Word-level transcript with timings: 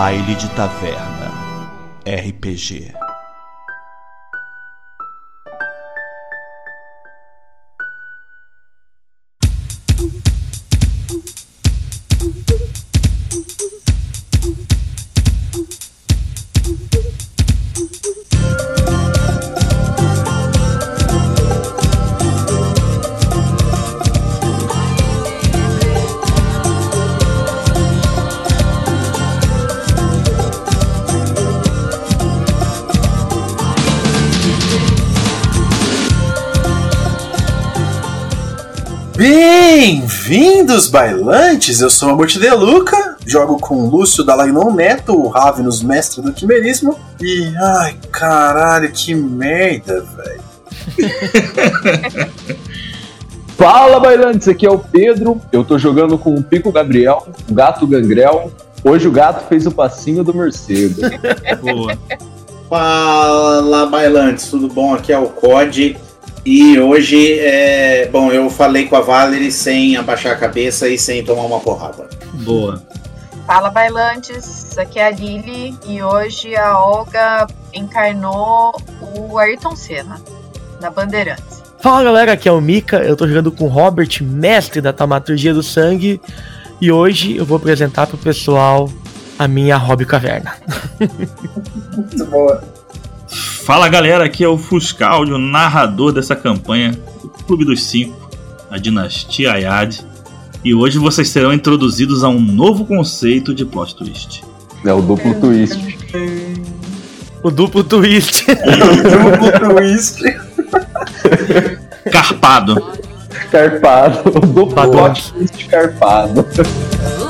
Baile 0.00 0.34
de 0.34 0.48
Taverna 0.56 1.30
RPG. 2.06 2.99
Bem-vindos, 40.70 40.88
bailantes! 40.88 41.80
Eu 41.80 41.90
sou 41.90 42.10
a 42.10 42.14
Morte 42.14 42.38
de 42.38 42.48
Luca, 42.50 43.16
jogo 43.26 43.58
com 43.58 43.88
Lúcio 43.88 44.22
Dalainon 44.22 44.72
Neto, 44.72 45.20
o 45.20 45.26
Ravenus, 45.26 45.82
mestre 45.82 46.22
do 46.22 46.32
quimerismo. 46.32 46.96
E, 47.20 47.52
ai, 47.56 47.96
caralho, 48.12 48.88
que 48.92 49.12
merda, 49.12 50.06
velho. 50.16 50.40
Fala, 53.58 53.98
bailantes! 53.98 54.46
Aqui 54.46 54.64
é 54.64 54.70
o 54.70 54.78
Pedro. 54.78 55.40
Eu 55.50 55.64
tô 55.64 55.76
jogando 55.76 56.16
com 56.16 56.36
o 56.36 56.42
Pico 56.42 56.70
Gabriel, 56.70 57.26
o 57.50 57.52
Gato 57.52 57.84
Gangrel. 57.84 58.52
Hoje 58.84 59.08
o 59.08 59.12
gato 59.12 59.48
fez 59.48 59.66
o 59.66 59.72
passinho 59.72 60.22
do 60.22 60.32
morcego. 60.32 61.00
Boa. 61.60 61.98
Fala, 62.68 63.86
bailantes, 63.86 64.46
tudo 64.48 64.68
bom? 64.68 64.94
Aqui 64.94 65.12
é 65.12 65.18
o 65.18 65.26
COD. 65.26 65.96
E 66.44 66.78
hoje, 66.78 67.38
é... 67.38 68.08
bom, 68.10 68.32
eu 68.32 68.48
falei 68.48 68.86
com 68.86 68.96
a 68.96 69.00
Valerie 69.00 69.52
sem 69.52 69.96
abaixar 69.96 70.32
a 70.32 70.36
cabeça 70.36 70.88
e 70.88 70.98
sem 70.98 71.24
tomar 71.24 71.42
uma 71.42 71.60
porrada. 71.60 72.08
Boa. 72.44 72.82
Fala 73.46 73.68
bailantes, 73.68 74.78
aqui 74.78 74.98
é 74.98 75.06
a 75.06 75.10
Lili 75.10 75.76
e 75.86 76.02
hoje 76.02 76.54
a 76.54 76.78
Olga 76.78 77.46
encarnou 77.74 78.80
o 79.00 79.38
Ayrton 79.38 79.74
Senna 79.74 80.20
na 80.80 80.88
Bandeirantes. 80.88 81.60
Fala 81.80 82.04
galera, 82.04 82.32
aqui 82.32 82.48
é 82.48 82.52
o 82.52 82.60
Mika, 82.60 82.98
eu 82.98 83.16
tô 83.16 83.26
jogando 83.26 83.50
com 83.50 83.64
o 83.64 83.68
Robert, 83.68 84.22
mestre 84.22 84.80
da 84.80 84.92
Taumaturgia 84.92 85.52
do 85.52 85.62
Sangue, 85.62 86.20
e 86.80 86.92
hoje 86.92 87.36
eu 87.36 87.44
vou 87.44 87.56
apresentar 87.56 88.06
pro 88.06 88.18
pessoal 88.18 88.88
a 89.38 89.48
minha 89.48 89.76
Hobby 89.76 90.04
Caverna. 90.04 90.54
Muito 91.96 92.24
boa. 92.30 92.62
Fala 93.64 93.88
galera, 93.88 94.24
aqui 94.24 94.42
é 94.42 94.48
o 94.48 94.56
Fuscaldi, 94.56 95.32
o 95.32 95.38
narrador 95.38 96.12
dessa 96.12 96.34
campanha 96.34 96.92
do 97.22 97.28
Clube 97.44 97.64
dos 97.64 97.84
Cinco, 97.84 98.30
a 98.70 98.78
Dinastia 98.78 99.52
Ayad. 99.52 100.00
E 100.64 100.74
hoje 100.74 100.98
vocês 100.98 101.28
serão 101.28 101.52
introduzidos 101.52 102.24
a 102.24 102.28
um 102.28 102.40
novo 102.40 102.84
conceito 102.84 103.54
de 103.54 103.64
plot 103.64 103.94
twist. 103.96 104.42
É 104.84 104.92
o 104.92 105.00
duplo 105.02 105.34
twist. 105.40 105.78
O 107.42 107.50
duplo 107.50 107.84
twist. 107.84 108.44
Duplo 108.48 109.74
twist. 109.74 110.22
Carpado. 112.10 112.92
Carpado. 113.50 114.28
O 114.28 114.40
duplo 114.40 115.12
twist 115.14 115.68
carpado. 115.68 116.46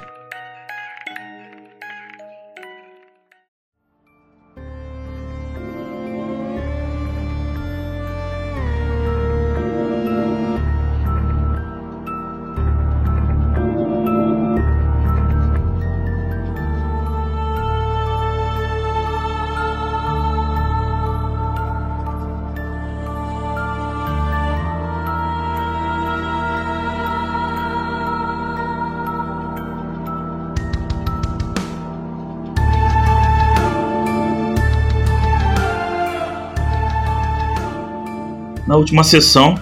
Última 38.81 39.03
sessão, 39.03 39.55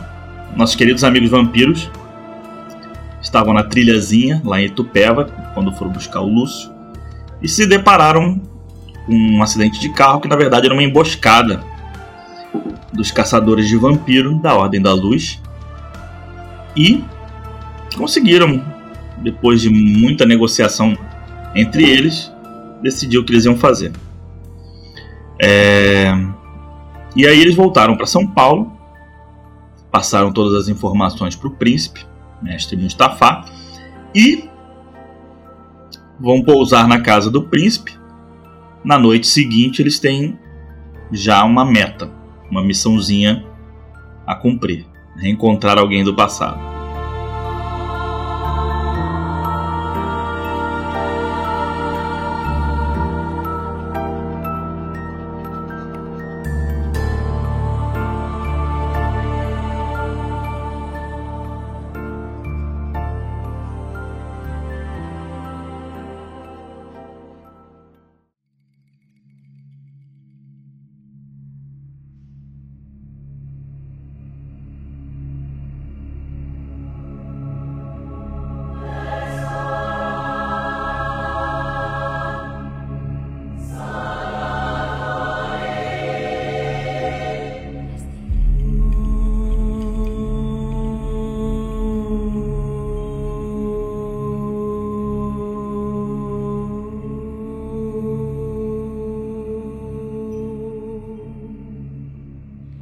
nossos 0.55 0.75
queridos 0.75 1.03
amigos 1.03 1.29
vampiros 1.29 1.91
estavam 3.21 3.53
na 3.53 3.63
trilhazinha 3.63 4.41
lá 4.45 4.61
em 4.61 4.65
Itupeva, 4.65 5.25
quando 5.53 5.71
foram 5.73 5.91
buscar 5.91 6.21
o 6.21 6.27
Lúcio, 6.27 6.71
e 7.41 7.47
se 7.47 7.67
depararam 7.67 8.41
com 9.05 9.13
um 9.13 9.43
acidente 9.43 9.79
de 9.79 9.89
carro 9.89 10.21
que 10.21 10.27
na 10.27 10.37
verdade 10.37 10.65
era 10.65 10.73
uma 10.73 10.83
emboscada 10.83 11.61
dos 12.93 13.11
caçadores 13.11 13.67
de 13.67 13.75
vampiro 13.75 14.39
da 14.41 14.55
Ordem 14.55 14.81
da 14.81 14.93
Luz. 14.93 15.41
E 16.75 17.03
conseguiram, 17.97 18.63
depois 19.17 19.61
de 19.61 19.69
muita 19.69 20.25
negociação 20.25 20.97
entre 21.53 21.83
eles, 21.83 22.31
decidir 22.81 23.17
o 23.17 23.25
que 23.25 23.33
eles 23.33 23.43
iam 23.43 23.57
fazer. 23.57 23.91
É, 25.41 26.13
E 27.15 27.27
aí 27.27 27.41
eles 27.41 27.55
voltaram 27.55 27.97
para 27.97 28.05
São 28.05 28.25
Paulo 28.25 28.78
passaram 29.91 30.31
todas 30.31 30.53
as 30.53 30.67
informações 30.67 31.35
para 31.35 31.47
o 31.47 31.55
príncipe, 31.55 32.05
mestre 32.41 32.77
Mustafa, 32.77 33.45
e 34.13 34.49
vão 36.19 36.43
pousar 36.43 36.87
na 36.87 37.01
casa 37.01 37.29
do 37.29 37.43
príncipe. 37.43 37.97
Na 38.83 38.97
noite 38.97 39.27
seguinte, 39.27 39.81
eles 39.81 39.99
têm 39.99 40.39
já 41.11 41.43
uma 41.43 41.65
meta, 41.65 42.11
uma 42.49 42.63
missãozinha 42.63 43.45
a 44.25 44.35
cumprir: 44.35 44.85
reencontrar 45.17 45.77
alguém 45.77 46.03
do 46.03 46.15
passado. 46.15 46.78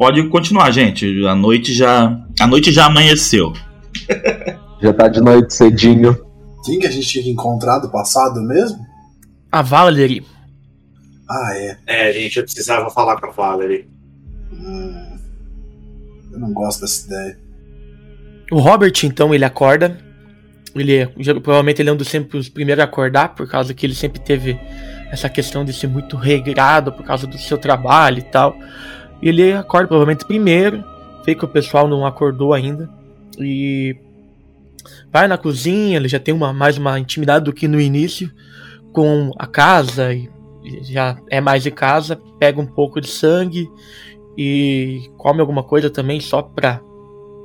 Pode 0.07 0.23
continuar, 0.29 0.71
gente. 0.71 1.27
A 1.27 1.35
noite 1.35 1.73
já, 1.73 2.17
a 2.39 2.47
noite 2.47 2.71
já 2.71 2.85
amanheceu. 2.85 3.51
Já 4.81 4.93
tá 4.93 5.07
de 5.09 5.19
noite 5.19 5.53
cedinho. 5.53 6.15
Quem 6.63 6.79
que 6.79 6.87
a 6.87 6.91
gente 6.91 7.05
tinha 7.07 7.23
que 7.25 7.29
encontrar 7.31 7.79
do 7.79 7.89
passado 7.89 8.39
mesmo? 8.41 8.77
A 9.51 9.61
Valerie. 9.61 10.23
Ah, 11.29 11.51
é. 11.55 11.77
É, 11.87 12.13
gente, 12.13 12.37
eu 12.37 12.43
precisava 12.43 12.89
falar 12.89 13.19
com 13.19 13.25
a 13.25 13.31
Valerie. 13.31 13.89
Hum, 14.53 15.17
eu 16.31 16.39
não 16.39 16.53
gosto 16.53 16.81
dessa 16.81 17.05
ideia. 17.07 17.39
O 18.51 18.59
Robert, 18.59 18.93
então, 19.03 19.33
ele 19.35 19.43
acorda 19.43 19.97
Ele 20.75 21.09
já- 21.17 21.33
provavelmente 21.33 21.81
ele 21.81 21.89
é 21.89 21.93
um 21.93 21.97
dos 21.97 22.07
sempre 22.07 22.37
os 22.37 22.47
primeiros 22.47 22.81
a 22.81 22.85
acordar, 22.85 23.35
por 23.35 23.49
causa 23.49 23.73
que 23.73 23.85
ele 23.85 23.95
sempre 23.95 24.21
teve 24.21 24.57
essa 25.11 25.27
questão 25.27 25.65
de 25.65 25.73
ser 25.73 25.87
muito 25.87 26.15
regrado 26.15 26.93
por 26.93 27.03
causa 27.03 27.25
do 27.27 27.37
seu 27.37 27.57
trabalho 27.57 28.19
e 28.19 28.23
tal. 28.23 28.55
E 29.21 29.29
ele 29.29 29.53
acorda 29.53 29.87
provavelmente 29.87 30.25
primeiro, 30.25 30.83
vê 31.25 31.35
que 31.35 31.45
o 31.45 31.47
pessoal 31.47 31.87
não 31.87 32.05
acordou 32.05 32.53
ainda. 32.53 32.89
E 33.39 33.95
vai 35.11 35.27
na 35.27 35.37
cozinha, 35.37 35.97
ele 35.97 36.07
já 36.07 36.19
tem 36.19 36.33
uma, 36.33 36.53
mais 36.53 36.77
uma 36.77 36.99
intimidade 36.99 37.45
do 37.45 37.53
que 37.53 37.67
no 37.67 37.79
início 37.79 38.31
com 38.91 39.31
a 39.37 39.45
casa, 39.45 40.13
e 40.13 40.29
e 40.67 40.83
já 40.83 41.17
é 41.29 41.39
mais 41.39 41.63
de 41.63 41.71
casa, 41.71 42.19
pega 42.37 42.59
um 42.59 42.65
pouco 42.65 42.99
de 42.99 43.07
sangue 43.07 43.69
e 44.37 45.09
come 45.17 45.39
alguma 45.39 45.63
coisa 45.63 45.89
também 45.89 46.19
só 46.19 46.41
pra 46.41 46.81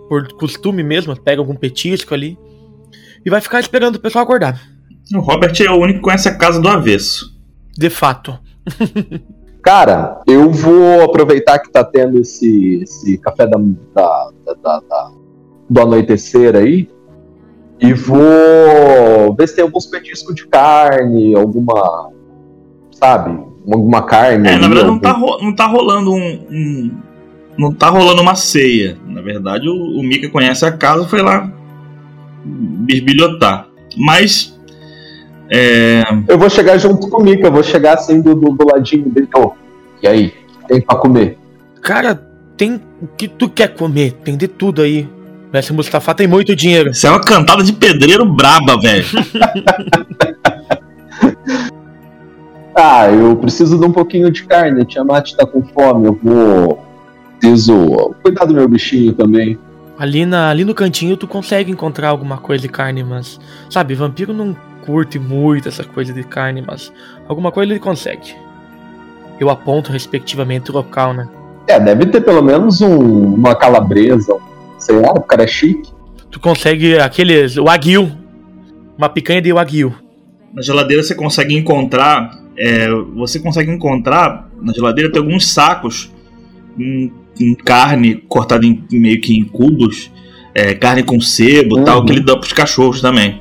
por 0.09 0.31
costume 0.33 0.83
mesmo, 0.83 1.17
pega 1.17 1.41
algum 1.41 1.55
petisco 1.55 2.13
ali 2.13 2.37
e 3.25 3.31
vai 3.31 3.41
ficar 3.41 3.61
esperando 3.61 3.97
o 3.97 4.01
pessoal 4.01 4.25
acordar. 4.25 4.61
O 5.15 5.21
Robert 5.21 5.55
é 5.61 5.71
o 5.71 5.77
único 5.77 6.01
que 6.01 6.05
conhece 6.05 6.29
a 6.29 6.37
casa 6.37 6.61
do 6.61 6.69
avesso. 6.69 7.39
De 7.77 7.89
fato. 7.89 8.39
Cara, 9.63 10.21
eu 10.27 10.51
vou 10.51 11.03
aproveitar 11.03 11.59
que 11.61 11.71
tá 11.71 11.85
tendo 11.85 12.19
esse, 12.19 12.81
esse 12.83 13.17
café 13.19 13.47
da, 13.47 13.57
da, 13.95 14.31
da- 14.63 14.81
da- 14.81 15.11
do 15.71 15.81
anoitecer 15.81 16.57
aí 16.57 16.89
e 17.81 17.93
vou 17.95 19.35
ver 19.37 19.49
se 19.49 19.55
tem 19.57 19.65
alguns 19.65 19.87
petiscos 19.87 20.35
de 20.35 20.47
carne, 20.49 21.35
alguma. 21.35 22.11
Sabe? 22.91 23.39
Alguma 23.73 24.03
carne. 24.03 24.49
É, 24.49 24.57
na 24.59 24.67
ali, 24.67 24.75
verdade 24.75 24.87
não 24.91 24.99
tá, 24.99 25.13
ro- 25.13 25.39
não 25.43 25.55
tá 25.55 25.67
rolando 25.67 26.13
um, 26.13 26.47
um- 26.51 26.91
Não 27.57 27.73
tá 27.73 27.89
rolando 27.89 28.21
uma 28.21 28.35
ceia. 28.35 28.99
Na 29.07 29.23
verdade, 29.23 29.69
o, 29.69 29.73
o 29.99 30.03
Mika 30.03 30.29
conhece 30.29 30.65
a 30.65 30.73
casa 30.73 31.07
foi 31.07 31.23
lá 31.23 31.51
bisbilhotar. 32.45 33.69
Mas. 33.97 34.52
É, 35.55 36.03
Eu 36.29 36.39
vou 36.39 36.49
chegar 36.49 36.79
junto 36.79 37.09
com 37.09 37.21
o 37.21 37.23
Mika, 37.23 37.47
eu 37.47 37.53
vou 37.53 37.63
chegar 37.63 37.95
assim 37.95 38.23
do, 38.23 38.35
do, 38.35 38.53
do 38.53 38.67
ladinho 38.67 39.11
dele. 39.11 39.29
E 40.03 40.09
aí? 40.09 40.33
Tem 40.67 40.81
pra 40.81 40.97
comer? 40.97 41.37
Cara, 41.83 42.15
tem 42.57 42.81
o 43.03 43.07
que 43.07 43.29
tu 43.29 43.51
quer 43.51 43.69
comer, 43.69 44.13
tem 44.25 44.37
de 44.37 44.49
tudo 44.49 44.81
aí. 44.81 45.07
Mestre 45.53 45.75
Mustafa 45.75 46.15
tem 46.15 46.27
muito 46.27 46.57
dinheiro. 46.57 46.91
isso 46.91 47.07
é 47.07 47.11
uma 47.11 47.21
cantada 47.21 47.63
de 47.63 47.75
pedreiro 47.75 48.25
braba, 48.25 48.81
velho. 48.81 49.05
Ah, 52.75 53.11
eu 53.11 53.37
preciso 53.37 53.79
de 53.79 53.85
um 53.85 53.93
pouquinho 53.93 54.31
de 54.31 54.45
carne. 54.45 54.81
A 54.81 54.85
Tiamat 54.85 55.35
tá 55.35 55.47
com 55.47 55.63
fome. 55.63 56.07
Eu 56.07 56.19
vou. 56.23 56.83
Preciso 57.39 58.15
cuidar 58.23 58.47
do 58.47 58.55
meu 58.55 58.67
bichinho 58.67 59.13
também. 59.13 59.59
Ali, 60.03 60.27
na, 60.27 60.51
ali 60.51 60.65
no 60.65 60.75
cantinho 60.75 61.17
tu 61.17 61.29
consegue 61.29 61.71
encontrar 61.71 62.09
alguma 62.09 62.37
coisa 62.39 62.61
de 62.63 62.69
carne, 62.69 63.05
mas. 63.05 63.39
Sabe, 63.71 63.95
vampiro 63.95 64.33
não 64.33 64.57
curte 64.85 65.17
muito 65.17 65.69
essa 65.69 65.85
coisa 65.85 66.13
de 66.13 66.25
carne, 66.25 66.61
mas 66.67 66.93
alguma 67.29 67.53
coisa 67.53 67.71
ele 67.71 67.79
consegue. 67.79 68.35
Eu 69.39 69.49
aponto 69.49 69.93
respectivamente 69.93 70.71
o 70.71 70.75
local, 70.75 71.15
né? 71.15 71.29
É, 71.69 71.79
deve 71.79 72.07
ter 72.07 72.21
pelo 72.21 72.43
menos 72.43 72.81
um- 72.81 73.35
uma 73.35 73.55
calabresa. 73.55 74.37
Sei 74.77 75.01
lá, 75.01 75.13
o 75.13 75.21
cara 75.23 75.45
é 75.45 75.47
chique. 75.47 75.89
Tu 76.33 76.41
consegue 76.41 76.99
aqueles. 76.99 77.57
O 77.57 77.69
aguil. 77.69 78.11
Uma 78.99 79.09
picanha 79.09 79.41
de 79.41 79.53
wagyu. 79.53 79.95
Na 80.53 80.63
geladeira 80.63 81.03
você 81.03 81.15
consegue 81.15 81.57
encontrar. 81.57 82.43
é, 82.59 82.89
você 83.15 83.39
consegue 83.39 83.71
encontrar. 83.71 84.49
Na 84.61 84.73
geladeira 84.73 85.11
tem 85.13 85.23
alguns 85.23 85.49
sacos 85.53 86.13
com 86.77 87.11
carne 87.65 88.17
cortada 88.29 88.65
em, 88.67 88.83
meio 88.93 89.21
que 89.21 89.37
em 89.37 89.45
cubos. 89.45 90.11
é, 90.55 90.75
carne 90.75 91.03
com 91.03 91.19
sebo 91.19 91.77
e 91.77 91.79
Uhum. 91.79 91.85
tal, 91.85 92.05
que 92.05 92.13
ele 92.13 92.21
dá 92.21 92.37
pros 92.37 92.53
cachorros 92.53 93.01
também. 93.01 93.41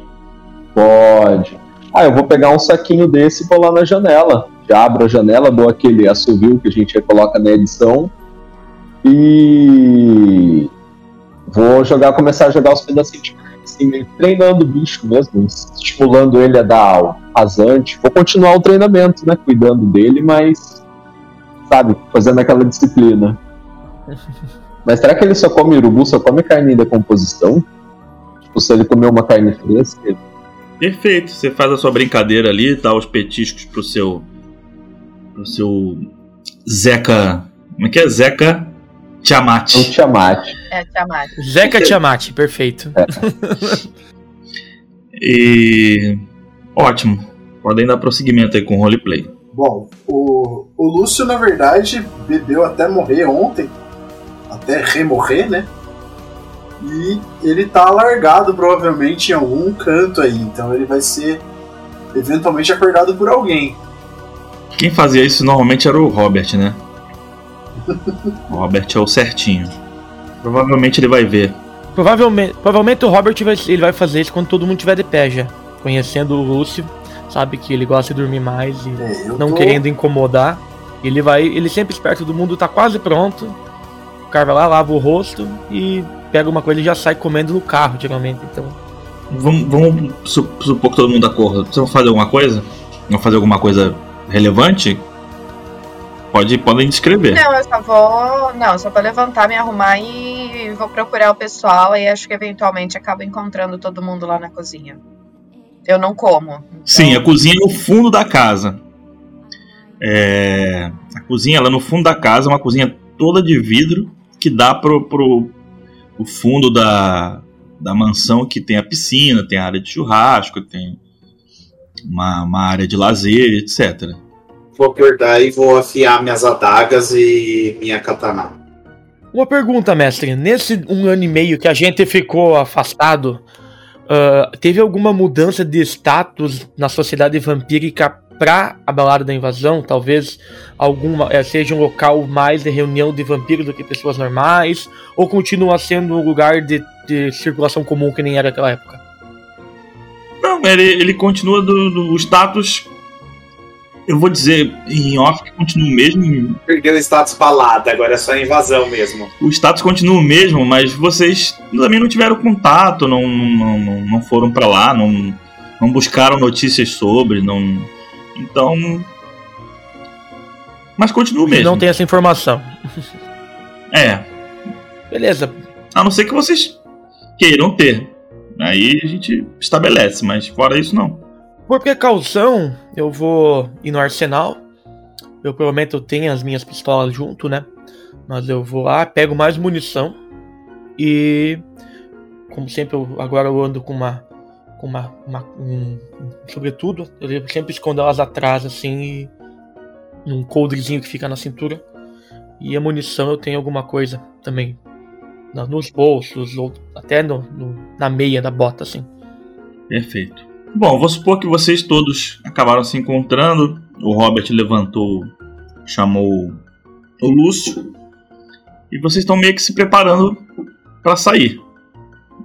Pode. 0.74 1.58
Ah, 1.94 2.06
eu 2.06 2.14
vou 2.14 2.24
pegar 2.24 2.52
um 2.56 2.58
saquinho 2.60 3.06
desse 3.06 3.44
e 3.44 3.48
vou 3.48 3.60
lá 3.60 3.70
na 3.70 3.84
janela. 3.84 4.48
Já 4.70 4.86
abro 4.86 5.04
a 5.04 5.08
janela, 5.10 5.52
dou 5.52 5.68
aquele 5.68 6.08
assovio 6.08 6.58
que 6.58 6.70
a 6.70 6.72
gente 6.72 7.00
coloca 7.02 7.38
na 7.38 7.52
edição. 7.52 8.10
E 9.04 10.70
vou 11.48 11.84
jogar, 11.84 12.14
começar 12.14 12.46
a 12.48 12.50
jogar 12.52 12.72
os 12.74 12.82
pedacinhos 12.82 13.24
de 13.24 13.36
assim, 13.64 14.06
treinando 14.18 14.64
o 14.64 14.68
bicho 14.68 15.06
mesmo, 15.06 15.46
estimulando 15.46 16.42
ele 16.42 16.58
a 16.58 16.64
dar 16.64 17.04
o 17.04 17.16
rasante. 17.36 18.00
Vou 18.02 18.10
continuar 18.12 18.56
o 18.56 18.62
treinamento, 18.62 19.28
né? 19.28 19.36
Cuidando 19.36 19.86
dele, 19.86 20.22
mas 20.22 20.82
sabe, 21.68 21.96
fazendo 22.14 22.40
aquela 22.40 22.64
disciplina. 22.64 23.38
Mas 24.86 25.00
será 25.00 25.16
que 25.16 25.24
ele 25.24 25.36
só 25.36 25.50
come 25.50 25.78
urubu, 25.78 26.06
só 26.06 26.20
come 26.20 26.42
carne 26.44 26.74
em 26.74 26.78
decomposição? 26.78 27.64
Tipo, 28.42 28.60
se 28.60 28.74
ele 28.74 28.86
comer 28.86 29.08
uma 29.08 29.24
carne 29.24 29.54
fresca, 29.54 30.16
Perfeito. 30.82 31.30
Você 31.30 31.52
faz 31.52 31.72
a 31.72 31.78
sua 31.78 31.92
brincadeira 31.92 32.50
ali, 32.50 32.76
dá 32.76 32.92
os 32.92 33.06
petiscos 33.06 33.66
pro 33.66 33.84
seu. 33.84 34.24
pro 35.32 35.46
seu. 35.46 35.96
Zeca. 36.68 37.46
Como 37.76 37.86
é 37.86 37.90
que 37.92 38.00
é? 38.00 38.10
Zeca 38.10 38.68
Tiamat. 39.22 39.76
é 39.76 39.78
um 39.78 39.84
Tiamat. 39.84 40.48
É, 40.72 40.86
Tiamat. 40.86 41.30
Zeca 41.40 41.82
Tiamat, 41.82 42.32
perfeito. 42.32 42.92
E. 45.24 46.18
Ótimo. 46.76 47.24
Podem 47.62 47.86
dar 47.86 47.98
prosseguimento 47.98 48.58
aí 48.58 48.64
com 48.64 48.80
o 48.80 48.80
roleplay. 48.82 49.30
Bom, 49.54 49.88
o, 50.08 50.66
o 50.76 50.88
Lúcio, 50.88 51.26
na 51.26 51.38
verdade, 51.38 52.04
bebeu 52.28 52.66
até 52.66 52.88
morrer 52.88 53.26
ontem. 53.26 53.70
Até 54.52 54.84
remorrer, 54.84 55.50
né? 55.50 55.66
E 56.84 57.20
ele 57.44 57.66
tá 57.66 57.90
largado 57.90 58.54
provavelmente 58.54 59.32
em 59.32 59.36
algum 59.36 59.72
canto 59.74 60.20
aí. 60.22 60.36
Então 60.36 60.74
ele 60.74 60.86
vai 60.86 61.00
ser 61.02 61.40
eventualmente 62.16 62.72
acordado 62.74 63.16
por 63.16 63.30
alguém. 63.30 63.76
Quem 64.78 64.90
fazia 64.92 65.24
isso 65.24 65.46
normalmente 65.46 65.88
era 65.88 66.00
o 66.00 66.08
Robert, 66.10 66.56
né? 66.58 66.74
O 68.50 68.56
Robert 68.56 68.88
é 68.94 69.00
o 69.00 69.08
certinho. 69.08 69.70
Provavelmente 70.42 71.00
ele 71.00 71.08
vai 71.08 71.24
ver. 71.24 71.54
Provavelmente, 71.94 72.54
provavelmente 72.62 73.06
o 73.06 73.10
Robert 73.10 73.36
vai, 73.44 73.56
ele 73.68 73.82
vai 73.82 73.94
fazer 73.94 74.22
isso 74.22 74.34
quando 74.34 74.48
todo 74.48 74.66
mundo 74.66 74.78
tiver 74.78 74.96
de 74.96 75.04
pé 75.04 75.30
já. 75.30 75.48
Conhecendo 75.84 76.36
o 76.36 76.42
Lúcio, 76.42 76.86
sabe 77.30 77.58
que 77.58 77.74
ele 77.74 77.86
gosta 77.86 78.14
de 78.14 78.22
dormir 78.22 78.40
mais 78.40 78.76
e 78.86 78.90
É, 78.90 79.26
não 79.38 79.50
tô- 79.50 79.56
querendo 79.56 79.88
incomodar. 79.88 80.58
Ele 81.04 81.22
vai, 81.22 81.44
ele 81.46 81.68
sempre 81.70 81.94
esperto 81.94 82.24
do 82.24 82.34
mundo, 82.34 82.56
tá 82.56 82.68
quase 82.68 82.98
pronto. 83.00 83.54
O 84.32 84.34
cara 84.34 84.46
vai 84.46 84.56
lá, 84.56 84.66
lava 84.66 84.94
o 84.94 84.98
rosto 84.98 85.46
e 85.70 86.02
pega 86.32 86.50
uma 86.50 86.62
coisa 86.62 86.80
e 86.80 86.84
já 86.86 86.96
sai 86.96 87.16
comendo 87.16 87.54
no 87.54 87.60
carro, 87.60 87.98
geralmente. 88.00 88.40
Então, 88.50 88.66
Vamos, 89.30 89.64
vamos 89.68 90.14
su- 90.24 90.50
supor 90.62 90.92
que 90.92 90.96
todo 90.96 91.10
mundo 91.10 91.26
acorda. 91.28 91.64
Vocês 91.64 91.76
vão 91.76 91.86
fazer 91.88 92.08
alguma 92.08 92.28
coisa? 92.28 92.64
Vão 93.10 93.20
fazer 93.20 93.36
alguma 93.36 93.60
coisa 93.60 93.94
relevante? 94.30 94.98
Pode, 96.32 96.58
podem 96.60 96.88
descrever. 96.88 97.34
Não, 97.36 97.54
eu 97.54 97.64
só 97.66 97.82
vou. 97.82 98.54
Não, 98.54 98.78
só 98.80 98.90
vou 98.90 99.02
levantar, 99.02 99.50
me 99.50 99.56
arrumar 99.56 100.00
e 100.00 100.70
vou 100.78 100.88
procurar 100.88 101.32
o 101.32 101.36
pessoal. 101.36 101.94
E 101.94 102.08
acho 102.08 102.26
que 102.26 102.34
eventualmente 102.34 102.98
acabo 102.98 103.24
encontrando 103.24 103.78
todo 103.78 104.02
mundo 104.02 104.26
lá 104.26 104.40
na 104.40 104.50
cozinha. 104.50 104.98
Eu 105.86 106.00
não 106.00 106.16
como. 106.16 106.52
então- 106.54 106.80
Sim, 106.86 107.16
a 107.18 107.22
cozinha 107.22 107.56
é 107.62 107.66
no 107.66 107.70
fundo 107.70 108.10
da 108.10 108.24
casa. 108.24 108.80
É, 110.02 110.90
a 111.16 111.20
cozinha 111.22 111.58
ela 111.58 111.68
é 111.68 111.72
no 111.72 111.80
fundo 111.82 112.04
da 112.04 112.16
casa, 112.16 112.50
uma 112.50 112.60
cozinha 112.60 112.96
toda 113.18 113.42
de 113.42 113.60
vidro 113.60 114.10
que 114.42 114.50
dá 114.50 114.74
pro, 114.74 115.08
pro 115.08 115.50
o 116.18 116.26
fundo 116.26 116.74
da, 116.74 117.42
da 117.80 117.94
mansão 117.94 118.46
que 118.46 118.60
tem 118.60 118.76
a 118.76 118.84
piscina, 118.84 119.48
tem 119.48 119.60
a 119.60 119.66
área 119.66 119.80
de 119.80 119.88
churrasco, 119.88 120.60
tem 120.62 121.00
uma, 122.04 122.44
uma 122.44 122.62
área 122.62 122.88
de 122.88 122.98
lazer, 122.98 123.60
etc. 123.60 124.10
Vou 124.76 124.88
acordar 124.88 125.42
e 125.42 125.52
vou 125.52 125.78
afiar 125.78 126.24
minhas 126.24 126.44
adagas 126.44 127.12
e 127.14 127.78
minha 127.80 128.00
katana. 128.00 128.60
Uma 129.32 129.46
pergunta, 129.46 129.94
mestre. 129.94 130.36
Nesse 130.36 130.84
um 130.90 131.06
ano 131.06 131.24
e 131.24 131.28
meio 131.28 131.60
que 131.60 131.68
a 131.68 131.74
gente 131.74 132.06
ficou 132.06 132.58
afastado, 132.58 133.40
ah, 134.10 134.52
teve 134.60 134.82
alguma 134.82 135.14
mudança 135.14 135.64
de 135.64 135.80
status 135.82 136.68
na 136.78 136.90
sociedade 136.90 137.40
vampírica 137.40 138.20
pra 138.42 138.76
a 138.88 138.92
balada 138.92 139.24
da 139.24 139.32
invasão? 139.32 139.84
Talvez 139.84 140.40
alguma 140.76 141.28
eh, 141.32 141.44
seja 141.44 141.76
um 141.76 141.80
local 141.80 142.26
mais 142.26 142.64
de 142.64 142.72
reunião 142.72 143.14
de 143.14 143.22
vampiros 143.22 143.68
do 143.68 143.72
que 143.72 143.84
pessoas 143.84 144.18
normais? 144.18 144.90
Ou 145.16 145.30
continua 145.30 145.78
sendo 145.78 146.16
um 146.16 146.26
lugar 146.26 146.60
de, 146.60 146.84
de 147.08 147.32
circulação 147.32 147.84
comum 147.84 148.12
que 148.12 148.24
nem 148.24 148.40
era 148.40 148.50
naquela 148.50 148.72
época? 148.72 149.00
Não, 150.42 150.60
ele, 150.66 150.82
ele 150.82 151.14
continua 151.14 151.62
do, 151.62 151.92
do 151.92 152.16
status. 152.16 152.90
Eu 154.08 154.18
vou 154.18 154.28
dizer 154.28 154.74
em 154.88 155.20
off 155.20 155.44
que 155.44 155.52
continua 155.52 155.88
o 155.88 155.92
mesmo. 155.92 156.56
Perdeu 156.66 156.96
o 156.96 156.98
status 156.98 157.36
balada, 157.36 157.92
agora 157.92 158.16
é 158.16 158.18
só 158.18 158.36
invasão 158.36 158.90
mesmo. 158.90 159.30
O 159.40 159.50
status 159.50 159.84
continua 159.84 160.18
o 160.18 160.24
mesmo, 160.24 160.66
mas 160.66 160.92
vocês 160.92 161.56
também 161.72 162.00
não 162.00 162.10
tiveram 162.10 162.38
contato, 162.38 163.08
não, 163.08 163.22
não, 163.22 163.78
não, 163.78 164.02
não 164.02 164.22
foram 164.24 164.52
pra 164.52 164.66
lá, 164.66 164.96
não, 164.96 165.32
não 165.80 165.92
buscaram 165.92 166.40
notícias 166.40 166.90
sobre, 166.90 167.40
não. 167.40 168.01
Então. 168.36 169.04
Mas 170.98 171.12
continua 171.12 171.48
mesmo. 171.48 171.66
Não 171.66 171.78
tem 171.78 171.90
essa 171.90 172.04
informação. 172.04 172.62
É. 173.94 174.24
Beleza. 175.10 175.54
A 175.94 176.04
não 176.04 176.12
ser 176.12 176.26
que 176.26 176.34
vocês 176.34 176.80
queiram 177.38 177.76
ter. 177.76 178.10
Aí 178.60 179.00
a 179.04 179.08
gente 179.08 179.46
estabelece, 179.60 180.24
mas 180.24 180.48
fora 180.48 180.80
isso 180.80 180.96
não. 180.96 181.20
Por 181.68 181.80
precaução, 181.80 182.76
eu 182.96 183.12
vou 183.12 183.70
ir 183.84 183.92
no 183.92 184.00
arsenal. 184.00 184.58
Eu 185.44 185.54
provavelmente 185.54 185.94
eu 185.94 186.02
tenho 186.02 186.32
as 186.32 186.44
minhas 186.44 186.64
pistolas 186.64 187.14
junto, 187.14 187.50
né? 187.50 187.66
Mas 188.28 188.48
eu 188.48 188.64
vou 188.64 188.84
lá, 188.84 189.06
pego 189.06 189.36
mais 189.36 189.58
munição 189.58 190.16
e 190.98 191.58
como 192.52 192.70
sempre 192.70 192.96
eu, 192.96 193.16
agora 193.20 193.48
eu 193.48 193.64
ando 193.64 193.82
com 193.82 193.94
uma 193.94 194.24
com 194.82 194.88
uma, 194.88 195.14
uma 195.28 195.46
um, 195.60 196.00
um- 196.20 196.30
sobretudo, 196.48 197.08
eu 197.22 197.48
sempre 197.48 197.72
escondo 197.72 198.02
elas 198.02 198.20
atrás 198.20 198.66
assim 198.66 199.00
e 199.02 199.30
num 200.26 200.44
coldrezinho 200.44 201.00
que 201.00 201.08
fica 201.08 201.30
na 201.30 201.36
cintura. 201.36 201.82
E 202.60 202.76
a 202.76 202.82
munição 202.82 203.30
eu 203.30 203.38
tenho 203.38 203.58
alguma 203.58 203.84
coisa 203.84 204.18
também 204.44 204.78
nos 205.70 205.90
bolsos 205.92 206.58
ou 206.58 206.74
até 206.96 207.22
no, 207.22 207.42
no- 207.44 207.76
na 208.00 208.10
meia 208.10 208.42
da 208.42 208.50
bota 208.50 208.84
assim. 208.84 209.06
Perfeito. 209.88 210.44
Bom, 210.74 210.98
vou 210.98 211.10
supor 211.10 211.40
que 211.40 211.46
vocês 211.48 211.84
todos 211.84 212.42
acabaram 212.44 212.84
se 212.84 212.98
encontrando. 212.98 213.80
O 214.02 214.14
Robert 214.14 214.46
levantou, 214.50 215.24
chamou 215.86 216.52
o 217.22 217.28
Lúcio. 217.30 217.94
E 218.92 218.98
vocês 219.00 219.24
estão 219.24 219.36
meio 219.38 219.54
que 219.54 219.62
se 219.62 219.74
preparando 219.74 220.36
para 221.04 221.16
sair. 221.16 221.62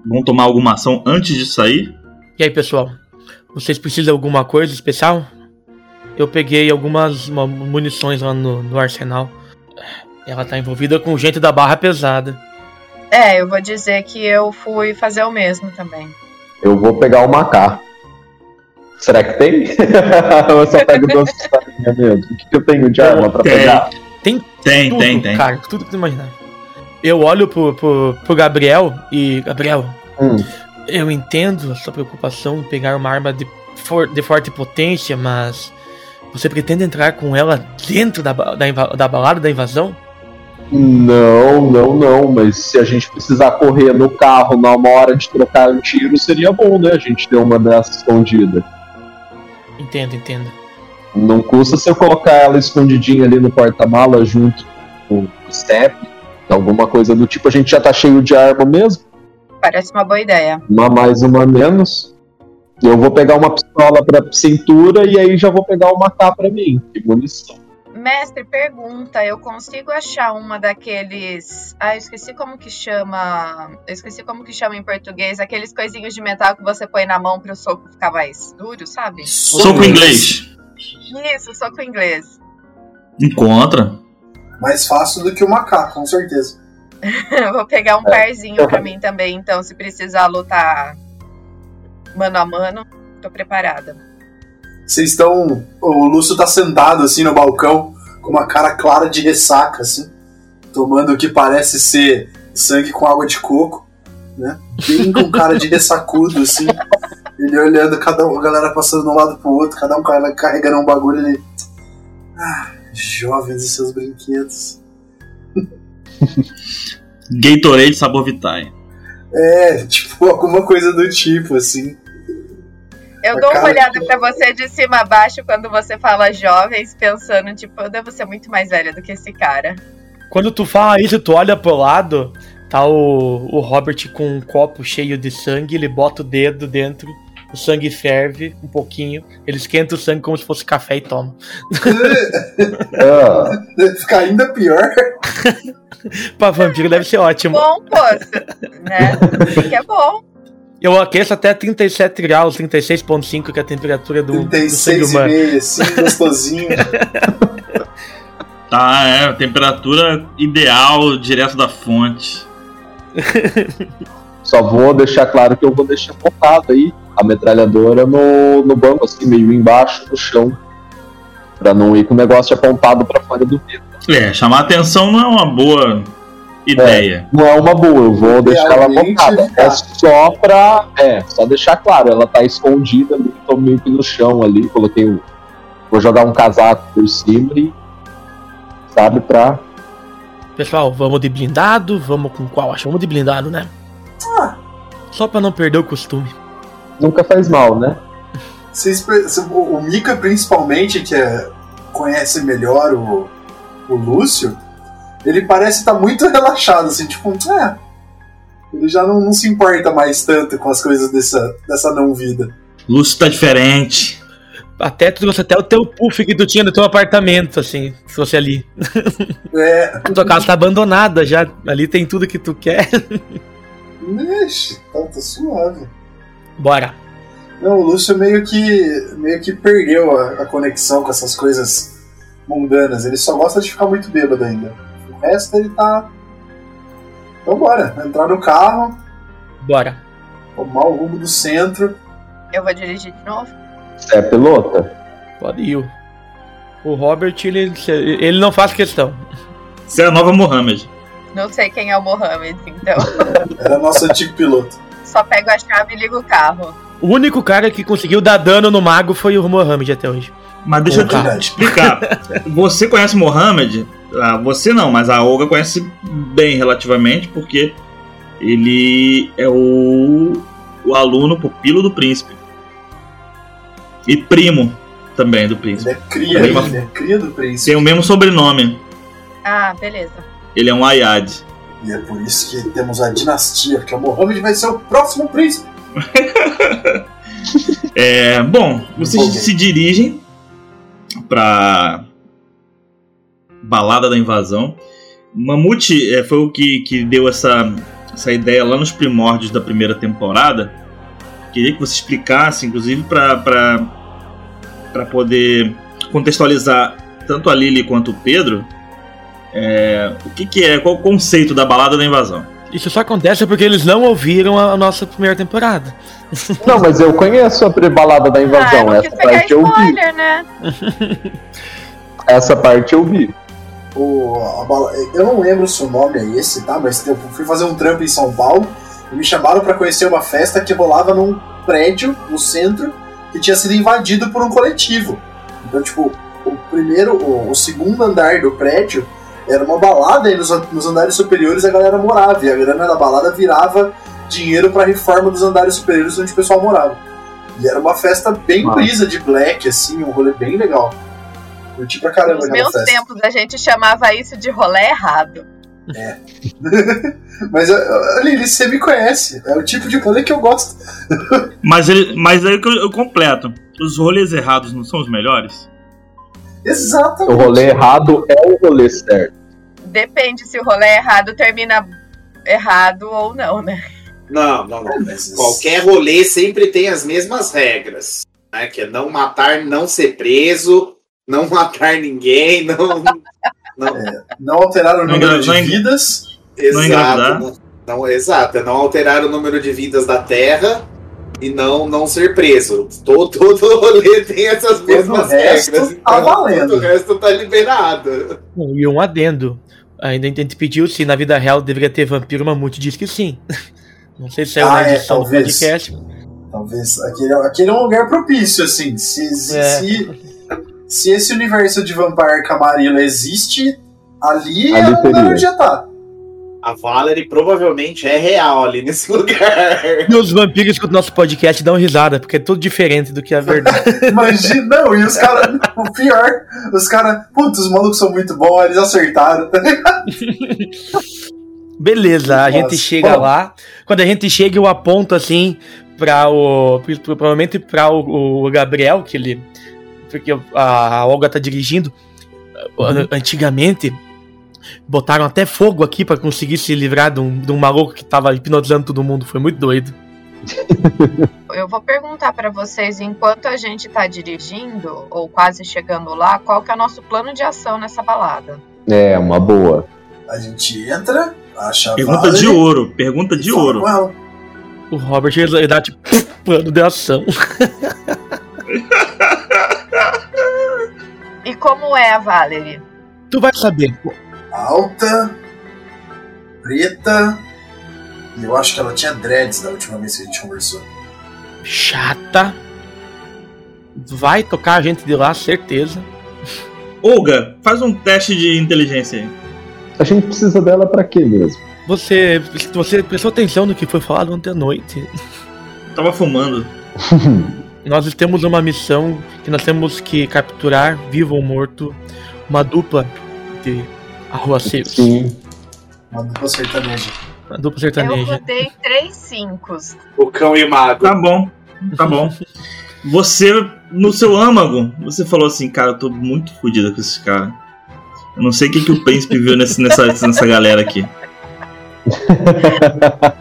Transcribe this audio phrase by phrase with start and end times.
[0.05, 1.95] Vão tomar alguma ação antes de sair?
[2.38, 2.90] E aí, pessoal?
[3.55, 5.25] Vocês precisam de alguma coisa especial?
[6.16, 9.31] Eu peguei algumas ma- munições lá no, no arsenal.
[10.26, 12.38] Ela tá envolvida com gente da barra pesada.
[13.11, 16.09] É, eu vou dizer que eu fui fazer o mesmo também.
[16.62, 17.81] Eu vou pegar o Macá.
[18.99, 19.64] Será que tem?
[20.50, 22.25] Ou eu só pego duas pistolinhas mesmo?
[22.25, 23.52] O que, que eu tenho de arma pra Tem.
[23.59, 23.90] pegar?
[24.23, 25.37] Tem, tudo, tem, tem.
[25.37, 26.26] Cara, tudo que tu imaginar.
[27.02, 29.40] Eu olho pro, pro, pro Gabriel e.
[29.43, 29.85] Gabriel,
[30.19, 30.37] Hum,
[30.88, 35.73] eu entendo a sua preocupação em pegar uma arma de, for- de forte potência, mas.
[36.33, 39.97] Você pretende entrar com ela dentro da, da, da balada da invasão?
[40.71, 42.33] não, não, não.
[42.33, 46.16] Mas se a gente precisar correr no carro na uma hora de trocar um tiro,
[46.19, 46.90] seria bom, né?
[46.93, 48.64] A gente ter uma dessa escondida.
[49.78, 50.50] Entendo, entendo.
[51.14, 54.66] Não custa se eu colocar ela escondidinha ali no porta-mala junto
[55.09, 55.97] com o step,
[56.49, 57.49] alguma coisa do tipo.
[57.49, 59.05] A gente já tá cheio de arma mesmo,
[59.61, 60.63] Parece uma boa ideia.
[60.69, 62.17] uma mais, uma menos.
[62.83, 66.51] Eu vou pegar uma pistola pra cintura e aí já vou pegar uma K pra
[66.51, 67.57] mim, de munição.
[67.95, 71.75] Mestre, pergunta, eu consigo achar uma daqueles.
[71.81, 73.79] Ah, eu esqueci como que chama.
[73.87, 77.19] Eu esqueci como que chama em português, aqueles coisinhos de metal que você põe na
[77.19, 79.27] mão pro soco ficar mais duro, sabe?
[79.27, 80.55] Soco inglês.
[81.35, 82.39] Isso, soco inglês.
[83.19, 83.99] Encontra.
[84.61, 86.66] Mais fácil do que o macaco, com certeza.
[87.31, 90.97] Eu Vou pegar um parzinho pra mim também, então, se precisar lutar
[92.17, 92.87] mano a mano,
[93.21, 93.97] tô preparada.
[94.87, 95.65] Vocês estão.
[95.81, 100.11] O Lúcio tá sentado assim no balcão, com uma cara clara de ressaca, assim,
[100.73, 103.87] tomando o que parece ser sangue com água de coco,
[104.38, 104.59] né?
[104.87, 106.67] Bem com cara de ressacudo, assim.
[107.38, 110.79] Ele olhando cada um, a galera passando de um lado pro outro, cada um carregando
[110.79, 111.43] um bagulho ele.
[112.38, 114.81] Ah, jovens e seus brinquedos.
[117.31, 118.73] Gatorade sabor Vitae.
[119.35, 121.97] É, tipo, alguma coisa do tipo, assim.
[123.25, 126.33] Eu A dou uma olhada que- pra você de cima a baixo quando você fala
[126.33, 129.75] jovens, pensando, tipo, eu devo ser muito mais velha do que esse cara.
[130.31, 132.33] Quando tu fala isso, tu olha pro lado,
[132.71, 137.09] tá o, o Robert com um copo cheio de sangue, ele bota o dedo dentro,
[137.53, 141.35] o sangue ferve um pouquinho, ele esquenta o sangue como se fosse café e toma.
[143.77, 144.89] Deve ficar ainda pior.
[146.38, 147.59] Pra vampiro deve ser ótimo.
[147.59, 148.31] Bom, poço,
[148.83, 149.17] né?
[149.69, 150.23] Que é bom.
[150.81, 155.26] Eu aqueço até 37 graus, 36.5, que é a temperatura do, do sangue 36 humano.
[155.26, 156.69] meio, assim, gostosinho.
[158.69, 162.47] Tá, é, temperatura ideal, direto da fonte.
[164.43, 169.05] só vou deixar claro que eu vou deixar focado aí a metralhadora no, no banco,
[169.05, 170.57] assim, meio embaixo do chão.
[171.59, 173.86] Pra não ir com o negócio apontado pra fora do vidro.
[174.09, 176.03] É, chamar atenção não é uma boa
[176.67, 177.29] ideia.
[177.33, 179.53] Não é uma boa, eu vou deixar ela tá.
[179.57, 180.87] É só pra.
[180.97, 185.09] É, só deixar claro, ela tá escondida ali, tô meio que no chão ali, coloquei
[185.09, 185.21] o.
[185.91, 187.73] Vou jogar um casaco por cima e.
[188.95, 189.59] Sabe, pra.
[190.57, 191.99] Pessoal, vamos de blindado?
[192.01, 192.73] Vamos com qual?
[192.73, 193.69] Acho vamos de blindado, né?
[195.11, 196.29] Só pra não perder o costume.
[197.01, 197.97] Nunca faz mal, né?
[198.73, 199.07] Vocês,
[199.51, 201.49] o Mika, principalmente, que é-
[201.93, 203.29] conhece melhor o,
[203.88, 204.57] o Lúcio,
[205.25, 207.76] ele parece estar muito relaxado, assim, tipo, é.
[208.73, 212.55] Ele já não, não se importa mais tanto com as coisas dessa, dessa não-vida.
[212.88, 214.23] Lúcio tá diferente.
[214.78, 218.14] Até tu trouxe até o teu puff que tu tinha no teu apartamento, assim, se
[218.14, 218.66] fosse ali.
[219.55, 220.02] É.
[220.05, 221.50] A tua casa tá abandonada já.
[221.66, 222.90] Ali tem tudo que tu quer.
[224.45, 225.88] Ixi, tá, tá suave.
[226.59, 226.95] Bora.
[227.62, 231.96] Não, o Lúcio meio que, meio que perdeu a, a conexão com essas coisas
[232.47, 233.05] mundanas.
[233.05, 234.73] Ele só gosta de ficar muito bêbado ainda.
[235.11, 236.09] O resto ele tá.
[237.43, 238.99] Então bora, entrar no carro,
[239.62, 239.97] Bora.
[240.55, 241.97] tomar o rumo do centro.
[242.53, 243.49] Eu vou dirigir de novo.
[243.97, 244.93] Você é pilota?
[245.41, 245.76] Pode ir.
[246.85, 249.15] O Robert, ele, ele não faz questão.
[249.87, 250.88] Você é a nova Mohammed.
[251.35, 252.97] Não sei quem é o Mohamed, então.
[253.59, 254.76] Era nosso antigo piloto.
[255.05, 256.75] só pego a chave e ligo o carro.
[257.00, 260.33] O único cara que conseguiu dar dano no mago foi o Mohamed até hoje.
[260.65, 262.00] Mas deixa eu te explicar.
[262.47, 263.87] Você conhece Mohamed?
[264.21, 267.75] Ah, você não, mas a Olga conhece bem relativamente, porque
[268.41, 270.33] ele é o,
[270.85, 272.35] o aluno pupilo do príncipe.
[274.07, 274.73] E primo
[275.17, 275.91] também do Ele príncipe.
[275.91, 277.71] é cria, Ele é ele é cria do príncipe.
[277.71, 278.79] Tem o mesmo sobrenome.
[279.45, 280.12] Ah, beleza.
[280.55, 281.31] Ele é um Ayad.
[281.85, 285.29] E é por isso que temos a dinastia, porque o Mohammed vai ser o próximo
[285.29, 285.69] príncipe.
[287.95, 290.21] É, bom, vocês se dirigem
[291.29, 292.05] pra
[293.62, 294.76] balada da invasão.
[295.35, 297.73] Mamute é, foi o que, que deu essa,
[298.12, 300.73] essa ideia lá nos primórdios da primeira temporada.
[301.53, 303.87] Queria que você explicasse, inclusive, pra
[305.11, 305.75] poder
[306.12, 308.65] contextualizar tanto a Lily quanto o Pedro.
[309.55, 312.47] é, o que, que é, qual o conceito da balada da invasão?
[312.76, 315.95] Isso só acontece porque eles não ouviram a nossa primeira temporada.
[316.66, 318.85] Não, mas eu conheço a balada da Ah, eu invasão.
[318.87, 319.92] não quis Essa pegar parte eu vi.
[320.12, 320.45] né?
[322.26, 323.35] Essa parte eu vi.
[323.95, 326.78] O, a bala- eu não lembro se o nome é esse, tá?
[326.78, 328.66] Mas eu fui fazer um trampo em São Paulo
[329.11, 332.92] e me chamaram pra conhecer uma festa que rolava num prédio no centro
[333.33, 335.18] que tinha sido invadido por um coletivo.
[335.66, 336.12] Então, tipo,
[336.45, 339.06] o primeiro, o, o segundo andar do prédio
[339.49, 342.45] era uma balada e nos, nos andares superiores a galera morava.
[342.45, 343.93] E a grana da balada virava
[344.29, 346.97] dinheiro pra reforma dos andares superiores onde o pessoal morava.
[347.61, 348.76] E era uma festa bem Massa.
[348.76, 350.93] brisa de black, assim, um rolê bem legal.
[351.75, 352.85] Curti pra caramba Nos meus festa.
[352.85, 355.47] tempos a gente chamava isso de rolê errado.
[357.52, 359.43] Mas, uh, uh, Lili, você me conhece.
[359.47, 360.76] É o tipo de rolê que eu gosto.
[361.63, 363.52] Mas, ele, mas aí que eu, eu completo.
[363.80, 365.69] Os rolês errados não são os melhores?
[366.67, 367.33] Exatamente.
[367.33, 369.35] O rolê errado é o rolê certo.
[369.87, 371.87] Depende se o rolê errado termina
[372.47, 373.83] errado ou não, né?
[374.29, 375.00] Não, não, não.
[375.05, 378.26] Mas- Qualquer rolê sempre tem as mesmas regras.
[378.52, 378.67] Né?
[378.67, 383.02] Que é não matar, não ser preso, não matar ninguém, não.
[383.79, 383.95] não
[384.41, 386.39] Não alterar o Não número engra- de vidas.
[386.57, 387.39] exato.
[387.45, 388.59] Não, não, exato.
[388.59, 390.83] É não alterar o número de vidas da Terra
[391.41, 392.89] e não, não ser preso.
[393.05, 395.97] Todo, todo rolê tem essas mesmas resto regras.
[396.05, 396.69] tá valendo.
[396.71, 398.39] Todo o resto tá liberado.
[398.57, 399.59] E um adendo.
[400.01, 403.39] Ainda a gente pediu se na vida real deveria ter vampiro mamute diz que sim.
[404.19, 405.45] Não sei se saiu Ah, na é, edição do talvez.
[405.59, 405.99] podcast.
[406.51, 408.97] Talvez aquele, aquele é um lugar propício, assim.
[408.97, 409.63] Se, se, É.
[409.63, 410.11] se,
[410.89, 413.79] se esse universo de Vampire Camarilla existe,
[414.23, 415.31] ali, é Ali o lugar teria.
[415.31, 415.87] onde já tá.
[416.67, 419.81] A Valerie provavelmente é real ali nesse lugar.
[420.11, 423.33] E os vampiros que o nosso podcast dão risada, porque é tudo diferente do que
[423.37, 423.85] a verdade.
[424.11, 426.29] Imagina, não, e os caras, o pior,
[426.75, 430.05] os caras, putz, os malucos são muito bons, eles acertaram, tá ligado?
[431.79, 433.21] Beleza, a gente Nossa, chega bom.
[433.21, 433.55] lá.
[433.85, 435.57] Quando a gente chega, eu aponto assim
[435.99, 436.81] para o.
[436.81, 439.41] pro- Provavelmente para o, o Gabriel, que ele.
[440.11, 441.93] Porque a, a Olga tá dirigindo.
[442.79, 443.07] Uhum.
[443.13, 443.93] Antigamente,
[444.87, 448.35] botaram até fogo aqui para conseguir se livrar de um, de um maluco que tava
[448.35, 449.25] hipnotizando todo mundo.
[449.25, 449.93] Foi muito doido.
[451.52, 456.63] Eu vou perguntar pra vocês, enquanto a gente tá dirigindo, ou quase chegando lá, qual
[456.63, 458.61] que é o nosso plano de ação nessa balada?
[458.87, 459.87] É, uma boa.
[460.29, 462.93] A gente entra, acha a Pergunta Valerie de ouro.
[462.95, 463.83] Pergunta de ouro.
[464.91, 465.99] O Robert ele dá tipo
[466.45, 467.25] plano de ação.
[471.47, 472.83] E como é a Valerie?
[473.31, 473.97] Tu vai saber.
[474.56, 475.30] Alta,
[476.62, 477.38] preta,
[478.38, 480.82] e eu acho que ela tinha dreads da última vez que a gente conversou.
[481.62, 482.54] Chata.
[484.08, 486.02] Vai tocar a gente de lá, certeza.
[487.02, 489.28] Olga, faz um teste de inteligência aí.
[489.99, 491.58] A gente precisa dela pra quê mesmo?
[491.88, 492.42] Você,
[492.73, 495.06] você prestou atenção no que foi falado ontem à noite?
[495.95, 496.66] Tava fumando.
[497.86, 501.95] Nós temos uma missão que nós temos que capturar, vivo ou morto,
[502.50, 503.06] uma dupla
[503.62, 503.84] de
[504.30, 504.93] arruaceiros.
[504.93, 505.36] Sim.
[506.10, 507.10] Uma dupla sertaneja.
[507.49, 508.39] Uma dupla Eu sertaneja.
[508.39, 509.76] botei três cinco.
[510.17, 511.02] O cão e o mago.
[511.02, 511.50] Tá bom,
[511.97, 512.32] tá bom.
[513.04, 513.52] Você,
[513.93, 517.52] no seu âmago, você falou assim, cara, eu tô muito fodido com esses caras.
[518.36, 521.06] Eu não sei o que, que o príncipe viu nesse, nessa, nessa galera aqui.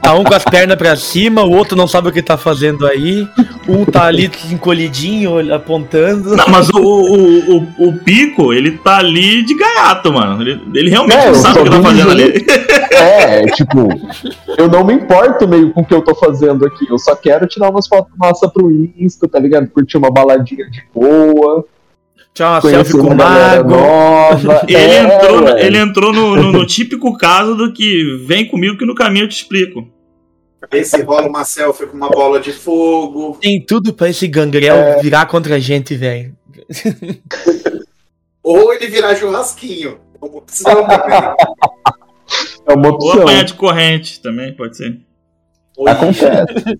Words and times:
Tá 0.01 0.13
um 0.15 0.23
com 0.23 0.33
as 0.33 0.43
pernas 0.43 0.77
pra 0.77 0.95
cima, 0.95 1.43
o 1.43 1.51
outro 1.51 1.75
não 1.75 1.87
sabe 1.87 2.09
o 2.09 2.11
que 2.11 2.21
tá 2.21 2.37
fazendo 2.37 2.85
aí. 2.87 3.27
Um 3.67 3.85
tá 3.85 4.05
ali 4.05 4.29
encolhidinho, 4.51 5.31
olha- 5.31 5.55
apontando. 5.55 6.35
Não, 6.35 6.47
mas 6.47 6.69
o, 6.69 6.77
o, 6.79 7.57
o, 7.57 7.67
o 7.89 7.93
Pico, 7.99 8.53
ele 8.53 8.71
tá 8.77 8.97
ali 8.97 9.43
de 9.43 9.55
gaiato, 9.55 10.11
mano. 10.13 10.41
Ele, 10.41 10.61
ele 10.73 10.89
realmente 10.89 11.17
É, 11.17 11.27
não 11.27 11.35
sabe 11.35 11.59
o 11.59 11.63
que 11.63 11.69
tá 11.69 11.81
fazendo 11.81 12.11
ali. 12.11 12.45
É, 12.91 13.45
tipo, 13.47 13.87
eu 14.57 14.67
não 14.69 14.83
me 14.85 14.93
importo 14.93 15.47
meio 15.47 15.71
com 15.71 15.81
o 15.81 15.85
que 15.85 15.93
eu 15.93 16.01
tô 16.01 16.13
fazendo 16.15 16.65
aqui. 16.65 16.85
Eu 16.89 16.97
só 16.99 17.15
quero 17.15 17.47
tirar 17.47 17.69
umas 17.69 17.87
fotos 17.87 18.11
massa 18.17 18.47
pro 18.47 18.71
Insta, 18.97 19.27
tá 19.27 19.39
ligado? 19.39 19.67
Curtir 19.67 19.97
uma 19.97 20.11
baladinha 20.11 20.69
de 20.69 20.83
boa. 20.93 21.65
Tinha 22.35 22.49
uma 22.49 22.61
Conhecer 22.61 22.83
selfie 22.91 22.99
com 23.07 23.13
uma 23.13 23.15
mago. 23.15 23.69
nova. 23.69 24.65
Ele 24.67 24.75
É, 24.77 24.99
entrou, 25.03 25.57
ele 25.57 25.77
entrou 25.77 26.13
no, 26.13 26.35
no- 26.35 26.51
no 26.51 26.65
típico 26.67 27.17
caso 27.17 27.55
do 27.55 27.71
que 27.73 28.17
vem 28.27 28.45
comigo 28.47 28.77
que 28.77 28.85
no 28.85 28.93
caminho 28.93 29.23
eu 29.25 29.29
te 29.29 29.37
explico. 29.37 29.87
Esse 30.71 31.01
rola 31.01 31.27
uma 31.27 31.45
selfie 31.45 31.85
com 31.87 31.95
uma 31.95 32.09
bola 32.09 32.39
de 32.41 32.51
fogo. 32.51 33.37
Tem 33.39 33.63
tudo 33.65 33.93
pra 33.93 34.09
esse 34.09 34.27
gangrel 34.27 34.99
virar 35.01 35.27
contra 35.27 35.55
a 35.55 35.59
gente, 35.59 35.95
velho. 35.95 36.35
Ou 38.43 38.73
ele 38.73 38.87
virar 38.87 39.15
churrasquinho. 39.15 39.99
Como 40.19 40.37
opção 40.39 40.85
também. 40.87 41.17
É 42.67 42.73
uma 42.73 42.87
Ou 42.89 42.95
opção. 42.95 43.21
apanhar 43.21 43.43
de 43.43 43.53
corrente 43.53 44.21
também, 44.21 44.53
pode 44.55 44.75
ser. 44.77 44.99
Acontece. 45.87 46.79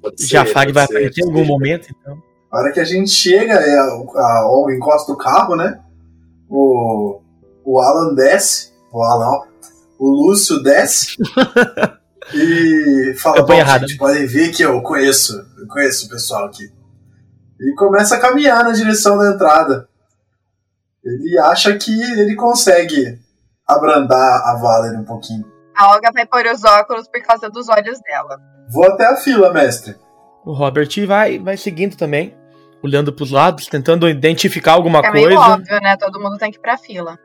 Pode 0.00 0.22
ser, 0.22 0.44
vai 0.52 0.70
aparecer 0.70 1.20
em 1.22 1.24
algum 1.26 1.44
momento, 1.44 1.88
então. 1.90 2.18
A 2.56 2.60
hora 2.60 2.72
que 2.72 2.80
a 2.80 2.84
gente 2.84 3.10
chega, 3.10 3.52
é, 3.52 3.78
a, 3.78 3.82
a, 3.82 4.48
o 4.50 4.70
encosta 4.70 5.12
do 5.12 5.18
carro, 5.18 5.54
né? 5.54 5.78
O, 6.48 7.20
o 7.62 7.78
Alan 7.82 8.14
desce. 8.14 8.72
O 8.90 9.02
Alan, 9.02 9.26
ó. 9.26 9.44
O 9.98 10.08
Lúcio 10.08 10.62
desce. 10.62 11.16
e 12.32 13.14
fala: 13.18 13.44
Bom, 13.44 13.52
errada. 13.52 13.86
gente, 13.86 13.98
podem 13.98 14.26
ver 14.26 14.52
que 14.52 14.62
eu 14.62 14.80
conheço. 14.80 15.34
Eu 15.58 15.66
conheço 15.68 16.06
o 16.06 16.08
pessoal 16.08 16.46
aqui. 16.46 16.72
E 17.60 17.74
começa 17.74 18.16
a 18.16 18.20
caminhar 18.20 18.64
na 18.64 18.72
direção 18.72 19.18
da 19.18 19.32
entrada. 19.32 19.86
Ele 21.04 21.38
acha 21.38 21.76
que 21.76 21.92
ele 22.18 22.34
consegue 22.36 23.18
abrandar 23.68 24.48
a 24.48 24.56
Valerie 24.56 24.96
um 24.96 25.04
pouquinho. 25.04 25.44
A 25.76 25.92
Olga 25.92 26.10
vai 26.10 26.24
pôr 26.24 26.46
os 26.46 26.64
óculos 26.64 27.06
por 27.06 27.20
causa 27.20 27.50
dos 27.50 27.68
olhos 27.68 28.00
dela. 28.00 28.40
Vou 28.70 28.86
até 28.86 29.04
a 29.04 29.16
fila, 29.16 29.52
mestre. 29.52 29.94
O 30.46 30.52
Robert 30.52 30.88
vai, 31.06 31.40
vai 31.40 31.56
seguindo 31.56 31.96
também, 31.96 32.35
olhando 32.82 33.12
pros 33.12 33.30
lados, 33.30 33.66
tentando 33.66 34.08
identificar 34.08 34.72
alguma 34.72 35.00
é 35.00 35.10
meio 35.12 35.28
coisa. 35.28 35.40
óbvio, 35.54 35.80
né? 35.82 35.96
Todo 35.96 36.20
mundo 36.20 36.36
tem 36.38 36.50
que 36.50 36.58
ir 36.58 36.60
pra 36.60 36.76
fila. 36.76 37.18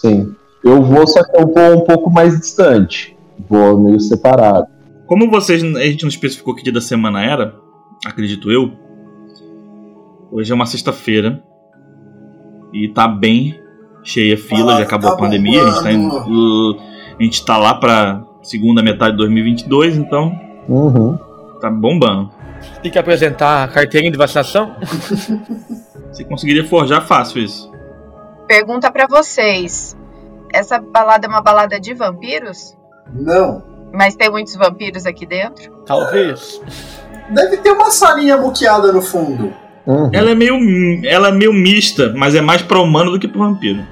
Sim. 0.00 0.34
Eu 0.64 0.82
vou, 0.82 1.06
só 1.06 1.22
que 1.24 1.36
eu 1.38 1.46
vou 1.46 1.76
um 1.82 1.84
pouco 1.84 2.10
mais 2.10 2.38
distante. 2.38 3.16
Vou 3.48 3.78
meio 3.80 4.00
separado. 4.00 4.66
Como 5.06 5.30
vocês. 5.30 5.62
A 5.62 5.80
gente 5.84 6.02
não 6.02 6.08
especificou 6.08 6.54
que 6.54 6.62
dia 6.64 6.72
da 6.72 6.80
semana 6.80 7.22
era, 7.24 7.54
acredito 8.04 8.50
eu. 8.50 8.72
Hoje 10.30 10.50
é 10.50 10.54
uma 10.54 10.66
sexta-feira. 10.66 11.42
E 12.72 12.88
tá 12.88 13.06
bem 13.06 13.58
cheia 14.02 14.34
a 14.34 14.38
fila, 14.38 14.74
Ah, 14.74 14.78
já 14.78 14.82
acabou 14.84 15.10
tá 15.10 15.16
a 15.16 15.18
pandemia. 15.18 15.62
A 15.62 15.70
gente 15.70 15.82
tá, 15.82 15.92
em- 15.92 16.08
a 17.18 17.22
gente 17.22 17.44
tá 17.44 17.56
lá 17.56 17.74
pra 17.74 18.24
segunda 18.42 18.82
metade 18.82 19.12
de 19.12 19.18
2022, 19.18 19.96
então 19.96 20.32
Uhum. 20.68 21.16
tá 21.60 21.70
bombando. 21.70 22.30
Tem 22.82 22.90
que 22.90 22.98
apresentar 22.98 23.64
a 23.64 23.68
carteirinha 23.68 24.12
de 24.12 24.18
vacinação. 24.18 24.76
Você 26.12 26.24
conseguiria 26.24 26.66
forjar 26.66 27.06
fácil 27.06 27.42
isso. 27.42 27.70
Pergunta 28.46 28.90
pra 28.90 29.06
vocês: 29.06 29.96
essa 30.52 30.78
balada 30.78 31.26
é 31.26 31.28
uma 31.28 31.42
balada 31.42 31.78
de 31.78 31.92
vampiros? 31.92 32.76
Não. 33.12 33.62
Mas 33.92 34.16
tem 34.16 34.30
muitos 34.30 34.54
vampiros 34.56 35.04
aqui 35.06 35.26
dentro? 35.26 35.70
Talvez. 35.84 36.60
Deve 37.30 37.58
ter 37.58 37.72
uma 37.72 37.90
salinha 37.90 38.36
muqueada 38.36 38.92
no 38.92 39.02
fundo. 39.02 39.52
Uhum. 39.86 40.10
Ela 40.12 40.30
é 40.30 40.34
meio. 40.34 40.54
Ela 41.04 41.28
é 41.28 41.32
meio 41.32 41.52
mista, 41.52 42.12
mas 42.16 42.34
é 42.34 42.40
mais 42.40 42.62
pra 42.62 42.78
humano 42.78 43.10
do 43.10 43.18
que 43.18 43.28
pra 43.28 43.40
vampiro. 43.40 43.84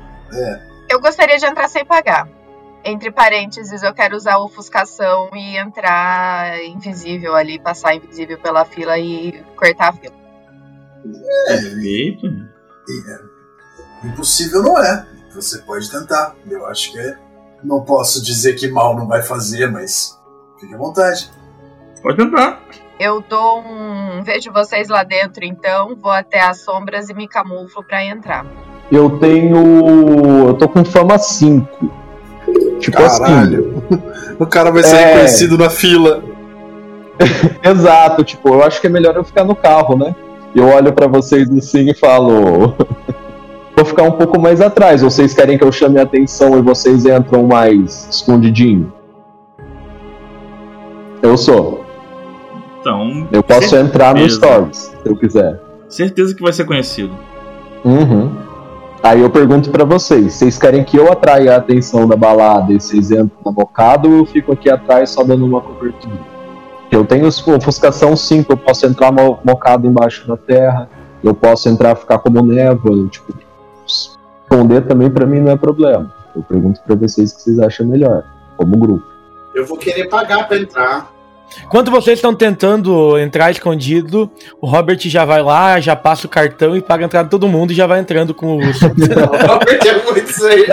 Eu 0.88 1.00
gostaria 1.00 1.38
de 1.38 1.46
entrar 1.46 1.68
sem 1.68 1.84
pagar. 1.84 2.28
Entre 2.84 3.10
parênteses, 3.10 3.82
eu 3.82 3.94
quero 3.94 4.14
usar 4.14 4.36
ofuscação 4.36 5.30
e 5.32 5.56
entrar 5.56 6.62
invisível 6.64 7.34
ali, 7.34 7.58
passar 7.58 7.94
invisível 7.94 8.38
pela 8.38 8.64
fila 8.66 8.98
e 8.98 9.42
cortar 9.56 9.88
a 9.88 9.92
fila. 9.94 10.14
Perfeito. 11.46 12.26
Impossível 14.04 14.62
não 14.62 14.78
é. 14.78 15.06
Você 15.34 15.58
pode 15.62 15.90
tentar. 15.90 16.34
Eu 16.46 16.66
acho 16.66 16.92
que 16.92 16.98
é. 16.98 17.16
Não 17.62 17.80
posso 17.80 18.22
dizer 18.22 18.52
que 18.54 18.68
mal 18.68 18.94
não 18.94 19.08
vai 19.08 19.22
fazer, 19.22 19.70
mas 19.70 20.20
fique 20.60 20.74
à 20.74 20.76
vontade. 20.76 21.30
Pode 22.02 22.18
tentar. 22.18 22.60
Eu 23.00 23.22
dou 23.22 23.60
um. 23.60 24.22
Vejo 24.22 24.52
vocês 24.52 24.88
lá 24.90 25.02
dentro, 25.02 25.42
então 25.42 25.96
vou 25.96 26.12
até 26.12 26.40
as 26.40 26.60
sombras 26.60 27.08
e 27.08 27.14
me 27.14 27.26
camuflo 27.26 27.82
pra 27.82 28.04
entrar. 28.04 28.44
Eu 28.92 29.18
tenho. 29.18 30.48
Eu 30.48 30.54
tô 30.54 30.68
com 30.68 30.84
fama 30.84 31.16
5. 31.18 32.03
Tipo 32.84 32.96
Caralho. 32.98 33.82
O 34.38 34.46
cara 34.46 34.70
vai 34.72 34.82
ser 34.82 34.96
É. 34.96 35.04
reconhecido 35.06 35.56
na 35.56 35.70
fila. 35.70 36.22
assim. 37.20 37.50
Exato, 37.62 38.24
tipo, 38.24 38.48
eu 38.48 38.62
acho 38.64 38.80
que 38.80 38.86
é 38.88 38.90
melhor 38.90 39.14
eu 39.14 39.22
ficar 39.24 39.44
no 39.44 39.54
carro, 39.54 39.96
né? 39.96 40.14
Eu 40.54 40.66
olho 40.68 40.92
pra 40.92 41.06
vocês 41.06 41.48
assim 41.56 41.90
e 41.90 41.94
falo. 41.94 42.74
Vou 43.76 43.84
ficar 43.84 44.02
um 44.04 44.12
pouco 44.12 44.40
mais 44.40 44.60
atrás. 44.60 45.02
Vocês 45.02 45.34
querem 45.34 45.56
que 45.58 45.64
eu 45.64 45.70
chame 45.72 45.98
a 45.98 46.02
atenção 46.02 46.58
e 46.58 46.62
vocês 46.62 47.06
entram 47.06 47.44
mais 47.44 48.08
escondidinho? 48.10 48.92
Eu 51.22 51.36
sou. 51.36 51.84
Então. 52.80 53.26
Eu 53.32 53.42
posso 53.42 53.74
entrar 53.76 54.14
no 54.14 54.20
certeza. 54.28 54.36
Stories, 54.46 54.76
se 55.02 55.08
eu 55.08 55.16
quiser. 55.16 55.60
Certeza 55.88 56.34
que 56.34 56.42
vai 56.42 56.52
ser 56.52 56.64
conhecido. 56.64 57.12
Uhum. 57.84 58.30
Aí 59.04 59.20
eu 59.20 59.28
pergunto 59.28 59.70
pra 59.70 59.84
vocês, 59.84 60.32
vocês 60.32 60.56
querem 60.56 60.82
que 60.82 60.96
eu 60.96 61.12
atraia 61.12 61.52
a 61.52 61.58
atenção 61.58 62.08
da 62.08 62.16
balada 62.16 62.72
e 62.72 62.80
vocês 62.80 63.10
entram 63.10 63.30
na 63.44 63.52
bocada 63.52 64.08
ou 64.08 64.14
eu 64.14 64.24
fico 64.24 64.50
aqui 64.50 64.70
atrás 64.70 65.10
só 65.10 65.22
dando 65.22 65.44
uma 65.44 65.60
cobertura? 65.60 66.18
Eu 66.90 67.04
tenho 67.04 67.26
ofuscação 67.26 68.16
5, 68.16 68.50
eu 68.50 68.56
posso 68.56 68.86
entrar 68.86 69.12
mocado 69.12 69.86
embaixo 69.86 70.26
da 70.26 70.38
terra, 70.38 70.88
eu 71.22 71.34
posso 71.34 71.68
entrar 71.68 71.96
ficar 71.96 72.18
como 72.18 72.40
névoa, 72.40 73.06
tipo, 73.08 73.34
esconder 73.86 74.86
também 74.86 75.10
pra 75.10 75.26
mim 75.26 75.40
não 75.40 75.52
é 75.52 75.56
problema. 75.56 76.10
Eu 76.34 76.42
pergunto 76.42 76.80
pra 76.80 76.94
vocês 76.94 77.30
o 77.30 77.36
que 77.36 77.42
vocês 77.42 77.58
acham 77.58 77.86
melhor, 77.86 78.24
como 78.56 78.74
grupo. 78.78 79.04
Eu 79.54 79.66
vou 79.66 79.76
querer 79.76 80.08
pagar 80.08 80.48
pra 80.48 80.56
entrar. 80.56 81.13
Enquanto 81.64 81.90
vocês 81.90 82.18
estão 82.18 82.34
tentando 82.34 83.18
entrar 83.18 83.50
escondido, 83.50 84.30
o 84.60 84.66
Robert 84.66 84.98
já 85.00 85.24
vai 85.24 85.42
lá, 85.42 85.78
já 85.80 85.94
passa 85.94 86.26
o 86.26 86.30
cartão 86.30 86.76
e 86.76 86.82
paga 86.82 87.04
a 87.04 87.06
entrada 87.06 87.24
de 87.24 87.30
todo 87.30 87.48
mundo 87.48 87.72
e 87.72 87.74
já 87.74 87.86
vai 87.86 88.00
entrando 88.00 88.34
com 88.34 88.56
o. 88.56 88.60
Robert 89.46 89.80
é 89.86 90.02
muito 90.04 90.30
isso 90.30 90.46
aí. 90.46 90.66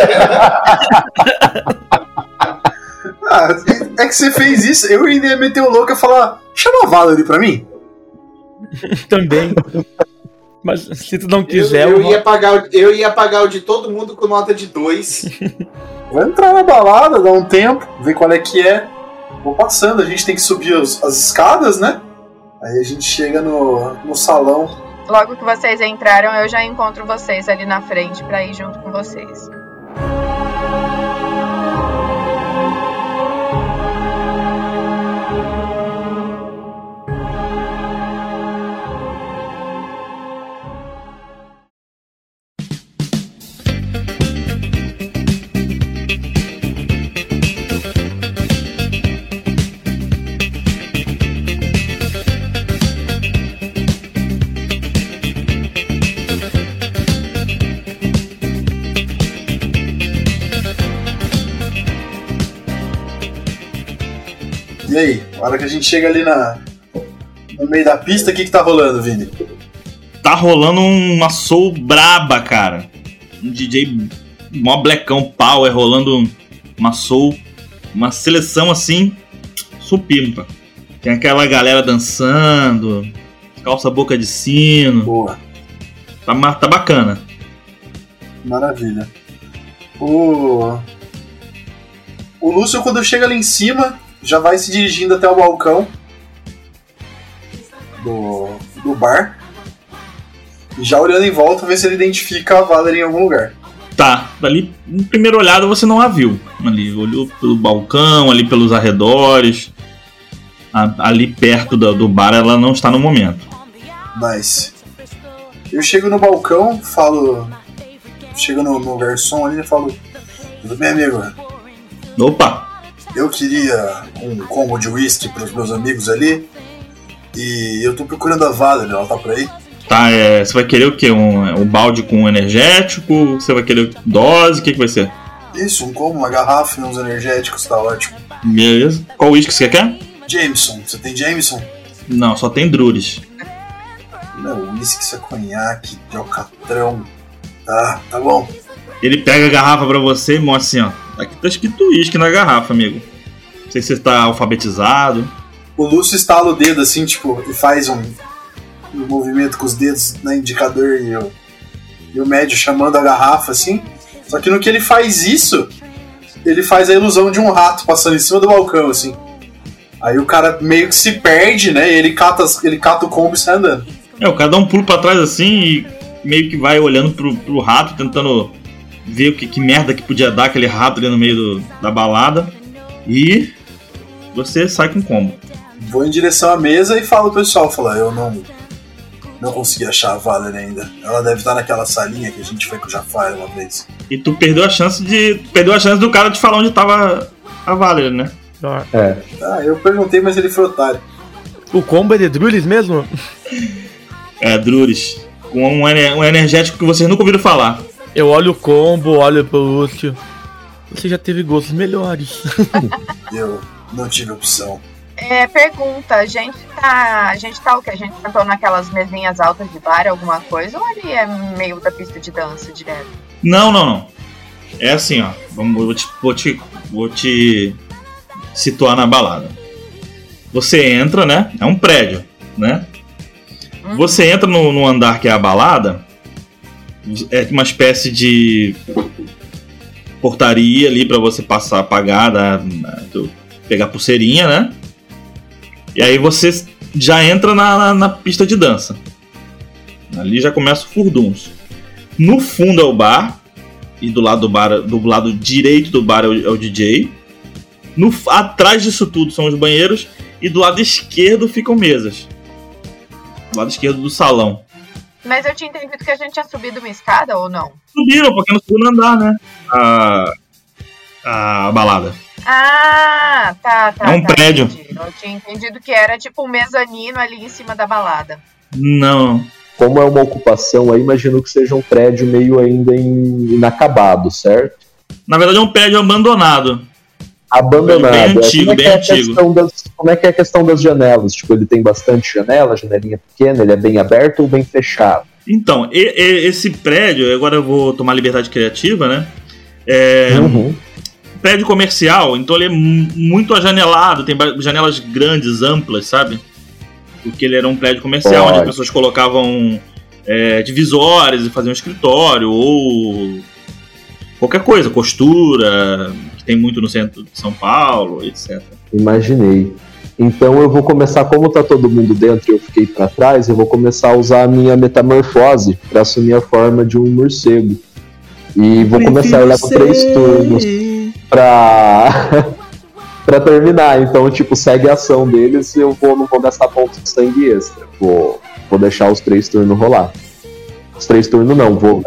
Ah, 3.30 3.48
é 4.00 4.08
que 4.08 4.14
você 4.14 4.32
fez 4.32 4.66
isso. 4.66 4.88
Eu 4.92 5.06
ainda 5.06 5.28
ia 5.28 5.38
meter 5.38 5.62
o 5.62 5.70
louco 5.70 5.92
e 5.92 5.96
falar: 5.96 6.42
chama 6.56 6.86
a 6.86 6.88
Valerie 6.88 7.24
pra 7.24 7.40
mim. 7.40 7.66
também. 9.10 9.54
Mas 10.64 10.82
se 10.82 11.18
tu 11.18 11.28
não 11.28 11.40
Eu, 11.40 11.46
quiser, 11.46 11.90
eu 11.90 11.98
o 11.98 12.02
ia 12.04 12.22
pagar, 12.22 12.64
eu 12.72 12.94
ia 12.94 13.10
pagar 13.10 13.44
o 13.44 13.48
de 13.48 13.62
todo 13.62 13.90
mundo 13.90 14.16
com 14.16 14.28
nota 14.28 14.54
de 14.54 14.68
2. 14.68 15.40
Vou 16.12 16.22
entrar 16.22 16.54
na 16.54 16.62
balada, 16.62 17.20
dar 17.20 17.32
um 17.32 17.44
tempo, 17.44 17.88
ver 18.02 18.14
qual 18.14 18.32
é 18.32 18.38
que 18.38 18.62
é. 18.62 18.88
Vou 19.44 19.56
passando, 19.56 20.02
a 20.02 20.06
gente 20.06 20.26
tem 20.26 20.36
que 20.36 20.42
subir 20.42 20.74
os- 20.74 21.04
as 21.04 21.18
escadas, 21.18 21.80
né? 21.80 22.00
Aí 22.62 22.80
a 22.80 22.84
gente 22.84 23.04
chega 23.04 23.42
no, 23.42 23.94
no 24.06 24.16
salão. 24.16 24.70
Logo 25.08 25.36
que 25.36 25.44
vocês 25.44 25.82
entraram, 25.82 26.32
eu 26.36 26.48
já 26.48 26.64
encontro 26.64 27.06
vocês 27.06 27.50
ali 27.50 27.66
na 27.66 27.82
frente 27.82 28.24
pra 28.24 28.44
ir 28.46 28.54
junto 28.54 28.80
com 28.80 28.92
vocês. 28.92 29.50
Na 65.42 65.48
hora 65.48 65.58
que 65.58 65.64
a 65.64 65.68
gente 65.68 65.86
chega 65.86 66.08
ali 66.08 66.24
na, 66.24 66.60
no 67.60 67.68
meio 67.68 67.84
da 67.84 67.98
pista, 67.98 68.30
o 68.30 68.34
que, 68.34 68.46
que 68.46 68.52
tá 68.52 68.62
rolando, 68.62 69.02
Vini? 69.02 69.28
Tá 70.22 70.36
rolando 70.36 70.80
uma 70.82 71.32
soul 71.32 71.74
braba, 71.74 72.40
cara. 72.42 72.88
Um 73.44 73.50
DJ 73.50 74.08
mó 74.52 74.78
blackão 74.84 75.34
power 75.36 75.74
rolando 75.74 76.30
uma 76.78 76.94
soul, 76.94 77.36
uma 77.96 78.12
seleção 78.12 78.70
assim, 78.70 79.16
supimpa. 79.80 80.46
Tem 81.02 81.14
aquela 81.14 81.48
galera 81.48 81.82
dançando, 81.82 83.08
calça 83.64 83.90
boca 83.90 84.16
de 84.16 84.28
sino. 84.28 85.04
Boa, 85.04 85.40
Tá, 86.24 86.36
tá 86.54 86.68
bacana. 86.68 87.20
maravilha. 88.46 89.10
O. 90.00 90.78
O 92.40 92.52
Lúcio, 92.52 92.84
quando 92.84 93.04
chega 93.04 93.26
ali 93.26 93.36
em 93.36 93.44
cima, 93.44 94.00
já 94.24 94.40
vai 94.40 94.58
se 94.58 94.72
dirigindo 94.72 95.16
até 95.16 95.30
o 95.30 95.36
balcão 95.36 95.88
do, 98.04 98.50
do 98.84 98.96
bar. 98.96 99.38
E 100.78 100.84
já 100.84 101.00
olhando 101.00 101.26
em 101.26 101.32
volta, 101.32 101.66
ver 101.66 101.78
se 101.78 101.86
ele 101.88 101.96
identifica 101.96 102.60
a 102.60 102.62
Valerie 102.62 103.02
em 103.02 103.04
algum 103.04 103.24
lugar. 103.24 103.54
Tá, 103.96 104.32
dali, 104.40 104.74
no 104.88 105.04
primeiro 105.04 105.38
olhado 105.38 105.68
você 105.68 105.86
não 105.86 106.00
a 106.02 106.08
viu. 106.08 106.40
Ali, 106.66 106.94
olhou 106.96 107.28
pelo 107.40 107.56
balcão, 107.56 108.32
ali 108.32 108.48
pelos 108.48 108.72
arredores. 108.72 109.72
a- 110.74 110.94
ali 111.00 111.28
perto 111.28 111.76
do, 111.76 111.94
do 111.94 112.08
bar, 112.08 112.34
ela 112.34 112.58
não 112.58 112.72
está 112.72 112.90
no 112.90 112.98
momento. 113.00 113.46
Nice. 114.22 114.72
Eu 115.72 115.82
chego 115.82 116.10
no 116.10 116.18
balcão, 116.18 116.80
falo. 116.82 117.50
Chego 118.36 118.64
no, 118.64 118.80
no 118.80 118.98
garçom 118.98 119.46
ali 119.46 119.60
e 119.60 119.64
falo. 119.64 119.94
Tudo 120.62 120.76
bem, 120.78 120.90
amigo? 120.92 121.22
Opa! 122.18 122.71
Eu 123.16 123.30
queria 123.30 124.04
um 124.22 124.38
combo 124.46 124.78
de 124.78 124.88
whisky 124.88 125.30
para 125.30 125.44
os 125.44 125.52
meus 125.52 125.72
amigos 125.72 126.08
ali. 126.10 126.50
E 127.36 127.82
eu 127.84 127.96
tô 127.96 128.06
procurando 128.06 128.44
a 128.46 128.52
Valerie, 128.52 128.92
ela 128.92 129.06
tá 129.06 129.18
por 129.18 129.32
aí? 129.32 129.50
Tá, 129.88 130.10
é, 130.10 130.44
você 130.44 130.54
vai 130.54 130.64
querer 130.64 130.86
o 130.86 130.96
quê? 130.96 131.12
Um, 131.12 131.62
um 131.62 131.66
balde 131.66 132.04
com 132.04 132.28
energético? 132.28 133.34
Você 133.34 133.54
vai 133.54 133.64
querer 133.64 133.94
dose? 134.06 134.62
O 134.62 134.64
que, 134.64 134.72
que 134.74 134.78
vai 134.78 134.88
ser? 134.88 135.12
Isso, 135.56 135.86
um 135.86 135.94
combo, 135.94 136.20
uma 136.20 136.30
garrafa 136.30 136.80
e 136.80 136.84
uns 136.84 136.98
energéticos, 136.98 137.66
tá 137.66 137.78
ótimo. 137.78 138.18
Beleza. 138.44 139.06
Qual 139.18 139.32
uísque 139.32 139.54
você 139.54 139.68
quer? 139.68 139.98
Jameson, 140.28 140.82
você 140.86 140.98
tem 140.98 141.16
Jameson? 141.16 141.62
Não, 142.08 142.38
só 142.38 142.50
tem 142.50 142.70
Drures. 142.70 143.22
Não, 144.38 144.74
uísque, 144.74 145.04
isso 145.04 145.16
é 145.16 145.20
conhaque, 145.20 145.98
alcatrão. 146.14 147.06
Tá, 147.66 148.02
tá 148.10 148.20
bom. 148.20 148.48
Ele 149.04 149.18
pega 149.18 149.48
a 149.48 149.50
garrafa 149.50 149.86
pra 149.86 150.00
você 150.00 150.36
e 150.36 150.40
mostra 150.40 150.84
assim, 150.84 150.90
ó. 150.90 151.11
Aqui 151.22 151.36
tá 151.36 151.48
escrito 151.48 151.84
uísque 151.84 152.18
na 152.18 152.32
garrafa, 152.32 152.74
amigo. 152.74 153.00
Não 153.66 153.72
sei 153.72 153.80
se 153.80 153.96
você 153.96 154.02
tá 154.02 154.24
alfabetizado. 154.24 155.30
O 155.78 155.86
Lúcio 155.86 156.16
estala 156.16 156.50
o 156.50 156.56
dedo 156.56 156.82
assim, 156.82 157.06
tipo, 157.06 157.44
e 157.48 157.54
faz 157.54 157.88
um, 157.90 158.02
um 158.92 159.06
movimento 159.06 159.56
com 159.56 159.68
os 159.68 159.76
dedos 159.76 160.16
no 160.24 160.34
indicador 160.34 161.00
e 161.00 161.16
o, 161.16 161.32
e 162.16 162.20
o 162.20 162.26
médio 162.26 162.58
chamando 162.58 162.98
a 162.98 163.04
garrafa 163.04 163.52
assim. 163.52 163.84
Só 164.28 164.40
que 164.40 164.50
no 164.50 164.60
que 164.60 164.68
ele 164.68 164.80
faz 164.80 165.24
isso, 165.24 165.70
ele 166.44 166.64
faz 166.64 166.90
a 166.90 166.94
ilusão 166.96 167.30
de 167.30 167.40
um 167.40 167.52
rato 167.52 167.86
passando 167.86 168.16
em 168.16 168.20
cima 168.20 168.40
do 168.40 168.48
balcão, 168.48 168.90
assim. 168.90 169.16
Aí 170.02 170.18
o 170.18 170.26
cara 170.26 170.58
meio 170.60 170.88
que 170.88 170.96
se 170.96 171.12
perde, 171.12 171.72
né? 171.72 171.94
E 171.94 172.00
ele 172.00 172.14
cata, 172.14 172.44
ele 172.64 172.80
cata 172.80 173.06
o 173.06 173.10
combo 173.10 173.36
e 173.36 173.40
sai 173.40 173.58
andando. 173.58 173.86
É, 174.20 174.28
o 174.28 174.36
cara 174.36 174.50
dá 174.50 174.58
um 174.58 174.66
pulo 174.66 174.84
pra 174.84 174.98
trás 174.98 175.20
assim 175.20 175.60
e 175.60 175.88
meio 176.24 176.50
que 176.50 176.58
vai 176.58 176.80
olhando 176.80 177.12
pro, 177.12 177.36
pro 177.36 177.60
rato, 177.60 177.96
tentando 177.96 178.50
ver 179.06 179.30
o 179.30 179.36
que, 179.36 179.48
que 179.48 179.60
merda 179.60 179.94
que 179.94 180.02
podia 180.04 180.32
dar 180.32 180.46
aquele 180.46 180.68
rato 180.68 181.00
ali 181.00 181.10
no 181.10 181.18
meio 181.18 181.36
do- 181.36 181.60
da 181.82 181.90
balada. 181.92 182.48
E 183.08 183.52
você 184.36 184.68
sai 184.70 184.90
com 184.90 185.02
combo. 185.02 185.34
Vou 185.90 186.06
em 186.06 186.10
direção 186.10 186.52
à 186.54 186.58
mesa 186.58 186.98
e 187.00 187.04
falo 187.04 187.32
pro 187.32 187.42
pessoal, 187.42 187.70
falo, 187.72 187.90
eu 187.94 188.12
não. 188.12 188.42
Não 189.42 189.52
consegui 189.52 189.86
achar 189.86 190.12
a 190.14 190.18
Valerie 190.18 190.60
ainda. 190.60 190.88
Ela 191.04 191.22
deve 191.24 191.38
estar 191.38 191.56
naquela 191.56 191.84
salinha 191.84 192.30
que 192.32 192.40
a 192.40 192.44
gente 192.44 192.68
foi 192.68 192.78
com 192.78 192.86
o 192.86 192.90
Jafar 192.90 193.34
uma 193.34 193.48
vez. 193.48 193.88
E 194.08 194.16
tu 194.16 194.34
perdeu 194.34 194.64
a 194.64 194.70
chance 194.70 195.04
de. 195.04 195.42
Perdeu 195.52 195.74
a 195.74 195.80
chance 195.80 196.00
do 196.00 196.12
cara 196.12 196.30
de 196.30 196.40
falar 196.40 196.58
onde 196.60 196.70
tava 196.70 197.28
a 197.66 197.74
Valerie, 197.74 198.12
né? 198.16 198.30
Ó, 198.62 198.82
É. 198.94 199.18
Ah, 199.42 199.62
eu 199.64 199.78
perguntei, 199.78 200.22
mas 200.22 200.38
ele 200.38 200.48
foi 200.48 200.66
otário. 200.66 201.02
O 201.74 201.82
combo 201.82 202.14
é 202.14 202.20
de 202.20 202.30
Drulis 202.30 202.66
mesmo? 202.68 203.04
É, 204.40 204.58
Drures. 204.60 205.20
Com 205.52 205.68
um, 205.68 205.84
um 205.86 206.24
energético 206.24 206.78
que 206.78 206.86
vocês 206.86 207.10
nunca 207.10 207.24
ouviram 207.24 207.40
falar. 207.40 207.80
Eu 208.14 208.28
olho 208.28 208.52
o 208.52 208.56
combo, 208.56 209.12
olho 209.12 209.46
pro 209.46 209.60
Lúcio. 209.60 210.16
Você 210.92 211.08
já 211.08 211.18
teve 211.18 211.44
gostos 211.44 211.72
melhores. 211.72 212.44
Eu 213.32 213.62
não 213.94 214.10
tive 214.10 214.32
opção. 214.32 214.82
É, 215.16 215.48
pergunta, 215.48 216.16
a 216.16 216.26
gente 216.26 216.58
tá. 216.76 217.30
A 217.30 217.36
gente 217.38 217.62
tá 217.62 217.78
o 217.78 217.82
quê? 217.82 217.92
A 217.92 217.96
gente 217.96 218.14
sentou 218.22 218.44
naquelas 218.44 218.90
mesinhas 218.90 219.40
altas 219.40 219.72
de 219.72 219.80
bar, 219.80 220.08
alguma 220.08 220.42
coisa, 220.42 220.78
ou 220.78 220.86
ali 220.86 221.12
é 221.12 221.26
meio 221.58 221.80
da 221.80 221.92
pista 221.92 222.20
de 222.20 222.32
dança 222.32 222.72
direto? 222.74 223.08
Não, 223.42 223.72
não, 223.72 223.86
não. 223.86 224.08
É 224.80 224.92
assim, 224.92 225.22
ó. 225.22 225.30
Vamos, 225.52 225.84
vou, 225.84 225.94
te, 225.94 226.08
vou, 226.22 226.34
te, 226.34 226.62
vou 226.92 227.10
te 227.10 227.76
situar 228.54 228.96
na 228.96 229.06
balada. 229.06 229.50
Você 230.52 230.94
entra, 230.94 231.26
né? 231.26 231.52
É 231.60 231.66
um 231.66 231.78
prédio, 231.78 232.26
né? 232.58 232.86
Uhum. 233.86 233.96
Você 233.98 234.30
entra 234.30 234.48
no, 234.48 234.74
no 234.74 234.86
andar 234.86 235.20
que 235.20 235.28
é 235.28 235.32
a 235.32 235.40
balada. 235.40 236.06
É 237.32 237.48
uma 237.52 237.64
espécie 237.64 238.12
de 238.12 238.76
portaria 240.22 240.88
ali 240.88 241.06
pra 241.06 241.18
você 241.18 241.42
passar, 241.42 241.84
pagar, 241.84 242.32
pegar 243.68 243.88
pulseirinha, 243.88 244.48
né? 244.48 244.74
E 245.96 246.02
aí 246.02 246.18
você 246.18 246.66
já 246.96 247.24
entra 247.24 247.56
na, 247.56 247.78
na- 247.78 247.94
na 247.94 248.10
pista 248.10 248.46
de 248.46 248.56
dança. 248.56 248.96
Ali 250.18 250.40
já 250.40 250.52
começa 250.52 250.86
o 250.86 250.90
furduns. 250.90 251.50
No 252.18 252.40
fundo 252.40 252.82
é 252.82 252.84
o 252.86 252.94
bar. 252.94 253.40
E 254.02 254.10
do 254.10 254.20
lado 254.20 254.42
do 254.42 254.50
bar, 254.50 254.82
do 254.82 255.06
lado 255.06 255.32
direito 255.34 255.92
do 255.92 256.02
bar 256.02 256.24
é 256.26 256.28
o, 256.28 256.46
é 256.48 256.50
o 256.50 256.58
DJ. 256.58 257.10
No, 257.96 258.14
atrás 258.28 258.82
disso 258.84 259.06
tudo 259.08 259.32
são 259.32 259.46
os 259.48 259.56
banheiros. 259.56 260.08
E 260.42 260.50
do 260.50 260.60
lado 260.60 260.82
esquerdo 260.82 261.48
ficam 261.48 261.76
mesas. 261.76 262.28
Do 263.52 263.58
lado 263.60 263.70
esquerdo 263.70 264.02
do 264.02 264.10
salão. 264.10 264.62
Mas 265.24 265.46
eu 265.46 265.54
tinha 265.54 265.70
entendido 265.70 265.98
que 266.04 266.12
a 266.12 266.16
gente 266.16 266.34
tinha 266.34 266.46
subido 266.46 266.80
uma 266.80 266.90
escada 266.90 267.38
ou 267.38 267.50
não? 267.50 267.72
Subiram, 267.94 268.34
porque 268.34 268.54
no 268.54 268.62
segundo 268.62 268.90
andar, 268.90 269.18
né? 269.18 269.36
A, 269.72 270.34
a 271.24 271.72
balada. 271.72 272.14
Ah, 272.46 273.56
tá, 273.62 273.92
tá. 273.92 274.12
É 274.12 274.16
um 274.16 274.22
tá, 274.24 274.34
prédio. 274.34 274.66
entendi. 274.66 274.90
Eu 274.96 275.14
tinha 275.20 275.34
entendido 275.34 275.80
que 275.80 275.92
era 275.92 276.18
tipo 276.18 276.44
um 276.44 276.48
mezanino 276.48 277.20
ali 277.20 277.44
em 277.44 277.50
cima 277.50 277.76
da 277.76 277.86
balada. 277.86 278.40
Não. 278.76 279.46
Como 279.78 280.00
é 280.00 280.06
uma 280.06 280.22
ocupação, 280.22 280.92
aí 280.92 281.02
imagino 281.02 281.42
que 281.42 281.50
seja 281.50 281.76
um 281.76 281.82
prédio 281.82 282.26
meio 282.28 282.60
ainda 282.60 282.96
inacabado, 282.96 284.30
certo? 284.30 284.78
Na 285.28 285.38
verdade 285.38 285.58
é 285.58 285.62
um 285.62 285.72
prédio 285.72 286.00
abandonado. 286.00 286.88
Abandonado. 287.52 288.12
Bem 288.14 288.22
É, 288.22 288.38
antigo, 288.38 288.66
como 288.66 288.72
é 288.72 288.76
bem 288.76 288.86
é 288.88 288.96
antigo. 288.96 289.16
questão 289.28 289.54
das- 289.54 289.84
como 289.98 290.10
é 290.10 290.16
que 290.16 290.26
é 290.26 290.30
a 290.30 290.34
questão 290.34 290.64
das 290.64 290.82
janelas? 290.82 291.34
Tipo, 291.34 291.54
ele 291.54 291.66
tem 291.66 291.82
bastante 291.82 292.34
janela, 292.34 292.78
janelinha 292.78 293.20
pequena, 293.20 293.62
ele 293.64 293.74
é 293.74 293.76
bem 293.76 293.98
aberto 293.98 294.40
ou 294.42 294.48
bem 294.48 294.64
fechado? 294.64 295.26
Então, 295.48 295.90
e- 295.92 295.98
e- 296.00 296.46
esse 296.48 296.70
prédio, 296.70 297.34
agora 297.36 297.56
eu 297.58 297.64
vou 297.64 297.92
tomar 297.94 298.14
liberdade 298.14 298.50
criativa, 298.50 299.08
né? 299.08 299.28
É, 299.86 300.38
Uhum. 300.40 300.74
prédio 301.42 301.66
comercial, 301.66 302.38
então 302.38 302.56
ele 302.56 302.66
é 302.66 302.70
mu- 302.70 303.08
muito 303.16 303.54
ajanelado, 303.54 304.24
tem 304.24 304.38
janelas 304.60 305.00
grandes, 305.00 305.62
amplas, 305.62 306.06
sabe? 306.06 306.40
Porque 307.24 307.44
ele 307.46 307.56
era 307.56 307.68
um 307.68 307.76
prédio 307.76 308.02
comercial 308.02 308.44
onde 308.44 308.52
as 308.52 308.58
Pode. 308.60 308.70
pessoas 308.70 308.90
colocavam 308.90 309.80
é, 310.28 310.62
divisórias 310.62 311.44
e 311.46 311.50
faziam 311.50 311.74
escritório, 311.74 312.50
ou 312.52 313.40
qualquer 314.40 314.62
coisa, 314.64 314.88
costura, 314.88 316.12
que 316.42 316.46
tem 316.48 316.58
muito 316.58 316.82
no 316.82 316.90
centro 316.90 317.24
de 317.24 317.30
São 317.34 317.54
Paulo, 317.54 318.24
etc. 318.24 318.62
Imaginei. 318.92 319.74
Então 320.20 320.60
eu 320.62 320.70
vou 320.70 320.84
começar, 320.84 321.26
como 321.26 321.50
tá 321.50 321.64
todo 321.64 321.90
mundo 321.90 322.14
dentro 322.14 322.52
e 322.52 322.56
eu 322.56 322.60
fiquei 322.60 322.86
pra 322.86 323.08
trás, 323.08 323.48
eu 323.50 323.56
vou 323.56 323.66
começar 323.66 324.10
a 324.10 324.16
usar 324.18 324.44
a 324.44 324.48
minha 324.48 324.76
metamorfose 324.78 325.78
pra 325.90 326.02
assumir 326.02 326.34
a 326.34 326.42
forma 326.42 326.86
de 326.86 326.98
um 326.98 327.06
morcego. 327.08 327.76
E 328.56 328.84
vou 328.84 329.02
começar, 329.02 329.40
eu 329.40 329.48
levo 329.48 329.70
três 329.70 330.04
turnos 330.14 330.64
pra. 331.30 332.50
pra 333.26 333.40
terminar. 333.40 334.02
Então, 334.02 334.30
tipo, 334.30 334.56
segue 334.56 334.90
a 334.90 334.94
ação 334.94 335.28
deles 335.28 335.76
e 335.76 335.80
eu 335.80 335.94
vou, 335.94 336.16
não 336.18 336.26
vou 336.26 336.40
gastar 336.42 336.68
pontos 336.68 337.02
de 337.02 337.08
sangue 337.10 337.50
extra. 337.52 337.88
Vou, 338.00 338.42
vou 338.70 338.78
deixar 338.80 339.12
os 339.12 339.20
três 339.22 339.48
turnos 339.48 339.78
rolar. 339.78 340.12
Os 340.98 341.06
três 341.06 341.28
turnos 341.28 341.56
não, 341.58 341.78
vou, 341.78 342.02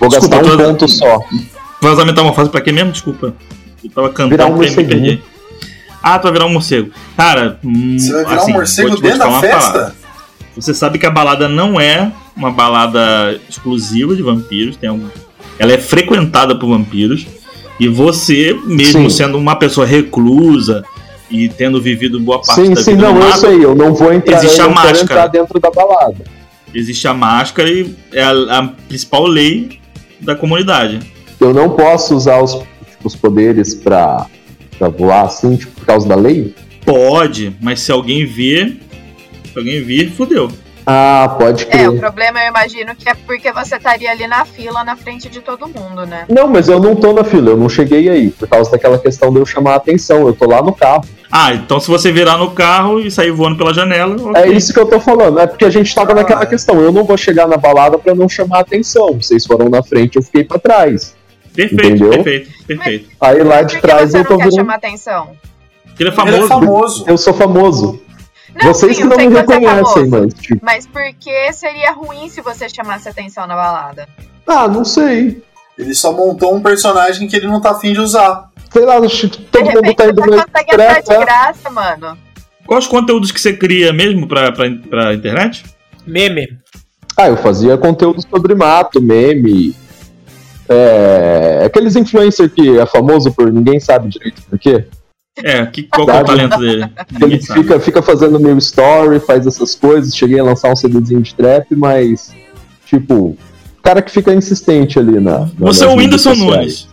vou 0.00 0.08
Desculpa, 0.08 0.36
gastar 0.38 0.44
um 0.44 0.56
tô- 0.56 0.64
ponto 0.64 0.88
só. 0.88 1.20
Vai 1.82 1.92
usar 1.92 2.04
metamorfose 2.04 2.48
pra 2.50 2.60
quê 2.60 2.72
mesmo? 2.72 2.92
Desculpa. 2.92 3.34
Eu 3.84 3.90
tava 3.90 4.08
Virar 4.08 4.14
cantando 4.14 4.42
um 4.44 4.46
e 4.46 4.50
me 4.60 4.66
morceguinho. 4.66 5.00
perdi. 5.02 5.22
Ah, 6.02 6.18
tu 6.18 6.22
vai 6.24 6.32
virar 6.32 6.46
um 6.46 6.52
morcego. 6.52 6.90
Cara, 7.16 7.58
hum, 7.64 7.98
Você 7.98 8.12
vai 8.12 8.24
virar 8.24 8.36
assim, 8.36 8.50
um 8.52 8.54
morcego 8.54 8.88
vou 8.88 8.96
te- 8.96 9.00
vou 9.02 9.10
dentro 9.10 9.24
da 9.26 9.28
uma 9.28 9.40
festa? 9.40 9.72
parada. 9.72 9.94
Você 10.56 10.74
sabe 10.74 10.98
que 10.98 11.06
a 11.06 11.10
balada 11.10 11.48
não 11.48 11.80
é 11.80 12.12
uma 12.36 12.50
balada 12.50 13.40
exclusiva 13.48 14.14
de 14.14 14.22
vampiros, 14.22 14.76
tem 14.76 14.88
algum... 14.90 15.08
ela 15.58 15.72
é 15.72 15.78
frequentada 15.78 16.54
por 16.58 16.68
vampiros. 16.68 17.26
E 17.80 17.88
você, 17.88 18.56
mesmo 18.64 19.10
Sim. 19.10 19.16
sendo 19.24 19.38
uma 19.38 19.56
pessoa 19.56 19.86
reclusa 19.86 20.84
e 21.30 21.48
tendo 21.48 21.80
vivido 21.80 22.20
boa 22.20 22.40
parte 22.40 22.62
Sim, 22.62 22.74
da 22.74 22.82
sim, 22.82 22.92
vida 22.92 23.06
não, 23.06 23.14
no 23.14 23.20
eu 23.20 23.24
mato, 23.28 23.38
sei, 23.40 23.64
eu 23.64 23.74
não 23.74 23.94
vou 23.94 24.12
entrar, 24.12 24.36
Existe 24.36 24.60
a 24.60 24.64
não 24.64 24.74
máscara. 24.74 25.00
entrar 25.02 25.26
dentro 25.28 25.58
da 25.58 25.70
balada. 25.70 26.24
existe 26.74 27.08
a 27.08 27.14
máscara 27.14 27.68
e 27.70 27.92
é 28.12 28.22
a, 28.22 28.30
a 28.58 28.68
principal 28.86 29.26
lei 29.26 29.80
da 30.20 30.36
comunidade. 30.36 31.00
Eu 31.44 31.52
não 31.54 31.70
posso 31.70 32.14
usar 32.14 32.40
os, 32.42 32.52
tipo, 32.54 32.66
os 33.04 33.16
poderes 33.16 33.74
pra, 33.74 34.26
pra 34.78 34.88
voar 34.88 35.22
assim, 35.26 35.56
tipo, 35.56 35.72
por 35.80 35.86
causa 35.86 36.08
da 36.08 36.14
lei? 36.14 36.54
Pode, 36.84 37.56
mas 37.60 37.80
se 37.80 37.90
alguém 37.92 38.24
vir, 38.26 38.80
se 39.52 39.58
alguém 39.58 39.82
vir, 39.82 40.12
fudeu. 40.12 40.50
Ah, 40.84 41.36
pode 41.38 41.62
É, 41.70 41.88
o 41.88 41.92
crer. 41.92 42.00
problema 42.00 42.40
eu 42.42 42.48
imagino 42.48 42.92
que 42.96 43.08
é 43.08 43.14
porque 43.14 43.52
você 43.52 43.76
estaria 43.76 44.10
ali 44.10 44.26
na 44.26 44.44
fila 44.44 44.82
na 44.82 44.96
frente 44.96 45.28
de 45.28 45.38
todo 45.40 45.68
mundo, 45.68 46.04
né? 46.04 46.24
Não, 46.28 46.48
mas 46.48 46.68
eu 46.68 46.80
não 46.80 46.96
tô 46.96 47.12
na 47.12 47.22
fila, 47.22 47.50
eu 47.50 47.56
não 47.56 47.68
cheguei 47.68 48.08
aí, 48.08 48.30
por 48.32 48.48
causa 48.48 48.68
daquela 48.72 48.98
questão 48.98 49.32
de 49.32 49.38
eu 49.38 49.46
chamar 49.46 49.74
a 49.74 49.76
atenção, 49.76 50.26
eu 50.26 50.32
tô 50.32 50.44
lá 50.48 50.60
no 50.60 50.72
carro. 50.72 51.04
Ah, 51.30 51.54
então 51.54 51.78
se 51.78 51.88
você 51.88 52.10
virar 52.10 52.36
no 52.36 52.50
carro 52.50 52.98
e 52.98 53.12
sair 53.12 53.30
voando 53.30 53.56
pela 53.56 53.72
janela, 53.72 54.16
ok. 54.16 54.42
É 54.42 54.48
isso 54.48 54.74
que 54.74 54.80
eu 54.80 54.86
tô 54.86 54.98
falando, 54.98 55.38
é 55.38 55.46
porque 55.46 55.64
a 55.64 55.70
gente 55.70 55.94
tava 55.94 56.10
Ah, 56.10 56.14
naquela 56.16 56.42
é. 56.42 56.46
questão, 56.46 56.80
eu 56.80 56.90
não 56.90 57.04
vou 57.04 57.16
chegar 57.16 57.46
na 57.46 57.56
balada 57.56 57.96
pra 57.96 58.12
não 58.12 58.28
chamar 58.28 58.58
a 58.58 58.60
atenção, 58.62 59.12
vocês 59.20 59.46
foram 59.46 59.68
na 59.68 59.84
frente, 59.84 60.16
eu 60.16 60.22
fiquei 60.22 60.42
pra 60.42 60.58
trás. 60.58 61.14
Perfeito, 61.54 61.84
Entendeu? 61.86 62.10
perfeito, 62.10 62.64
perfeito. 62.66 63.08
Aí 63.20 63.42
lá 63.42 63.62
de 63.62 63.80
trás 63.80 64.14
eu 64.14 64.24
tô 64.24 64.36
virando... 64.36 64.54
chamar 64.54 64.74
atenção? 64.76 65.30
Ele 65.98 66.08
é 66.08 66.12
Ele 66.12 66.12
famoso. 66.12 66.44
é 66.44 66.48
famoso. 66.48 67.04
Eu 67.06 67.18
sou 67.18 67.34
famoso. 67.34 68.02
Não, 68.54 68.66
Vocês 68.72 68.96
sim, 68.96 69.02
que 69.02 69.08
não 69.08 69.16
me 69.16 69.24
é 69.26 69.40
reconhecem, 69.40 70.10
famoso. 70.10 70.10
mas 70.10 70.34
tipo, 70.34 70.64
Mas 70.64 70.86
por 70.86 71.02
que 71.20 71.52
seria 71.52 71.92
ruim 71.92 72.28
se 72.28 72.40
você 72.40 72.68
chamasse 72.68 73.08
atenção 73.08 73.46
na 73.46 73.54
balada? 73.54 74.08
ah, 74.46 74.66
não 74.68 74.84
sei. 74.84 75.42
Ele 75.78 75.94
só 75.94 76.12
montou 76.12 76.54
um 76.54 76.60
personagem 76.60 77.26
que 77.28 77.34
ele 77.36 77.46
não 77.46 77.60
tá 77.60 77.70
afim 77.70 77.92
de 77.92 78.00
usar. 78.00 78.50
Sei 78.70 78.84
lá, 78.84 78.96
acho 78.98 79.28
que 79.28 79.38
De 79.38 79.44
todo 79.44 79.64
mundo 79.64 79.94
tá 79.94 80.06
indo 80.06 80.22
meio 80.26 80.44
consegue 80.44 80.72
entrar 80.72 81.00
de 81.02 81.08
né? 81.10 81.18
graça, 81.20 81.70
mano. 81.70 82.18
Quais 82.66 82.86
conteúdos 82.86 83.30
que 83.32 83.40
você 83.40 83.52
cria 83.54 83.92
mesmo 83.92 84.26
pra, 84.28 84.52
pra, 84.52 84.66
pra 84.88 85.14
internet? 85.14 85.64
Meme. 86.06 86.58
Ah, 87.16 87.28
eu 87.28 87.36
fazia 87.36 87.76
conteúdo 87.76 88.22
sobre 88.22 88.54
mato, 88.54 89.00
meme. 89.00 89.74
É, 90.72 91.64
aqueles 91.66 91.96
influencers 91.96 92.50
que 92.52 92.78
é 92.78 92.86
famoso 92.86 93.32
por 93.32 93.52
ninguém 93.52 93.78
sabe 93.78 94.08
direito 94.08 94.42
por 94.42 94.58
quê. 94.58 94.86
É, 95.42 95.64
que, 95.66 95.84
qual 95.84 96.08
é 96.08 96.20
o 96.20 96.24
talento 96.24 96.58
dele? 96.58 96.90
Ele 97.20 97.40
fica, 97.40 97.80
fica 97.80 98.02
fazendo 98.02 98.38
meu 98.38 98.56
story, 98.58 99.18
faz 99.20 99.46
essas 99.46 99.74
coisas. 99.74 100.14
Cheguei 100.14 100.38
a 100.38 100.44
lançar 100.44 100.70
um 100.70 100.76
CDzinho 100.76 101.22
de 101.22 101.34
trap, 101.34 101.74
mas, 101.74 102.34
tipo, 102.86 103.36
cara 103.82 104.02
que 104.02 104.10
fica 104.10 104.34
insistente 104.34 104.98
ali 104.98 105.18
na. 105.18 105.40
na 105.40 105.48
Você 105.58 105.84
é 105.84 105.88
o 105.88 105.96
Whindersson. 105.96 106.34
Nunes. 106.34 106.88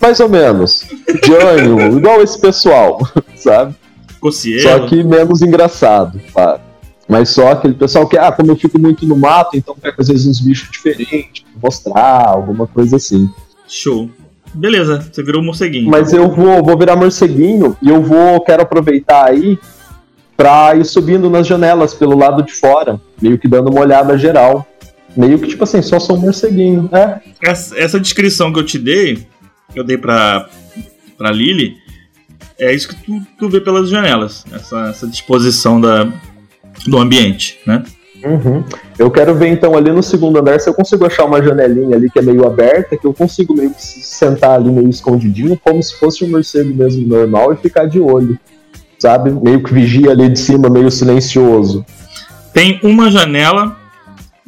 Mais 0.00 0.20
ou 0.20 0.28
menos. 0.28 0.86
Jânio, 1.24 1.80
igual 1.98 2.22
esse 2.22 2.40
pessoal, 2.40 3.00
sabe? 3.36 3.74
Cocielo. 4.20 4.62
Só 4.62 4.86
que 4.86 5.02
menos 5.02 5.42
engraçado, 5.42 6.20
claro. 6.32 6.60
Mas 7.08 7.30
só 7.30 7.52
aquele 7.52 7.74
pessoal 7.74 8.06
que, 8.06 8.18
ah, 8.18 8.30
como 8.30 8.52
eu 8.52 8.56
fico 8.56 8.78
muito 8.78 9.06
no 9.06 9.16
mato, 9.16 9.56
então 9.56 9.74
pega 9.74 9.96
às 9.98 10.08
vezes 10.08 10.26
uns 10.26 10.40
bichos 10.40 10.70
diferentes, 10.70 11.42
mostrar, 11.60 12.28
alguma 12.28 12.66
coisa 12.66 12.96
assim. 12.96 13.30
Show. 13.66 14.10
Beleza, 14.52 15.08
você 15.10 15.22
virou 15.22 15.42
morceguinho. 15.42 15.90
Mas 15.90 16.12
eu 16.12 16.30
vou, 16.30 16.62
vou 16.62 16.76
virar 16.76 16.96
morceguinho 16.96 17.76
e 17.80 17.88
eu 17.88 18.02
vou, 18.02 18.40
quero 18.40 18.62
aproveitar 18.62 19.24
aí 19.24 19.58
pra 20.36 20.76
ir 20.76 20.84
subindo 20.84 21.28
nas 21.30 21.46
janelas 21.46 21.94
pelo 21.94 22.16
lado 22.16 22.42
de 22.42 22.52
fora, 22.52 23.00
meio 23.20 23.38
que 23.38 23.48
dando 23.48 23.70
uma 23.70 23.80
olhada 23.80 24.16
geral. 24.16 24.66
Meio 25.16 25.38
que 25.38 25.48
tipo 25.48 25.64
assim, 25.64 25.82
só 25.82 25.98
sou 25.98 26.16
um 26.16 26.20
morceguinho, 26.20 26.88
né? 26.92 27.20
Essa, 27.42 27.76
essa 27.78 27.98
descrição 27.98 28.52
que 28.52 28.58
eu 28.58 28.64
te 28.64 28.78
dei, 28.78 29.26
que 29.72 29.80
eu 29.80 29.84
dei 29.84 29.98
pra, 29.98 30.48
pra 31.16 31.32
Lily, 31.32 31.74
é 32.58 32.72
isso 32.72 32.88
que 32.88 32.94
tu, 32.96 33.20
tu 33.38 33.48
vê 33.48 33.60
pelas 33.60 33.88
janelas. 33.88 34.44
Essa, 34.52 34.88
essa 34.90 35.06
disposição 35.06 35.80
da, 35.80 36.12
do 36.86 36.98
ambiente, 36.98 37.58
né? 37.66 37.82
Uhum. 38.24 38.64
Eu 38.98 39.10
quero 39.10 39.34
ver 39.34 39.48
então 39.48 39.76
ali 39.76 39.92
no 39.92 40.02
segundo 40.02 40.38
andar 40.38 40.58
se 40.58 40.68
eu 40.68 40.74
consigo 40.74 41.06
achar 41.06 41.24
uma 41.24 41.42
janelinha 41.42 41.96
ali 41.96 42.10
que 42.10 42.18
é 42.18 42.22
meio 42.22 42.46
aberta, 42.46 42.96
que 42.96 43.06
eu 43.06 43.14
consigo 43.14 43.54
meio 43.54 43.70
que 43.70 43.82
se 43.82 44.02
sentar 44.02 44.52
ali 44.52 44.70
meio 44.70 44.88
escondidinho, 44.88 45.58
como 45.62 45.82
se 45.82 45.96
fosse 45.98 46.24
um 46.24 46.30
morcego 46.30 46.74
mesmo 46.74 47.06
normal 47.06 47.52
e 47.52 47.56
ficar 47.56 47.86
de 47.86 48.00
olho. 48.00 48.38
Sabe? 48.98 49.30
Meio 49.30 49.62
que 49.62 49.72
vigia 49.72 50.10
ali 50.10 50.28
de 50.28 50.38
cima, 50.38 50.68
meio 50.68 50.90
silencioso. 50.90 51.84
Tem 52.52 52.80
uma 52.82 53.08
janela 53.08 53.76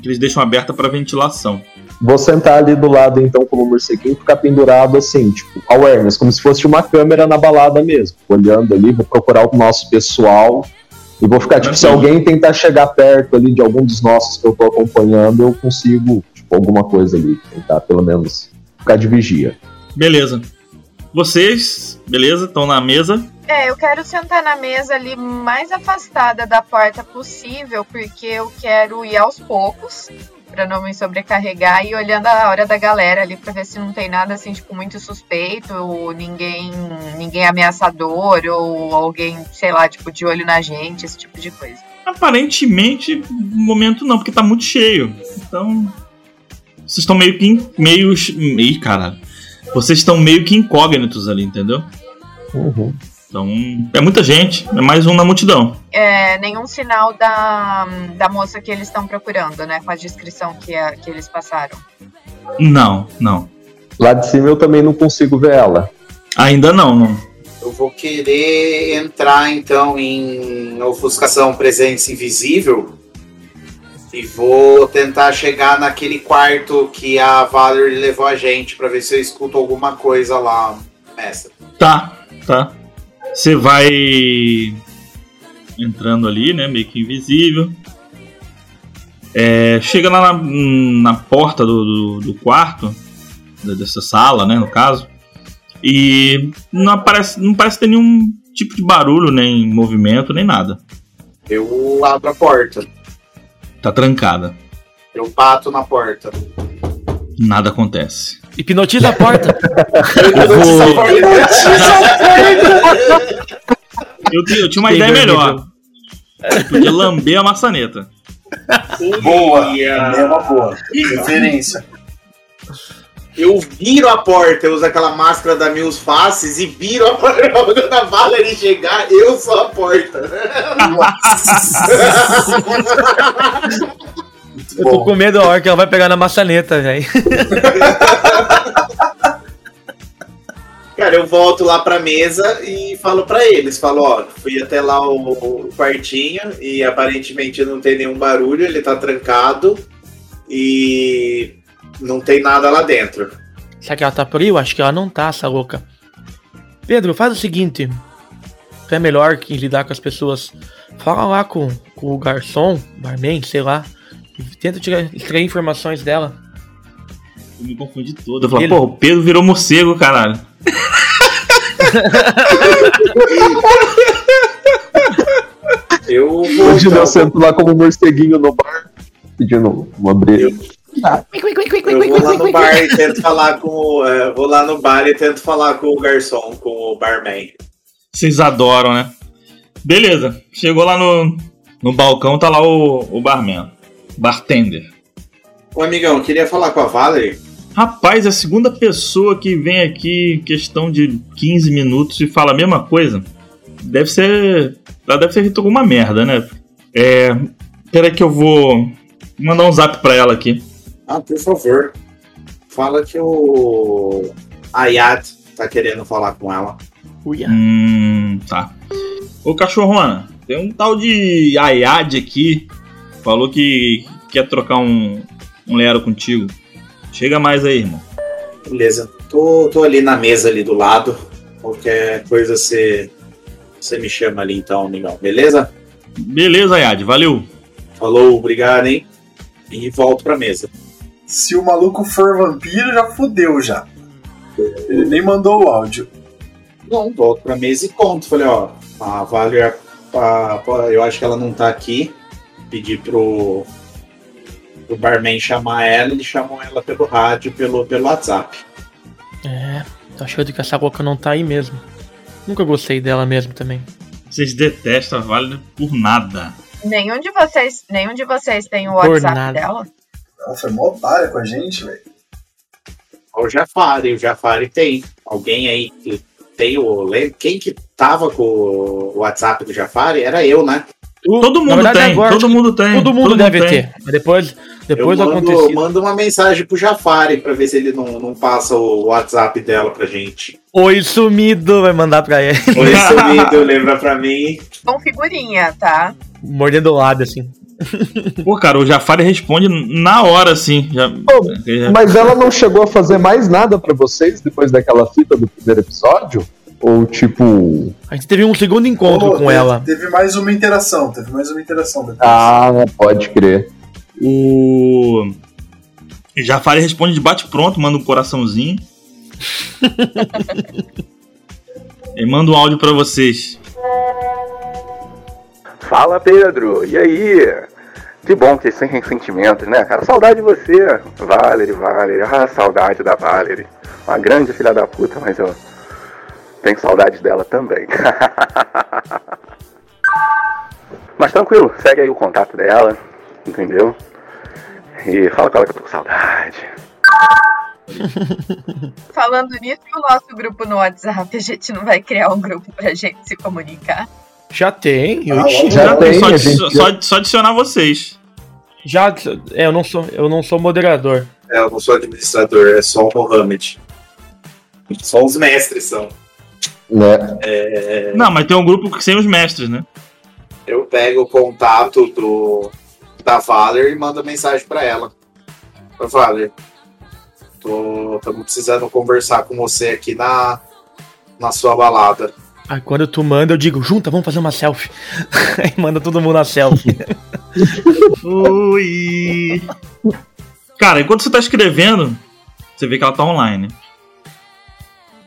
que 0.02 0.08
eles 0.08 0.18
deixam 0.18 0.42
aberta 0.42 0.72
para 0.72 0.88
ventilação. 0.88 1.60
Vou 2.02 2.18
sentar 2.18 2.58
ali 2.58 2.74
do 2.74 2.88
lado 2.88 3.20
então 3.20 3.46
como 3.46 3.66
morceguinho 3.66 4.14
e 4.14 4.16
ficar 4.16 4.36
pendurado 4.36 4.96
assim, 4.96 5.30
tipo, 5.30 5.62
awareness, 5.68 6.16
como 6.16 6.32
se 6.32 6.40
fosse 6.40 6.66
uma 6.66 6.82
câmera 6.82 7.26
na 7.26 7.36
balada 7.36 7.84
mesmo. 7.84 8.16
Olhando 8.28 8.74
ali, 8.74 8.90
vou 8.90 9.04
procurar 9.04 9.46
o 9.46 9.56
nosso 9.56 9.88
pessoal 9.90 10.64
e 11.20 11.26
vou 11.26 11.40
ficar, 11.40 11.60
tipo, 11.60 11.74
se 11.74 11.86
alguém 11.86 12.24
tentar 12.24 12.52
chegar 12.52 12.86
perto 12.88 13.36
ali 13.36 13.52
de 13.52 13.60
algum 13.60 13.84
dos 13.84 14.00
nossos 14.00 14.38
que 14.38 14.46
eu 14.46 14.52
tô 14.52 14.66
acompanhando, 14.66 15.42
eu 15.42 15.54
consigo, 15.54 16.24
tipo, 16.32 16.54
alguma 16.54 16.82
coisa 16.84 17.16
ali, 17.16 17.38
tentar 17.52 17.80
pelo 17.80 18.02
menos 18.02 18.50
ficar 18.78 18.96
de 18.96 19.06
vigia. 19.06 19.56
Beleza. 19.94 20.40
Vocês, 21.12 22.00
beleza, 22.08 22.46
estão 22.46 22.66
na 22.66 22.80
mesa. 22.80 23.22
É, 23.46 23.68
eu 23.68 23.76
quero 23.76 24.04
sentar 24.04 24.42
na 24.42 24.56
mesa 24.56 24.94
ali 24.94 25.16
mais 25.16 25.72
afastada 25.72 26.46
da 26.46 26.62
porta 26.62 27.02
possível, 27.02 27.84
porque 27.84 28.26
eu 28.26 28.50
quero 28.60 29.04
ir 29.04 29.16
aos 29.16 29.40
poucos, 29.40 30.08
pra 30.50 30.66
não 30.66 30.82
me 30.82 30.92
sobrecarregar, 30.92 31.84
e 31.86 31.94
olhando 31.94 32.26
a 32.26 32.48
hora 32.50 32.66
da 32.66 32.76
galera 32.76 33.22
ali 33.22 33.36
pra 33.36 33.52
ver 33.52 33.64
se 33.64 33.78
não 33.78 33.92
tem 33.92 34.08
nada 34.08 34.34
assim, 34.34 34.52
tipo, 34.52 34.74
muito 34.74 34.98
suspeito, 35.00 35.72
ou 35.74 36.12
ninguém, 36.12 36.70
ninguém 37.16 37.46
ameaçador, 37.46 38.42
ou 38.46 38.94
alguém, 38.94 39.38
sei 39.52 39.72
lá, 39.72 39.88
tipo, 39.88 40.10
de 40.12 40.26
olho 40.26 40.44
na 40.44 40.60
gente, 40.60 41.06
esse 41.06 41.16
tipo 41.16 41.40
de 41.40 41.50
coisa. 41.50 41.78
Aparentemente, 42.04 43.16
no 43.30 43.56
momento 43.64 44.04
não, 44.04 44.18
porque 44.18 44.32
tá 44.32 44.42
muito 44.42 44.64
cheio. 44.64 45.14
Então. 45.36 45.90
Vocês 46.78 46.98
estão 46.98 47.16
meio 47.16 47.38
que. 47.38 47.46
in- 47.46 47.70
Meio. 47.78 48.12
Ih, 48.14 48.78
caralho. 48.80 49.18
Vocês 49.72 50.00
estão 50.00 50.18
meio 50.18 50.44
que 50.44 50.56
incógnitos 50.56 51.28
ali, 51.28 51.44
entendeu? 51.44 51.82
Uhum. 52.52 52.92
Então. 53.30 53.46
É 53.94 54.00
muita 54.00 54.22
gente. 54.24 54.68
É 54.76 54.80
mais 54.80 55.06
um 55.06 55.14
na 55.14 55.24
multidão. 55.24 55.76
É, 55.92 56.36
nenhum 56.38 56.66
sinal 56.66 57.12
da, 57.14 57.86
da 58.16 58.28
moça 58.28 58.60
que 58.60 58.70
eles 58.72 58.88
estão 58.88 59.06
procurando, 59.06 59.64
né? 59.66 59.80
Com 59.84 59.90
a 59.92 59.94
descrição 59.96 60.52
que, 60.54 60.74
a- 60.74 60.96
que 60.96 61.08
eles 61.08 61.28
passaram. 61.28 61.78
Não, 62.58 63.06
não. 63.20 63.48
Lá 63.98 64.12
de 64.14 64.26
cima 64.28 64.48
eu 64.48 64.56
também 64.56 64.82
não 64.82 64.92
consigo 64.92 65.38
ver 65.38 65.52
ela. 65.52 65.88
Ainda 66.36 66.72
não, 66.72 66.96
não. 66.96 67.16
Eu 67.62 67.70
vou 67.70 67.90
querer 67.90 68.94
entrar 68.96 69.50
então 69.52 69.96
em 69.98 70.82
ofuscação 70.82 71.54
presença 71.54 72.10
invisível 72.10 72.94
e 74.12 74.22
vou 74.26 74.88
tentar 74.88 75.30
chegar 75.32 75.78
naquele 75.78 76.18
quarto 76.18 76.90
que 76.92 77.16
a 77.18 77.44
Valerie 77.44 77.98
levou 77.98 78.26
a 78.26 78.34
gente 78.34 78.74
pra 78.74 78.88
ver 78.88 79.02
se 79.02 79.14
eu 79.14 79.20
escuto 79.20 79.56
alguma 79.56 79.94
coisa 79.94 80.36
lá, 80.38 80.76
mestre. 81.16 81.52
Tá, 81.78 82.12
tá. 82.46 82.72
Você 83.34 83.54
vai 83.54 83.88
entrando 85.78 86.28
ali, 86.28 86.52
né? 86.52 86.68
Meio 86.68 86.86
que 86.86 87.00
invisível. 87.00 87.70
É, 89.34 89.80
chega 89.80 90.10
lá 90.10 90.32
na, 90.32 90.42
na 90.42 91.14
porta 91.14 91.64
do, 91.64 91.84
do, 91.84 92.20
do 92.20 92.34
quarto, 92.34 92.94
dessa 93.62 94.00
sala, 94.00 94.44
né? 94.44 94.58
No 94.58 94.68
caso. 94.68 95.06
E 95.82 96.50
não, 96.72 96.92
aparece, 96.92 97.40
não 97.40 97.54
parece 97.54 97.78
ter 97.78 97.86
nenhum 97.86 98.20
tipo 98.54 98.74
de 98.74 98.84
barulho, 98.84 99.30
nem 99.30 99.66
movimento, 99.68 100.32
nem 100.34 100.44
nada. 100.44 100.78
Eu 101.48 102.04
abro 102.04 102.30
a 102.30 102.34
porta, 102.34 102.84
Tá 103.80 103.90
trancada. 103.90 104.54
eu 105.14 105.30
bato 105.30 105.70
na 105.70 105.82
porta. 105.82 106.30
Nada 107.42 107.70
acontece. 107.70 108.38
Hipnotiza 108.58 109.08
a 109.08 109.12
porta. 109.14 109.56
Eu, 110.36 110.46
vou... 110.48 111.06
eu, 114.32 114.44
tinha- 114.44 114.60
eu 114.60 114.68
tinha 114.68 114.82
uma 114.82 114.90
Sim, 114.90 114.96
ideia 114.96 115.12
melhor. 115.12 115.64
Eu 116.42 116.64
podia 116.64 116.92
lamber 116.92 117.38
a 117.38 117.42
maçaneta. 117.42 118.08
Boa. 119.22 119.66
Ia. 119.76 119.92
É 120.16 120.24
uma 120.24 120.40
boa. 120.40 120.76
Referência. 120.92 121.84
Eu 123.36 123.58
viro 123.60 124.08
a 124.08 124.18
porta, 124.18 124.66
eu 124.66 124.74
uso 124.74 124.84
aquela 124.84 125.14
máscara 125.16 125.56
da 125.56 125.70
Mil 125.70 125.90
Faces 125.92 126.58
e 126.58 126.66
viro 126.66 127.06
a 127.06 127.14
porta. 127.14 127.48
Quando 127.50 127.92
a 127.94 128.04
Valerie 128.04 128.54
chegar, 128.56 129.10
eu 129.10 129.38
sou 129.38 129.58
a 129.60 129.64
porta. 129.70 130.20
Muito 130.90 131.08
Eu 134.80 134.90
tô 134.90 135.04
com 135.04 135.14
medo 135.14 135.38
da 135.38 135.46
hora 135.46 135.60
que 135.60 135.68
ela 135.68 135.76
vai 135.76 135.86
pegar 135.86 136.08
na 136.08 136.16
maçaneta, 136.16 136.80
velho. 136.80 137.04
Cara, 140.96 141.14
eu 141.14 141.26
volto 141.26 141.64
lá 141.64 141.78
pra 141.78 141.98
mesa 141.98 142.60
e 142.62 142.96
falo 142.98 143.24
pra 143.24 143.44
eles, 143.46 143.78
falo, 143.78 144.02
ó, 144.02 144.24
fui 144.24 144.62
até 144.62 144.82
lá 144.82 145.00
o, 145.00 145.32
o 145.32 145.70
quartinho 145.74 146.42
e 146.60 146.82
aparentemente 146.82 147.64
não 147.64 147.80
tem 147.80 147.96
nenhum 147.96 148.18
barulho, 148.18 148.66
ele 148.66 148.82
tá 148.82 148.94
trancado 148.96 149.78
e 150.48 151.54
não 152.00 152.20
tem 152.20 152.42
nada 152.42 152.68
lá 152.68 152.82
dentro. 152.82 153.30
Será 153.80 153.96
que 153.96 154.04
ela 154.04 154.12
tá 154.12 154.26
por 154.26 154.42
aí? 154.42 154.48
Eu 154.48 154.58
acho 154.58 154.74
que 154.74 154.82
ela 154.82 154.92
não 154.92 155.08
tá, 155.08 155.28
essa 155.28 155.48
louca. 155.48 155.82
Pedro, 156.86 157.14
faz 157.14 157.32
o 157.32 157.36
seguinte. 157.36 157.88
É 158.90 158.98
melhor 158.98 159.36
que 159.36 159.56
lidar 159.56 159.84
com 159.84 159.92
as 159.92 160.00
pessoas. 160.00 160.52
Fala 160.98 161.24
lá 161.24 161.44
com, 161.44 161.70
com 161.94 162.12
o 162.12 162.18
garçom, 162.18 162.78
barman, 162.98 163.40
sei 163.42 163.62
lá. 163.62 163.84
Tenta 164.60 164.78
tirar, 164.80 165.14
extrair 165.14 165.44
informações 165.44 166.02
dela. 166.02 166.34
Eu 167.60 167.66
me 167.66 167.76
confundi 167.76 168.14
todo. 168.14 168.44
Eu 168.46 168.50
falei, 168.50 168.66
Ele- 168.66 168.74
pô, 168.74 168.82
o 168.82 168.96
Pedro 168.96 169.22
virou 169.22 169.42
morcego, 169.42 169.96
caralho. 169.96 170.38
Eu 176.08 176.28
vou, 176.28 176.42
Hoje 176.42 176.86
eu 176.86 177.06
sento 177.06 177.38
lá 177.38 177.52
como 177.52 177.74
morceguinho 177.74 178.38
no 178.38 178.52
bar, 178.52 178.90
pedindo 179.38 179.88
uma 179.98 180.12
breja. 180.14 180.48
eu 180.48 182.08
vou 182.08 182.20
lá 182.22 182.34
no 182.34 182.50
bar 182.52 182.76
e 182.76 182.88
tento 182.88 183.20
falar 183.22 183.58
com 183.60 183.68
o, 183.68 184.04
é, 184.06 184.32
vou 184.32 184.46
lá 184.46 184.66
no 184.66 184.80
bar 184.80 185.06
e 185.06 185.14
tento 185.14 185.40
falar 185.40 185.74
com 185.74 185.86
o 185.86 186.00
garçom, 186.00 186.56
com 186.60 186.68
o 186.94 186.98
barman. 186.98 187.50
Vocês 188.12 188.40
adoram, 188.40 188.92
né? 188.92 189.10
Beleza. 189.84 190.42
Chegou 190.52 190.84
lá 190.84 190.98
no, 190.98 191.36
no 191.80 191.92
balcão, 191.92 192.38
tá 192.38 192.48
lá 192.48 192.60
o, 192.60 193.06
o 193.16 193.20
barman. 193.20 193.70
Bartender. 194.20 194.90
Ô 195.74 195.82
amigão, 195.82 196.22
queria 196.22 196.46
falar 196.46 196.72
com 196.72 196.80
a 196.80 196.86
Valerie. 196.86 197.38
Rapaz, 197.74 198.26
é 198.26 198.28
a 198.28 198.32
segunda 198.32 198.70
pessoa 198.70 199.38
que 199.38 199.56
vem 199.56 199.80
aqui 199.80 200.34
em 200.34 200.40
questão 200.40 200.90
de 200.90 201.18
15 201.36 201.70
minutos 201.70 202.20
e 202.20 202.26
fala 202.26 202.50
a 202.52 202.54
mesma 202.54 202.84
coisa. 202.84 203.24
deve 203.82 204.10
ser. 204.10 204.76
Ela 205.08 205.16
deve 205.16 205.32
ter 205.32 205.40
feito 205.40 205.58
alguma 205.58 205.86
merda, 205.86 206.26
né? 206.26 206.46
É. 206.94 207.34
Peraí 207.90 208.10
que 208.10 208.22
eu 208.22 208.28
vou 208.28 208.92
mandar 209.38 209.64
um 209.64 209.72
zap 209.72 210.02
pra 210.02 210.14
ela 210.14 210.34
aqui. 210.34 210.62
Ah, 211.06 211.20
por 211.20 211.38
favor. 211.38 211.92
Fala 212.68 213.02
que 213.02 213.18
o 213.18 214.32
Ayat 214.70 215.32
tá 215.56 215.66
querendo 215.66 216.04
falar 216.04 216.34
com 216.34 216.52
ela. 216.52 216.76
Uia. 217.24 217.48
Hum, 217.48 218.38
tá. 218.46 218.70
Ô 219.42 219.54
cachorrona, 219.54 220.28
tem 220.46 220.58
um 220.58 220.70
tal 220.70 220.94
de 220.94 221.56
Ayad 221.58 222.14
aqui. 222.16 222.68
Falou 223.22 223.50
que 223.50 224.04
quer 224.30 224.48
trocar 224.48 224.78
um, 224.78 225.22
um 225.68 225.76
Lero 225.76 226.00
contigo. 226.00 226.46
Chega 227.12 227.38
mais 227.38 227.64
aí, 227.64 227.78
irmão. 227.80 228.00
Beleza. 228.68 229.10
Tô, 229.28 229.68
tô 229.72 229.82
ali 229.84 230.00
na 230.00 230.16
mesa 230.16 230.48
ali 230.48 230.62
do 230.62 230.74
lado. 230.74 231.16
Qualquer 231.60 232.24
coisa 232.28 232.56
você 232.56 233.10
você 233.80 233.98
me 233.98 234.08
chama 234.08 234.42
ali 234.42 234.56
então, 234.58 234.86
amigão. 234.86 235.18
Beleza? 235.20 235.70
Beleza, 236.18 236.74
Ayad, 236.76 237.02
valeu. 237.02 237.42
Falou, 237.94 238.36
obrigado, 238.38 238.86
hein? 238.86 239.06
E 239.70 239.88
volto 239.90 240.22
pra 240.24 240.36
mesa. 240.36 240.68
Se 241.26 241.56
o 241.56 241.64
maluco 241.64 242.04
for 242.04 242.36
vampiro, 242.38 242.92
já 242.92 243.04
fudeu 243.12 243.60
já. 243.62 243.86
Ele 244.88 245.06
nem 245.06 245.22
mandou 245.22 245.64
o 245.64 245.68
áudio. 245.68 246.08
Não, 246.90 247.12
volto 247.12 247.42
pra 247.42 247.56
mesa 247.56 247.86
e 247.86 247.88
conto. 247.88 248.26
Falei, 248.26 248.46
ó, 248.46 248.70
a 249.00 249.22
Valer, 249.24 249.76
a- 250.12 250.18
a- 250.56 250.62
eu 250.90 251.02
acho 251.02 251.18
que 251.18 251.24
ela 251.24 251.36
não 251.36 251.52
tá 251.52 251.68
aqui. 251.68 252.12
Pedi 252.70 252.96
pro, 252.98 253.66
pro 254.86 254.96
barman 254.96 255.40
chamar 255.40 255.84
ela, 255.84 256.12
ele 256.12 256.22
chamou 256.24 256.62
ela 256.62 256.82
pelo 256.82 257.04
rádio, 257.04 257.52
pelo, 257.52 257.84
pelo 257.84 258.04
WhatsApp. 258.04 258.58
É, 259.44 259.84
tô 260.16 260.24
achando 260.24 260.52
que 260.52 260.60
essa 260.60 260.78
boca 260.78 261.02
não 261.02 261.16
tá 261.16 261.30
aí 261.32 261.42
mesmo. 261.42 261.78
Nunca 262.46 262.62
gostei 262.64 263.00
dela 263.00 263.26
mesmo 263.26 263.52
também. 263.52 263.82
Vocês 264.30 264.54
detestam 264.54 265.18
a 265.18 265.22
Vale 265.22 265.58
por 265.76 265.92
nada. 265.92 266.52
Nenhum 266.84 267.18
de 267.20 267.30
vocês, 267.32 267.84
nenhum 267.90 268.14
de 268.14 268.24
vocês 268.24 268.66
tem 268.66 268.88
o 268.88 268.92
Por 268.92 269.10
WhatsApp 269.10 269.34
nada. 269.34 269.60
dela? 269.60 269.86
Ela 270.38 270.56
foi 270.56 270.70
mó 270.70 270.88
otária 270.88 271.28
com 271.28 271.38
a 271.38 271.44
gente, 271.44 271.84
velho. 271.84 272.00
O 273.36 273.48
Jafari, 273.48 274.14
o 274.14 274.18
Jafari 274.18 274.68
tem. 274.68 275.04
Alguém 275.24 275.68
aí 275.68 275.90
que 275.90 276.24
tem 276.56 276.78
o. 276.78 277.06
Quem 277.38 277.58
que 277.58 277.74
tava 277.96 278.30
com 278.30 278.42
o 278.42 279.18
WhatsApp 279.18 279.64
do 279.64 279.72
Jafari? 279.72 280.22
Era 280.22 280.44
eu, 280.46 280.64
né? 280.64 280.84
Todo 281.24 281.60
mundo 281.60 281.74
verdade, 281.74 281.98
tem, 281.98 282.12
agora 282.12 282.30
todo 282.30 282.48
mundo 282.48 282.72
tem. 282.72 282.94
Todo 282.94 283.12
mundo 283.14 283.36
deve 283.36 283.60
tem. 283.60 283.68
ter. 283.68 283.90
Mas 284.02 284.12
depois, 284.12 284.56
depois 284.88 285.18
eu 285.18 285.26
do 285.26 285.34
mando, 285.34 285.50
acontecido. 285.50 285.74
mando 285.74 286.00
uma 286.00 286.14
mensagem 286.14 286.64
pro 286.64 286.76
Jafari 286.76 287.36
pra 287.38 287.52
ver 287.52 287.68
se 287.68 287.76
ele 287.76 287.92
não, 287.92 288.18
não 288.18 288.34
passa 288.34 288.74
o 288.74 289.06
WhatsApp 289.06 289.60
dela 289.60 289.90
pra 289.90 290.06
gente. 290.06 290.58
Oi, 290.72 291.02
sumido, 291.02 291.82
vai 291.82 291.92
mandar 291.92 292.22
pra 292.22 292.42
ele. 292.42 292.58
Oi, 292.76 292.94
sumido, 292.96 293.62
lembra 293.64 293.96
pra 293.98 294.14
mim. 294.16 294.58
Com 294.84 294.98
figurinha, 295.00 295.74
tá? 295.78 296.14
Mordendo 296.42 296.90
o 296.90 296.94
lado, 296.94 297.22
assim. 297.22 297.50
Pô, 298.44 298.56
cara, 298.56 298.78
o 298.78 298.84
Jafari 298.86 299.22
responde 299.22 299.66
na 299.68 300.22
hora, 300.22 300.52
assim. 300.52 300.88
Já... 300.92 301.08
já- 301.08 301.90
Mas 301.90 302.14
ela 302.14 302.34
não 302.34 302.50
chegou 302.50 302.82
a 302.82 302.86
fazer 302.86 303.18
mais 303.18 303.48
nada 303.48 303.78
pra 303.78 303.94
vocês 303.94 304.40
depois 304.40 304.70
daquela 304.70 305.06
fita 305.06 305.36
do 305.36 305.46
primeiro 305.48 305.80
episódio? 305.80 306.46
Ou 306.80 307.04
tipo. 307.06 307.94
A 308.10 308.14
gente 308.14 308.26
teve 308.26 308.44
um 308.44 308.54
segundo 308.54 308.86
encontro 308.88 309.26
Pô, 309.28 309.32
com 309.32 309.38
teve- 309.46 309.52
ela. 309.54 309.80
Teve 309.84 310.08
mais 310.08 310.34
uma 310.36 310.50
interação, 310.50 311.12
teve 311.12 311.30
mais 311.30 311.50
uma 311.50 311.60
interação 311.60 312.02
depois. 312.02 312.18
Ah, 312.22 312.70
pode 312.96 313.28
crer. 313.30 313.68
O 314.22 315.30
Jafari 316.36 316.80
responde 316.80 317.14
de 317.14 317.20
bate-pronto, 317.20 317.78
manda 317.80 317.98
um 317.98 318.04
coraçãozinho. 318.04 318.76
e 322.16 322.26
manda 322.26 322.50
um 322.50 322.54
áudio 322.54 322.78
pra 322.78 322.92
vocês. 322.92 323.58
Fala 325.80 326.20
Pedro, 326.20 326.84
e 326.84 326.96
aí? 326.96 327.62
Que 328.26 328.34
bom 328.34 328.56
que 328.58 328.70
sem 328.70 328.88
ressentimentos, 328.88 329.66
né, 329.66 329.84
cara? 329.84 330.04
Saudade 330.04 330.36
de 330.36 330.42
você, 330.42 331.00
Valerie, 331.16 331.72
Valerie. 331.72 332.22
Ah, 332.22 332.46
saudade 332.46 333.02
da 333.02 333.14
Valerie. 333.16 333.66
Uma 334.06 334.18
grande 334.18 334.52
filha 334.52 334.72
da 334.74 334.86
puta, 334.86 335.18
mas 335.20 335.38
eu 335.38 335.52
tenho 336.62 336.78
saudade 336.80 337.18
dela 337.22 337.44
também. 337.44 337.86
mas 341.18 341.32
tranquilo, 341.32 341.72
segue 341.80 342.02
aí 342.02 342.10
o 342.10 342.14
contato 342.14 342.56
dela, 342.56 342.96
entendeu? 343.46 343.94
E 345.06 345.28
fala 345.30 345.50
com 345.50 345.58
ela 345.58 345.66
que 345.66 345.72
eu 345.72 345.76
tô 345.76 345.82
com 345.82 345.88
saudade. 345.88 346.56
Falando 349.12 349.50
nisso, 349.60 349.80
e 349.86 349.98
o 349.98 350.02
nosso 350.02 350.26
grupo 350.34 350.64
no 350.66 350.76
WhatsApp, 350.76 351.36
a 351.36 351.40
gente 351.40 351.72
não 351.72 351.84
vai 351.84 352.00
criar 352.00 352.32
um 352.32 352.40
grupo 352.40 352.72
pra 352.72 352.94
gente 352.94 353.18
se 353.26 353.36
comunicar. 353.36 354.08
Já 354.52 354.70
tem. 354.72 355.30
Ah, 355.32 355.46
Ixi, 355.46 355.70
Já 355.70 355.84
já, 355.86 355.96
tem, 355.96 356.18
só, 356.18 356.36
gente 356.36 356.56
só, 356.76 357.00
só 357.00 357.16
adicionar 357.16 357.52
vocês. 357.52 358.18
já- 358.84 359.14
é, 359.52 359.66
eu 359.66 359.72
não 359.72 359.84
sou, 359.84 360.04
eu 360.12 360.28
não 360.28 360.42
sou 360.42 360.58
moderador. 360.58 361.26
É, 361.50 361.58
eu 361.58 361.70
não 361.70 361.80
sou 361.80 361.94
administrador, 361.96 362.68
é 362.76 362.82
só 362.82 363.08
o 363.08 363.10
Mohamed. 363.14 363.80
Só 365.02 365.24
os 365.24 365.36
mestres 365.36 365.84
são. 365.84 366.08
Né? 366.90 367.38
É, 367.42 368.12
Não, 368.14 368.30
mas 368.30 368.46
tem 368.46 368.56
um 368.56 368.64
grupo 368.64 369.00
sem 369.00 369.16
os 369.16 369.26
mestres, 369.26 369.68
né? 369.68 369.84
eu 370.70 370.84
pego 370.84 371.22
o 371.22 371.26
contato 371.28 372.06
do, 372.08 372.70
da 373.24 373.38
Valer 373.38 373.92
e 373.92 373.98
mando 373.98 374.22
mensagem 374.24 374.66
pra 374.66 374.84
ela. 374.84 375.12
Valer, 375.98 376.52
tô, 377.60 378.16
estamos 378.16 378.42
precisando 378.44 378.88
conversar 378.88 379.42
com 379.42 379.56
você 379.56 379.88
aqui 379.90 380.14
na, 380.14 380.60
na 381.38 381.52
sua 381.52 381.76
balada. 381.76 382.32
Aí 382.68 382.80
quando 382.80 383.06
tu 383.06 383.24
manda, 383.24 383.52
eu 383.52 383.58
digo, 383.58 383.82
junta, 383.82 384.10
vamos 384.10 384.24
fazer 384.24 384.38
uma 384.38 384.52
selfie. 384.52 384.90
Aí 385.58 385.74
manda 385.76 386.00
todo 386.00 386.20
mundo 386.20 386.38
a 386.38 386.44
selfie. 386.44 386.96
Oi! 388.24 389.60
Cara, 390.78 391.00
enquanto 391.00 391.22
você 391.22 391.30
tá 391.30 391.40
escrevendo, 391.40 392.16
você 392.76 392.86
vê 392.86 392.96
que 392.96 393.02
ela 393.04 393.12
tá 393.12 393.24
online. 393.24 393.68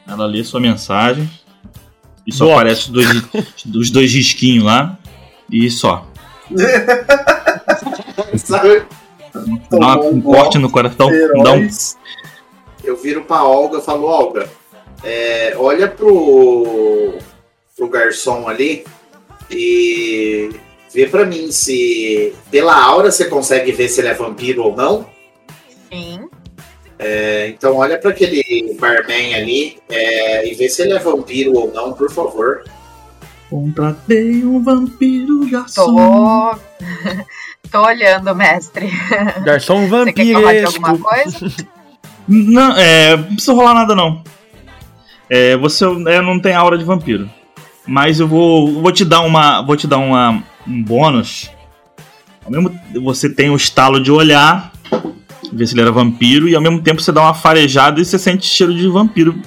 Ela 0.08 0.26
lê 0.26 0.44
sua 0.44 0.60
mensagem. 0.62 1.30
E 2.26 2.34
só 2.34 2.46
Boa. 2.46 2.56
aparece 2.58 2.82
os 2.82 2.88
dois, 2.90 3.08
os 3.76 3.90
dois 3.92 4.14
risquinhos 4.14 4.64
lá. 4.66 4.98
E 5.52 5.70
só. 5.70 6.08
Dá 9.70 9.78
uma- 9.78 10.00
um 10.06 10.22
corte 10.22 10.58
no 10.58 10.70
coração. 10.70 11.10
Dá 11.44 11.52
um. 11.54 11.68
Eu 12.84 12.98
viro 12.98 13.24
pra 13.24 13.44
Olga 13.44 13.78
e 13.80 13.82
falo, 13.82 14.06
Olga, 14.06 14.50
é, 15.04 15.54
olha 15.58 15.88
pro, 15.88 17.18
pro 17.76 17.88
garçom 17.90 18.48
ali 18.48 18.86
e 19.50 20.50
vê 20.94 21.08
pra 21.08 21.26
mim 21.26 21.52
se 21.52 22.34
pela 22.52 22.76
aura 22.76 23.10
você 23.12 23.26
consegue 23.26 23.72
ver 23.72 23.88
se 23.88 24.02
ele 24.02 24.10
é 24.10 24.14
vampiro 24.14 24.64
ou 24.64 24.76
não. 24.76 25.06
Sim. 25.92 26.28
É, 27.00 27.48
então 27.50 27.76
olha 27.78 27.98
pra 27.98 28.12
aquele 28.12 28.76
barman 28.80 29.36
ali 29.36 29.78
é, 29.90 30.48
e 30.50 30.54
vê 30.54 30.70
se 30.70 30.82
ele 30.84 30.94
é 30.94 31.00
vampiro 31.00 31.54
ou 31.54 31.74
não, 31.74 31.94
por 31.94 32.12
favor. 32.12 32.64
Contratei 33.50 34.44
um 34.44 34.64
vampiro 34.64 35.48
garçom. 35.50 35.96
Tô. 35.96 36.60
Tô 37.72 37.86
olhando, 37.86 38.36
mestre. 38.36 38.88
Garçom 39.44 39.88
Você 39.88 40.14
quer 40.14 40.34
falar 40.34 40.54
de 40.54 40.66
alguma 40.66 40.98
coisa? 40.98 41.52
Não, 42.26 42.78
é, 42.78 43.18
não 43.18 43.26
precisa 43.36 43.52
rolar 43.52 43.74
nada 43.74 43.94
não. 43.94 44.24
É, 45.30 45.58
você 45.58 45.84
é, 45.84 46.22
não 46.22 46.40
tem 46.40 46.56
aura 46.56 46.78
de 46.78 46.86
vampiro. 46.86 47.30
Mas 47.86 48.22
eu 48.22 48.28
vou, 48.30 48.82
vou 48.82 48.94
te 48.94 49.04
dar 49.04 49.22
uma, 49.22 49.62
vou 49.62 49.76
te 49.76 49.88
dar 49.88 49.98
uma, 49.98 50.42
um 50.66 50.82
bônus. 50.82 51.52
Ao 52.46 52.50
mesmo 52.50 52.80
você 53.02 53.30
tem 53.30 53.50
o 53.50 53.58
estalo 53.58 54.02
de 54.02 54.10
olhar, 54.10 54.72
ver 55.54 55.68
se 55.68 55.74
ele 55.74 55.82
era 55.82 55.92
vampiro 55.92 56.48
e 56.48 56.56
ao 56.56 56.62
mesmo 56.62 56.82
tempo 56.82 57.02
você 57.02 57.12
dá 57.12 57.22
uma 57.22 57.34
farejada 57.34 58.02
e 58.02 58.06
você 58.06 58.18
sente 58.18 58.46
cheiro 58.46 58.74
de 58.74 58.88
vampiro 58.88 59.40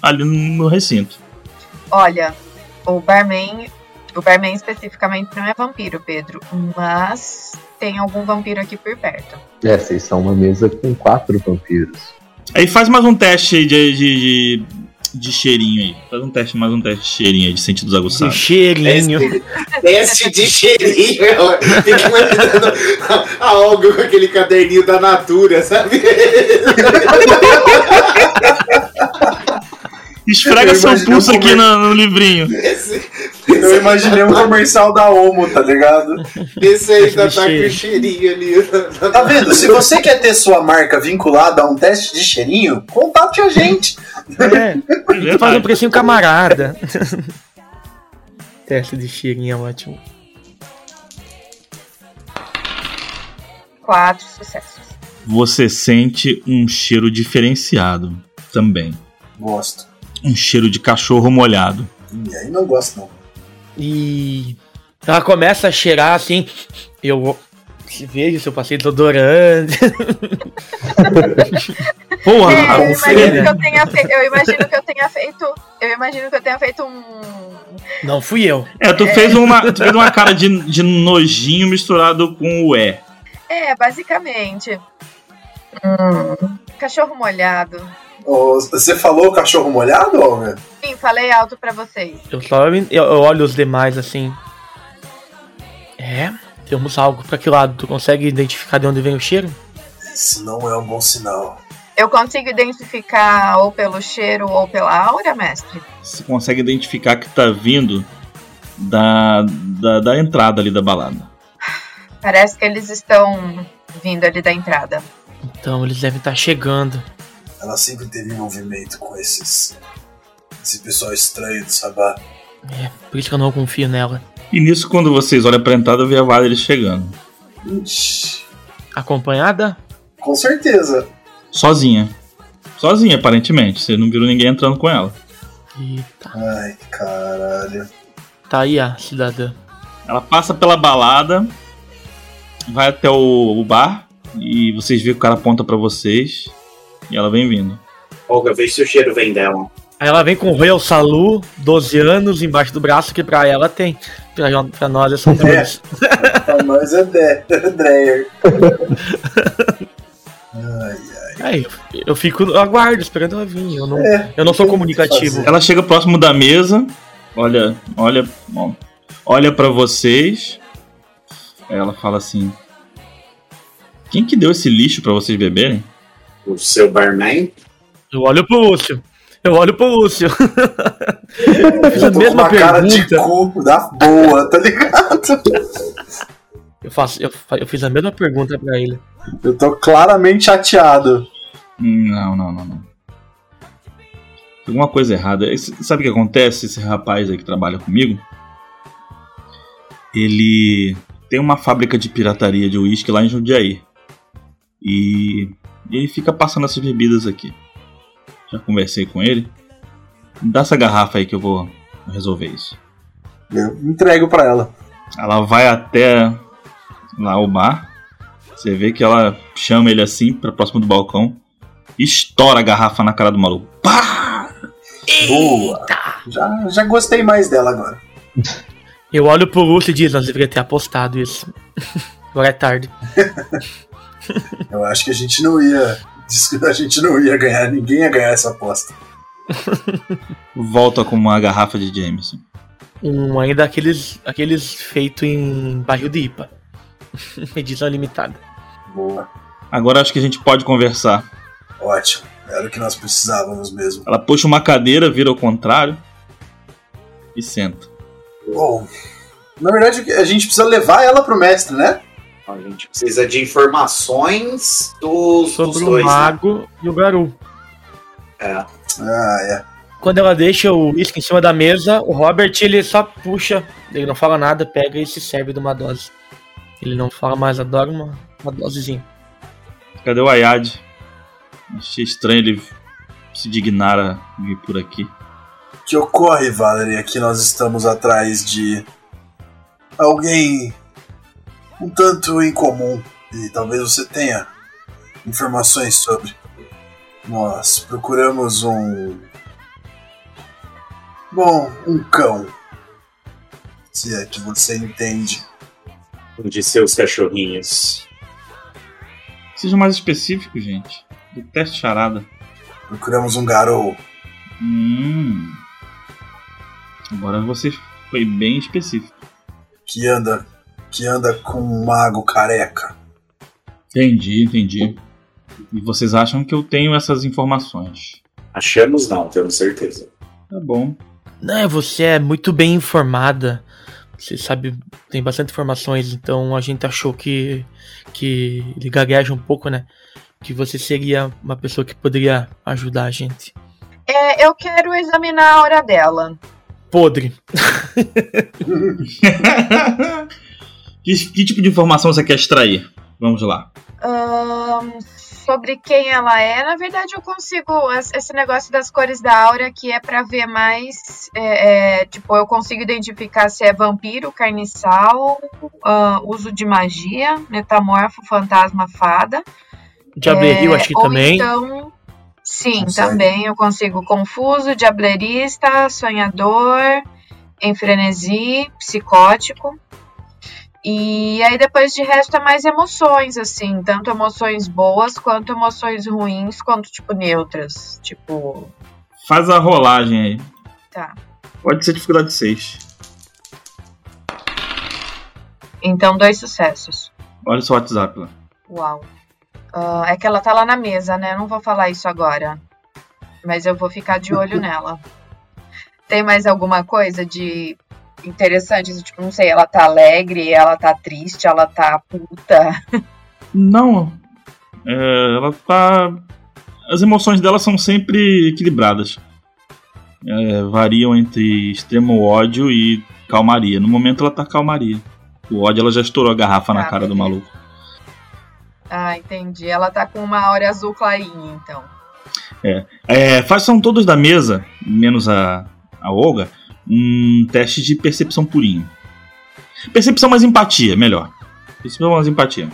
ali 0.00 0.24
no 0.24 0.66
recinto. 0.66 1.18
Olha, 1.90 2.34
o 2.86 3.00
barman. 3.00 3.66
O 4.14 4.20
barman 4.20 4.54
especificamente 4.54 5.30
não 5.36 5.46
é 5.46 5.54
vampiro, 5.56 6.00
Pedro. 6.04 6.40
Mas 6.76 7.52
tem 7.78 7.98
algum 7.98 8.24
vampiro 8.24 8.60
aqui 8.60 8.76
por 8.76 8.96
perto. 8.96 9.38
É, 9.64 9.78
vocês 9.78 10.02
são 10.02 10.20
uma 10.20 10.34
mesa 10.34 10.68
com 10.68 10.94
quatro 10.94 11.38
vampiros. 11.38 12.12
Aí 12.54 12.66
faz 12.66 12.88
mais 12.88 13.04
um 13.04 13.14
teste 13.14 13.56
aí 13.56 13.66
de, 13.66 13.92
de, 13.92 13.96
de, 13.96 14.66
de 15.14 15.32
cheirinho 15.32 15.82
aí. 15.82 15.94
Faz 16.10 16.22
um 16.22 16.30
teste, 16.30 16.56
mais 16.56 16.72
um 16.72 16.80
teste 16.80 17.02
de 17.04 17.08
cheirinho 17.08 17.46
aí, 17.48 17.52
de 17.54 17.60
sentidos 17.60 17.92
De 17.92 17.98
aguçados. 17.98 18.34
cheirinho. 18.34 19.42
Teste 19.80 20.30
de 20.30 20.46
cheirinho. 20.46 21.24
Fica 21.84 22.08
imaginando 22.08 22.72
a 23.08 23.26
a 23.48 23.58
Olga 23.58 23.92
com 23.92 24.02
aquele 24.02 24.28
caderninho 24.28 24.84
da 24.86 25.00
Natura, 25.00 25.62
sabe? 25.62 26.00
Esfrega 30.26 30.70
Eu 30.70 30.76
seu 30.76 31.04
pulso 31.04 31.32
um 31.32 31.36
aqui 31.36 31.54
no, 31.54 31.78
no 31.78 31.94
livrinho. 31.94 32.48
Esse, 32.54 33.02
Eu 33.48 33.78
imaginei 33.78 34.22
um 34.22 34.32
comercial 34.32 34.92
da 34.92 35.10
Omo, 35.10 35.48
tá 35.48 35.60
ligado? 35.60 36.14
esse 36.60 36.92
ainda 36.92 37.26
Esse 37.26 37.36
tá 37.36 37.44
com 37.44 37.70
cheirinho 37.70 38.32
ali. 38.32 38.62
Tá 39.12 39.22
vendo? 39.24 39.52
Se 39.52 39.66
você 39.66 40.00
quer 40.00 40.20
ter 40.20 40.34
sua 40.34 40.62
marca 40.62 41.00
vinculada 41.00 41.62
a 41.62 41.68
um 41.68 41.74
teste 41.74 42.14
de 42.14 42.24
cheirinho, 42.24 42.84
contate 42.90 43.40
a 43.40 43.48
gente. 43.48 43.96
É, 44.38 45.38
faz 45.38 45.56
um 45.56 45.60
precinho 45.60 45.90
camarada. 45.90 46.76
Teste 48.66 48.96
de 48.96 49.08
cheirinho 49.08 49.52
é 49.52 49.56
ótimo. 49.56 49.98
Quatro 53.82 54.24
sucessos. 54.24 54.80
Você 55.26 55.68
sente 55.68 56.42
um 56.46 56.66
cheiro 56.68 57.10
diferenciado 57.10 58.16
também. 58.52 58.94
Gosto. 59.38 59.91
Um 60.24 60.34
cheiro 60.34 60.70
de 60.70 60.78
cachorro 60.78 61.30
molhado. 61.30 61.88
E 62.12 62.36
aí 62.36 62.50
não 62.50 62.64
gosto, 62.64 63.00
não. 63.00 63.10
E 63.76 64.56
ela 65.06 65.20
começa 65.20 65.68
a 65.68 65.72
cheirar 65.72 66.14
assim. 66.14 66.46
Eu 67.02 67.36
vejo 68.06 68.40
se 68.40 68.48
eu 68.48 68.52
passei 68.52 68.78
desodorante. 68.78 69.78
Porra, 72.24 72.52
É, 72.52 72.76
eu 72.76 72.92
imagino 72.92 73.42
que 73.42 73.48
eu 73.48 73.58
tenha 73.58 73.86
feito. 73.86 74.10
Eu 74.10 74.26
imagino 74.26 74.68
que 74.68 74.76
eu 74.76 74.82
tenha 74.82 75.08
feito. 75.08 75.54
Eu 75.80 75.88
imagino 75.90 76.30
que 76.30 76.36
eu 76.36 76.42
tenha 76.42 76.58
feito 76.58 76.82
um. 76.84 77.02
Não 78.04 78.20
fui 78.20 78.44
eu. 78.44 78.66
é, 78.80 78.92
tu 78.92 79.06
fez 79.08 79.34
uma, 79.34 79.72
tu 79.72 79.82
fez 79.82 79.92
uma 79.92 80.10
cara 80.10 80.32
de, 80.32 80.60
de 80.62 80.82
nojinho 80.82 81.68
misturado 81.68 82.34
com 82.36 82.66
o 82.66 82.76
é. 82.76 83.00
É, 83.48 83.74
basicamente. 83.74 84.78
Hum, 85.84 86.56
cachorro 86.78 87.14
molhado. 87.14 87.80
Você 88.24 88.96
falou 88.96 89.32
cachorro 89.32 89.70
molhado, 89.70 90.20
Olga? 90.20 90.56
Sim, 90.82 90.96
falei 90.96 91.30
alto 91.32 91.56
pra 91.56 91.72
vocês. 91.72 92.18
Eu 92.30 92.40
só 92.40 92.68
eu, 92.68 92.86
eu 92.90 93.20
olho 93.20 93.44
os 93.44 93.54
demais 93.54 93.98
assim. 93.98 94.32
É, 95.98 96.32
temos 96.66 96.98
algo 96.98 97.22
pra 97.22 97.38
que 97.38 97.48
lado? 97.48 97.74
Tu 97.76 97.86
consegue 97.86 98.26
identificar 98.26 98.78
de 98.78 98.86
onde 98.86 99.00
vem 99.00 99.14
o 99.14 99.20
cheiro? 99.20 99.52
Isso 100.14 100.44
não 100.44 100.68
é 100.68 100.76
um 100.76 100.84
bom 100.84 101.00
sinal. 101.00 101.60
Eu 101.96 102.08
consigo 102.08 102.48
identificar 102.48 103.58
ou 103.58 103.70
pelo 103.70 104.00
cheiro 104.00 104.48
ou 104.48 104.66
pela 104.66 105.06
aura, 105.06 105.34
mestre? 105.34 105.80
Você 106.02 106.22
consegue 106.24 106.60
identificar 106.60 107.16
que 107.16 107.28
tá 107.28 107.50
vindo 107.50 108.04
da, 108.76 109.44
da, 109.46 110.00
da 110.00 110.18
entrada 110.18 110.60
ali 110.60 110.70
da 110.70 110.82
balada. 110.82 111.30
Parece 112.20 112.56
que 112.56 112.64
eles 112.64 112.88
estão 112.88 113.66
vindo 114.02 114.24
ali 114.24 114.40
da 114.40 114.52
entrada. 114.52 115.02
Então 115.44 115.84
eles 115.84 116.00
devem 116.00 116.18
estar 116.18 116.34
chegando. 116.34 117.02
Ela 117.62 117.76
sempre 117.76 118.06
teve 118.06 118.32
envolvimento 118.32 118.98
com 118.98 119.16
esses. 119.16 119.78
Esse 120.62 120.80
pessoal 120.80 121.12
estranho 121.12 121.64
do 121.64 121.70
Sabá. 121.70 122.16
É, 122.70 122.90
por 123.10 123.18
isso 123.18 123.28
que 123.28 123.34
eu 123.34 123.38
não 123.38 123.52
confio 123.52 123.88
nela. 123.88 124.22
E 124.52 124.60
nisso, 124.60 124.88
quando 124.88 125.12
vocês 125.12 125.44
olham 125.44 125.62
pra 125.62 125.74
entrada, 125.74 126.04
vê 126.06 126.16
a 126.18 126.22
Valerie 126.22 126.56
chegando. 126.56 127.08
Ixi, 127.64 128.42
Acompanhada? 128.94 129.76
com 130.20 130.34
certeza. 130.34 131.06
Sozinha. 131.50 132.08
Sozinha, 132.78 133.16
aparentemente. 133.16 133.80
Vocês 133.80 133.98
não 133.98 134.10
viram 134.10 134.26
ninguém 134.26 134.48
entrando 134.48 134.76
com 134.76 134.88
ela. 134.88 135.12
Eita. 135.78 136.30
Ai, 136.34 136.76
caralho. 136.90 137.88
Tá 138.48 138.60
aí 138.60 138.78
a 138.78 138.96
cidadã. 138.98 139.52
Ela 140.06 140.20
passa 140.20 140.52
pela 140.52 140.76
balada, 140.76 141.46
vai 142.68 142.88
até 142.88 143.08
o, 143.08 143.58
o 143.60 143.64
bar, 143.64 144.06
e 144.38 144.72
vocês 144.72 145.00
veem 145.02 145.14
que 145.14 145.18
o 145.18 145.20
cara 145.22 145.34
aponta 145.34 145.64
pra 145.64 145.76
vocês, 145.76 146.48
e 147.10 147.16
ela 147.16 147.30
vem 147.30 147.48
vindo. 147.48 147.78
Olga, 148.28 148.52
vê 148.54 148.66
se 148.68 148.82
o 148.82 148.86
cheiro 148.86 149.14
vem 149.14 149.32
dela. 149.32 149.66
Aí 150.00 150.08
ela 150.08 150.22
vem 150.24 150.34
com 150.34 150.50
o 150.50 150.56
Royal 150.56 150.80
Salu, 150.80 151.40
12 151.58 151.98
anos, 151.98 152.42
embaixo 152.42 152.72
do 152.72 152.80
braço, 152.80 153.14
que 153.14 153.22
pra 153.22 153.46
ela 153.46 153.68
tem. 153.68 153.96
Pra, 154.34 154.48
pra 154.78 154.88
nós 154.88 155.12
é 155.12 155.16
são 155.16 155.34
dois. 155.36 155.80
Pra 156.44 156.62
nós 156.64 156.92
é 156.92 157.04
Dre- 157.04 157.44
Dreyer. 157.70 158.26
Ai, 160.54 160.60
ai. 160.82 161.32
Aí, 161.40 161.66
eu, 162.06 162.14
fico, 162.14 162.42
eu 162.44 162.58
aguardo, 162.58 163.00
esperando 163.00 163.34
ela 163.36 163.44
vir. 163.46 163.76
Eu 163.76 163.86
não, 163.86 163.98
É, 163.98 164.32
eu 164.36 164.44
não 164.44 164.52
sou 164.54 164.66
comunicativo. 164.66 165.42
Ela 165.46 165.60
chega 165.60 165.82
próximo 165.82 166.18
da 166.18 166.32
mesa, 166.32 166.86
olha, 167.36 167.74
olha, 167.96 168.28
ó, 168.54 168.70
olha 169.24 169.52
para 169.52 169.68
vocês. 169.68 170.58
Aí 171.68 171.76
ela 171.78 171.92
fala 171.94 172.18
assim: 172.18 172.52
Quem 174.10 174.24
que 174.26 174.36
deu 174.36 174.50
esse 174.50 174.68
lixo 174.68 175.00
pra 175.00 175.12
vocês 175.12 175.38
beberem? 175.38 175.82
O 176.46 176.56
seu 176.58 176.90
barman. 176.90 177.50
Eu 178.12 178.22
olho 178.22 178.46
pro 178.46 178.58
Lúcio. 178.58 179.02
Eu 179.44 179.54
olho 179.54 179.74
pro 179.74 179.86
Lúcio. 179.86 180.28
eu 180.28 181.90
fiz 181.90 182.02
a 182.02 182.10
mesma 182.10 182.42
uma 182.42 182.48
cara 182.50 182.80
de 182.80 183.06
pergunta. 183.08 183.52
cu 183.52 183.64
da 183.64 183.78
boa, 183.88 184.50
tá 184.50 184.58
ligado? 184.58 185.20
Eu, 186.84 186.90
faço, 186.90 187.22
eu, 187.22 187.30
eu 187.58 187.66
fiz 187.66 187.82
a 187.84 187.90
mesma 187.90 188.12
pergunta 188.12 188.58
pra 188.58 188.78
ele. 188.78 188.98
Eu 189.42 189.56
tô 189.56 189.72
claramente 189.76 190.44
chateado. 190.44 191.26
Não, 191.78 192.36
não, 192.36 192.52
não, 192.52 192.64
não. 192.64 192.82
Tem 194.64 194.68
alguma 194.74 194.88
coisa 194.88 195.14
errada. 195.14 195.46
Esse- 195.52 195.74
Sabe 195.82 196.02
o 196.02 196.04
que 196.06 196.10
acontece? 196.10 196.66
Esse 196.66 196.80
rapaz 196.80 197.28
aí 197.30 197.36
que 197.36 197.44
trabalha 197.44 197.78
comigo, 197.78 198.20
ele 200.14 200.96
tem 201.28 201.40
uma 201.40 201.56
fábrica 201.56 201.96
de 201.98 202.08
pirataria 202.08 202.68
de 202.68 202.78
uísque 202.78 203.10
lá 203.10 203.24
em 203.24 203.28
Jundiaí. 203.28 203.80
E 204.80 205.50
ele 205.98 206.08
fica 206.08 206.32
passando 206.32 206.64
essas 206.64 206.78
bebidas 206.78 207.26
aqui. 207.26 207.52
Já 208.50 208.58
conversei 208.58 209.06
com 209.06 209.22
ele. 209.22 209.50
Dá 210.40 210.60
essa 210.60 210.76
garrafa 210.76 211.18
aí 211.18 211.26
que 211.26 211.34
eu 211.34 211.40
vou 211.40 211.68
resolver 212.10 212.46
isso. 212.46 212.76
Eu 213.50 213.78
entrego 213.82 214.28
pra 214.28 214.44
ela. 214.44 214.74
Ela 215.18 215.40
vai 215.42 215.68
até 215.68 216.34
lá 217.18 217.38
o 217.38 217.46
bar. 217.46 217.90
Você 218.54 218.74
vê 218.74 218.92
que 218.92 219.02
ela 219.04 219.36
chama 219.54 219.90
ele 219.90 220.02
assim 220.02 220.32
pra 220.32 220.52
próximo 220.52 220.80
do 220.80 220.86
balcão. 220.86 221.36
e 221.98 222.04
Estoura 222.04 222.60
a 222.60 222.62
garrafa 222.62 223.02
na 223.04 223.12
cara 223.12 223.30
do 223.30 223.38
maluco. 223.38 223.66
Pá! 223.82 224.50
Boa. 225.28 225.84
Já, 226.28 226.68
já 226.68 226.84
gostei 226.84 227.22
mais 227.22 227.48
dela 227.48 227.70
agora. 227.70 228.00
Eu 229.12 229.26
olho 229.26 229.46
pro 229.46 229.60
Lúcio 229.60 229.90
e 229.90 229.94
diz, 229.94 230.12
nós 230.12 230.26
deveria 230.26 230.48
ter 230.48 230.60
apostado 230.60 231.18
isso. 231.18 231.52
Agora 232.30 232.48
é 232.48 232.52
tarde. 232.52 232.88
Eu 234.70 234.84
acho 234.84 235.04
que 235.04 235.10
a 235.10 235.14
gente 235.14 235.42
não 235.42 235.60
ia. 235.60 235.98
A 236.66 236.72
gente 236.72 237.02
não 237.02 237.20
ia 237.20 237.36
ganhar, 237.36 237.70
ninguém 237.70 237.98
ia 237.98 238.08
ganhar 238.08 238.30
essa 238.30 238.50
aposta. 238.50 238.94
Volta 240.56 241.04
com 241.04 241.16
uma 241.16 241.38
garrafa 241.38 241.78
de 241.78 241.88
Jameson. 241.94 242.38
Um 243.02 243.38
ainda 243.38 243.64
aqueles, 243.64 244.20
aqueles 244.24 244.74
feito 244.74 245.26
em 245.26 245.80
barril 245.80 246.08
de 246.08 246.20
IPA. 246.20 246.50
Edição 247.56 247.88
limitada. 247.88 248.34
Boa. 248.94 249.28
Agora 249.70 250.00
acho 250.00 250.12
que 250.12 250.18
a 250.18 250.22
gente 250.22 250.38
pode 250.38 250.64
conversar. 250.64 251.30
Ótimo. 251.80 252.26
Era 252.48 252.66
o 252.66 252.70
que 252.70 252.78
nós 252.78 252.94
precisávamos 252.94 253.72
mesmo. 253.72 254.04
Ela 254.06 254.18
puxa 254.18 254.46
uma 254.46 254.60
cadeira, 254.60 255.10
vira 255.10 255.30
ao 255.30 255.36
contrário 255.36 255.96
e 257.34 257.42
senta. 257.42 257.88
Bom, 258.46 258.86
na 259.60 259.70
verdade 259.70 260.12
a 260.12 260.24
gente 260.24 260.46
precisa 260.46 260.64
levar 260.64 261.02
ela 261.04 261.22
pro 261.22 261.38
mestre, 261.38 261.74
né? 261.74 262.00
A 262.46 262.58
gente 262.58 262.88
precisa 262.88 263.26
de 263.26 263.40
informações 263.40 264.94
dos, 265.00 265.56
dos 265.56 265.74
Sobre 265.74 265.82
o 265.84 265.86
dois. 265.86 266.04
né? 266.04 266.10
mago 266.10 266.68
e 266.82 266.88
o 266.88 266.92
Garu. 266.92 267.34
É. 268.38 268.52
Ah, 268.54 269.38
é. 269.42 269.64
Quando 270.00 270.18
ela 270.18 270.34
deixa 270.34 270.72
o 270.72 270.90
uísque 270.92 271.20
em 271.20 271.22
cima 271.22 271.40
da 271.40 271.52
mesa, 271.52 272.00
o 272.02 272.12
Robert 272.12 272.52
ele 272.60 272.82
só 272.82 273.04
puxa, 273.04 273.62
ele 273.92 274.04
não 274.04 274.16
fala 274.16 274.36
nada, 274.36 274.66
pega 274.66 274.98
e 274.98 275.06
se 275.06 275.20
serve 275.20 275.52
de 275.52 275.60
uma 275.60 275.72
dose. 275.72 276.10
Ele 276.80 276.96
não 276.96 277.08
fala 277.08 277.36
mais, 277.36 277.60
adora 277.60 277.88
uma, 277.88 278.18
uma 278.42 278.50
dosezinha. 278.50 279.04
Cadê 280.04 280.20
o 280.20 280.28
Ayad? 280.28 280.68
Achei 281.78 282.02
estranho 282.02 282.40
ele 282.40 282.62
se 283.32 283.48
dignar 283.48 283.98
a 283.98 284.18
vir 284.40 284.56
por 284.58 284.76
aqui. 284.76 285.04
O 285.04 285.84
que 285.86 285.96
ocorre, 285.96 286.50
Valerie, 286.50 287.02
que 287.04 287.20
nós 287.20 287.40
estamos 287.40 287.86
atrás 287.86 288.44
de 288.44 288.84
alguém 289.96 290.74
um 291.82 291.90
tanto 291.90 292.40
incomum 292.40 293.02
e 293.32 293.48
talvez 293.50 293.82
você 293.82 294.06
tenha 294.06 294.46
informações 295.26 295.96
sobre. 295.96 296.32
Nós 297.26 297.80
procuramos 297.80 298.62
um. 298.62 299.18
Bom, 301.32 301.72
um 301.86 302.02
cão. 302.04 302.46
Se 303.92 304.14
é 304.14 304.24
que 304.26 304.40
você 304.40 304.76
entende. 304.76 305.44
Um 306.38 306.48
de 306.48 306.62
seus 306.62 306.94
cachorrinhos. 306.94 308.08
Seja 309.56 309.76
mais 309.76 309.96
específico, 309.96 310.58
gente. 310.60 311.04
Do 311.32 311.42
teste 311.42 311.78
charada. 311.78 312.24
Procuramos 312.86 313.36
um 313.36 313.44
garou. 313.44 313.96
Hum. 314.60 315.52
Agora 317.10 317.40
você 317.40 317.72
foi 318.08 318.24
bem 318.24 318.58
específico. 318.58 319.14
que 319.84 320.06
anda 320.06 320.46
que 320.92 321.06
anda 321.06 321.32
com 321.34 321.60
um 321.60 321.84
mago 321.86 322.22
careca. 322.22 322.94
Entendi, 323.88 324.44
entendi. 324.44 324.94
E 325.72 325.80
vocês 325.80 326.14
acham 326.14 326.44
que 326.44 326.54
eu 326.54 326.62
tenho 326.62 326.94
essas 326.94 327.24
informações? 327.24 328.22
Achamos 328.52 329.08
não, 329.08 329.28
temos 329.28 329.56
certeza. 329.56 330.08
Tá 330.48 330.60
bom. 330.60 330.94
Não, 331.40 331.68
você 331.68 332.04
é 332.04 332.18
muito 332.18 332.52
bem 332.52 332.74
informada. 332.74 333.64
Você 334.18 334.36
sabe, 334.36 334.78
tem 335.10 335.22
bastante 335.22 335.50
informações, 335.50 336.12
então 336.12 336.54
a 336.54 336.60
gente 336.60 336.86
achou 336.86 337.12
que, 337.12 337.64
que 338.12 338.62
ele 338.76 338.90
gagueja 338.90 339.34
um 339.34 339.38
pouco, 339.38 339.68
né? 339.68 339.86
Que 340.42 340.52
você 340.52 340.78
seria 340.78 341.32
uma 341.42 341.56
pessoa 341.56 341.84
que 341.84 341.94
poderia 341.94 342.48
ajudar 342.64 343.04
a 343.04 343.10
gente. 343.10 343.52
É, 344.06 344.46
eu 344.46 344.54
quero 344.54 344.94
examinar 344.94 345.54
a 345.54 345.62
hora 345.62 345.82
dela. 345.82 346.38
podre. 346.90 347.32
que, 351.04 351.14
que 351.32 351.44
tipo 351.44 351.62
de 351.62 351.68
informação 351.68 352.12
você 352.12 352.22
quer 352.24 352.34
extrair? 352.34 352.90
Vamos 353.20 353.42
lá. 353.42 353.70
Ahn, 354.02 354.98
sobre 355.06 355.76
quem 355.76 356.08
ela 356.10 356.40
é, 356.40 356.64
na 356.64 356.76
verdade 356.76 357.14
eu 357.14 357.20
consigo. 357.22 357.92
es- 357.92 358.10
Esse 358.14 358.32
negócio 358.32 358.72
das 358.72 358.90
cores 358.90 359.20
da 359.20 359.36
aura 359.46 359.70
que 359.72 359.92
é 359.92 360.00
pra 360.00 360.22
ver 360.24 360.46
mais. 360.46 360.96
é, 361.34 362.00
é, 362.00 362.04
tipo, 362.06 362.34
eu 362.36 362.46
consigo 362.46 362.82
identificar 362.82 363.48
se 363.48 363.64
é 363.64 363.72
vampiro, 363.72 364.32
carniçal, 364.32 365.40
ah, 365.84 366.20
uso 366.24 366.50
de 366.52 366.64
magia, 366.64 367.36
metamorfo, 367.48 368.24
fantasma, 368.26 368.86
fada. 368.88 369.42
Diablerio, 370.16 370.72
É, 370.72 370.76
acho 370.76 370.88
que 370.88 370.96
ou 370.96 371.02
também. 371.04 371.34
Então, 371.36 371.92
sim, 372.44 372.84
também 372.94 373.44
eu 373.46 373.54
consigo 373.56 374.04
confuso, 374.04 374.74
diablerista, 374.76 375.88
sonhador, 375.88 376.80
em 377.60 377.74
frenesi, 377.74 378.70
psicótico. 378.78 379.78
E 380.84 381.40
aí 381.44 381.56
depois 381.58 381.92
de 381.94 382.02
resto 382.02 382.36
é 382.36 382.40
mais 382.40 382.64
emoções, 382.64 383.36
assim, 383.38 383.82
tanto 383.84 384.10
emoções 384.10 384.66
boas 384.66 385.16
quanto 385.16 385.52
emoções 385.52 386.06
ruins, 386.08 386.60
quanto 386.60 386.90
tipo 386.90 387.14
neutras. 387.14 388.00
Tipo, 388.02 388.68
Faz 389.28 389.48
a 389.48 389.58
rolagem 389.58 390.20
aí. 390.20 390.40
tá. 390.90 391.14
Pode 391.62 391.84
ser 391.84 391.92
dificuldade 391.92 392.32
6. 392.32 392.78
Então, 395.82 396.16
dois 396.16 396.38
sucessos. 396.38 397.12
Olha 397.46 397.58
o 397.58 397.62
seu 397.62 397.74
WhatsApp 397.76 398.18
lá. 398.18 398.28
Uau. 398.68 399.04
Ah, 399.72 400.04
é 400.08 400.16
que 400.16 400.26
ela 400.26 400.40
tá 400.40 400.52
lá 400.52 400.64
na 400.64 400.76
mesa, 400.76 401.16
né? 401.16 401.36
Não 401.36 401.46
vou 401.46 401.60
falar 401.60 401.90
isso 401.90 402.08
agora. 402.08 402.60
Mas 403.44 403.66
eu 403.66 403.74
vou 403.76 403.90
ficar 403.90 404.18
de 404.18 404.34
olho 404.34 404.58
nela. 404.60 404.98
Tem 406.08 406.22
mais 406.22 406.46
alguma 406.46 406.84
coisa 406.84 407.24
de 407.24 407.76
interessante? 408.24 409.02
Tipo, 409.02 409.22
não 409.22 409.32
sei, 409.32 409.48
ela 409.48 409.66
tá 409.66 409.84
alegre, 409.84 410.52
ela 410.52 410.76
tá 410.76 410.94
triste, 410.94 411.46
ela 411.46 411.66
tá 411.66 412.00
puta. 412.08 412.82
Não. 413.52 414.12
É, 414.86 415.36
ela 415.36 415.52
tá. 415.52 416.12
As 416.90 417.02
emoções 417.02 417.40
dela 417.40 417.58
são 417.58 417.78
sempre 417.78 418.48
equilibradas. 418.48 419.18
É, 420.26 420.62
variam 420.62 421.16
entre 421.16 421.70
extremo 421.72 422.22
ódio 422.22 422.70
e 422.70 423.02
calmaria. 423.28 423.80
No 423.80 423.88
momento 423.88 424.22
ela 424.22 424.30
tá 424.30 424.44
calmaria. 424.44 425.00
O 425.50 425.62
ódio 425.62 425.82
ela 425.82 425.90
já 425.90 426.00
estourou 426.00 426.32
a 426.32 426.34
garrafa 426.34 426.72
na 426.72 426.84
Tá, 426.84 426.90
cara 426.90 427.08
do 427.08 427.16
maluco. 427.16 427.46
Ah, 428.88 429.16
entendi. 429.16 429.68
Ela 429.68 429.90
tá 429.90 430.06
com 430.06 430.20
uma 430.20 430.40
aura 430.40 430.68
azul 430.68 430.94
clarinha, 430.94 431.60
então. 431.62 431.82
É, 433.08 433.42
façam 433.42 433.80
todos 433.80 434.04
da 434.06 434.16
mesa, 434.16 434.64
menos 434.86 435.28
a, 435.28 435.66
a 436.00 436.12
Olga, 436.12 436.48
um 436.88 437.46
teste 437.50 437.82
de 437.82 437.94
percepção 437.94 438.44
purinho. 438.44 438.88
Percepção 439.92 440.28
mais 440.28 440.42
empatia, 440.42 440.96
melhor. 440.96 441.30
Percepção 441.82 442.10
mais 442.10 442.28
empatia. 442.28 442.68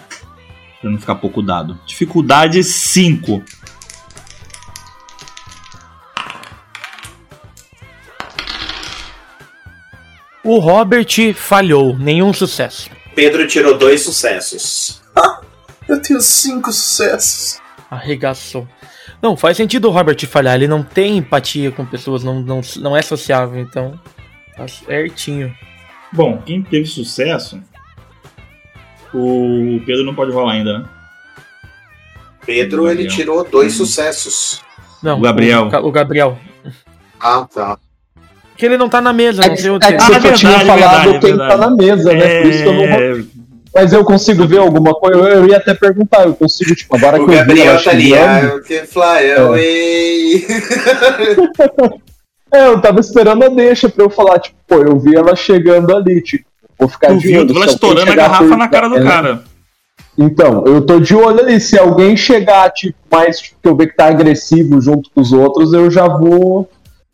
Pra 0.81 0.91
não 0.91 0.99
ficar 0.99 1.17
pouco 1.17 1.43
dado. 1.43 1.79
Dificuldade 1.87 2.63
5. 2.63 3.43
O 10.45 10.59
Robert 10.59 11.35
falhou, 11.35 11.99
nenhum 11.99 12.33
sucesso. 12.33 12.89
Pedro 13.15 13.47
tirou 13.47 13.77
dois 13.77 14.03
sucessos. 14.03 15.03
Eu 15.89 16.01
tenho 16.01 16.21
cinco 16.21 16.73
sucessos. 16.73 17.61
Arregaçou. 17.91 18.69
Não, 19.21 19.37
faz 19.37 19.57
sentido 19.57 19.89
o 19.89 19.91
Robert 19.91 20.25
falhar. 20.27 20.55
Ele 20.55 20.69
não 20.69 20.83
tem 20.83 21.17
empatia 21.19 21.71
com 21.73 21.85
pessoas, 21.85 22.23
não, 22.23 22.41
não, 22.41 22.61
não 22.77 22.97
é 22.97 23.03
sociável, 23.03 23.61
então. 23.61 23.99
Tá 24.57 24.67
certinho. 24.69 25.55
Bom, 26.13 26.41
quem 26.45 26.63
teve 26.63 26.87
sucesso. 26.87 27.61
O 29.15 29.81
Pedro 29.87 30.05
não 30.05 30.15
pode 30.15 30.33
rolar 30.33 30.53
ainda, 30.53 30.79
né? 30.81 30.85
Pedro, 32.45 32.89
ele 32.89 33.07
tirou 33.09 33.45
dois 33.45 33.75
sucessos. 33.75 34.61
Não, 35.03 35.19
O 35.19 35.21
Gabriel. 35.21 35.69
O, 35.69 35.87
o 35.89 35.93
Gabriel. 35.93 36.39
Ah, 37.21 37.47
tá. 37.53 37.79
Que 38.57 38.67
ele 38.67 38.77
não 38.77 38.89
tá 38.89 39.01
na 39.01 39.13
mesa, 39.13 39.45
É 39.45 39.49
não 39.49 39.55
que, 39.55 39.61
sei 39.63 39.71
o 39.71 39.77
é 39.77 39.79
que 39.81 39.93
que. 39.93 40.03
você 40.03 40.15
Ah, 40.15 40.33
tinha 40.33 40.59
verdade, 40.59 40.67
falado 40.67 41.05
verdade, 41.05 41.21
quem 41.21 41.31
verdade. 41.31 41.51
tá 41.51 41.57
na 41.59 41.71
mesa, 41.77 42.13
né? 42.13 42.43
Por 42.43 42.51
isso 42.51 42.63
que 42.63 42.69
eu 42.69 42.73
não. 42.73 42.83
É, 42.85 43.25
Mas 43.75 43.93
eu 43.93 44.05
consigo 44.05 44.47
ver 44.47 44.59
alguma 44.59 44.93
coisa. 44.95 45.19
Eu 45.19 45.47
ia 45.47 45.57
até 45.59 45.75
perguntar, 45.75 46.25
eu 46.27 46.35
consigo, 46.35 46.75
tipo, 46.75 46.97
agora 46.97 47.21
O 47.21 47.27
que 47.27 47.33
eu 47.35 47.45
vi 47.45 47.61
ela 47.61 47.75
Gabriel 47.75 47.83
tá 47.85 47.91
ali. 47.91 48.03
chegando. 48.11 48.59
I 48.59 48.63
can 48.63 48.87
fly 48.87 49.33
away. 49.37 50.47
É, 52.51 52.67
eu 52.67 52.81
tava 52.81 52.99
esperando 52.99 53.45
a 53.45 53.49
deixa 53.49 53.91
pra 53.91 54.03
eu 54.05 54.09
falar, 54.09 54.39
tipo, 54.39 54.57
pô, 54.67 54.77
eu 54.77 54.99
vi 54.99 55.15
ela 55.15 55.37
chegando 55.37 55.95
ali, 55.95 56.23
tipo, 56.23 56.47
vou 56.79 56.89
ficar 56.89 57.09
Tu 57.09 57.19
de 57.19 57.37
olho. 57.37 57.47
Tu 57.49 57.57
ela 57.57 57.67
estourando 57.67 58.11
a 58.11 58.15
garrafa 58.15 58.49
por- 58.49 58.57
na 58.57 58.69
cara 58.69 58.89
do 58.89 58.97
É, 58.97 59.03
cara. 59.05 59.43
Então, 60.17 60.65
eu 60.67 60.81
tô 60.81 60.99
de 60.99 61.15
olho 61.15 61.41
ali. 61.41 61.61
Se 61.61 61.79
alguém 61.79 62.17
chegar, 62.17 62.71
tipo, 62.71 62.97
mais, 63.13 63.39
tipo, 63.39 63.57
que 63.63 63.69
eu 63.69 63.77
ver 63.77 63.89
que 63.89 63.97
tá 63.97 64.07
agressivo 64.07 64.81
junto 64.81 65.11
com 65.15 65.21
os 65.21 65.31
outros, 65.31 65.75
eu 65.75 65.91
já 65.91 66.09
vou, 66.09 66.71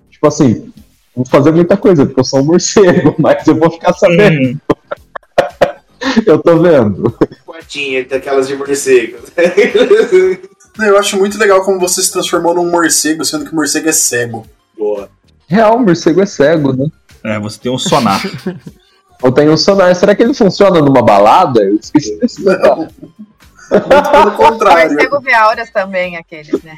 tipo 0.08 0.24
assim, 0.28 0.72
não 1.16 1.24
vou 1.24 1.26
fazer 1.26 1.50
muita 1.50 1.76
coisa, 1.76 2.06
porque 2.06 2.20
eu 2.20 2.24
sou 2.24 2.38
um 2.38 2.44
morcego, 2.44 3.14
mas 3.18 3.44
eu 3.48 3.56
vou 3.56 3.70
ficar 3.72 3.92
sabendo. 3.92 4.50
Hum, 4.50 4.56
Eu 6.26 6.38
tô 6.38 6.58
vendo. 6.58 7.16
Quartinha 7.46 8.04
daquelas 8.04 8.46
de 8.48 8.56
morcego. 8.56 9.18
Eu 10.78 10.98
acho 10.98 11.16
muito 11.16 11.38
legal 11.38 11.62
como 11.64 11.78
você 11.78 12.02
se 12.02 12.10
transformou 12.12 12.54
num 12.54 12.68
morcego, 12.70 13.24
sendo 13.24 13.44
que 13.44 13.52
o 13.52 13.54
morcego 13.54 13.88
é 13.88 13.92
cego. 13.92 14.46
Boa. 14.76 15.08
Real, 15.46 15.76
o 15.76 15.80
morcego 15.80 16.20
é 16.20 16.26
cego, 16.26 16.72
né? 16.72 16.86
É, 17.24 17.38
você 17.38 17.58
tem 17.60 17.70
um 17.70 17.78
sonar. 17.78 18.20
Eu 19.22 19.32
tenho 19.32 19.52
um 19.52 19.56
sonar. 19.56 19.94
Será 19.94 20.14
que 20.14 20.22
ele 20.22 20.34
funciona 20.34 20.80
numa 20.80 21.02
balada? 21.02 21.62
Eu 21.62 21.76
esqueci 21.76 22.18
desse 22.18 22.44
detalhe. 22.44 22.88
Muito 23.70 24.10
pelo 24.10 24.28
O 24.28 24.32
contrário. 24.32 24.92
morcego 24.92 25.20
vê 25.20 25.32
auras 25.34 25.70
também, 25.70 26.16
aqueles, 26.16 26.60
né? 26.62 26.76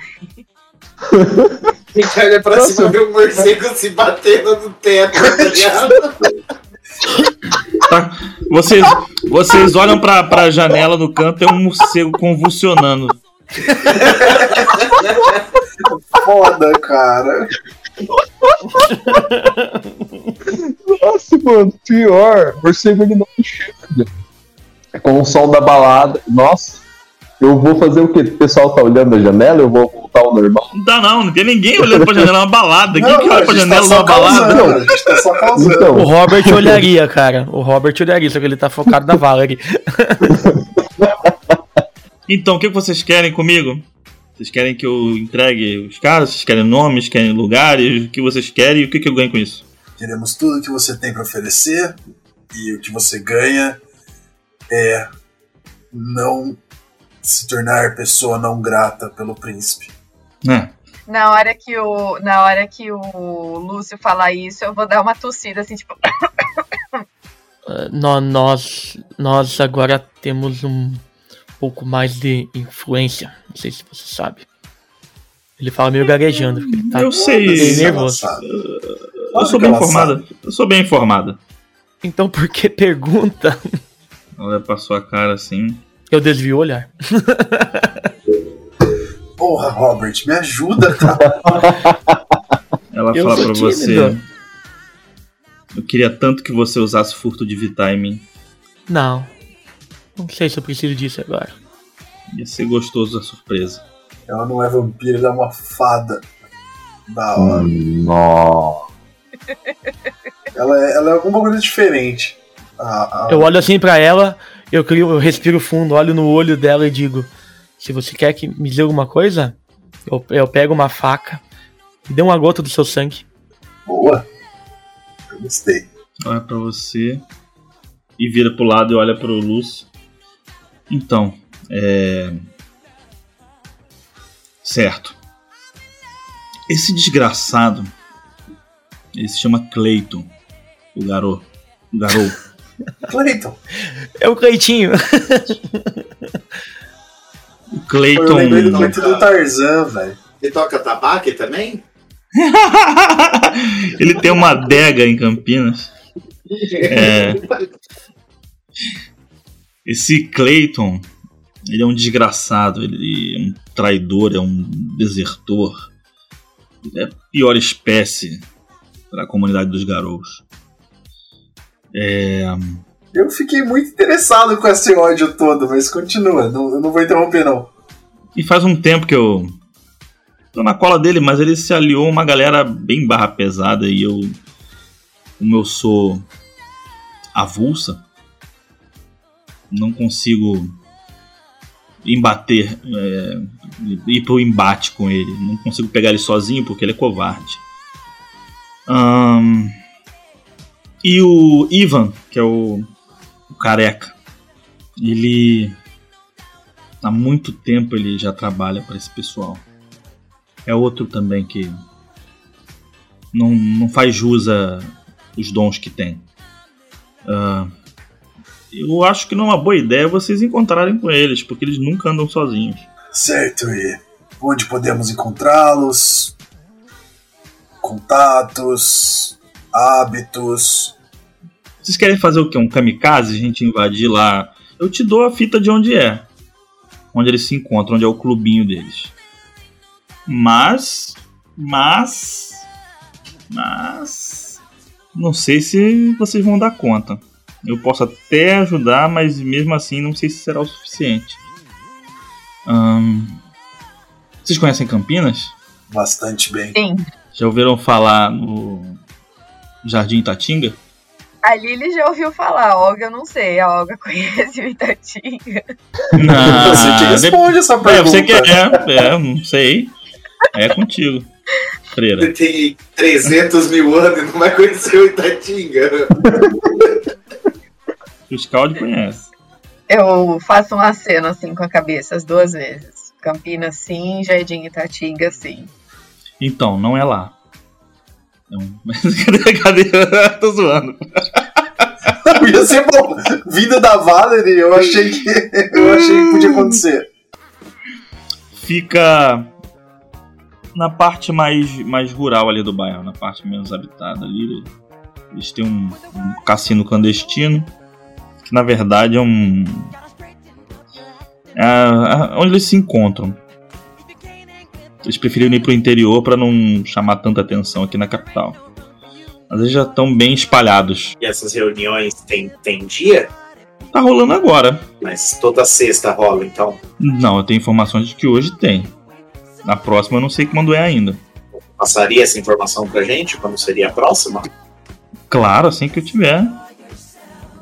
Gente 1.94 2.20
olha 2.20 2.42
pra 2.42 2.56
Nossa. 2.56 2.72
cima 2.74 2.88
e 2.88 2.92
vê 2.92 2.98
o 2.98 3.12
morcego 3.12 3.74
se 3.74 3.90
batendo 3.90 4.56
no 4.56 4.70
teto, 4.70 5.12
tá 5.20 5.44
ligado? 5.44 6.14
Tá? 7.88 8.16
Vocês, 8.50 8.84
vocês 9.28 9.74
olham 9.76 9.98
pra, 10.00 10.24
pra 10.24 10.50
janela 10.50 10.96
no 10.96 11.12
canto, 11.12 11.44
é 11.44 11.52
um 11.52 11.62
morcego 11.62 12.12
convulsionando. 12.12 13.08
Foda, 16.24 16.72
cara. 16.80 17.48
Nossa, 21.00 21.38
mano, 21.42 21.72
pior. 21.86 22.54
O 22.56 22.62
morcego 22.64 23.02
ele 23.04 23.14
não 23.14 23.26
enxerga. 23.38 24.04
Com 25.02 25.20
o 25.20 25.24
som 25.24 25.50
da 25.50 25.60
balada. 25.60 26.20
Nossa, 26.26 26.78
eu 27.40 27.58
vou 27.58 27.78
fazer 27.78 28.00
o 28.00 28.08
quê? 28.08 28.20
O 28.20 28.36
pessoal 28.38 28.74
tá 28.74 28.82
olhando 28.82 29.14
a 29.14 29.20
janela, 29.20 29.60
eu 29.60 29.68
vou 29.70 29.90
voltar 29.90 30.20
ao 30.20 30.34
normal. 30.34 30.70
Não 30.74 30.84
dá 30.84 31.00
não, 31.00 31.24
não 31.24 31.32
tem 31.32 31.44
ninguém 31.44 31.78
olhando 31.80 32.04
pra 32.04 32.14
janela, 32.14 32.38
é 32.38 32.40
uma 32.42 32.46
balada. 32.50 32.92
Quem 33.00 33.02
que 33.02 33.10
a 33.10 33.34
olha 33.34 33.44
pra 33.44 33.54
gente 33.54 33.62
janela 33.68 33.82
tá 33.82 33.88
só 33.88 33.94
numa 33.96 34.04
balada? 34.04 34.54
causando, 34.54 34.76
A 34.76 34.80
gente 34.80 35.04
tá 35.04 35.16
só 35.16 35.32
causando. 35.34 35.70
O 35.70 35.72
Então, 35.74 36.04
Robert 36.04 36.54
olharia, 36.54 37.08
cara. 37.08 37.48
O 37.52 37.60
Robert 37.60 37.94
olharia, 38.00 38.30
só 38.30 38.38
que 38.40 38.44
ele 38.46 38.56
tá 38.56 38.70
focado 38.70 39.06
na 39.06 39.16
Valerie. 39.16 39.58
Então, 42.28 42.56
o 42.56 42.58
que 42.58 42.68
vocês 42.68 43.02
querem 43.04 43.32
comigo? 43.32 43.80
Vocês 44.34 44.50
querem 44.50 44.74
que 44.74 44.84
eu 44.84 45.16
entregue 45.16 45.86
os 45.88 45.98
caras? 45.98 46.30
Vocês 46.30 46.44
querem 46.44 46.64
nomes? 46.64 47.08
Querem 47.08 47.32
lugares? 47.32 48.06
O 48.06 48.08
que 48.08 48.20
vocês 48.20 48.50
querem 48.50 48.82
e 48.82 48.84
o 48.84 48.90
que, 48.90 48.98
que 48.98 49.08
eu 49.08 49.14
ganho 49.14 49.30
com 49.30 49.38
isso? 49.38 49.64
Queremos 49.96 50.34
tudo 50.34 50.60
que 50.60 50.68
você 50.70 50.96
tem 50.96 51.12
pra 51.12 51.22
oferecer 51.22 51.94
e 52.54 52.74
o 52.74 52.80
que 52.80 52.90
você 52.92 53.18
ganha 53.20 53.80
é 54.70 55.06
não 55.92 56.56
se 57.28 57.46
tornar 57.46 57.94
pessoa 57.96 58.38
não 58.38 58.60
grata 58.60 59.08
pelo 59.10 59.34
príncipe. 59.34 59.90
É. 60.48 60.68
Na 61.06 61.30
hora 61.32 61.54
que 61.54 61.76
o, 61.78 62.18
na 62.20 62.42
hora 62.44 62.66
que 62.66 62.90
o 62.90 63.58
Lúcio 63.58 63.96
falar 63.98 64.32
isso, 64.32 64.64
eu 64.64 64.74
vou 64.74 64.86
dar 64.86 65.00
uma 65.02 65.14
tossida 65.14 65.60
assim, 65.60 65.74
tipo, 65.76 65.96
Ah, 67.68 67.88
nó- 67.90 68.20
nós, 68.20 68.96
nós 69.18 69.60
agora 69.60 69.98
temos 70.22 70.62
um 70.62 70.92
pouco 71.58 71.84
mais 71.84 72.14
de 72.14 72.48
influência. 72.54 73.34
Não 73.48 73.56
sei 73.56 73.72
se 73.72 73.82
você 73.92 74.04
sabe. 74.06 74.46
Ele 75.58 75.70
fala 75.72 75.90
meio 75.90 76.06
gaguejando, 76.06 76.60
porque 76.60 76.76
ele 76.76 76.90
tá 76.90 77.00
Eu 77.00 77.10
sei. 77.10 77.44
Ela 77.48 77.76
nervoso. 77.82 78.24
Eu 78.24 79.30
Claro 79.32 79.46
sou 79.48 79.58
bem 79.58 79.70
informada. 79.72 80.24
Eu 80.44 80.52
sou 80.52 80.68
bem 80.68 80.82
informada. 80.82 81.38
Então 82.04 82.28
por 82.28 82.48
que 82.48 82.68
pergunta? 82.68 83.58
Ela 84.38 84.60
passou 84.60 84.96
a 84.96 85.02
cara 85.02 85.34
assim. 85.34 85.76
Eu 86.10 86.20
desvio 86.20 86.56
o 86.56 86.60
olhar. 86.60 86.88
Porra, 89.36 89.70
Robert, 89.70 90.14
me 90.26 90.32
ajuda, 90.34 90.94
cara. 90.94 91.40
Ela 92.92 93.12
Eu 93.14 93.24
fala 93.24 93.36
pra 93.36 93.44
tímido. 93.54 93.60
você. 93.60 94.16
Eu 95.76 95.82
queria 95.82 96.08
tanto 96.08 96.42
que 96.42 96.52
você 96.52 96.78
usasse 96.78 97.14
furto 97.14 97.44
de 97.46 97.54
mim. 97.98 98.20
Não. 98.88 99.26
Não 100.16 100.26
sei 100.28 100.48
se 100.48 100.58
eu 100.58 100.62
preciso 100.62 100.94
disso 100.94 101.20
agora. 101.20 101.50
Ia 102.36 102.46
ser 102.46 102.64
gostoso 102.64 103.18
a 103.18 103.22
surpresa. 103.22 103.82
Ela 104.26 104.46
não 104.46 104.62
é 104.64 104.68
vampira, 104.70 105.18
ela 105.18 105.28
é 105.28 105.30
uma 105.30 105.50
fada. 105.50 106.20
Da 107.08 107.36
hora. 107.36 107.62
Nossa. 107.66 108.86
Ela 110.56 110.84
é, 110.84 110.96
ela 110.96 111.10
é 111.10 111.12
alguma 111.12 111.40
coisa 111.40 111.60
diferente. 111.60 112.36
A- 112.78 113.26
a- 113.26 113.28
Eu 113.30 113.40
olho 113.40 113.58
assim 113.58 113.78
pra 113.78 113.98
ela, 113.98 114.36
eu, 114.72 114.84
crio, 114.84 115.10
eu 115.10 115.18
respiro 115.18 115.60
fundo, 115.60 115.94
olho 115.94 116.14
no 116.14 116.26
olho 116.26 116.56
dela 116.56 116.86
e 116.86 116.90
digo: 116.90 117.24
Se 117.78 117.92
você 117.92 118.14
quer 118.16 118.32
que 118.32 118.48
me 118.48 118.68
diga 118.68 118.82
alguma 118.82 119.06
coisa, 119.06 119.56
eu, 120.10 120.24
eu 120.30 120.48
pego 120.48 120.74
uma 120.74 120.88
faca 120.88 121.40
e 122.08 122.12
dê 122.12 122.22
uma 122.22 122.36
gota 122.36 122.62
do 122.62 122.68
seu 122.68 122.84
sangue. 122.84 123.24
Boa. 123.86 124.26
Eu 125.30 125.40
gostei. 125.40 125.86
Olha 126.24 126.40
pra 126.40 126.56
você 126.56 127.20
e 128.18 128.28
vira 128.28 128.54
pro 128.54 128.64
lado 128.64 128.92
e 128.92 128.96
olha 128.96 129.14
pro 129.14 129.32
Lúcio. 129.32 129.86
Então, 130.90 131.34
é. 131.70 132.32
Certo. 134.62 135.14
Esse 136.68 136.92
desgraçado. 136.92 137.84
Ele 139.14 139.28
se 139.28 139.38
chama 139.38 139.68
Clayton. 139.70 140.28
O 140.94 141.04
garoto. 141.04 141.46
O 141.92 141.98
garoto. 141.98 142.45
Cleiton. 143.08 143.58
É 144.20 144.28
o 144.28 144.36
Cleitinho. 144.36 144.92
O 147.72 147.80
Pô, 147.80 147.96
Eu 147.96 148.34
lembrei 148.34 148.62
do 148.62 148.70
Clayton. 148.70 149.00
Cleiton 149.00 149.12
do 149.12 149.18
Tarzan, 149.18 149.84
velho. 149.86 150.18
Ele 150.40 150.52
toca 150.52 150.78
tabaco 150.78 151.32
também? 151.32 151.82
ele 153.98 154.14
tem 154.14 154.30
uma 154.30 154.50
adega 154.50 155.04
em 155.04 155.16
Campinas. 155.16 155.90
É. 156.72 157.34
Esse 159.84 160.28
Clayton, 160.28 161.00
ele 161.68 161.82
é 161.82 161.86
um 161.86 161.94
desgraçado, 161.94 162.82
ele 162.82 163.36
é 163.36 163.40
um 163.40 163.54
traidor, 163.74 164.34
é 164.34 164.38
um 164.38 164.62
desertor. 164.96 165.90
Ele 166.84 167.00
é 167.00 167.04
a 167.04 167.10
pior 167.32 167.56
espécie 167.56 168.40
para 169.10 169.24
a 169.24 169.26
comunidade 169.26 169.70
dos 169.70 169.84
garotos. 169.84 170.44
É, 171.94 172.44
Eu 173.14 173.30
fiquei 173.30 173.62
muito 173.62 173.90
interessado 173.90 174.56
com 174.56 174.68
esse 174.68 174.94
ódio 174.94 175.32
todo, 175.34 175.68
mas 175.68 175.88
continua. 175.88 176.48
Não, 176.48 176.70
eu 176.74 176.80
não 176.80 176.92
vou 176.92 177.02
interromper, 177.02 177.44
não. 177.44 177.68
E 178.36 178.42
faz 178.42 178.64
um 178.64 178.76
tempo 178.76 179.06
que 179.06 179.14
eu 179.14 179.46
tô 180.52 180.62
na 180.62 180.74
cola 180.74 180.98
dele, 180.98 181.20
mas 181.20 181.40
ele 181.40 181.56
se 181.56 181.72
aliou 181.72 182.06
a 182.06 182.10
uma 182.10 182.24
galera 182.24 182.62
bem 182.64 183.06
barra 183.06 183.28
pesada 183.28 183.86
e 183.86 184.02
eu, 184.02 184.20
como 185.38 185.56
eu 185.56 185.64
sou 185.64 186.22
avulsa, 187.34 188.04
não 189.70 189.92
consigo 189.92 190.68
embater, 192.04 192.78
é, 192.84 193.42
ir 194.06 194.22
pro 194.22 194.40
embate 194.40 194.92
com 194.92 195.10
ele. 195.10 195.30
Não 195.40 195.56
consigo 195.58 195.88
pegar 195.88 196.10
ele 196.10 196.18
sozinho 196.18 196.64
porque 196.64 196.84
ele 196.84 196.92
é 196.92 196.96
covarde. 196.96 197.58
Ahn, 198.88 199.68
e 201.08 201.22
o 201.22 201.68
Ivan, 201.70 202.12
que 202.28 202.36
é 202.36 202.42
o, 202.42 202.82
o 203.48 203.54
careca, 203.54 204.12
ele 205.00 205.72
há 207.00 207.12
muito 207.12 207.52
tempo 207.52 207.94
ele 207.94 208.18
já 208.18 208.32
trabalha 208.32 208.82
para 208.82 208.96
esse 208.96 209.08
pessoal. 209.10 209.56
É 210.66 210.74
outro 210.74 211.06
também 211.06 211.46
que 211.46 211.72
não, 213.32 213.50
não 213.50 213.88
faz 213.88 214.16
jus 214.16 214.48
a 214.48 214.80
os 215.38 215.52
dons 215.52 215.78
que 215.78 215.90
tem. 215.90 216.20
Ah, 217.24 217.68
eu 218.72 219.04
acho 219.04 219.28
que 219.28 219.36
não 219.36 219.44
é 219.44 219.48
uma 219.50 219.62
boa 219.62 219.76
ideia 219.76 220.08
vocês 220.08 220.42
encontrarem 220.42 220.98
com 220.98 221.08
eles, 221.08 221.40
porque 221.40 221.64
eles 221.64 221.78
nunca 221.78 222.10
andam 222.10 222.28
sozinhos. 222.28 222.80
Certo, 223.12 223.70
e 223.70 223.96
onde 224.40 224.64
podemos 224.64 225.08
encontrá-los? 225.08 226.36
Contatos, 227.80 229.38
hábitos. 229.72 230.95
Vocês 231.86 231.96
querem 231.96 232.16
fazer 232.16 232.40
o 232.40 232.50
quê? 232.50 232.58
Um 232.58 232.68
kamikaze? 232.68 233.36
A 233.36 233.38
gente 233.38 233.64
invadir 233.64 234.08
lá? 234.08 234.52
Eu 234.76 234.90
te 234.90 235.04
dou 235.04 235.24
a 235.24 235.30
fita 235.30 235.60
de 235.60 235.70
onde 235.70 235.94
é. 235.94 236.20
Onde 237.14 237.30
eles 237.30 237.46
se 237.46 237.54
encontram, 237.54 237.94
onde 237.94 238.04
é 238.04 238.08
o 238.08 238.14
clubinho 238.14 238.66
deles. 238.66 239.04
Mas. 240.26 241.14
Mas. 241.56 242.50
Mas. 243.48 244.60
Não 245.14 245.32
sei 245.32 245.60
se 245.60 246.12
vocês 246.18 246.44
vão 246.44 246.58
dar 246.58 246.72
conta. 246.72 247.20
Eu 247.64 247.78
posso 247.78 248.02
até 248.02 248.56
ajudar, 248.56 249.08
mas 249.08 249.38
mesmo 249.38 249.72
assim 249.72 250.02
não 250.02 250.12
sei 250.12 250.28
se 250.28 250.38
será 250.38 250.60
o 250.60 250.66
suficiente. 250.66 251.36
Ahn, 252.66 253.24
vocês 254.42 254.58
conhecem 254.58 254.88
Campinas? 254.88 255.52
Bastante 255.94 256.52
bem. 256.52 256.72
Sim. 256.72 256.96
Já 257.32 257.46
ouviram 257.46 257.78
falar 257.78 258.28
no 258.32 258.98
Jardim 259.84 260.20
Tatinga? 260.20 260.74
A 261.46 261.54
Lili 261.54 261.92
já 261.92 262.06
ouviu 262.08 262.32
falar, 262.32 262.70
a 262.72 262.78
Olga 262.78 263.04
eu 263.06 263.10
não 263.10 263.24
sei. 263.24 263.60
A 263.60 263.68
Olga 263.70 263.96
conhece 264.02 264.60
o 264.60 264.66
Itatinga. 264.66 265.62
Não, 266.12 266.74
você 266.74 266.98
que 266.98 267.04
responde 267.04 267.58
essa 267.58 267.74
É, 267.74 267.78
pergunta. 267.78 268.04
você 268.10 268.22
que 268.24 268.32
é, 268.32 268.96
é, 268.98 269.18
não 269.18 269.44
sei. 269.44 269.88
É 270.54 270.68
contigo, 270.68 271.24
freira. 271.94 272.24
Ele 272.24 272.32
tem 272.32 272.76
300 272.96 273.70
mil 273.70 273.94
anos 273.96 274.18
e 274.18 274.22
não 274.22 274.32
vai 274.40 274.54
conhecer 274.54 274.96
o 274.98 275.06
Itatinga. 275.06 276.08
O 278.30 278.36
Scald 278.38 278.76
conhece. 278.78 279.30
Eu 279.88 280.38
faço 280.44 280.74
um 280.74 280.80
aceno 280.80 281.28
assim 281.28 281.54
com 281.54 281.62
a 281.62 281.68
cabeça 281.68 282.16
as 282.16 282.24
duas 282.24 282.52
vezes. 282.54 283.12
Campinas 283.20 283.76
sim, 283.76 284.22
Jardim 284.24 284.64
Itatinga 284.66 285.30
sim. 285.30 285.66
Então, 286.40 286.78
não 286.78 286.96
é 286.96 287.04
lá. 287.04 287.35
É 288.52 288.56
um... 288.56 288.78
cadê, 289.24 289.84
cadê? 289.84 290.28
Tô 290.40 290.52
zoando. 290.52 290.96
Ia 292.52 292.64
ser 292.64 292.84
bom. 292.86 293.16
Vida 293.50 293.80
da 293.80 293.96
Valerie, 293.96 294.58
eu 294.58 294.74
achei 294.74 295.10
que. 295.10 295.28
Eu 295.72 295.92
achei 295.94 296.16
que 296.24 296.30
podia 296.32 296.50
acontecer. 296.50 297.08
Fica 298.54 299.44
na 300.74 300.90
parte 300.90 301.32
mais, 301.32 301.70
mais 301.78 302.12
rural 302.12 302.48
ali 302.48 302.62
do 302.62 302.72
bairro, 302.72 303.02
na 303.02 303.12
parte 303.12 303.46
menos 303.46 303.72
habitada 303.72 304.24
ali. 304.24 304.62
Eles 305.32 305.50
têm 305.52 305.64
um, 305.64 305.90
um 306.14 306.34
cassino 306.44 306.84
clandestino, 306.84 307.64
que 308.44 308.52
na 308.52 308.62
verdade 308.62 309.16
é 309.16 309.20
um. 309.20 309.64
É 311.56 311.64
a- 311.64 312.34
onde 312.38 312.48
eles 312.52 312.64
se 312.64 312.76
encontram. 312.76 313.34
Eles 315.06 315.16
preferiram 315.16 315.54
ir 315.54 315.60
pro 315.60 315.72
interior 315.72 316.20
para 316.20 316.36
não 316.36 316.84
chamar 316.84 317.16
tanta 317.16 317.40
atenção 317.40 317.84
aqui 317.84 317.96
na 317.96 318.08
capital. 318.08 318.56
Mas 319.48 319.60
eles 319.60 319.72
já 319.72 319.82
estão 319.82 320.12
bem 320.12 320.34
espalhados. 320.34 321.14
E 321.20 321.24
essas 321.24 321.54
reuniões 321.54 322.12
tem, 322.26 322.50
tem 322.60 322.84
dia? 322.84 323.28
Tá 323.92 324.00
rolando 324.00 324.32
agora. 324.32 324.80
Mas 325.00 325.38
toda 325.40 325.64
sexta 325.64 326.10
rola, 326.10 326.44
então. 326.44 326.76
Não, 326.98 327.36
eu 327.38 327.44
tenho 327.44 327.58
informações 327.58 328.08
de 328.08 328.16
que 328.16 328.26
hoje 328.26 328.58
tem. 328.58 328.84
Na 329.64 329.76
próxima 329.76 330.16
eu 330.16 330.20
não 330.20 330.28
sei 330.28 330.44
quando 330.44 330.74
é 330.74 330.80
ainda. 330.80 331.16
Passaria 331.78 332.24
essa 332.24 332.40
informação 332.40 332.88
pra 332.88 333.04
gente 333.04 333.36
quando 333.36 333.56
seria 333.56 333.86
a 333.86 333.92
próxima? 333.92 334.42
Claro, 335.30 335.68
assim 335.68 335.88
que 335.88 336.00
eu 336.00 336.04
tiver. 336.04 336.44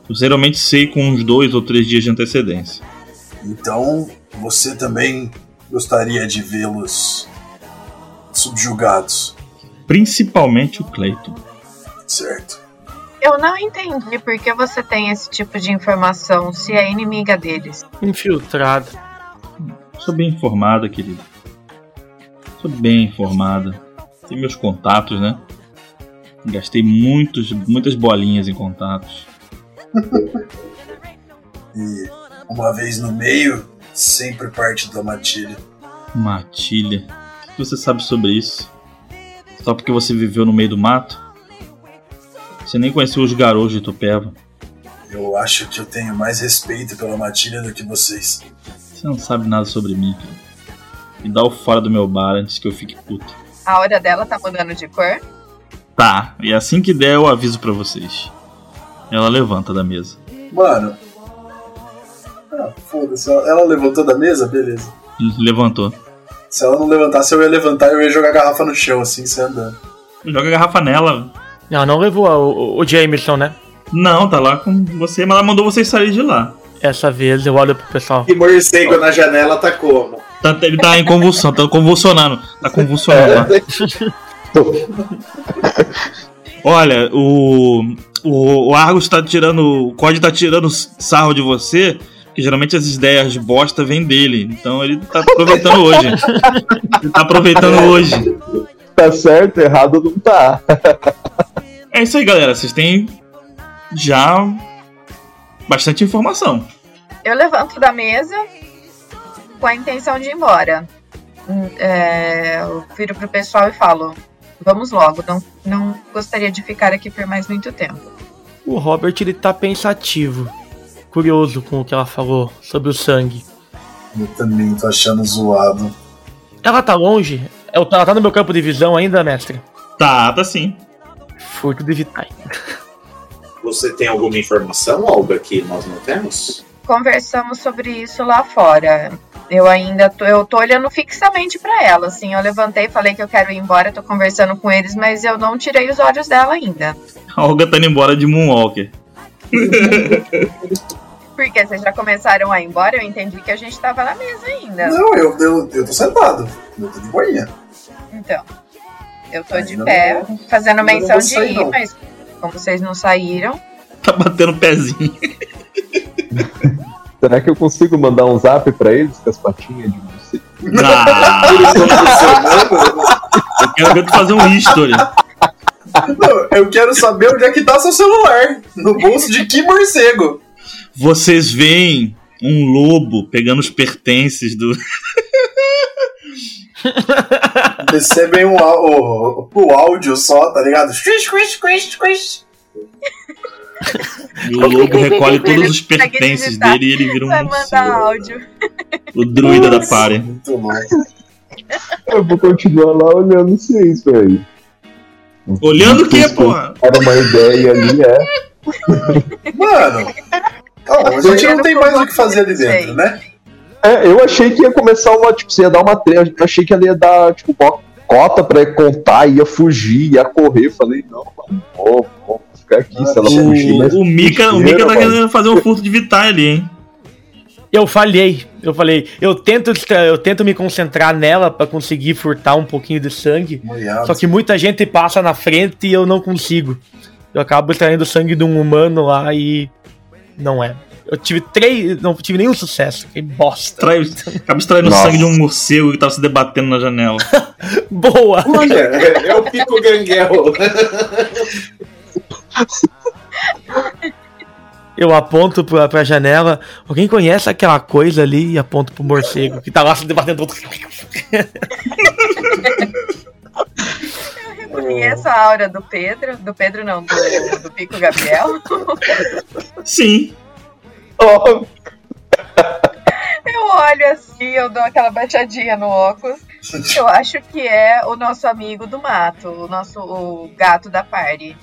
Eu 0.08 0.14
geralmente 0.14 0.58
sei 0.58 0.86
com 0.86 1.02
uns 1.10 1.22
dois 1.22 1.52
ou 1.52 1.60
três 1.60 1.86
dias 1.86 2.04
de 2.04 2.10
antecedência. 2.10 2.82
Então, 3.44 4.08
você 4.40 4.74
também 4.74 5.30
gostaria 5.70 6.26
de 6.26 6.40
vê-los 6.40 7.28
subjugados, 8.34 9.34
Principalmente 9.86 10.80
o 10.82 10.84
Clayton. 10.84 11.34
certo? 12.06 12.60
Eu 13.20 13.38
não 13.38 13.56
entendi 13.56 14.18
por 14.18 14.38
que 14.38 14.52
você 14.52 14.82
tem 14.82 15.10
esse 15.10 15.30
tipo 15.30 15.58
de 15.58 15.72
informação 15.72 16.52
se 16.52 16.72
é 16.72 16.90
inimiga 16.90 17.38
deles. 17.38 17.84
Infiltrado. 18.02 18.86
Sou 19.98 20.14
bem 20.14 20.28
informada, 20.28 20.88
querido. 20.88 21.22
Sou 22.60 22.70
bem 22.70 23.04
informada. 23.04 23.80
Tem 24.28 24.38
meus 24.38 24.54
contatos, 24.54 25.18
né? 25.20 25.38
Gastei 26.44 26.82
muitos, 26.82 27.52
muitas 27.52 27.94
bolinhas 27.94 28.48
em 28.48 28.54
contatos. 28.54 29.26
E 31.76 32.08
uma 32.48 32.72
vez 32.72 33.00
no 33.00 33.10
meio, 33.10 33.68
sempre 33.92 34.48
parte 34.48 34.92
da 34.92 35.02
matilha. 35.02 35.56
Matilha. 36.14 37.04
O 37.54 37.56
que 37.56 37.64
você 37.64 37.76
sabe 37.76 38.02
sobre 38.02 38.32
isso? 38.32 38.68
Só 39.62 39.74
porque 39.74 39.92
você 39.92 40.12
viveu 40.12 40.44
no 40.44 40.52
meio 40.52 40.70
do 40.70 40.76
mato? 40.76 41.22
Você 42.66 42.80
nem 42.80 42.90
conheceu 42.90 43.22
os 43.22 43.32
garotos 43.32 43.70
de 43.70 43.80
Tupéva. 43.80 44.32
Eu 45.08 45.36
acho 45.36 45.68
que 45.68 45.78
eu 45.78 45.86
tenho 45.86 46.12
mais 46.16 46.40
respeito 46.40 46.96
pela 46.96 47.16
matilha 47.16 47.62
do 47.62 47.72
que 47.72 47.84
vocês. 47.84 48.42
Você 48.92 49.06
não 49.06 49.16
sabe 49.16 49.46
nada 49.46 49.64
sobre 49.66 49.94
mim, 49.94 50.14
cara. 50.14 50.34
Me 51.22 51.30
dá 51.30 51.44
o 51.44 51.50
fora 51.50 51.80
do 51.80 51.88
meu 51.88 52.08
bar 52.08 52.34
antes 52.34 52.58
que 52.58 52.66
eu 52.66 52.72
fique 52.72 52.96
puto. 52.96 53.32
A 53.64 53.78
hora 53.78 54.00
dela 54.00 54.26
tá 54.26 54.36
mudando 54.36 54.74
de 54.74 54.88
cor? 54.88 55.20
Tá, 55.94 56.34
e 56.42 56.52
assim 56.52 56.82
que 56.82 56.92
der 56.92 57.14
eu 57.14 57.28
aviso 57.28 57.60
pra 57.60 57.70
vocês. 57.70 58.32
Ela 59.12 59.28
levanta 59.28 59.72
da 59.72 59.84
mesa. 59.84 60.16
Mano. 60.52 60.96
Ah, 62.50 62.72
foda-se. 62.88 63.30
Ela 63.30 63.48
ela 63.48 63.64
levantou 63.64 64.04
da 64.04 64.18
mesa? 64.18 64.48
Beleza. 64.48 64.92
Levantou. 65.38 65.94
Se 66.54 66.64
ela 66.64 66.78
não 66.78 66.86
levantasse, 66.86 67.34
eu 67.34 67.42
ia 67.42 67.48
levantar 67.48 67.88
e 67.88 67.94
eu 67.94 68.00
ia 68.00 68.10
jogar 68.12 68.28
a 68.28 68.32
garrafa 68.32 68.64
no 68.64 68.72
chão, 68.72 69.00
assim, 69.00 69.26
você 69.26 69.40
andando. 69.40 69.76
Joga 70.24 70.46
a 70.46 70.50
garrafa 70.52 70.80
nela. 70.80 71.32
Ela 71.68 71.84
não 71.84 71.98
levou 71.98 72.28
o, 72.28 72.80
o 72.80 72.86
Jameson, 72.86 73.36
né? 73.36 73.56
Não, 73.92 74.30
tá 74.30 74.38
lá 74.38 74.58
com 74.58 74.84
você, 74.84 75.26
mas 75.26 75.36
ela 75.36 75.44
mandou 75.44 75.64
vocês 75.64 75.88
sair 75.88 76.12
de 76.12 76.22
lá. 76.22 76.54
Essa 76.80 77.10
vez 77.10 77.44
eu 77.44 77.56
olho 77.56 77.74
pro 77.74 77.84
pessoal. 77.88 78.24
E 78.28 78.36
morcego 78.36 78.96
na 78.98 79.10
janela 79.10 79.56
tá 79.56 79.72
como? 79.72 80.20
Tá- 80.40 80.56
ele 80.62 80.76
tá 80.76 80.96
em 80.96 81.04
convulsão, 81.04 81.52
tá 81.52 81.66
convulsionando. 81.66 82.38
Tá 82.62 82.70
convulsionando 82.70 83.34
lá. 83.34 83.46
Olha, 86.62 87.10
o, 87.12 87.82
o, 88.22 88.70
o 88.70 88.74
Argus 88.76 89.08
tá 89.08 89.20
tirando. 89.20 89.88
O 89.88 89.94
Code 89.94 90.20
tá 90.20 90.30
tirando 90.30 90.70
sarro 90.70 91.34
de 91.34 91.42
você, 91.42 91.98
que 92.34 92.42
geralmente 92.42 92.76
as 92.76 92.86
ideias 92.86 93.32
de 93.32 93.40
bosta 93.40 93.84
vêm 93.84 94.04
dele. 94.04 94.48
Então 94.50 94.82
ele 94.84 94.98
tá 94.98 95.20
aproveitando 95.20 95.82
hoje. 95.82 96.06
Ele 97.02 97.10
tá 97.10 97.20
aproveitando 97.20 97.78
hoje. 97.84 98.36
Tá 98.94 99.10
certo, 99.12 99.58
errado 99.58 100.02
não 100.02 100.18
tá. 100.18 100.60
É 101.92 102.02
isso 102.02 102.18
aí, 102.18 102.24
galera. 102.24 102.54
Vocês 102.54 102.72
têm 102.72 103.08
já 103.94 104.46
bastante 105.68 106.02
informação. 106.02 106.66
Eu 107.24 107.36
levanto 107.36 107.78
da 107.78 107.92
mesa 107.92 108.36
com 109.60 109.66
a 109.66 109.74
intenção 109.74 110.18
de 110.18 110.28
ir 110.28 110.32
embora. 110.32 110.88
Hum, 111.48 111.70
é, 111.78 112.62
eu 112.62 112.84
viro 112.96 113.14
pro 113.14 113.28
pessoal 113.28 113.68
e 113.68 113.72
falo: 113.72 114.14
Vamos 114.60 114.90
logo, 114.90 115.22
não, 115.26 115.42
não 115.64 116.00
gostaria 116.12 116.50
de 116.50 116.62
ficar 116.62 116.92
aqui 116.92 117.10
por 117.10 117.26
mais 117.26 117.48
muito 117.48 117.70
tempo. 117.70 118.00
O 118.66 118.78
Robert 118.78 119.14
ele 119.20 119.34
tá 119.34 119.52
pensativo, 119.52 120.50
curioso 121.14 121.62
com 121.62 121.80
o 121.80 121.84
que 121.84 121.94
ela 121.94 122.04
falou 122.04 122.52
sobre 122.60 122.90
o 122.90 122.92
sangue. 122.92 123.44
Eu 124.18 124.26
também 124.36 124.74
tô 124.74 124.88
achando 124.88 125.24
zoado. 125.24 125.94
Ela 126.60 126.82
tá 126.82 126.94
longe? 126.94 127.48
Ela 127.72 128.04
tá 128.04 128.12
no 128.12 128.20
meu 128.20 128.32
campo 128.32 128.52
de 128.52 128.60
visão 128.60 128.96
ainda, 128.96 129.22
mestre? 129.22 129.62
Tá, 129.96 130.32
tá 130.32 130.42
sim. 130.42 130.76
Furto 131.38 131.84
de 131.84 131.92
Vitae. 131.92 132.28
Você 133.62 133.92
tem 133.92 134.08
alguma 134.08 134.36
informação, 134.36 135.04
Olga, 135.04 135.38
que 135.38 135.62
nós 135.62 135.86
não 135.86 135.96
temos? 135.98 136.64
Conversamos 136.84 137.60
sobre 137.60 137.90
isso 137.90 138.24
lá 138.24 138.42
fora. 138.42 139.12
Eu 139.48 139.68
ainda 139.68 140.10
tô, 140.10 140.24
eu 140.24 140.44
tô 140.44 140.58
olhando 140.58 140.90
fixamente 140.90 141.60
pra 141.60 141.82
ela, 141.82 142.08
assim. 142.08 142.34
Eu 142.34 142.42
levantei, 142.42 142.88
falei 142.88 143.14
que 143.14 143.22
eu 143.22 143.28
quero 143.28 143.52
ir 143.52 143.56
embora, 143.56 143.92
tô 143.92 144.02
conversando 144.02 144.56
com 144.56 144.70
eles, 144.70 144.96
mas 144.96 145.22
eu 145.22 145.38
não 145.38 145.56
tirei 145.56 145.88
os 145.88 146.00
olhos 146.00 146.26
dela 146.26 146.54
ainda. 146.54 146.96
A 147.36 147.44
Olga 147.46 147.70
tá 147.70 147.76
indo 147.78 147.86
embora 147.86 148.16
de 148.16 148.26
Moonwalker. 148.26 148.90
Porque 151.34 151.66
vocês 151.66 151.82
já 151.82 151.92
começaram 151.92 152.52
a 152.52 152.60
ir 152.60 152.66
embora, 152.66 152.96
eu 152.96 153.02
entendi 153.02 153.40
que 153.40 153.50
a 153.50 153.56
gente 153.56 153.78
tava 153.80 154.04
na 154.04 154.14
mesa 154.14 154.46
ainda. 154.46 154.88
Não, 154.88 155.14
eu, 155.14 155.36
eu, 155.38 155.68
eu 155.72 155.86
tô 155.86 155.92
sentado. 155.92 156.48
Eu 156.80 156.88
tô 156.88 157.00
de 157.00 157.06
boinha. 157.08 157.48
Então, 158.12 158.42
eu 159.32 159.42
tô 159.44 159.60
de 159.60 159.72
Ainda 159.72 159.84
pé, 159.84 160.22
não- 160.28 160.38
fazendo 160.48 160.76
não 160.78 160.84
menção 160.84 161.18
de 161.18 161.24
sair, 161.24 161.52
ir, 161.52 161.56
não. 161.56 161.70
mas 161.70 161.96
como 162.40 162.52
vocês 162.52 162.80
não 162.80 162.94
saíram, 162.94 163.60
Tá 164.02 164.12
batendo 164.12 164.54
pezinho. 164.56 165.14
Será 167.20 167.40
que 167.40 167.48
eu 167.48 167.56
consigo 167.56 167.96
mandar 167.96 168.26
um 168.26 168.38
zap 168.38 168.70
pra 168.72 168.92
eles 168.92 169.16
com 169.16 169.30
as 169.30 169.38
patinhas 169.38 169.90
de 169.90 169.98
você? 169.98 170.40
Eu 173.62 173.72
quero 173.74 173.94
ver 173.94 174.04
tu 174.04 174.12
fazer 174.12 174.32
um 174.34 174.46
history. 174.48 174.92
Não, 174.92 176.58
eu 176.58 176.68
quero 176.70 176.94
saber 176.94 177.32
onde 177.34 177.44
é 177.44 177.50
que 177.52 177.62
tá 177.62 177.78
seu 177.80 177.92
celular. 177.92 178.60
No 178.76 178.94
bolso 178.98 179.30
de 179.30 179.46
que 179.46 179.62
morcego? 179.62 180.42
Vocês 180.96 181.50
veem 181.52 182.16
um 182.42 182.66
lobo 182.66 183.28
pegando 183.28 183.60
os 183.60 183.70
pertences 183.70 184.56
do. 184.56 184.72
Recebem 187.90 188.44
um, 188.44 188.58
au- 188.58 189.48
o, 189.54 189.62
o 189.62 189.72
áudio 189.72 190.16
só, 190.16 190.52
tá 190.52 190.60
ligado? 190.62 190.92
Squish, 190.92 191.24
squish, 191.24 191.52
squish, 191.52 191.90
squish. 191.92 192.44
E 194.50 194.56
o 194.56 194.68
lobo 194.68 194.98
recolhe 194.98 195.40
todos 195.40 195.70
os 195.70 195.80
pertences 195.80 196.56
dele 196.58 196.86
e 196.86 196.92
ele 196.92 197.12
vira 197.12 197.24
um 197.26 197.28
vai 197.28 197.42
mandar 197.44 197.90
áudio. 197.92 198.46
O 199.14 199.24
druida 199.24 199.70
da 199.70 199.80
party. 199.86 200.18
Muito 200.18 200.56
louco. 200.56 200.78
Eu 202.08 202.24
vou 202.24 202.38
continuar 202.38 202.92
lá 202.92 203.14
olhando 203.14 203.56
vocês, 203.56 204.04
velho. 204.04 204.44
Olhando 205.60 206.04
o 206.04 206.08
quê, 206.08 206.20
Vocês 206.22 206.32
porra? 206.32 206.74
Era 206.82 206.98
uma 207.00 207.14
ideia 207.16 207.70
ali, 207.70 208.02
é. 208.02 209.52
Mano, 209.54 210.12
calma, 210.84 211.08
a 211.10 211.20
gente 211.20 211.46
não 211.46 211.62
tem 211.62 211.74
mais 211.74 211.96
o 211.96 212.06
que 212.06 212.14
fazer 212.14 212.40
ali 212.40 212.56
dentro, 212.56 212.94
né? 212.94 213.20
É, 213.82 214.06
eu 214.06 214.24
achei 214.24 214.50
que 214.50 214.62
ia 214.62 214.72
começar 214.72 215.14
uma, 215.14 215.32
tipo, 215.32 215.52
você 215.52 215.62
ia 215.62 215.70
dar 215.70 215.82
uma 215.82 215.94
treva, 215.94 216.24
eu 216.24 216.44
achei 216.44 216.64
que 216.64 216.72
ela 216.72 216.84
ia 216.84 216.94
dar, 216.94 217.34
tipo, 217.34 217.54
uma 217.60 217.78
cota 218.06 218.42
pra 218.42 218.64
contar, 218.64 219.26
ia 219.26 219.44
fugir, 219.44 220.14
ia 220.14 220.24
correr. 220.24 220.70
Falei, 220.70 221.04
não, 221.10 221.22
mano, 221.36 221.62
vou, 221.76 222.06
vou 222.26 222.42
ficar 222.54 222.78
aqui, 222.78 223.06
se 223.06 223.18
ela 223.18 223.30
fugir, 223.30 223.76
mas 223.76 223.92
O, 223.92 224.00
o 224.00 224.04
Mika, 224.04 224.52
o 224.52 224.60
Mika 224.60 224.86
tá 224.86 224.96
querendo 224.96 225.28
fazer 225.28 225.50
um 225.50 225.58
furto 225.58 225.82
de 225.82 225.90
Vitae 225.90 226.28
ali, 226.28 226.46
hein? 226.46 226.70
Eu 227.70 227.88
falhei, 227.88 228.46
eu 228.62 228.72
falei, 228.72 229.08
eu 229.20 229.34
tento, 229.34 229.72
eu 229.90 230.16
tento 230.16 230.44
me 230.44 230.54
concentrar 230.54 231.12
nela 231.12 231.50
pra 231.50 231.66
conseguir 231.66 232.14
furtar 232.14 232.54
um 232.54 232.64
pouquinho 232.64 233.00
de 233.00 233.10
sangue, 233.10 233.60
Molhado. 233.64 234.06
só 234.06 234.14
que 234.14 234.28
muita 234.28 234.56
gente 234.56 234.86
passa 234.86 235.20
na 235.20 235.34
frente 235.34 235.88
e 235.88 235.92
eu 235.92 236.06
não 236.06 236.20
consigo. 236.20 236.78
Eu 237.34 237.40
acabo 237.40 237.72
extraindo 237.72 238.06
sangue 238.06 238.36
de 238.36 238.44
um 238.44 238.60
humano 238.60 239.06
lá 239.06 239.34
e 239.34 239.68
não 240.38 240.62
é. 240.62 240.76
Eu 241.06 241.18
tive 241.18 241.40
três, 241.40 242.00
não 242.00 242.14
tive 242.14 242.38
nenhum 242.38 242.54
sucesso, 242.54 243.06
que 243.12 243.20
bosta. 243.20 243.80
Trai, 243.80 244.00
acaba 244.36 244.58
extraindo 244.58 244.88
Nossa. 244.88 245.02
sangue 245.02 245.18
de 245.18 245.24
um 245.24 245.36
morcego 245.36 245.92
que 245.92 245.98
tava 245.98 246.10
se 246.10 246.20
debatendo 246.20 246.68
na 246.68 246.78
janela. 246.78 247.18
Boa! 247.90 248.42
Olha, 248.46 248.74
é, 248.74 249.28
é 249.28 249.36
o 249.36 249.42
Pico 249.42 249.80
Ganguel. 249.82 250.54
Eu 254.96 255.12
aponto 255.12 255.62
pra, 255.62 255.88
pra 255.88 256.04
janela. 256.04 256.60
Alguém 256.88 257.06
conhece 257.06 257.50
aquela 257.50 257.78
coisa 257.80 258.22
ali? 258.22 258.52
E 258.52 258.58
aponto 258.58 258.92
pro 258.92 259.04
morcego 259.04 259.60
que 259.60 259.70
tá 259.70 259.82
lá 259.82 259.94
se 259.94 260.06
debatendo. 260.06 260.46
Reconheço 264.74 265.28
a 265.28 265.40
aura 265.40 265.68
do 265.68 265.82
Pedro, 265.82 266.36
do 266.36 266.54
Pedro 266.54 266.84
não, 266.84 267.02
do, 267.02 267.58
do 267.62 267.70
Pico 267.70 267.98
Gabriel. 267.98 268.60
Sim. 269.84 270.34
Ó, 271.18 271.64
Eu 273.46 273.60
olho 273.66 274.06
assim, 274.10 274.50
eu 274.50 274.70
dou 274.70 274.82
aquela 274.82 275.10
baixadinha 275.10 275.76
no 275.76 275.86
óculos. 275.86 276.40
Eu 276.96 277.06
acho 277.06 277.40
que 277.42 277.60
é 277.60 278.00
o 278.06 278.16
nosso 278.16 278.46
amigo 278.46 278.86
do 278.86 279.00
mato, 279.00 279.48
o 279.48 279.68
nosso 279.68 280.00
o 280.00 280.50
gato 280.56 280.88
da 280.88 281.04
party. 281.04 281.54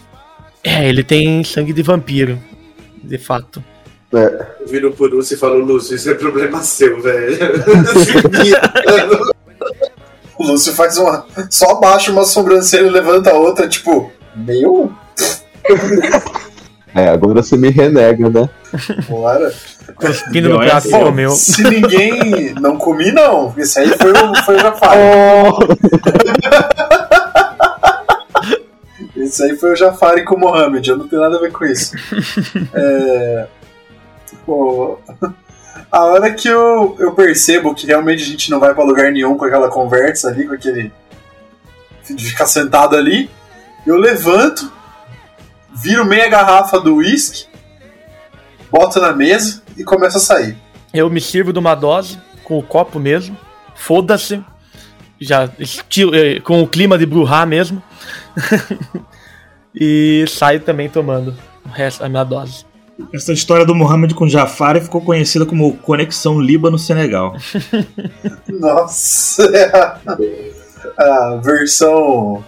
É, 0.63 0.87
ele 0.87 1.03
tem 1.03 1.43
sangue 1.43 1.73
de 1.73 1.81
vampiro. 1.81 2.39
De 3.03 3.17
fato. 3.17 3.63
Eu 4.11 4.67
viro 4.67 4.91
pro 4.91 5.07
Lúcio 5.07 5.33
e 5.33 5.37
falo, 5.37 5.57
Lúcio, 5.57 5.95
isso 5.95 6.11
é 6.11 6.13
problema 6.13 6.61
seu, 6.61 7.01
velho. 7.01 7.37
O 10.41 10.43
Lúcio 10.43 10.73
faz 10.73 10.97
uma. 10.97 11.23
Só 11.51 11.69
abaixa 11.69 12.11
uma 12.11 12.25
sobrancelha 12.25 12.87
e 12.87 12.89
levanta 12.89 13.29
a 13.29 13.35
outra, 13.35 13.69
tipo, 13.69 14.11
meio. 14.35 14.91
é, 16.95 17.09
agora 17.09 17.43
você 17.43 17.55
me 17.55 17.69
renega, 17.69 18.27
né? 18.27 18.49
Bora. 19.07 19.53
Cuspindo 19.95 20.49
no 20.49 20.55
Não, 20.55 20.63
é 20.63 20.71
assim. 20.71 21.11
meu. 21.11 21.29
Se 21.29 21.61
ninguém. 21.63 22.55
Não 22.59 22.75
comi, 22.75 23.11
não. 23.11 23.53
Esse 23.55 23.81
aí 23.81 23.89
foi 23.89 24.11
o, 24.13 24.35
foi 24.43 24.57
Jafari. 24.57 24.99
Esse 29.15 29.43
aí 29.43 29.55
foi 29.55 29.73
o 29.73 29.75
Jafari 29.75 30.25
com 30.25 30.33
o 30.33 30.39
Mohamed. 30.39 30.89
Eu 30.89 30.97
não 30.97 31.07
tenho 31.07 31.21
nada 31.21 31.37
a 31.37 31.39
ver 31.39 31.51
com 31.51 31.65
isso. 31.65 31.95
É. 32.73 33.47
Pô, 34.43 34.97
a 35.91 36.03
hora 36.05 36.33
que 36.33 36.47
eu, 36.47 36.95
eu 36.99 37.13
percebo 37.13 37.75
que 37.75 37.85
realmente 37.85 38.23
a 38.23 38.25
gente 38.25 38.49
não 38.49 38.59
vai 38.59 38.73
pra 38.73 38.83
lugar 38.83 39.11
nenhum 39.11 39.37
com 39.37 39.43
aquela 39.43 39.69
conversa 39.69 40.29
ali, 40.29 40.47
com 40.47 40.53
aquele. 40.53 40.91
de 42.09 42.25
ficar 42.25 42.45
sentado 42.45 42.95
ali, 42.95 43.29
eu 43.85 43.97
levanto, 43.97 44.71
viro 45.73 46.05
meia 46.05 46.29
garrafa 46.29 46.79
do 46.79 46.95
uísque, 46.95 47.47
boto 48.71 49.01
na 49.01 49.11
mesa 49.11 49.61
e 49.77 49.83
começo 49.83 50.17
a 50.17 50.21
sair. 50.21 50.57
Eu 50.93 51.09
me 51.09 51.19
sirvo 51.19 51.51
de 51.51 51.59
uma 51.59 51.75
dose, 51.75 52.17
com 52.43 52.57
o 52.57 52.63
copo 52.63 52.99
mesmo. 52.99 53.37
Foda-se. 53.75 54.43
Já 55.19 55.49
estilo, 55.59 56.15
eh, 56.15 56.39
com 56.39 56.61
o 56.61 56.67
clima 56.67 56.97
de 56.97 57.05
Bruhá 57.05 57.45
mesmo. 57.45 57.81
e 59.75 60.25
saio 60.27 60.59
também 60.59 60.89
tomando 60.89 61.35
o 61.65 61.69
resto, 61.69 62.03
a 62.03 62.09
minha 62.09 62.23
dose. 62.23 62.65
Essa 63.13 63.33
história 63.33 63.65
do 63.65 63.75
Mohamed 63.75 64.13
com 64.13 64.27
Jafari 64.27 64.81
ficou 64.81 65.01
conhecida 65.01 65.45
como 65.45 65.77
Conexão 65.77 66.39
Líbano-Senegal. 66.39 67.35
Nossa, 68.47 69.43
é 69.55 69.65
a, 69.75 69.99
a 70.97 71.35
versão 71.37 72.43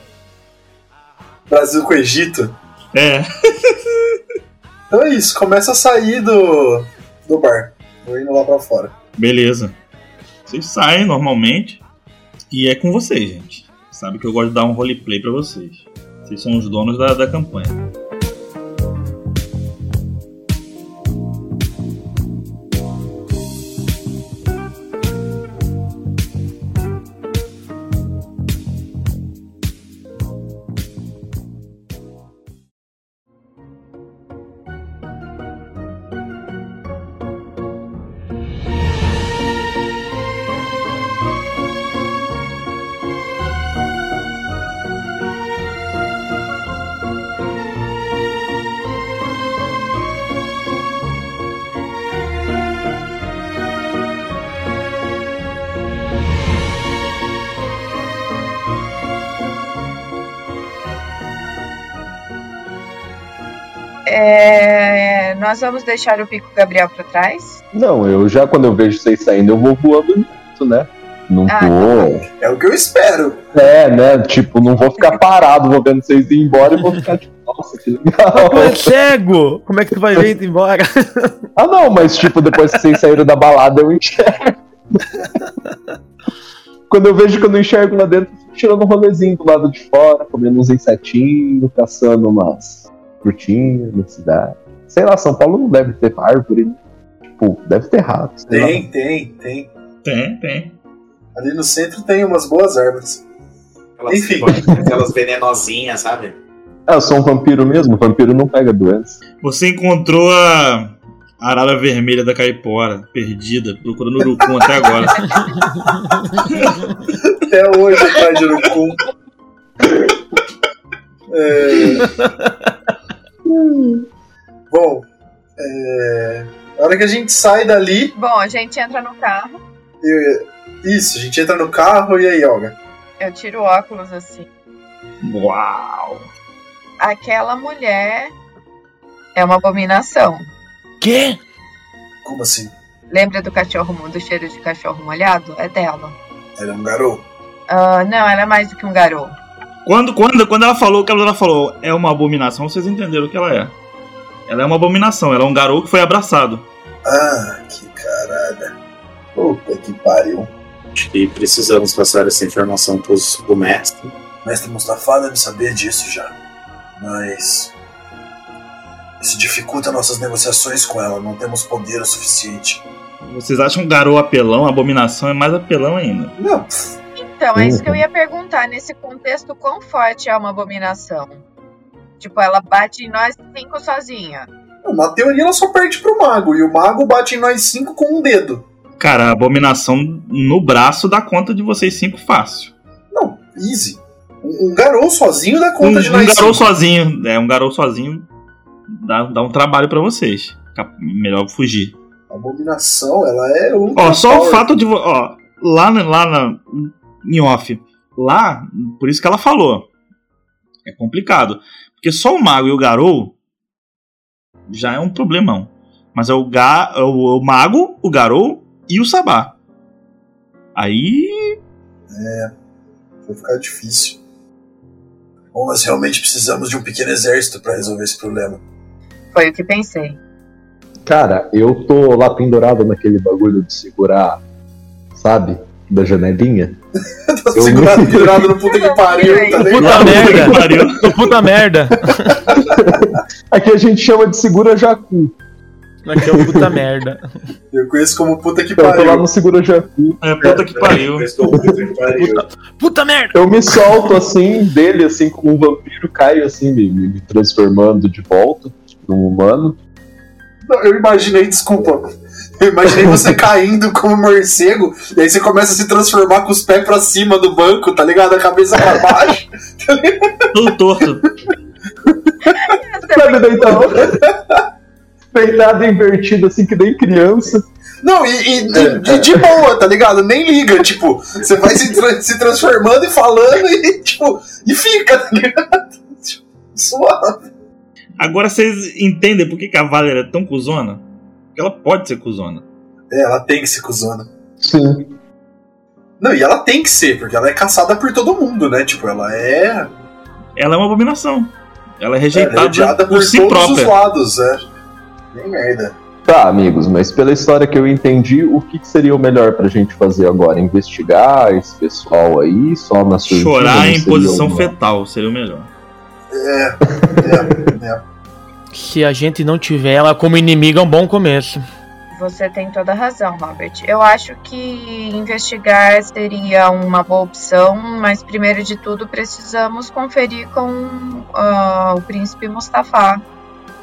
Brasil 1.49 1.83
com 1.83 1.93
Egito. 1.93 2.53
É. 2.95 3.23
Então 4.87 5.01
é 5.03 5.09
isso, 5.09 5.37
começa 5.37 5.71
a 5.71 5.75
sair 5.75 6.21
do, 6.21 6.83
do 7.27 7.39
bar. 7.39 7.73
Vou 8.05 8.19
indo 8.19 8.31
lá 8.31 8.43
pra 8.43 8.59
fora. 8.59 8.91
Beleza. 9.17 9.73
Vocês 10.45 10.65
saem 10.65 11.05
normalmente. 11.05 11.81
E 12.51 12.69
é 12.69 12.75
com 12.75 12.91
vocês, 12.91 13.29
gente. 13.29 13.65
Sabe 13.91 14.19
que 14.19 14.27
eu 14.27 14.33
gosto 14.33 14.49
de 14.49 14.53
dar 14.53 14.65
um 14.65 14.73
roleplay 14.73 15.19
pra 15.19 15.31
vocês. 15.31 15.83
Vocês 16.23 16.43
são 16.43 16.55
os 16.57 16.69
donos 16.69 16.97
da, 16.97 17.13
da 17.13 17.27
campanha. 17.27 17.91
Nós 65.53 65.61
vamos 65.61 65.83
deixar 65.83 66.19
o 66.19 66.25
Pico 66.25 66.49
Gabriel 66.55 66.89
pra 66.89 67.03
trás. 67.03 67.63
Não, 67.71 68.07
eu 68.09 68.27
já 68.27 68.47
quando 68.47 68.65
eu 68.65 68.73
vejo 68.73 68.97
vocês 68.97 69.21
saindo, 69.23 69.51
eu 69.53 69.57
vou 69.57 69.75
voando 69.75 70.15
junto, 70.15 70.65
né? 70.65 70.87
Não 71.29 71.45
Ah, 71.47 71.59
vou. 71.59 72.21
É 72.41 72.49
o 72.49 72.57
que 72.57 72.65
eu 72.65 72.73
espero. 72.73 73.35
É, 73.53 73.87
né? 73.87 74.17
Tipo, 74.23 74.59
não 74.59 74.75
vou 74.75 74.89
ficar 74.89 75.19
parado, 75.19 75.69
vou 75.69 75.83
vendo 75.83 76.01
vocês 76.03 76.29
ir 76.31 76.41
embora 76.41 76.73
e 76.73 76.81
vou 76.81 76.91
ficar 76.91 77.19
tipo, 77.19 77.31
nossa, 77.45 77.77
que 77.77 77.91
legal. 77.91 78.49
Tu 78.49 78.57
é 78.57 78.75
cego! 78.75 79.59
Como 79.59 79.79
é 79.79 79.85
que 79.85 79.93
tu 79.93 79.99
vai 79.99 80.15
ver 80.15 80.31
indo 80.31 80.43
embora? 80.43 80.81
Ah, 81.55 81.67
não, 81.67 81.91
mas 81.91 82.17
tipo, 82.17 82.41
depois 82.41 82.71
que 82.71 82.79
vocês 82.79 82.99
saíram 82.99 83.23
da 83.23 83.35
balada, 83.35 83.79
eu 83.79 83.91
enxergo. 83.91 84.57
Quando 86.89 87.05
eu 87.05 87.13
vejo 87.13 87.39
que 87.39 87.45
eu 87.45 87.49
não 87.51 87.59
enxergo 87.59 87.95
lá 87.95 88.07
dentro, 88.07 88.33
eu 88.33 88.37
fico 88.39 88.53
tirando 88.55 88.81
um 88.81 88.87
rolezinho 88.87 89.37
do 89.37 89.45
lado 89.45 89.69
de 89.69 89.81
fora, 89.81 90.25
comendo 90.25 90.59
uns 90.59 90.71
insetinhos, 90.71 91.69
caçando 91.77 92.27
umas 92.27 92.91
frutinhas 93.21 93.95
na 93.95 94.07
cidade. 94.07 94.55
Sei 94.93 95.03
lá, 95.03 95.17
São 95.17 95.33
Paulo 95.33 95.57
não 95.57 95.69
deve 95.69 95.93
ter 95.93 96.13
árvore, 96.15 96.65
né? 96.65 96.75
Tipo, 97.23 97.59
deve 97.65 97.87
ter 97.87 97.99
rato. 97.99 98.39
sei 98.39 98.59
lá. 98.59 98.67
Tem, 98.67 98.91
tem, 98.91 99.25
tem. 99.41 99.71
Tem, 100.03 100.37
tem. 100.39 100.71
Ali 101.35 101.51
no 101.55 101.63
centro 101.63 102.03
tem 102.03 102.23
umas 102.23 102.47
boas 102.47 102.77
árvores. 102.77 103.27
Aquelas, 103.95 104.19
Enfim. 104.19 104.41
aquelas 104.79 105.11
venenosinhas, 105.11 105.99
sabe? 105.99 106.35
Ah, 106.85 106.93
eu 106.93 107.01
sou 107.01 107.17
um 107.17 107.23
vampiro 107.23 107.65
mesmo, 107.65 107.97
vampiro 107.97 108.35
não 108.35 108.47
pega 108.47 108.71
doença. 108.71 109.19
Você 109.41 109.69
encontrou 109.69 110.31
a 110.31 110.91
arara 111.41 111.75
vermelha 111.79 112.23
da 112.23 112.35
caipora, 112.35 113.01
perdida, 113.11 113.75
procurando 113.81 114.19
urucum 114.19 114.57
até 114.61 114.75
agora. 114.75 115.07
Até 117.41 117.79
hoje 117.79 118.03
atrás 118.03 118.37
de 118.37 118.45
urucum. 118.45 118.95
É... 121.33 121.97
Bom, 124.73 125.03
é... 125.59 126.45
a 126.79 126.83
hora 126.83 126.97
que 126.97 127.03
a 127.03 127.07
gente 127.07 127.31
sai 127.31 127.63
dali, 127.63 128.11
Bom, 128.17 128.39
a 128.39 128.47
gente 128.47 128.79
entra 128.79 129.01
no 129.01 129.13
carro. 129.15 129.61
eu- 130.03 130.47
isso, 130.83 131.17
a 131.19 131.21
gente 131.21 131.39
entra 131.39 131.55
no 131.55 131.69
carro 131.69 132.19
e 132.19 132.27
aí, 132.27 132.43
Olga? 132.43 132.75
Eu 133.19 133.31
tiro 133.31 133.59
o 133.61 133.63
óculos 133.63 134.11
assim. 134.11 134.47
Uau! 135.33 136.19
Aquela 136.99 137.55
mulher 137.55 138.29
é 139.35 139.45
uma 139.45 139.55
abominação. 139.55 140.39
Quê? 140.99 141.37
Como 142.25 142.41
assim? 142.41 142.69
Lembra 143.11 143.41
do 143.41 143.51
cachorro 143.51 143.93
do 144.09 144.19
cheiro 144.19 144.49
de 144.49 144.59
cachorro 144.59 145.03
molhado? 145.05 145.55
É 145.57 145.69
dela. 145.69 146.11
Ela 146.59 146.73
é 146.73 146.75
um 146.75 146.83
garoto? 146.83 147.23
Ah, 147.67 148.03
não, 148.03 148.27
ela 148.29 148.41
é 148.41 148.45
mais 148.45 148.69
do 148.69 148.75
que 148.75 148.85
um 148.85 148.91
garoto. 148.93 149.35
Quando, 149.85 150.13
quando, 150.13 150.47
quando 150.47 150.63
ela 150.63 150.75
falou, 150.75 151.05
que 151.05 151.11
ela 151.11 151.33
falou 151.33 151.77
é 151.81 151.93
uma 151.93 152.11
abominação, 152.11 152.67
vocês 152.67 152.87
entenderam 152.87 153.25
o 153.25 153.29
que 153.29 153.37
ela 153.37 153.53
é. 153.53 153.82
Ela 154.53 154.61
é 154.61 154.65
uma 154.67 154.75
abominação, 154.75 155.33
ela 155.33 155.43
é 155.43 155.47
um 155.47 155.53
garoto 155.53 155.85
que 155.85 155.89
foi 155.89 155.99
abraçado. 155.99 156.63
Ah, 157.03 157.59
que 157.67 157.87
caralho. 157.87 158.75
Puta 159.33 159.75
que 159.77 159.91
pariu. 159.93 160.47
Acho 160.91 161.09
que 161.09 161.27
precisamos 161.27 161.95
passar 161.95 162.27
essa 162.27 162.45
informação 162.45 162.99
pro 162.99 163.55
mestre. 163.55 164.11
Mestre 164.45 164.69
Mustafa 164.69 165.21
deve 165.21 165.37
saber 165.37 165.73
disso 165.73 166.07
já. 166.11 166.31
Mas. 167.01 167.73
Isso 169.23 169.39
dificulta 169.39 169.91
nossas 169.91 170.19
negociações 170.19 170.85
com 170.85 171.01
ela. 171.01 171.19
Não 171.19 171.35
temos 171.35 171.63
poder 171.63 171.99
o 171.99 172.05
suficiente. 172.05 172.83
Vocês 173.33 173.59
acham 173.59 173.87
garoto 173.87 174.19
apelão, 174.19 174.67
abominação 174.67 175.29
é 175.29 175.33
mais 175.33 175.51
apelão 175.51 175.97
ainda. 175.97 176.31
Não, 176.37 176.63
Então, 177.15 177.57
é 177.57 177.67
isso 177.67 177.81
que 177.81 177.89
eu 177.89 177.95
ia 177.95 178.07
perguntar. 178.07 178.67
Nesse 178.67 178.93
contexto, 178.93 179.55
quão 179.55 179.81
forte 179.81 180.29
é 180.29 180.37
uma 180.37 180.51
abominação? 180.51 181.27
Tipo, 182.23 182.39
ela 182.41 182.61
bate 182.61 183.03
em 183.05 183.09
nós 183.09 183.35
cinco 183.55 183.79
sozinha. 183.79 184.47
na 184.95 185.09
teoria 185.09 185.43
ela 185.43 185.53
só 185.53 185.71
perde 185.71 185.99
pro 185.99 186.17
mago. 186.17 186.55
E 186.55 186.63
o 186.63 186.71
mago 186.71 187.05
bate 187.05 187.35
em 187.35 187.39
nós 187.39 187.61
cinco 187.63 187.93
com 187.95 188.19
um 188.19 188.21
dedo. 188.21 188.65
Cara, 188.99 189.25
a 189.25 189.31
abominação 189.31 189.97
no 190.29 190.61
braço 190.61 191.09
dá 191.09 191.21
conta 191.21 191.53
de 191.53 191.61
vocês 191.61 191.93
cinco 191.95 192.17
fácil. 192.17 192.73
Não, 193.11 193.37
easy. 193.57 193.99
Um, 194.43 194.71
um 194.71 194.75
garoto 194.75 195.09
sozinho 195.11 195.59
dá 195.59 195.71
conta 195.71 195.99
Um, 195.99 196.01
de 196.01 196.09
um 196.09 196.13
nós 196.13 196.25
garoto 196.27 196.53
cinco. 196.53 196.67
sozinho, 196.67 197.27
é, 197.27 197.37
um 197.39 197.47
garoto 197.47 197.75
sozinho 197.75 198.25
dá, 199.05 199.23
dá 199.23 199.41
um 199.41 199.49
trabalho 199.51 199.89
pra 199.89 199.99
vocês. 199.99 200.57
Melhor 200.99 201.49
fugir. 201.49 201.93
A 202.31 202.35
abominação, 202.35 203.27
ela 203.27 203.57
é 203.59 203.75
o. 203.75 203.93
Ó, 203.97 204.13
só 204.13 204.41
o 204.41 204.45
fato 204.45 204.75
de. 204.75 204.85
Ó, 204.85 205.35
lá, 205.61 205.91
na- 205.91 206.03
lá 206.03 206.25
na, 206.25 206.59
em 207.29 207.41
off. 207.41 207.79
Lá, 208.17 208.65
por 208.99 209.09
isso 209.09 209.21
que 209.21 209.27
ela 209.27 209.37
falou. 209.37 209.87
É 210.87 210.91
complicado. 210.93 211.59
Porque 212.03 212.11
só 212.11 212.35
o 212.35 212.43
mago 212.43 212.67
e 212.67 212.71
o 212.71 212.77
garou 212.77 213.33
já 214.69 214.95
é 214.95 214.99
um 214.99 215.09
problemão. 215.09 215.69
Mas 216.13 216.29
é 216.29 216.33
o, 216.33 216.43
ga, 216.43 216.91
é 216.97 217.01
o, 217.01 217.37
o 217.37 217.41
mago, 217.41 217.97
o 218.01 218.09
garou 218.09 218.61
e 218.89 218.99
o 218.99 219.05
sabá. 219.05 219.55
Aí. 220.75 221.57
Vai 223.25 223.37
ficar 223.37 223.55
difícil. 223.55 224.19
Bom, 225.53 225.65
nós 225.67 225.85
realmente 225.85 226.19
precisamos 226.19 226.69
de 226.69 226.75
um 226.75 226.83
pequeno 226.83 227.09
exército 227.09 227.61
pra 227.61 227.77
resolver 227.77 228.03
esse 228.03 228.17
problema. 228.17 228.59
Foi 229.31 229.49
o 229.49 229.53
que 229.53 229.63
pensei. 229.63 230.19
Cara, 231.05 231.49
eu 231.53 231.85
tô 231.85 232.17
lá 232.17 232.35
pendurado 232.35 232.83
naquele 232.83 233.17
bagulho 233.17 233.63
de 233.63 233.73
segurar, 233.73 234.41
sabe? 235.15 235.57
Da 235.93 236.03
janelinha. 236.03 236.73
Tá 237.43 237.51
Eu 237.55 237.61
segurado, 237.63 238.05
pendurado 238.05 238.47
no 238.47 238.57
puta 238.57 238.79
que 238.79 238.95
pariu, 238.95 239.35
tá 239.51 239.57
Puta 239.69 240.03
merda! 240.05 240.51
Pariu. 240.59 241.11
Puta 241.13 241.41
merda! 241.41 241.89
Aqui 243.51 243.71
a 243.71 243.77
gente 243.77 244.01
chama 244.01 244.27
de 244.27 244.37
segura 244.37 244.77
jacu. 244.77 245.33
Aqui 246.07 246.29
é 246.29 246.33
o 246.33 246.45
puta 246.45 246.69
merda. 246.69 247.19
Eu 247.73 247.87
conheço 247.87 248.15
como 248.17 248.37
puta 248.37 248.63
que 248.63 248.73
Então, 248.73 248.85
eu 248.85 248.91
tô 248.91 248.97
lá 248.99 249.05
pariu. 249.07 249.19
no 249.21 249.27
segura 249.27 249.63
jacu. 249.63 250.17
É 250.21 250.35
puta 250.35 250.63
que 250.63 250.79
pariu. 250.79 251.17
Puta 251.17 251.73
que 251.73 251.95
pariu. 251.95 252.33
Puta 252.79 253.05
merda! 253.05 253.31
Eu 253.35 253.49
me 253.49 253.61
solto 253.61 254.15
assim 254.15 254.63
dele, 254.65 255.03
assim 255.03 255.29
como 255.29 255.53
um 255.53 255.57
vampiro, 255.57 256.07
caio 256.09 256.45
assim, 256.45 256.71
me, 256.71 256.89
me 256.89 257.19
transformando 257.21 258.09
de 258.09 258.21
volta 258.21 258.71
num 259.07 259.27
humano. 259.27 259.75
Não, 260.69 260.81
eu 260.83 260.95
imaginei, 260.97 261.45
desculpa. 261.47 262.09
Eu 262.63 262.69
imaginei 262.71 263.05
você 263.05 263.33
caindo 263.35 263.91
como 263.91 264.15
morcego, 264.17 264.93
e 265.15 265.21
aí 265.21 265.29
você 265.29 265.39
começa 265.39 265.73
a 265.73 265.75
se 265.75 265.87
transformar 265.87 266.41
com 266.41 266.51
os 266.51 266.61
pés 266.61 266.83
pra 266.85 266.99
cima 266.99 267.37
do 267.39 267.55
banco, 267.55 267.93
tá 267.93 268.03
ligado? 268.03 268.35
A 268.35 268.39
cabeça 268.39 268.77
pra 268.77 268.97
baixo. 268.99 269.47
Tudo 270.53 270.77
torto. 270.77 271.21
Sabe, 273.13 273.39
deitado. 273.39 273.93
deitado 275.33 275.85
invertido 275.85 276.47
assim 276.47 276.65
que 276.65 276.75
nem 276.75 276.95
criança. 276.97 277.63
Não, 278.01 278.25
e, 278.25 278.29
e 278.59 278.67
de, 278.71 278.99
de- 278.99 279.19
de 279.19 279.35
boa, 279.37 279.77
tá 279.79 279.87
ligado? 279.87 280.23
Nem 280.23 280.45
liga, 280.45 280.81
tipo, 280.83 281.15
você 281.23 281.55
vai 281.57 281.75
se, 281.75 281.93
tra- 281.93 282.21
se 282.21 282.37
transformando 282.37 283.05
e 283.05 283.09
falando 283.09 283.65
e, 283.67 284.01
tipo, 284.01 284.41
e 284.67 284.75
fica, 284.75 285.17
tá 285.17 285.29
ligado? 285.31 285.89
Tipo, 286.21 286.43
Suave. 286.75 287.51
Agora 288.19 288.49
vocês 288.49 288.95
entendem 288.97 289.47
por 289.49 289.57
que, 289.57 289.67
que 289.69 289.77
a 289.77 289.83
Valer 289.83 290.17
é 290.17 290.23
tão 290.29 290.45
cuzona? 290.45 290.99
Porque 291.53 291.61
ela 291.61 291.71
pode 291.71 292.07
ser 292.07 292.17
cuzona. 292.17 292.63
É, 293.11 293.21
ela 293.23 293.39
tem 293.41 293.61
que 293.61 293.67
ser 293.67 293.81
cuzona. 293.81 294.27
Sim. 294.57 295.05
Não, 296.19 296.33
e 296.33 296.41
ela 296.41 296.59
tem 296.59 296.81
que 296.81 296.89
ser, 296.89 297.19
porque 297.19 297.35
ela 297.35 297.47
é 297.49 297.53
caçada 297.53 297.95
por 297.95 298.11
todo 298.11 298.33
mundo, 298.33 298.69
né? 298.69 298.83
Tipo, 298.83 299.07
ela 299.07 299.35
é, 299.35 299.87
Ela 300.57 300.75
é 300.75 300.77
uma 300.77 300.85
abominação. 300.87 301.47
Ela 301.99 302.01
é 302.01 302.05
ela 302.05 302.15
é 302.17 302.19
rejeitada 302.19 303.05
por, 303.05 303.17
por 303.17 303.23
si 303.23 303.37
todos 303.37 303.53
própria. 303.53 303.73
os 303.75 303.83
lados, 303.83 304.39
é. 304.39 304.59
Nem 305.35 305.49
merda. 305.49 305.93
Tá, 306.25 306.47
amigos, 306.47 306.87
mas 306.87 307.11
pela 307.11 307.31
história 307.33 307.67
que 307.67 307.77
eu 307.77 307.85
entendi, 307.85 308.43
o 308.45 308.61
que, 308.61 308.79
que 308.79 308.87
seria 308.87 309.13
o 309.13 309.19
melhor 309.19 309.53
pra 309.53 309.67
gente 309.67 309.93
fazer 309.93 310.25
agora? 310.27 310.59
Investigar 310.59 311.53
esse 311.53 311.75
pessoal 311.75 312.39
aí, 312.39 312.75
só 312.77 313.03
na 313.03 313.19
surdina? 313.19 313.43
Chorar 313.43 313.87
em 313.89 314.01
posição 314.01 314.47
uma- 314.47 314.55
fetal 314.55 315.05
seria 315.05 315.29
o 315.29 315.33
melhor. 315.33 315.59
É, 316.31 316.63
é, 316.63 317.85
é. 317.85 318.12
Se 318.73 319.03
a 319.05 319.13
gente 319.13 319.43
não 319.43 319.57
tiver 319.57 319.93
ela 319.93 320.15
como 320.15 320.37
inimiga, 320.37 320.79
é 320.79 320.83
um 320.83 320.87
bom 320.89 321.07
começo. 321.07 321.61
Você 322.19 322.49
tem 322.49 322.71
toda 322.71 322.91
a 322.91 322.95
razão, 322.95 323.37
Robert. 323.37 323.73
Eu 323.85 324.01
acho 324.01 324.35
que 324.43 325.09
investigar 325.13 326.01
seria 326.03 326.69
uma 326.69 327.03
boa 327.03 327.21
opção, 327.21 327.75
mas 327.75 328.23
primeiro 328.23 328.63
de 328.63 328.77
tudo 328.77 329.07
precisamos 329.07 329.89
conferir 329.89 330.47
com 330.49 331.23
ah, 331.33 331.95
o 331.97 332.01
príncipe 332.01 332.47
Mustafa 332.47 333.19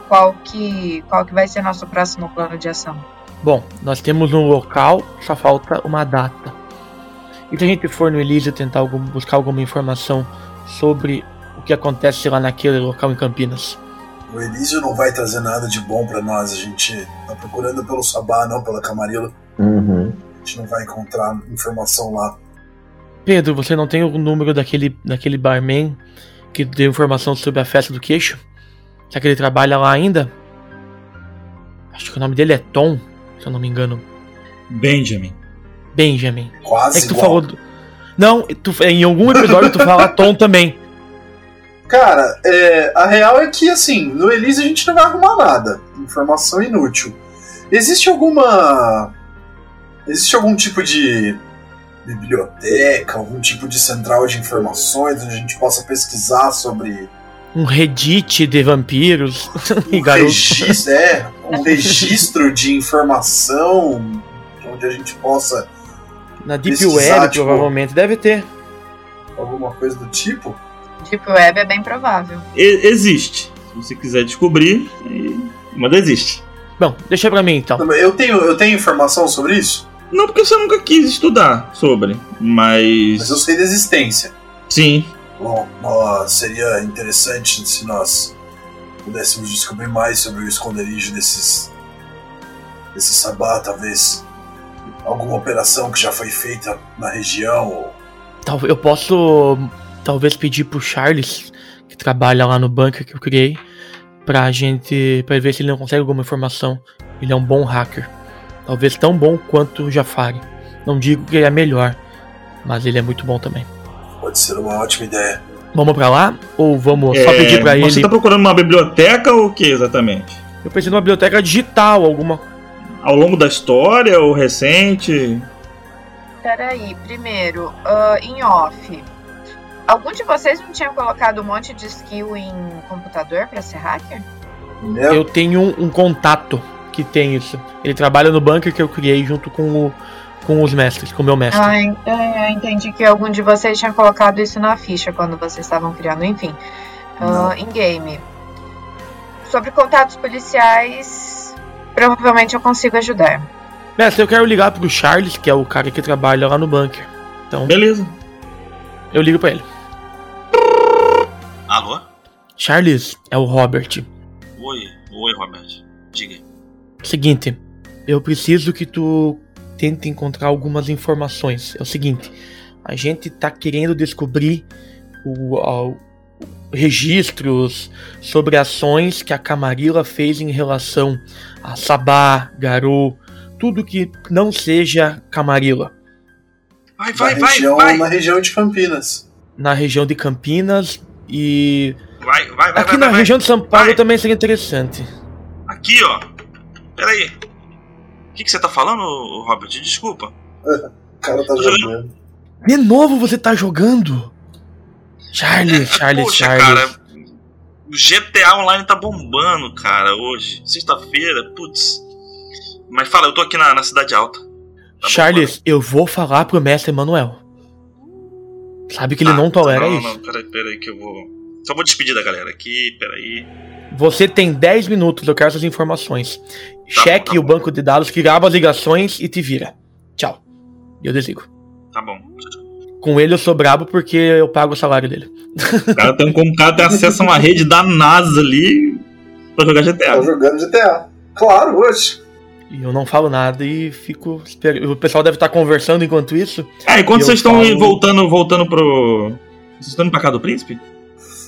qual 0.09 0.34
que, 0.45 1.05
qual 1.09 1.24
que 1.24 1.34
vai 1.34 1.47
ser 1.47 1.62
nosso 1.62 1.86
próximo 1.86 2.28
plano 2.30 2.57
de 2.57 2.68
ação. 2.68 2.97
Bom, 3.43 3.62
nós 3.82 4.01
temos 4.01 4.32
um 4.32 4.47
local, 4.49 5.03
só 5.20 5.34
falta 5.36 5.80
uma 5.84 6.05
data. 6.05 6.53
E 7.51 7.59
se 7.59 7.64
a 7.64 7.66
gente 7.66 7.88
for 7.88 8.11
no 8.12 8.20
Elísio 8.20 8.53
tentar 8.53 8.80
algum- 8.80 8.99
buscar 8.99 9.36
alguma 9.36 9.61
informação 9.61 10.26
sobre 10.66 11.24
o 11.59 11.62
que 11.62 11.72
acontece 11.72 12.28
lá 12.28 12.38
naquele 12.41 12.78
local 12.78 13.11
em 13.11 13.16
Campinas? 13.16 13.78
O 14.32 14.40
Elísio 14.40 14.80
não 14.80 14.94
vai 14.94 15.12
trazer 15.12 15.40
nada 15.40 15.66
de 15.68 15.80
bom 15.80 16.06
pra 16.06 16.20
nós. 16.22 16.52
A 16.52 16.56
gente 16.56 17.06
tá 17.26 17.34
procurando 17.34 17.84
pelo 17.84 18.02
Sabá, 18.02 18.46
não 18.46 18.62
pela 18.62 18.80
Camarilla. 18.80 19.32
Uhum. 19.58 20.12
A 20.34 20.38
gente 20.38 20.58
não 20.58 20.66
vai 20.66 20.82
encontrar 20.84 21.38
informação 21.52 22.12
lá. 22.14 22.36
Pedro, 23.24 23.54
você 23.54 23.74
não 23.76 23.86
tem 23.86 24.02
o 24.02 24.16
número 24.18 24.54
daquele, 24.54 24.96
daquele 25.04 25.36
barman 25.36 25.96
que 26.52 26.64
deu 26.64 26.90
informação 26.90 27.34
sobre 27.34 27.60
a 27.60 27.64
festa 27.64 27.92
do 27.92 28.00
queixo? 28.00 28.38
Será 29.10 29.20
que 29.20 29.28
ele 29.28 29.36
trabalha 29.36 29.76
lá 29.76 29.90
ainda? 29.90 30.30
Acho 31.92 32.10
que 32.12 32.16
o 32.16 32.20
nome 32.20 32.34
dele 32.34 32.52
é 32.54 32.58
Tom, 32.58 32.98
se 33.38 33.46
eu 33.46 33.52
não 33.52 33.58
me 33.60 33.68
engano. 33.68 34.00
Benjamin. 34.70 35.34
Benjamin. 35.94 36.50
Quase 36.62 36.98
É 36.98 37.00
que 37.02 37.08
tu 37.08 37.14
igual. 37.14 37.26
falou. 37.26 37.40
do- 37.42 37.58
Não, 38.16 38.42
tu, 38.42 38.72
em 38.84 39.02
algum 39.02 39.30
episódio 39.30 39.70
tu 39.72 39.78
fala 39.80 40.08
Tom 40.08 40.34
também. 40.34 40.78
Cara, 41.91 42.38
é, 42.47 42.93
a 42.95 43.07
real 43.07 43.41
é 43.41 43.49
que, 43.49 43.68
assim, 43.68 44.07
no 44.07 44.30
Elise 44.30 44.62
a 44.62 44.64
gente 44.64 44.86
não 44.86 44.95
vai 44.95 45.05
arrumar 45.05 45.34
nada. 45.36 45.80
Informação 45.99 46.62
inútil. 46.62 47.12
Existe 47.70 48.09
alguma. 48.09 49.12
Existe 50.07 50.36
algum 50.36 50.55
tipo 50.55 50.82
de 50.84 51.36
biblioteca, 52.07 53.18
algum 53.18 53.41
tipo 53.41 53.66
de 53.68 53.78
central 53.78 54.26
de 54.26 54.38
informações 54.38 55.22
onde 55.22 55.34
a 55.34 55.36
gente 55.36 55.59
possa 55.59 55.82
pesquisar 55.82 56.51
sobre 56.53 57.09
Um 57.55 57.64
Reddit 57.64 58.47
de 58.47 58.62
vampiros 58.62 59.51
e 59.91 59.99
um 59.99 60.03
registro, 60.03 60.93
é, 60.93 61.26
um 61.51 61.62
registro 61.62 62.53
de 62.53 62.74
informação 62.74 64.22
onde 64.72 64.86
a 64.86 64.91
gente 64.91 65.14
possa 65.16 65.68
Na 66.45 66.57
Deep 66.57 66.84
Web, 66.86 67.30
tipo- 67.30 67.45
provavelmente. 67.45 67.93
Deve 67.95 68.16
ter. 68.16 68.45
alguma 69.36 69.72
coisa 69.72 69.97
do 69.97 70.07
tipo. 70.07 70.55
Deep 71.09 71.28
Web 71.30 71.59
é 71.59 71.64
bem 71.64 71.82
provável. 71.82 72.40
E- 72.57 72.86
existe. 72.86 73.53
Se 73.70 73.76
você 73.76 73.94
quiser 73.94 74.24
descobrir, 74.24 74.90
mas 75.76 75.92
existe. 75.92 76.42
Bom, 76.78 76.96
deixa 77.09 77.30
pra 77.30 77.42
mim 77.42 77.57
então. 77.57 77.78
Eu 77.92 78.12
tenho, 78.12 78.36
eu 78.38 78.57
tenho 78.57 78.74
informação 78.74 79.28
sobre 79.28 79.57
isso, 79.57 79.88
Não 80.11 80.26
porque 80.26 80.44
você 80.44 80.57
nunca 80.57 80.80
quis 80.80 81.05
estudar 81.11 81.70
sobre, 81.74 82.16
mas. 82.40 83.18
mas 83.18 83.30
eu 83.30 83.36
sei 83.36 83.57
da 83.57 83.62
existência. 83.62 84.32
Sim. 84.68 85.05
Bom, 85.38 85.68
seria 86.26 86.80
interessante 86.82 87.66
se 87.68 87.86
nós 87.86 88.34
pudéssemos 89.05 89.48
descobrir 89.51 89.88
mais 89.88 90.18
sobre 90.18 90.44
o 90.44 90.48
esconderijo 90.48 91.12
desses. 91.14 91.70
desse 92.94 93.14
sabá, 93.14 93.61
talvez. 93.61 94.24
Alguma 95.05 95.36
operação 95.36 95.90
que 95.90 96.01
já 96.01 96.12
foi 96.12 96.28
feita 96.28 96.78
na 96.98 97.11
região. 97.11 97.68
Ou... 97.68 97.94
Eu 98.68 98.76
posso 98.76 99.59
talvez 100.05 100.36
pedir 100.36 100.64
pro 100.64 100.80
Charles, 100.80 101.53
que 101.88 101.96
trabalha 101.96 102.46
lá 102.46 102.59
no 102.59 102.68
bunker 102.68 103.05
que 103.05 103.14
eu 103.14 103.20
criei, 103.20 103.57
pra 104.26 104.51
gente. 104.53 105.24
pra 105.26 105.38
ver 105.38 105.53
se 105.53 105.62
ele 105.62 105.70
não 105.70 105.78
consegue 105.78 106.01
alguma 106.01 106.22
informação. 106.22 106.78
Ele 107.20 107.32
é 107.32 107.36
um 107.36 107.42
bom 107.44 107.64
hacker. 107.64 108.09
Talvez 108.66 108.96
tão 108.96 109.16
bom 109.16 109.36
quanto 109.36 109.84
o 109.84 109.90
Jafari. 109.90 110.40
Não 110.86 110.98
digo 110.98 111.24
que 111.24 111.36
ele 111.36 111.44
é 111.46 111.51
melhor, 111.51 111.94
mas 112.64 112.86
ele 112.86 112.98
é 112.98 113.03
muito 113.03 113.24
bom 113.26 113.38
também. 113.38 113.64
Pode 114.20 114.38
ser 114.38 114.55
uma 114.59 114.78
ótima 114.80 115.07
ideia. 115.07 115.42
Vamos 115.74 115.94
pra 115.94 116.09
lá? 116.09 116.34
Ou 116.57 116.78
vamos 116.78 117.18
só 117.18 117.30
É, 117.32 117.36
pedir 117.36 117.61
pra 117.61 117.76
Você 117.76 117.98
ele? 117.98 118.03
tá 118.03 118.09
procurando 118.09 118.40
uma 118.40 118.55
biblioteca 118.55 119.32
ou 119.32 119.46
o 119.46 119.53
que 119.53 119.64
exatamente? 119.70 120.36
Eu 120.64 120.70
preciso 120.70 120.90
de 120.90 120.94
uma 120.96 121.01
biblioteca 121.01 121.42
digital, 121.42 122.05
alguma. 122.05 122.40
Ao 123.03 123.14
longo 123.14 123.36
da 123.36 123.46
história 123.46 124.18
ou 124.20 124.32
recente? 124.32 125.40
Peraí, 126.42 126.96
primeiro, 127.07 127.72
ah, 127.84 128.16
em 128.22 128.42
off. 128.42 129.05
Algum 129.91 130.12
de 130.12 130.22
vocês 130.22 130.61
não 130.61 130.70
tinha 130.70 130.88
colocado 130.91 131.41
um 131.41 131.45
monte 131.45 131.74
de 131.74 131.86
skill 131.86 132.36
em 132.36 132.53
computador 132.88 133.49
pra 133.49 133.61
ser 133.61 133.78
hacker? 133.78 134.22
Né? 134.80 135.05
Eu 135.05 135.24
tenho 135.24 135.61
um, 135.61 135.86
um 135.86 135.91
contato 135.91 136.62
que 136.93 137.03
tem 137.03 137.34
isso. 137.34 137.61
Ele 137.82 137.93
trabalha 137.93 138.30
no 138.30 138.41
bunker 138.41 138.72
que 138.72 138.80
eu 138.80 138.88
criei 138.88 139.24
junto 139.24 139.51
com, 139.51 139.62
o, 139.62 139.95
com 140.47 140.62
os 140.62 140.72
mestres, 140.72 141.11
com 141.11 141.24
o 141.24 141.26
meu 141.26 141.34
mestre. 141.34 141.61
Ah, 141.61 141.76
é, 142.07 142.51
eu 142.53 142.57
entendi 142.57 142.93
que 142.93 143.05
algum 143.05 143.28
de 143.28 143.43
vocês 143.43 143.80
tinha 143.80 143.93
colocado 143.93 144.38
isso 144.41 144.61
na 144.61 144.76
ficha 144.76 145.12
quando 145.12 145.36
vocês 145.36 145.66
estavam 145.66 145.93
criando, 145.93 146.24
enfim. 146.24 146.55
Ah, 147.20 147.55
em 147.57 147.66
game. 147.66 148.20
Sobre 149.47 149.72
contatos 149.72 150.14
policiais, 150.14 151.53
provavelmente 151.97 152.55
eu 152.55 152.61
consigo 152.61 152.97
ajudar. 152.97 153.43
Mestre, 153.99 154.22
eu 154.22 154.28
quero 154.28 154.45
ligar 154.45 154.70
pro 154.70 154.88
Charles, 154.88 155.36
que 155.36 155.51
é 155.51 155.55
o 155.55 155.64
cara 155.64 155.91
que 155.91 156.01
trabalha 156.01 156.47
lá 156.47 156.57
no 156.57 156.68
bunker. 156.68 157.05
Então, 157.49 157.67
Beleza. 157.67 158.07
eu 159.12 159.21
ligo 159.21 159.41
pra 159.41 159.50
ele. 159.50 159.64
Alô? 161.71 162.01
Charles, 162.57 163.17
é 163.30 163.38
o 163.38 163.45
Robert. 163.45 164.05
Oi, 164.59 164.79
oi, 165.13 165.33
Robert. 165.37 165.84
Diga. 166.11 166.37
Seguinte, 167.05 167.57
eu 168.09 168.21
preciso 168.21 168.72
que 168.72 168.84
tu 168.84 169.38
tente 169.79 170.09
encontrar 170.09 170.49
algumas 170.49 170.88
informações. 170.88 171.76
É 171.79 171.83
o 171.83 171.87
seguinte, 171.87 172.29
a 172.84 172.97
gente 172.97 173.30
tá 173.30 173.53
querendo 173.53 173.95
descobrir 173.95 174.67
o, 175.25 175.55
o- 175.57 175.97
registros 176.72 177.88
sobre 178.21 178.57
ações 178.57 179.22
que 179.22 179.33
a 179.33 179.38
Camarilla 179.38 180.03
fez 180.03 180.41
em 180.41 180.51
relação 180.51 181.17
a 181.63 181.76
Sabá, 181.76 182.51
Garou, 182.59 183.17
tudo 183.61 183.84
que 183.84 184.11
não 184.29 184.51
seja 184.51 185.22
Camarilla. 185.30 185.92
Vai, 186.99 187.11
na, 187.13 187.17
vai, 187.17 187.34
vai, 187.37 187.53
região, 187.55 187.76
vai. 187.76 187.97
na 187.97 188.09
região 188.09 188.41
de 188.41 188.51
Campinas. 188.51 189.33
Na 189.57 189.72
região 189.72 190.05
de 190.05 190.17
Campinas 190.17 191.01
e. 191.30 191.96
Vai, 192.20 192.46
vai, 192.48 192.72
vai, 192.72 192.82
Aqui 192.82 192.90
vai, 192.90 192.98
na 192.98 193.08
vai, 193.08 193.16
região 193.18 193.38
de 193.38 193.44
São 193.44 193.61
Paulo 193.61 193.86
Vai. 193.86 193.94
também 193.94 194.18
seria 194.18 194.34
interessante. 194.34 195.07
Aqui, 195.66 196.02
ó. 196.04 196.20
Pera 196.94 197.11
aí. 197.11 197.28
O 198.30 198.34
que, 198.34 198.44
que 198.44 198.50
você 198.50 198.58
tá 198.58 198.68
falando, 198.68 199.02
Robert? 199.46 199.68
Desculpa. 199.68 200.32
O 200.64 201.20
cara 201.20 201.44
tá 201.46 201.57
jogando. 201.57 202.11
De 202.66 202.76
novo 202.76 203.18
você 203.18 203.38
tá 203.38 203.54
jogando? 203.54 204.30
Charles, 205.32 205.88
Charles, 205.88 206.24
Poxa, 206.24 206.44
Charles. 206.44 206.64
cara. 206.64 207.00
O 207.86 207.92
GTA 207.92 208.57
Online 208.58 208.84
tá 208.84 208.94
bombando, 208.94 209.74
cara, 209.74 210.14
hoje. 210.14 210.62
Sexta-feira, 210.64 211.50
putz. 211.57 212.00
Mas 212.90 213.08
fala, 213.08 213.28
eu 213.28 213.34
tô 213.34 213.40
aqui 213.40 213.57
na, 213.57 213.74
na 213.74 213.82
Cidade 213.82 214.14
Alta. 214.14 214.38
Tá 215.00 215.08
Charles, 215.08 215.62
eu 215.64 215.80
vou 215.80 216.07
falar 216.07 216.44
pro 216.44 216.61
mestre 216.61 216.92
Manuel. 216.92 217.38
Sabe 218.91 219.17
que 219.17 219.22
ele 219.25 219.30
Ah, 219.30 219.34
não 219.34 219.50
tolera 219.50 219.80
não, 219.88 219.99
isso. 219.99 220.08
Não, 220.08 220.18
peraí, 220.18 220.45
peraí 220.45 220.79
que 220.79 220.91
eu 220.91 220.99
vou... 220.99 221.14
Só 221.67 221.75
vou 221.75 221.84
despedir 221.84 222.14
da 222.14 222.22
galera 222.22 222.49
aqui, 222.50 222.96
peraí. 222.99 223.46
Você 223.96 224.26
tem 224.29 224.53
10 224.53 224.88
minutos, 224.88 225.26
eu 225.29 225.34
quero 225.34 225.49
essas 225.49 225.64
informações. 225.64 226.41
Cheque 226.87 227.34
tá 227.34 227.38
o 227.41 227.42
bom. 227.42 227.54
banco 227.54 227.71
de 227.71 227.83
dados 227.83 228.11
que 228.11 228.22
grava 228.22 228.46
as 228.46 228.53
ligações 228.54 229.21
e 229.21 229.29
te 229.29 229.42
vira. 229.42 229.75
Tchau. 230.17 230.42
E 231.03 231.07
eu 231.07 231.12
desligo. 231.12 231.42
Tá 231.92 232.00
bom. 232.00 232.17
Tchau, 232.38 232.50
tchau. 232.50 232.61
Com 233.00 233.18
ele 233.21 233.34
eu 233.34 233.38
sou 233.38 233.54
brabo 233.54 233.87
porque 233.87 234.17
eu 234.17 234.49
pago 234.49 234.72
o 234.75 234.76
salário 234.76 235.08
dele. 235.08 235.30
O 235.88 235.95
cara 235.95 236.12
tem, 236.17 236.33
como 236.33 236.50
o 236.50 236.54
cara 236.54 236.75
tem 236.76 236.84
acesso 236.84 237.22
a 237.22 237.26
uma 237.26 237.38
rede 237.38 237.64
da 237.64 237.83
NASA 237.83 238.41
ali 238.41 238.99
pra 239.57 239.64
jogar 239.67 239.83
Tá 239.84 239.92
GTA. 239.92 240.22
jogando 240.22 240.58
GTA. 240.67 241.08
Claro, 241.34 241.79
hoje. 241.79 242.20
E 242.71 242.83
eu 242.83 242.92
não 242.92 243.05
falo 243.05 243.29
nada 243.29 243.64
e 243.64 243.91
fico 243.91 244.41
esperando. 244.45 244.92
O 244.92 244.97
pessoal 244.97 245.25
deve 245.25 245.37
estar 245.37 245.49
conversando 245.49 246.05
enquanto 246.05 246.37
isso. 246.37 246.64
Ah, 246.87 247.01
enquanto 247.01 247.25
vocês 247.25 247.38
estão 247.41 247.53
falo- 247.63 247.79
voltando, 247.79 248.29
voltando 248.29 248.67
pro. 248.68 249.33
Vocês 249.75 249.88
estão 249.88 250.05
indo 250.05 250.13
pra 250.13 250.21
casa 250.21 250.33
do 250.34 250.41
príncipe? 250.41 250.79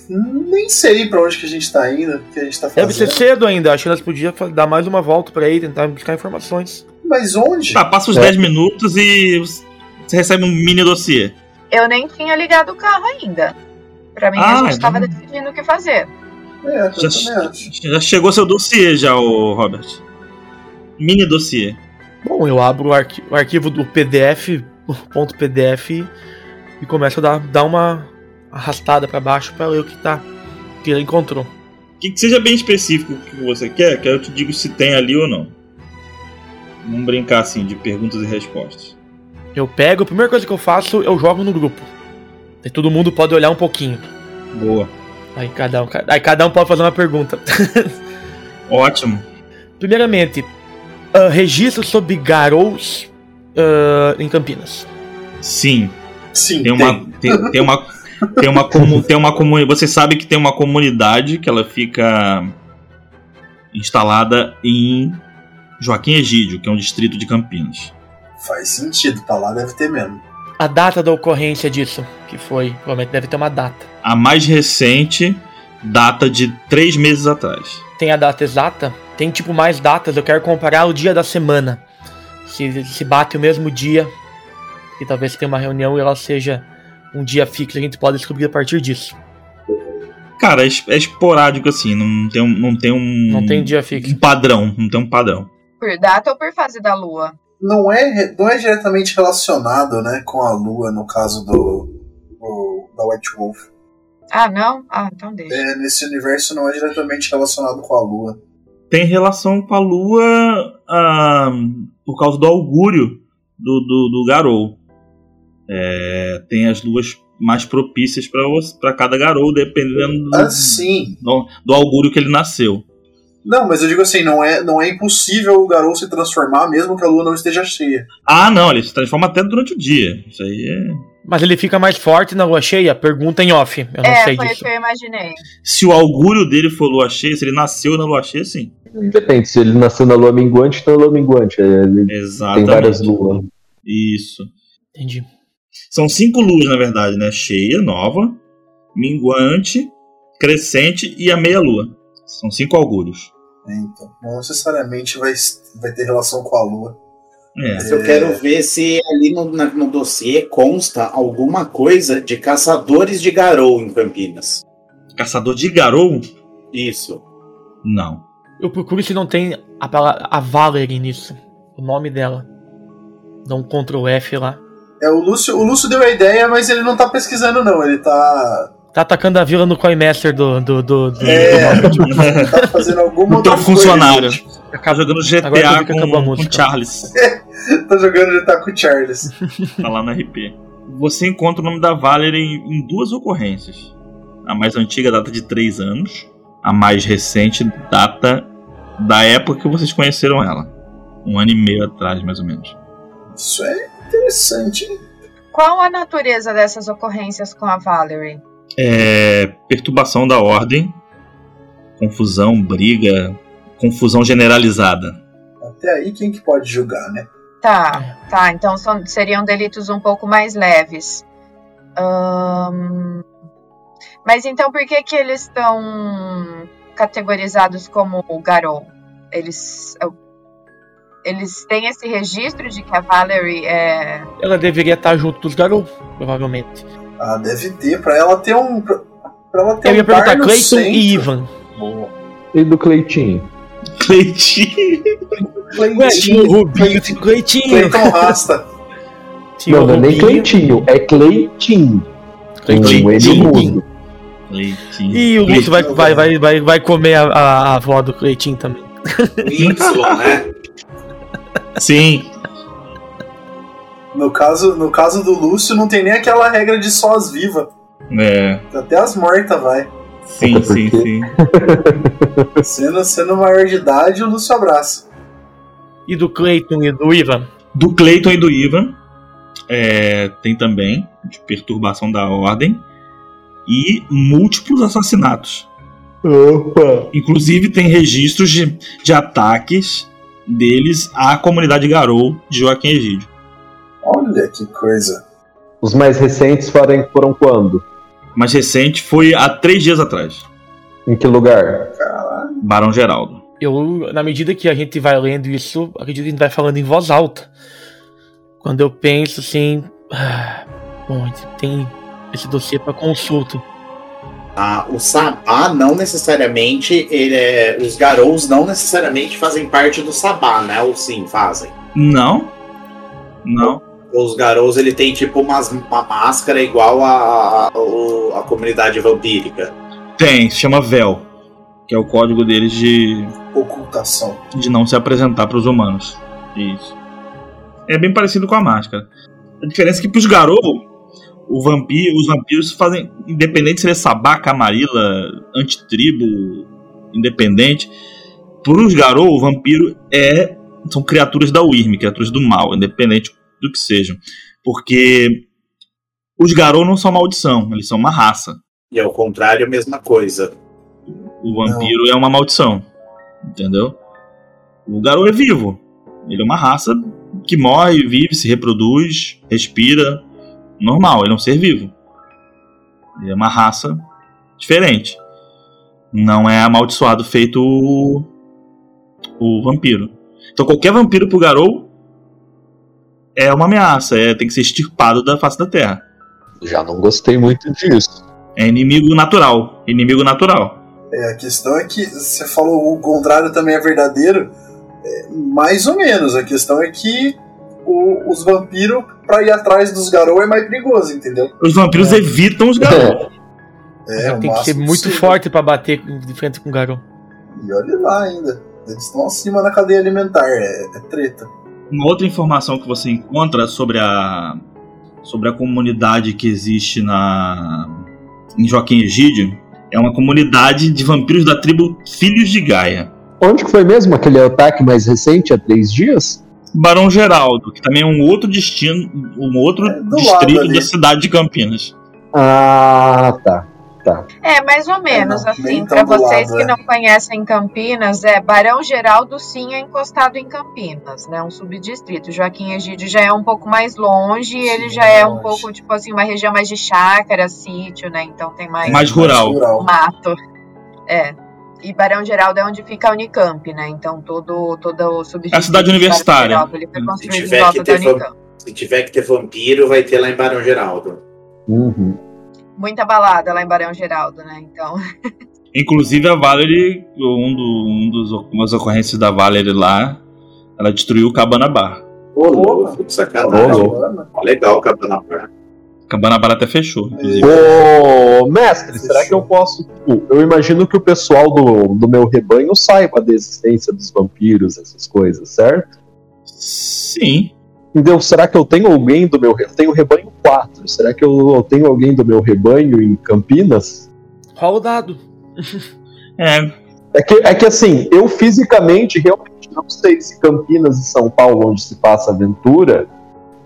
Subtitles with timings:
[0.08, 2.92] Nem sei pra onde que a gente tá indo, o que a gente tá Deve
[2.92, 3.16] ser fazendo.
[3.18, 3.72] cedo ainda.
[3.72, 6.84] Acho que nós podíamos dar mais uma volta pra aí, tentar buscar informações.
[7.04, 7.72] Mas onde?
[7.72, 8.20] Tá, passa os É.
[8.20, 11.30] 10 minutos e você recebe um mini dossiê.
[11.70, 13.54] Eu nem tinha ligado o carro ainda.
[14.14, 16.06] Pra mim, Ah, a gente tava então- decidindo o que fazer.
[16.64, 17.70] É, eu Já, também acho.
[17.92, 19.86] já chegou seu dossiê já, o Robert.
[21.02, 21.74] Mini dossiê.
[22.24, 24.62] Bom, eu abro o, arqui- o arquivo do PDF,
[25.12, 28.06] ponto PDF, e começo a dar, dar uma
[28.50, 30.20] arrastada pra baixo pra ler o que tá
[30.84, 31.46] que ele encontrou.
[32.00, 34.94] Que, que seja bem específico o que você quer, que eu te digo se tem
[34.94, 35.48] ali ou não.
[36.84, 38.96] Vamos brincar assim, de perguntas e respostas.
[39.54, 41.80] Eu pego, a primeira coisa que eu faço, eu jogo no grupo.
[42.64, 43.98] Aí todo mundo pode olhar um pouquinho.
[44.54, 44.88] Boa.
[45.36, 47.38] Aí cada um, aí cada um pode fazer uma pergunta.
[48.70, 49.22] Ótimo.
[49.78, 50.44] Primeiramente,
[51.30, 53.10] registro sobre garous
[53.56, 54.86] ah, em Campinas.
[55.40, 55.90] Sim.
[56.32, 57.06] Sim, Tem uma.
[57.20, 57.86] Tem, tem uma.
[58.40, 59.80] Tem uma, comu, tem uma comunidade.
[59.80, 62.46] Você sabe que tem uma comunidade que ela fica
[63.74, 65.12] instalada em
[65.80, 67.92] Joaquim Egídio, que é um distrito de Campinas.
[68.46, 70.22] Faz sentido, tá lá deve ter mesmo.
[70.56, 73.84] A data da ocorrência disso, que foi, provavelmente deve ter uma data.
[74.04, 75.36] A mais recente
[75.82, 77.82] data de três meses atrás.
[78.02, 78.92] Tem a data exata?
[79.16, 81.80] Tem tipo mais datas, eu quero comparar o dia da semana.
[82.48, 84.08] Se, se bate o mesmo dia,
[85.00, 86.64] e talvez tenha uma reunião e ela seja
[87.14, 89.14] um dia fixo, a gente pode descobrir a partir disso.
[90.40, 93.84] Cara, é, es- é esporádico assim, não tem um, não tem um, Não tem dia
[93.84, 94.12] fixo.
[94.12, 95.48] um padrão, não tem um padrão.
[95.78, 97.32] Por data ou por fase da lua?
[97.60, 101.52] Não é, não é diretamente relacionado, né, com a lua, no caso do,
[102.40, 103.58] do- da White Wolf.
[104.32, 104.86] Ah, não?
[104.88, 105.54] Ah, então deixa.
[105.54, 108.42] É, nesse universo não é diretamente relacionado com a lua.
[108.88, 111.50] Tem relação com a Lua ah,
[112.04, 113.20] por causa do augúrio
[113.58, 114.78] do, do, do Garou.
[115.68, 118.26] É, tem as luas mais propícias
[118.80, 121.16] para cada Garou, dependendo do, Assim.
[121.20, 122.84] do, do augúrio que ele nasceu.
[123.44, 126.96] Não, mas eu digo assim, não é, não é impossível o garoto se transformar mesmo
[126.96, 128.06] que a lua não esteja cheia.
[128.26, 130.24] Ah, não, ele se transforma até durante o dia.
[130.28, 131.11] Isso aí é.
[131.24, 132.94] Mas ele fica mais forte na lua cheia?
[132.94, 134.60] Pergunta em off, eu não é, sei foi o disso.
[134.64, 135.30] que eu imaginei.
[135.62, 138.72] Se o augúrio dele for lua cheia, se ele nasceu na lua cheia, sim.
[139.10, 141.60] Depende, se ele nasceu na lua minguante, então é lua minguante.
[141.62, 142.66] é, Ele tem Exatamente.
[142.66, 143.44] várias luas.
[143.86, 144.42] Isso.
[144.94, 145.24] Entendi.
[145.90, 147.30] São cinco luas, na verdade, né?
[147.30, 148.34] Cheia, nova,
[148.94, 149.88] minguante,
[150.38, 151.88] crescente e a meia-lua.
[152.26, 153.32] São cinco augúrios.
[153.68, 155.32] É, Então, não necessariamente vai,
[155.80, 156.98] vai ter relação com a lua.
[157.58, 157.74] É.
[157.74, 163.20] Mas eu quero ver se ali no, na- no dossiê consta alguma coisa de caçadores
[163.20, 164.62] de garou em Campinas.
[165.16, 166.20] Caçador de garou?
[166.72, 167.22] Isso.
[167.84, 168.22] Não.
[168.60, 171.36] Eu procuro se não tem a, palavra, a Valerie nisso.
[171.76, 172.46] O nome dela.
[173.46, 174.58] Dá um Ctrl F lá.
[175.02, 177.82] É, o Lúcio, o Lúcio deu a ideia, mas ele não tá pesquisando, não.
[177.82, 180.60] Ele tá, Tá atacando a vila no Coinmaster do.
[180.60, 181.74] do, do, do- É.
[181.80, 181.90] do
[182.50, 183.80] tá fazendo alguma O outra teu coisa.
[183.80, 184.30] funcionário.
[184.84, 186.52] Tá jogando GTA com, com música.
[186.52, 187.12] Charles.
[187.88, 189.30] Tá jogando tá com o Charles.
[189.80, 190.52] Tá lá no RP.
[190.98, 193.94] Você encontra o nome da Valerie em, em duas ocorrências.
[194.48, 196.28] A mais antiga data de 3 anos.
[196.62, 198.44] A mais recente data
[198.98, 200.68] da época que vocês conheceram ela.
[201.24, 202.76] Um ano e meio atrás, mais ou menos.
[203.36, 204.98] Isso é interessante, hein?
[205.52, 208.40] Qual a natureza dessas ocorrências com a Valerie?
[208.78, 210.92] É, perturbação da ordem,
[211.98, 213.38] confusão, briga,
[213.78, 215.12] confusão generalizada.
[215.62, 217.26] Até aí, quem que pode julgar, né?
[217.60, 218.52] Tá, tá.
[218.52, 221.24] Então são- seriam delitos um pouco mais leves.
[221.96, 223.22] Ahn,
[224.26, 226.66] Mas então por que que eles estão
[226.96, 228.86] categorizados como garou?
[229.30, 229.96] Eles
[231.24, 235.92] eles têm esse registro de que a Valerie é Ela deveria estar junto dos garotos,
[236.16, 236.84] provavelmente.
[237.24, 238.80] Ah, deve ter, pra ela ter um.
[238.80, 238.98] Pra,
[239.52, 240.90] pra ela ter Eu ia um bar perguntar centro.
[240.90, 241.48] e Ivan.
[241.78, 242.08] Boa.
[242.52, 243.48] E do Cleitinho?
[244.00, 245.02] Cleitinho.
[245.78, 247.88] Ué, tinha o Rubinho, Cleitinho.
[247.90, 248.66] Clayton Rasta.
[249.56, 250.18] Tinha Não, não é nem.
[250.18, 252.04] Cleitinho, é Cleitinho.
[252.66, 253.44] Cleitinho.
[253.44, 253.84] mudo.
[254.48, 255.16] Cleitinho.
[255.16, 258.56] E o Lúcio vai, vai, vai, vai, vai comer a, a, a avó do Cleitinho
[258.56, 258.82] também.
[259.46, 260.44] Y, né?
[261.78, 262.31] Sim.
[264.14, 267.68] No caso, no caso do Lúcio, não tem nem aquela regra de só as vivas.
[268.18, 268.60] É.
[268.74, 269.88] Até as mortas vai.
[270.26, 271.20] Sim, Até sim, porque- sim.
[272.62, 275.08] Sendo, sendo maior de idade, o Lúcio abraça.
[276.06, 277.46] E do Cleiton e do Ivan.
[277.74, 278.94] Do Cleiton e do Ivan.
[279.68, 282.78] é, tem também de perturbação da ordem.
[283.66, 285.68] E múltiplos assassinatos.
[286.24, 287.08] Opa!
[287.14, 290.08] Inclusive tem registros de, de ataques
[290.46, 293.28] deles à comunidade Garou de Joaquim Egídio.
[294.02, 295.24] Olha que coisa.
[295.80, 297.82] Os mais recentes foram, foram quando?
[298.34, 300.44] O mais recente foi há três dias atrás.
[301.06, 301.90] Em que lugar?
[302.62, 303.42] Barão Geraldo.
[303.60, 306.76] Eu, na medida que a gente vai lendo isso, acredito que a gente vai falando
[306.76, 307.50] em voz alta.
[308.60, 309.84] Quando eu penso assim.
[310.10, 310.64] ah,
[311.08, 311.88] bom, a gente tem
[312.32, 313.60] esse dossiê para consulta.
[314.54, 320.60] Ah, o Sabá não necessariamente, ele é, os garous não necessariamente fazem parte do Sabá,
[320.62, 320.82] né?
[320.82, 321.70] Ou sim, fazem.
[321.94, 322.50] Não?
[323.44, 323.91] Não.
[324.12, 329.72] Os garous, ele tem tipo umas, uma máscara igual a, a, a comunidade vampírica.
[330.18, 331.22] Tem, se chama VEL,
[331.88, 334.36] que é o código deles de, Ocultação.
[334.54, 336.18] de não se apresentar para os humanos.
[336.56, 336.96] Isso.
[337.88, 339.08] É bem parecido com a máscara.
[339.62, 340.58] A diferença é que pros Garou,
[341.48, 343.10] o vampiro, os vampiros fazem.
[343.26, 346.66] Independente se ele é sabá, camarila, antitribo,
[347.14, 347.90] independente.
[348.62, 350.56] Pros Garou, o vampiro é.
[350.90, 353.30] São criaturas da Wyrm, criaturas do mal, independente
[353.62, 354.16] do que sejam.
[354.62, 355.46] Porque
[356.38, 358.60] os Garou não são maldição, eles são uma raça.
[358.90, 360.52] E ao contrário, a mesma coisa.
[361.42, 362.84] O vampiro é uma maldição.
[363.44, 363.96] Entendeu?
[364.86, 365.80] O Garou é vivo.
[366.28, 366.92] Ele é uma raça
[367.46, 370.22] que morre, vive, se reproduz, respira.
[370.80, 371.92] Normal, ele é um ser vivo.
[373.20, 373.98] Ele é uma raça
[374.58, 375.16] diferente.
[376.12, 378.22] Não é amaldiçoado feito o,
[379.40, 380.10] o vampiro.
[380.52, 381.91] Então qualquer vampiro pro Garou
[383.36, 386.02] é uma ameaça, é, tem que ser extirpado da face da Terra.
[386.62, 388.24] Já não gostei muito disso.
[388.56, 389.82] É inimigo natural.
[389.86, 390.78] Inimigo natural.
[391.12, 394.50] É, a questão é que você falou o contrário também é verdadeiro.
[395.04, 396.36] É, mais ou menos.
[396.36, 397.36] A questão é que
[397.84, 401.50] o- os vampiros, pra ir atrás dos garou, é mais perigoso, entendeu?
[401.60, 402.16] Os vampiros É.
[402.18, 403.30] evitam os Garou.
[404.08, 405.18] É, o Tem que ser muito possível.
[405.18, 406.98] forte pra bater de frente com o Garou.
[407.64, 408.62] E olha lá ainda.
[408.86, 410.44] Eles estão acima na cadeia alimentar.
[410.46, 411.46] É, é treta.
[411.92, 414.56] Uma outra informação que você encontra sobre a
[415.22, 417.86] sobre a comunidade que existe na
[418.58, 419.56] em Joaquim Egídio
[419.92, 423.12] é uma comunidade de vampiros da tribo Filhos de Gaia.
[423.40, 426.42] Onde que foi mesmo aquele ataque mais recente, há três dias?
[426.74, 431.28] Barão Geraldo, que também é um outro destino, um outro É, distrito da cidade de
[431.28, 431.94] Campinas.
[432.32, 433.68] Ah, tá.
[434.42, 436.66] É, mais ou menos, não, nem assim, do vocês lado, que é.
[436.66, 441.42] não conhecem Campinas, é Barão Geraldo sim é encostado em Campinas, né?
[441.42, 442.32] Um subdistrito.
[442.32, 445.42] Joaquim Egídio já é um pouco mais longe e ele Sim, já é um longe.
[445.42, 448.24] pouco, tipo assim, uma região mais de chácara, sítio, né?
[448.24, 449.52] Então tem mais Mais rural.
[449.82, 450.34] mato.
[451.08, 451.34] É.
[451.82, 453.88] E Barão Geraldo é onde fica a Unicamp, né?
[453.88, 455.56] Então todo, todo o subdistrito.
[455.56, 456.50] É a cidade universitária.
[456.50, 459.22] Geraldo, ele foi Se construído em tiver, volta que da ter se tiver que ter
[459.22, 461.20] vampiro, vai ter lá em Barão Geraldo.
[461.66, 462.31] Uhum.
[462.82, 464.60] Muita balada lá em Barão Geraldo, né?
[464.60, 464.96] Então.
[465.72, 470.20] Inclusive a Valerie, um, do, um dos umas ocorrências da Valerie lá,
[470.76, 472.04] ela destruiu o Cabana Bar.
[472.34, 473.88] Ô, louco, de sacanagem.
[474.42, 475.48] Legal, Cabana Bar.
[476.08, 477.46] Cabana Bar até fechou, inclusive.
[477.46, 479.84] Ô, mestre, será que eu posso.
[479.84, 484.76] tipo, Eu imagino que o pessoal do, do meu rebanho saiba da existência dos vampiros,
[484.76, 486.00] essas coisas, certo?
[486.44, 487.52] Sim.
[487.94, 488.20] Entendeu?
[488.20, 489.52] Será que eu tenho alguém do meu.
[489.52, 490.88] re- Eu tenho rebanho 4.
[490.88, 494.10] Será que eu, tenho alguém do meu rebanho em Campinas?
[494.56, 495.16] Rola o dado.
[496.38, 496.70] É,
[497.14, 501.68] É que, é que assim, eu fisicamente realmente não sei se Campinas e São Paulo,
[501.68, 503.06] onde se passa a aventura,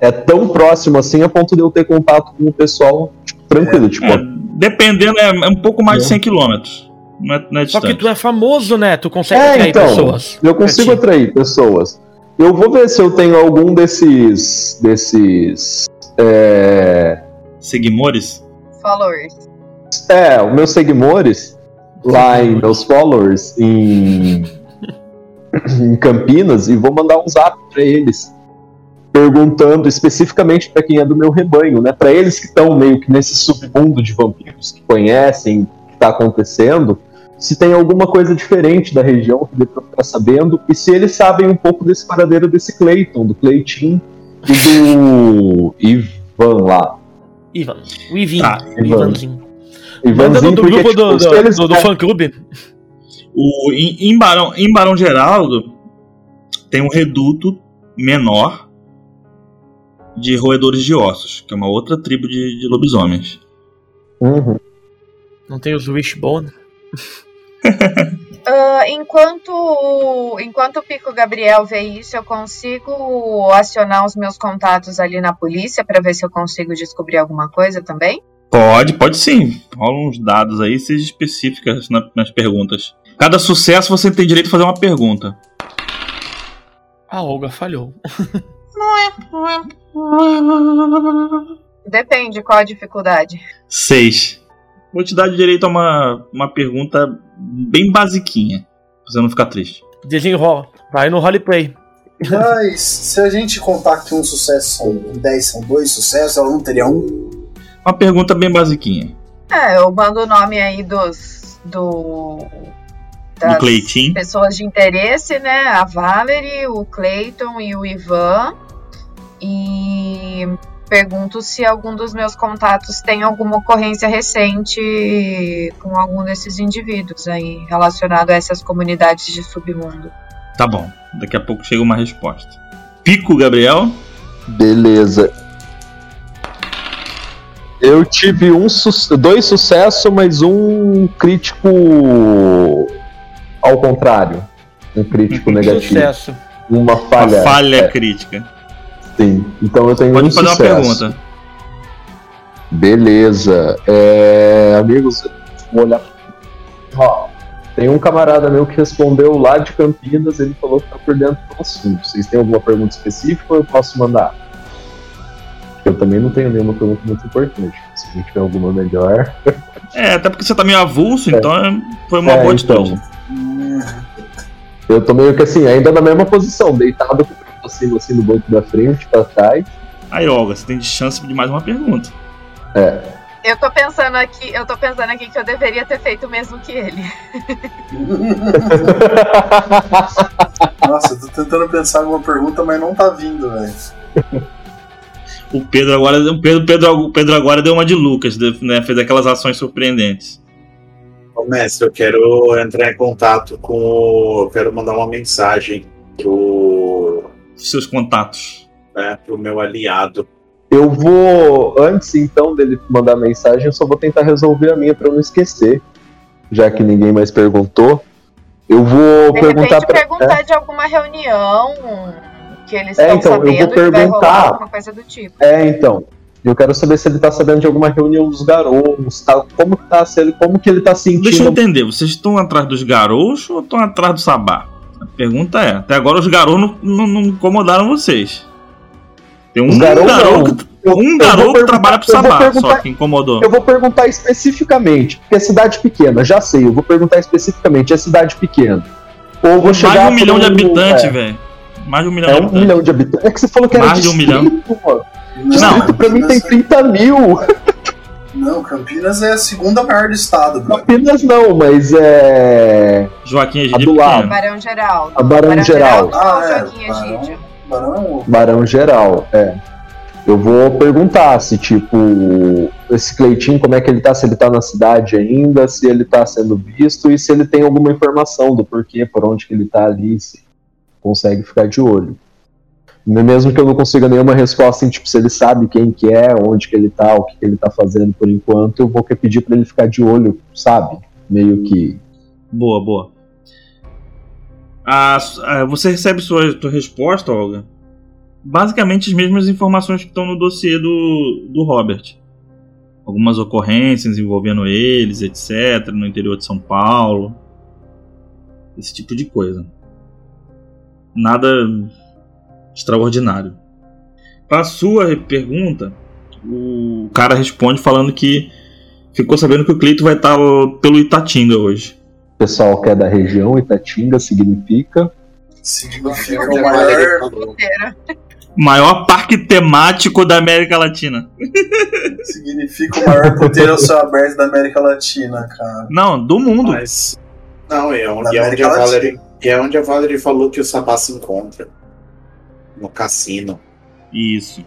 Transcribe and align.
é 0.00 0.10
tão 0.10 0.48
próximo 0.48 0.98
assim 0.98 1.22
a 1.22 1.28
ponto 1.28 1.54
de 1.54 1.62
eu 1.62 1.70
ter 1.70 1.84
contato 1.84 2.32
com 2.36 2.44
o 2.44 2.52
pessoal 2.52 3.12
tipo, 3.24 3.40
tranquilo. 3.48 3.88
Tipo, 3.88 4.06
é, 4.06 4.18
dependendo, 4.54 5.18
é, 5.18 5.28
é 5.28 5.48
um 5.48 5.54
pouco 5.56 5.82
mais 5.84 6.00
de 6.00 6.04
É. 6.06 6.08
100 6.08 6.20
km. 6.20 6.36
Não 7.20 7.34
é, 7.34 7.46
não 7.50 7.60
é 7.62 7.66
Só 7.66 7.80
que 7.80 7.94
tu 7.94 8.06
é 8.08 8.14
famoso, 8.16 8.76
né? 8.76 8.96
Tu 8.96 9.08
consegue 9.08 9.40
É, 9.40 9.50
atrair 9.52 9.68
então, 9.70 9.86
pessoas. 9.88 10.38
eu 10.42 10.54
consigo 10.54 10.92
atrair 10.92 11.32
pessoas. 11.32 12.00
Eu 12.38 12.54
vou 12.54 12.70
ver 12.70 12.88
se 12.88 13.00
eu 13.00 13.10
tenho 13.10 13.36
algum 13.36 13.74
desses. 13.74 14.78
desses. 14.82 15.86
É, 16.18 17.22
Followers. 18.82 19.32
Seguimores? 19.32 19.46
é 20.08 20.42
os 20.42 20.52
meus 20.52 20.70
seguidores 20.70 21.58
lá 22.04 22.42
em 22.42 22.60
meus 22.60 22.82
followers 22.84 23.56
em, 23.58 24.44
em 25.80 25.96
Campinas 25.96 26.68
e 26.68 26.76
vou 26.76 26.92
mandar 26.92 27.18
um 27.18 27.28
zap 27.28 27.56
pra 27.72 27.82
eles 27.82 28.32
perguntando 29.12 29.88
especificamente 29.88 30.70
pra 30.70 30.82
quem 30.82 30.98
é 30.98 31.04
do 31.04 31.16
meu 31.16 31.30
rebanho, 31.30 31.80
né? 31.80 31.90
Para 31.90 32.12
eles 32.12 32.38
que 32.38 32.46
estão 32.46 32.76
meio 32.76 33.00
que 33.00 33.10
nesse 33.10 33.34
submundo 33.34 34.02
de 34.02 34.12
vampiros 34.12 34.72
que 34.72 34.82
conhecem 34.82 35.62
o 35.62 35.92
que 35.92 35.96
tá 35.96 36.08
acontecendo, 36.08 36.98
se 37.38 37.58
tem 37.58 37.72
alguma 37.72 38.06
coisa 38.06 38.34
diferente 38.34 38.94
da 38.94 39.02
região 39.02 39.46
que 39.46 39.56
dê 39.56 39.66
pra 39.66 39.82
ficar 39.82 40.04
sabendo 40.04 40.60
e 40.68 40.74
se 40.74 40.90
eles 40.94 41.12
sabem 41.12 41.48
um 41.48 41.56
pouco 41.56 41.84
desse 41.84 42.06
paradeiro 42.06 42.48
desse 42.48 42.76
Clayton, 42.78 43.26
do 43.26 43.34
Cleitinho 43.34 44.00
e 44.48 44.52
do 44.96 45.74
Ivan 45.80 46.64
lá. 46.64 46.98
Ivan. 47.54 47.76
O 48.12 48.16
Ivinho. 48.18 48.42
Tá, 48.42 48.58
o 48.64 48.84
Ivan. 48.84 48.96
Ivanzinho. 49.04 49.46
Ivanzinho, 50.04 50.52
do 50.52 50.62
porque, 50.62 50.74
grupo 50.82 50.90
tipo, 50.90 51.02
do, 51.02 51.16
do, 51.16 51.34
eles- 51.36 51.56
do, 51.56 51.68
do 51.68 51.74
fã 51.76 51.96
clube. 51.96 52.34
O, 53.34 53.72
em, 53.72 53.96
em 54.10 54.18
Barão, 54.18 54.54
em 54.56 54.72
Barão 54.72 54.96
Geraldo 54.96 55.72
tem 56.70 56.80
um 56.82 56.88
reduto 56.88 57.58
menor 57.96 58.68
de 60.16 60.36
roedores 60.36 60.82
de 60.82 60.94
ossos, 60.94 61.44
que 61.46 61.52
é 61.52 61.56
uma 61.56 61.68
outra 61.68 62.00
tribo 62.00 62.26
de, 62.26 62.60
de 62.60 62.68
lobisomens. 62.68 63.40
Uhum. 64.20 64.56
Não 65.48 65.58
tem 65.58 65.74
os 65.74 65.86
Wishbone. 65.88 66.48
Ah, 68.48 68.84
enquanto, 68.88 70.38
enquanto 70.40 70.76
o 70.76 70.82
Pico 70.82 71.12
Gabriel 71.12 71.64
vê 71.66 71.80
isso, 71.80 72.16
eu 72.16 72.22
consigo 72.22 73.50
acionar 73.52 74.04
os 74.06 74.14
meus 74.14 74.38
contatos 74.38 75.00
ali 75.00 75.20
na 75.20 75.32
polícia 75.34 75.84
para 75.84 76.00
ver 76.00 76.14
se 76.14 76.24
eu 76.24 76.30
consigo 76.30 76.72
descobrir 76.74 77.16
alguma 77.18 77.48
coisa 77.50 77.82
também? 77.82 78.22
Pode, 78.48 78.92
pode 78.94 79.16
sim. 79.16 79.60
Rola 79.76 80.08
uns 80.08 80.18
dados 80.20 80.60
aí, 80.60 80.78
seja 80.78 81.02
específicas 81.04 81.88
na- 81.88 82.08
nas 82.14 82.30
perguntas. 82.30 82.94
Cada 83.18 83.38
sucesso 83.38 83.88
você 83.96 84.10
tem 84.12 84.26
direito 84.26 84.46
a 84.46 84.50
fazer 84.50 84.62
uma 84.62 84.74
pergunta. 84.74 85.36
A 87.10 87.22
Olga 87.22 87.48
falhou. 87.50 87.92
Depende 91.86 92.42
qual 92.42 92.58
a 92.58 92.64
dificuldade. 92.64 93.40
Seis. 93.68 94.40
Vou 94.96 95.04
te 95.04 95.14
dar 95.14 95.28
direito 95.28 95.66
a 95.66 95.68
uma, 95.68 96.26
uma 96.32 96.48
pergunta 96.54 97.20
bem 97.36 97.92
basiquinha, 97.92 98.60
pra 98.60 99.12
você 99.12 99.20
não 99.20 99.28
ficar 99.28 99.44
triste. 99.44 99.82
Desenrola. 100.06 100.68
Vai 100.90 101.10
no 101.10 101.18
roleplay. 101.18 101.74
Mas 102.30 102.80
se 102.80 103.20
a 103.20 103.28
gente 103.28 103.60
contar 103.60 103.98
que 104.06 104.14
um 104.14 104.24
sucesso 104.24 104.78
são 104.78 104.94
10 105.20 105.46
são 105.46 105.60
dois 105.60 105.90
sucessos, 105.90 106.38
ela 106.38 106.48
não 106.48 106.60
teria 106.60 106.86
um. 106.86 107.30
Uma 107.84 107.92
pergunta 107.92 108.34
bem 108.34 108.50
basiquinha. 108.50 109.14
É, 109.52 109.76
eu 109.76 109.92
mando 109.92 110.20
o 110.20 110.26
nome 110.26 110.58
aí 110.62 110.82
dos. 110.82 111.60
Do, 111.66 112.38
Do 113.38 113.58
Cleitinho. 113.58 114.14
pessoas 114.14 114.56
de 114.56 114.64
interesse, 114.64 115.38
né? 115.38 115.64
A 115.66 115.84
Valerie, 115.84 116.68
o 116.68 116.86
Clayton 116.86 117.60
e 117.60 117.76
o 117.76 117.84
Ivan. 117.84 118.54
E 119.42 120.48
pergunto 120.88 121.42
se 121.42 121.64
algum 121.64 121.94
dos 121.96 122.14
meus 122.14 122.36
contatos 122.36 123.00
tem 123.00 123.22
alguma 123.22 123.56
ocorrência 123.56 124.08
recente 124.08 125.72
com 125.82 125.98
algum 125.98 126.22
desses 126.24 126.58
indivíduos 126.58 127.26
aí 127.28 127.64
relacionado 127.68 128.30
a 128.30 128.34
essas 128.34 128.62
comunidades 128.62 129.26
de 129.26 129.42
submundo. 129.42 130.10
Tá 130.56 130.66
bom, 130.66 130.90
daqui 131.14 131.36
a 131.36 131.40
pouco 131.40 131.64
chega 131.64 131.82
uma 131.82 131.96
resposta. 131.96 132.50
Pico, 133.04 133.36
Gabriel. 133.36 133.90
Beleza. 134.48 135.32
Eu 137.80 138.04
tive 138.04 138.50
um 138.50 138.68
su- 138.68 139.16
dois 139.16 139.44
sucessos, 139.44 140.10
mas 140.12 140.40
um 140.40 141.06
crítico 141.18 141.68
ao 143.60 143.78
contrário. 143.78 144.42
Um 144.96 145.04
crítico 145.04 145.50
negativo. 145.50 145.82
Sucesso. 145.94 146.34
Uma 146.70 146.94
Uma 146.94 147.08
falha. 147.08 147.42
falha 147.42 147.76
É, 147.76 147.88
crítica. 147.88 148.48
Sim. 149.16 149.44
Então 149.62 149.88
eu 149.88 149.96
tenho 149.96 150.12
Pode 150.12 150.28
um 150.28 150.30
fazer 150.30 150.46
uma 150.48 150.56
sucesso. 150.56 150.98
pergunta. 150.98 151.16
Beleza. 152.70 153.76
É, 153.86 154.76
amigos, 154.80 155.26
vou 155.72 155.84
olhar. 155.84 156.00
Ó, 156.96 157.28
tem 157.76 157.88
um 157.88 157.98
camarada 157.98 158.48
meu 158.50 158.66
que 158.66 158.76
respondeu 158.76 159.36
lá 159.36 159.58
de 159.58 159.72
Campinas, 159.72 160.40
ele 160.40 160.56
falou 160.60 160.80
que 160.80 160.88
tá 160.88 160.96
por 160.98 161.14
dentro 161.16 161.36
do 161.54 161.60
assunto. 161.60 162.06
Vocês 162.06 162.26
têm 162.26 162.38
alguma 162.40 162.60
pergunta 162.60 162.96
específica 162.96 163.44
ou 163.48 163.56
eu 163.56 163.64
posso 163.64 163.98
mandar? 163.98 164.34
Eu 165.84 165.94
também 165.96 166.18
não 166.18 166.30
tenho 166.30 166.50
nenhuma 166.50 166.72
pergunta 166.74 167.00
muito 167.04 167.24
importante. 167.26 167.76
Se 167.94 168.08
a 168.08 168.12
gente 168.14 168.26
tiver 168.26 168.40
alguma 168.40 168.72
melhor. 168.72 169.32
É, 169.94 170.14
até 170.14 170.28
porque 170.28 170.44
você 170.44 170.54
tá 170.54 170.64
meio 170.64 170.78
avulso, 170.80 171.30
então 171.30 171.56
é- 171.56 171.80
foi 172.10 172.18
uma 172.18 172.32
É, 172.32 172.42
boa 172.42 172.52
então. 172.54 172.82
atitude. 172.82 173.00
Eu 174.88 175.00
tô 175.00 175.14
meio 175.14 175.34
que 175.34 175.44
assim, 175.44 175.64
ainda 175.66 175.92
na 175.92 176.00
mesma 176.02 176.26
posição, 176.26 176.76
deitado 176.76 177.24
com 177.24 177.32
o 177.58 177.62
possível 177.62 177.96
assim 177.96 178.14
no 178.14 178.22
banco 178.22 178.48
da 178.50 178.62
frente, 178.62 179.06
pra 179.06 179.24
trás. 179.24 179.66
Aí, 180.10 180.28
Olga, 180.28 180.54
você 180.54 180.66
tem 180.66 180.78
chance 180.80 181.26
de 181.26 181.34
mais 181.34 181.50
uma 181.50 181.60
pergunta. 181.60 182.10
É. 182.74 183.02
Eu 183.44 183.56
tô 183.56 183.70
pensando 183.70 184.16
aqui, 184.16 184.52
eu 184.52 184.66
tô 184.66 184.76
pensando 184.76 185.08
aqui 185.08 185.30
que 185.30 185.38
eu 185.38 185.44
deveria 185.44 185.86
ter 185.86 186.00
feito 186.00 186.26
o 186.26 186.28
mesmo 186.28 186.58
que 186.58 186.72
ele. 186.72 187.00
Nossa, 190.86 191.14
eu 191.14 191.20
tô 191.20 191.28
tentando 191.28 191.68
pensar 191.68 192.00
alguma 192.00 192.20
pergunta, 192.20 192.64
mas 192.64 192.80
não 192.80 192.92
tá 192.92 193.08
vindo, 193.10 193.48
velho. 193.48 193.72
O 195.52 195.64
Pedro 195.64 195.94
agora, 195.94 196.18
o 196.18 196.40
Pedro, 196.40 196.66
Pedro, 196.66 197.12
Pedro 197.12 197.36
agora 197.36 197.62
deu 197.62 197.74
uma 197.74 197.84
de 197.84 197.94
Lucas, 197.94 198.36
né? 198.60 198.82
Fez 198.82 198.98
aquelas 198.98 199.28
ações 199.28 199.56
surpreendentes. 199.56 200.42
Ô, 201.36 201.44
mestre, 201.44 201.86
eu 201.86 201.92
quero 201.92 202.58
entrar 202.58 202.90
em 202.90 202.96
contato 202.96 203.56
com. 203.58 204.42
Eu 204.42 204.50
quero 204.50 204.72
mandar 204.72 204.96
uma 204.96 205.06
mensagem 205.06 205.86
pro, 206.16 206.65
Seus 207.56 207.86
contatos. 207.86 208.68
né, 208.94 209.18
pro 209.26 209.36
meu 209.38 209.60
aliado. 209.60 210.26
Eu 210.70 210.90
vou, 210.90 211.76
antes 211.80 212.14
então 212.14 212.54
dele 212.54 212.78
mandar 212.88 213.14
mensagem, 213.16 213.66
eu 213.66 213.72
só 213.72 213.86
vou 213.86 213.96
tentar 213.96 214.22
resolver 214.22 214.72
a 214.72 214.76
minha 214.76 214.94
pra 214.94 215.08
eu 215.08 215.12
não 215.12 215.20
esquecer. 215.20 215.80
Já 216.50 216.70
que 216.70 216.82
ninguém 216.82 217.12
mais 217.12 217.30
perguntou. 217.30 218.02
Eu 218.68 218.84
vou 218.84 219.32
De 219.32 219.40
perguntar 219.40 219.62
repente 219.80 219.86
pra. 219.86 219.94
perguntar 220.00 220.42
de 220.42 220.52
alguma 220.52 220.86
reunião 220.86 221.74
que 222.66 222.74
eles 222.74 222.98
É, 222.98 223.14
estão 223.14 223.16
então, 223.18 223.32
eu 223.32 223.38
vou 223.38 223.46
sabendo 223.52 223.68
que 223.70 223.76
vai 223.76 224.06
rolar 224.06 224.20
perguntar. 224.20 224.48
alguma 224.48 224.68
coisa 224.68 224.92
do 224.92 225.02
tipo. 225.02 225.34
É, 225.40 225.68
então. 225.68 226.04
Eu 226.44 226.54
quero 226.54 226.72
saber 226.74 226.96
se 226.96 227.08
ele 227.08 227.18
tá 227.18 227.30
sabendo 227.30 227.60
de 227.60 227.66
alguma 227.66 227.88
reunião 227.88 228.28
dos 228.30 228.42
garotos, 228.42 229.20
tá? 229.20 229.44
Como 229.56 229.76
que 229.76 229.84
tá, 229.88 230.04
se 230.06 230.20
ele, 230.20 230.32
como 230.32 230.58
que 230.60 230.70
ele 230.70 230.80
tá 230.80 230.94
sentindo. 230.94 231.22
Deixa 231.24 231.42
eu 231.42 231.48
entender, 231.50 231.84
vocês 231.84 232.10
estão 232.10 232.38
atrás 232.38 232.66
dos 232.68 232.82
garotos 232.84 233.50
ou 233.50 233.60
estão 233.60 233.80
atrás 233.80 234.14
do 234.14 234.20
sabá? 234.20 234.68
A 235.00 235.06
pergunta 235.16 235.60
é, 235.60 235.70
até 235.76 235.94
agora 235.94 236.18
os 236.18 236.26
garotos 236.26 236.74
não, 236.82 237.06
não- 237.06 237.20
incomodaram 237.22 237.88
vocês. 237.88 238.46
Tem 239.52 239.62
um 239.62 239.78
garoto, 239.78 240.66
que, 240.84 240.88
um 240.90 241.16
garoto 241.18 241.54
que 241.54 241.64
trabalha 241.64 241.98
pro 241.98 242.10
sabá, 242.10 242.52
só 242.52 242.76
que 242.76 242.88
incomodou. 242.90 243.42
Eu 243.42 243.50
vou 243.50 243.62
perguntar 243.62 244.06
especificamente, 244.06 245.16
porque 245.18 245.34
é 245.36 245.38
cidade 245.38 245.78
pequena, 245.78 246.24
já 246.24 246.40
sei, 246.40 246.64
eu 246.66 246.72
vou 246.72 246.82
perguntar 246.82 247.18
especificamente, 247.18 247.92
é 247.92 247.96
cidade 247.96 248.36
pequena. 248.36 248.84
Ou 249.42 249.60
vou 249.60 249.72
chegar 249.72 249.94
Mais 249.94 250.08
de 250.08 250.12
um 250.12 250.14
milhão 250.20 250.38
de 250.38 250.46
habitantes, 250.46 251.04
é, 251.04 251.10
velho. 251.10 251.38
Mais 251.86 252.04
de 252.04 252.10
um 252.10 252.12
milhão 252.12 252.28
É 252.30 252.32
de 252.34 252.38
um 252.40 252.42
habitantes. 252.44 252.62
milhão 252.62 252.82
de 252.82 252.90
habitantes. 252.90 253.24
É 253.26 253.30
que 253.30 253.40
você 253.40 253.48
falou 253.48 253.68
que 253.68 253.76
era 253.76 253.86
Mais 253.86 254.02
de 254.02 254.08
um 254.08 254.14
milhão. 254.14 254.42
distrito. 254.44 254.78
Não. 255.36 255.48
Distrito 255.50 255.94
pra 255.94 256.08
mim 256.08 256.26
tem 256.26 256.40
30 256.40 256.82
mil. 256.84 257.38
Não, 258.36 258.62
Campinas 258.62 259.22
é 259.22 259.32
a 259.32 259.38
segunda 259.38 259.82
maior 259.82 260.08
do 260.08 260.14
estado, 260.14 260.60
bro. 260.60 260.76
Campinas 260.78 261.22
não, 261.22 261.56
mas 261.56 261.92
é. 261.92 263.08
Joaquim 263.24 263.60
A 263.60 263.64
Egídio 263.64 263.86
do 263.94 264.00
é 264.00 264.04
lado. 264.04 264.28
Barão 264.28 264.60
Geraldo. 264.60 265.12
A 265.16 265.22
Barão 265.22 265.62
Geral. 265.62 266.06
ou 266.06 266.14
Ah, 266.14 266.40
é, 266.44 266.58
Joaquim 266.58 266.86
Barão. 266.86 267.14
Egídio? 267.14 267.38
Barão 267.68 268.24
Barão 268.26 268.66
Geral, 268.66 269.28
é. 269.32 269.56
Eu 270.26 270.36
vou 270.36 270.72
perguntar 270.72 271.38
se, 271.40 271.56
tipo, 271.56 271.96
esse 272.90 273.16
Cleitinho, 273.16 273.60
como 273.60 273.76
é 273.76 273.80
que 273.80 273.88
ele 273.88 274.00
tá, 274.00 274.12
se 274.12 274.26
ele 274.26 274.34
tá 274.34 274.50
na 274.50 274.60
cidade 274.60 275.16
ainda, 275.16 275.68
se 275.68 275.86
ele 275.88 276.04
tá 276.04 276.26
sendo 276.26 276.56
visto 276.56 277.10
e 277.10 277.18
se 277.18 277.30
ele 277.30 277.46
tem 277.46 277.62
alguma 277.62 277.92
informação 277.92 278.54
do 278.54 278.64
porquê, 278.64 279.06
por 279.06 279.24
onde 279.24 279.46
que 279.46 279.54
ele 279.54 279.66
tá 279.66 279.86
ali, 279.86 280.18
se 280.18 280.40
consegue 281.00 281.44
ficar 281.44 281.68
de 281.68 281.80
olho. 281.80 282.18
Mesmo 283.06 283.52
que 283.54 283.60
eu 283.60 283.64
não 283.64 283.74
consiga 283.74 284.08
nenhuma 284.08 284.34
resposta, 284.34 284.84
em, 284.84 284.90
tipo, 284.90 285.08
se 285.08 285.16
ele 285.16 285.28
sabe 285.30 285.68
quem 285.68 285.92
que 285.92 286.12
é, 286.12 286.34
onde 286.44 286.66
que 286.68 286.74
ele 286.74 286.90
tá, 286.90 287.14
o 287.14 287.22
que, 287.24 287.36
que 287.36 287.44
ele 287.46 287.56
tá 287.56 287.70
fazendo 287.70 288.12
por 288.12 288.28
enquanto, 288.28 288.80
eu 288.80 288.88
vou 288.88 289.04
pedir 289.04 289.42
pra 289.42 289.54
ele 289.54 289.64
ficar 289.64 289.86
de 289.86 290.02
olho, 290.02 290.40
sabe? 290.52 290.98
Meio 291.30 291.62
que. 291.62 291.96
Boa, 292.50 292.84
boa. 292.84 293.10
A- 294.84 295.18
a- 295.44 295.64
você 295.66 295.90
recebe 295.92 296.20
sua, 296.20 296.60
sua 296.60 296.70
resposta, 296.70 297.30
Olga? 297.32 297.64
Basicamente 298.42 299.08
as 299.10 299.14
mesmas 299.16 299.48
informações 299.48 300.02
que 300.02 300.08
estão 300.08 300.26
no 300.26 300.36
dossiê 300.36 300.76
do, 300.78 301.46
do 301.48 301.62
Robert. 301.64 302.16
Algumas 303.04 303.38
ocorrências 303.38 304.18
envolvendo 304.18 304.66
eles, 304.66 305.22
etc., 305.22 305.92
no 305.92 306.06
interior 306.06 306.36
de 306.36 306.44
São 306.44 306.58
Paulo. 306.58 307.32
Esse 308.76 308.92
tipo 308.92 309.14
de 309.14 309.26
coisa. 309.26 309.64
Nada 311.14 311.48
extraordinário. 312.76 313.54
Para 314.48 314.60
a 314.60 314.64
sua 314.64 315.16
pergunta, 315.16 315.92
o 316.44 317.08
cara 317.12 317.34
responde 317.34 317.80
falando 317.80 318.12
que 318.12 318.50
ficou 319.12 319.38
sabendo 319.38 319.64
que 319.64 319.72
o 319.72 319.78
Cleito 319.78 320.04
vai 320.04 320.14
estar 320.14 320.36
pelo 320.80 320.98
Itatinga 320.98 321.56
hoje. 321.56 321.98
O 322.34 322.38
pessoal 322.38 322.80
que 322.82 322.90
é 322.90 322.94
da 322.94 323.08
região, 323.08 323.58
Itatinga, 323.58 324.20
significa. 324.20 325.10
significa 325.62 326.42
Onde 326.42 326.60
o 326.60 326.66
a 326.66 326.70
maior. 326.70 327.30
Maior 328.56 329.06
parque 329.06 329.36
temático 329.36 330.24
da 330.24 330.38
América 330.38 330.78
Latina. 330.78 331.28
significa 332.24 333.00
o 333.00 333.06
maior 333.06 333.34
puteiro 333.36 333.72
ao 333.72 333.78
céu 333.78 333.98
aberto 333.98 334.36
da 334.36 334.44
América 334.44 334.80
Latina, 334.80 335.46
cara. 335.48 335.86
Não, 335.90 336.24
do 336.24 336.38
mundo. 336.38 336.72
Mas. 336.72 337.18
Não, 337.68 337.92
é 337.92 338.08
onde, 338.08 338.36
é 338.36 338.48
onde 338.48 338.62
a. 338.62 338.68
Valerie. 338.68 339.20
E 339.42 339.48
é 339.48 339.60
onde 339.60 339.76
a 339.76 339.82
Valerie 339.82 340.18
falou 340.18 340.50
que 340.50 340.60
o 340.60 340.64
Sabá 340.64 340.96
se 340.96 341.12
encontra. 341.12 341.68
No 342.76 342.88
cassino. 342.88 343.58
Isso. 344.12 344.64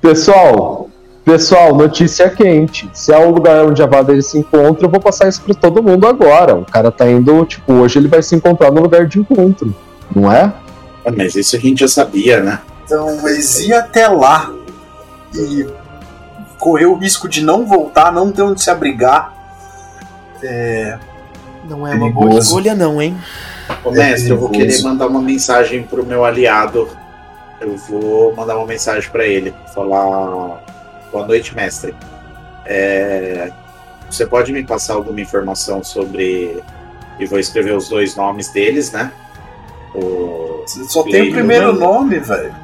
Pessoal, 0.00 0.88
pessoal, 1.24 1.74
notícia 1.74 2.28
quente. 2.28 2.90
Se 2.92 3.12
é 3.12 3.18
o 3.18 3.30
lugar 3.30 3.64
onde 3.64 3.82
a 3.82 3.86
Vader 3.86 4.22
se 4.22 4.38
encontra, 4.38 4.86
eu 4.86 4.90
vou 4.90 5.00
passar 5.00 5.28
isso 5.28 5.40
pra 5.42 5.54
todo 5.54 5.82
mundo 5.82 6.06
agora. 6.06 6.56
O 6.56 6.64
cara 6.64 6.90
tá 6.90 7.08
indo, 7.08 7.44
tipo, 7.46 7.72
hoje 7.72 7.98
ele 7.98 8.08
vai 8.08 8.22
se 8.22 8.34
encontrar 8.34 8.70
no 8.70 8.82
lugar 8.82 9.06
de 9.06 9.18
encontro, 9.20 9.74
não 10.14 10.30
é? 10.30 10.52
Ah, 11.04 11.12
Mas 11.16 11.34
isso 11.34 11.56
a 11.56 11.58
gente 11.58 11.80
já 11.80 11.88
sabia, 11.88 12.40
né? 12.40 12.60
Então, 12.84 13.20
mas 13.22 13.60
ir 13.60 13.72
até 13.72 14.08
lá 14.08 14.52
e 15.34 15.66
correr 16.58 16.86
o 16.86 16.96
risco 16.96 17.28
de 17.28 17.42
não 17.42 17.66
voltar, 17.66 18.12
não 18.12 18.30
ter 18.30 18.42
onde 18.42 18.62
se 18.62 18.70
abrigar. 18.70 19.32
É. 20.42 20.98
Não 21.68 21.86
é 21.86 21.94
uma 21.94 22.10
boa 22.10 22.38
escolha, 22.38 22.74
não, 22.74 23.00
hein? 23.00 23.16
Ô, 23.84 23.90
É 23.90 23.94
mestre, 23.94 24.30
eu 24.30 24.36
vou 24.38 24.50
querer 24.50 24.82
mandar 24.82 25.06
uma 25.06 25.22
mensagem 25.22 25.82
pro 25.84 26.04
meu 26.04 26.24
aliado. 26.24 26.88
Eu 27.62 27.76
vou 27.76 28.34
mandar 28.34 28.56
uma 28.56 28.66
mensagem 28.66 29.08
pra 29.10 29.24
ele. 29.24 29.54
Falar. 29.74 30.62
Boa 31.12 31.26
noite, 31.26 31.54
mestre. 31.54 31.94
É, 32.66 33.50
Você 34.10 34.26
pode 34.26 34.52
me 34.52 34.64
passar 34.64 34.94
alguma 34.94 35.20
informação 35.20 35.82
sobre. 35.82 36.60
E 37.18 37.26
vou 37.26 37.38
escrever 37.38 37.74
os 37.76 37.88
dois 37.88 38.16
nomes 38.16 38.48
deles, 38.50 38.90
né? 38.92 39.12
O, 39.94 40.64
Só 40.66 41.02
tem 41.04 41.28
o 41.28 41.32
primeiro 41.32 41.72
nome, 41.74 42.18
velho. 42.18 42.54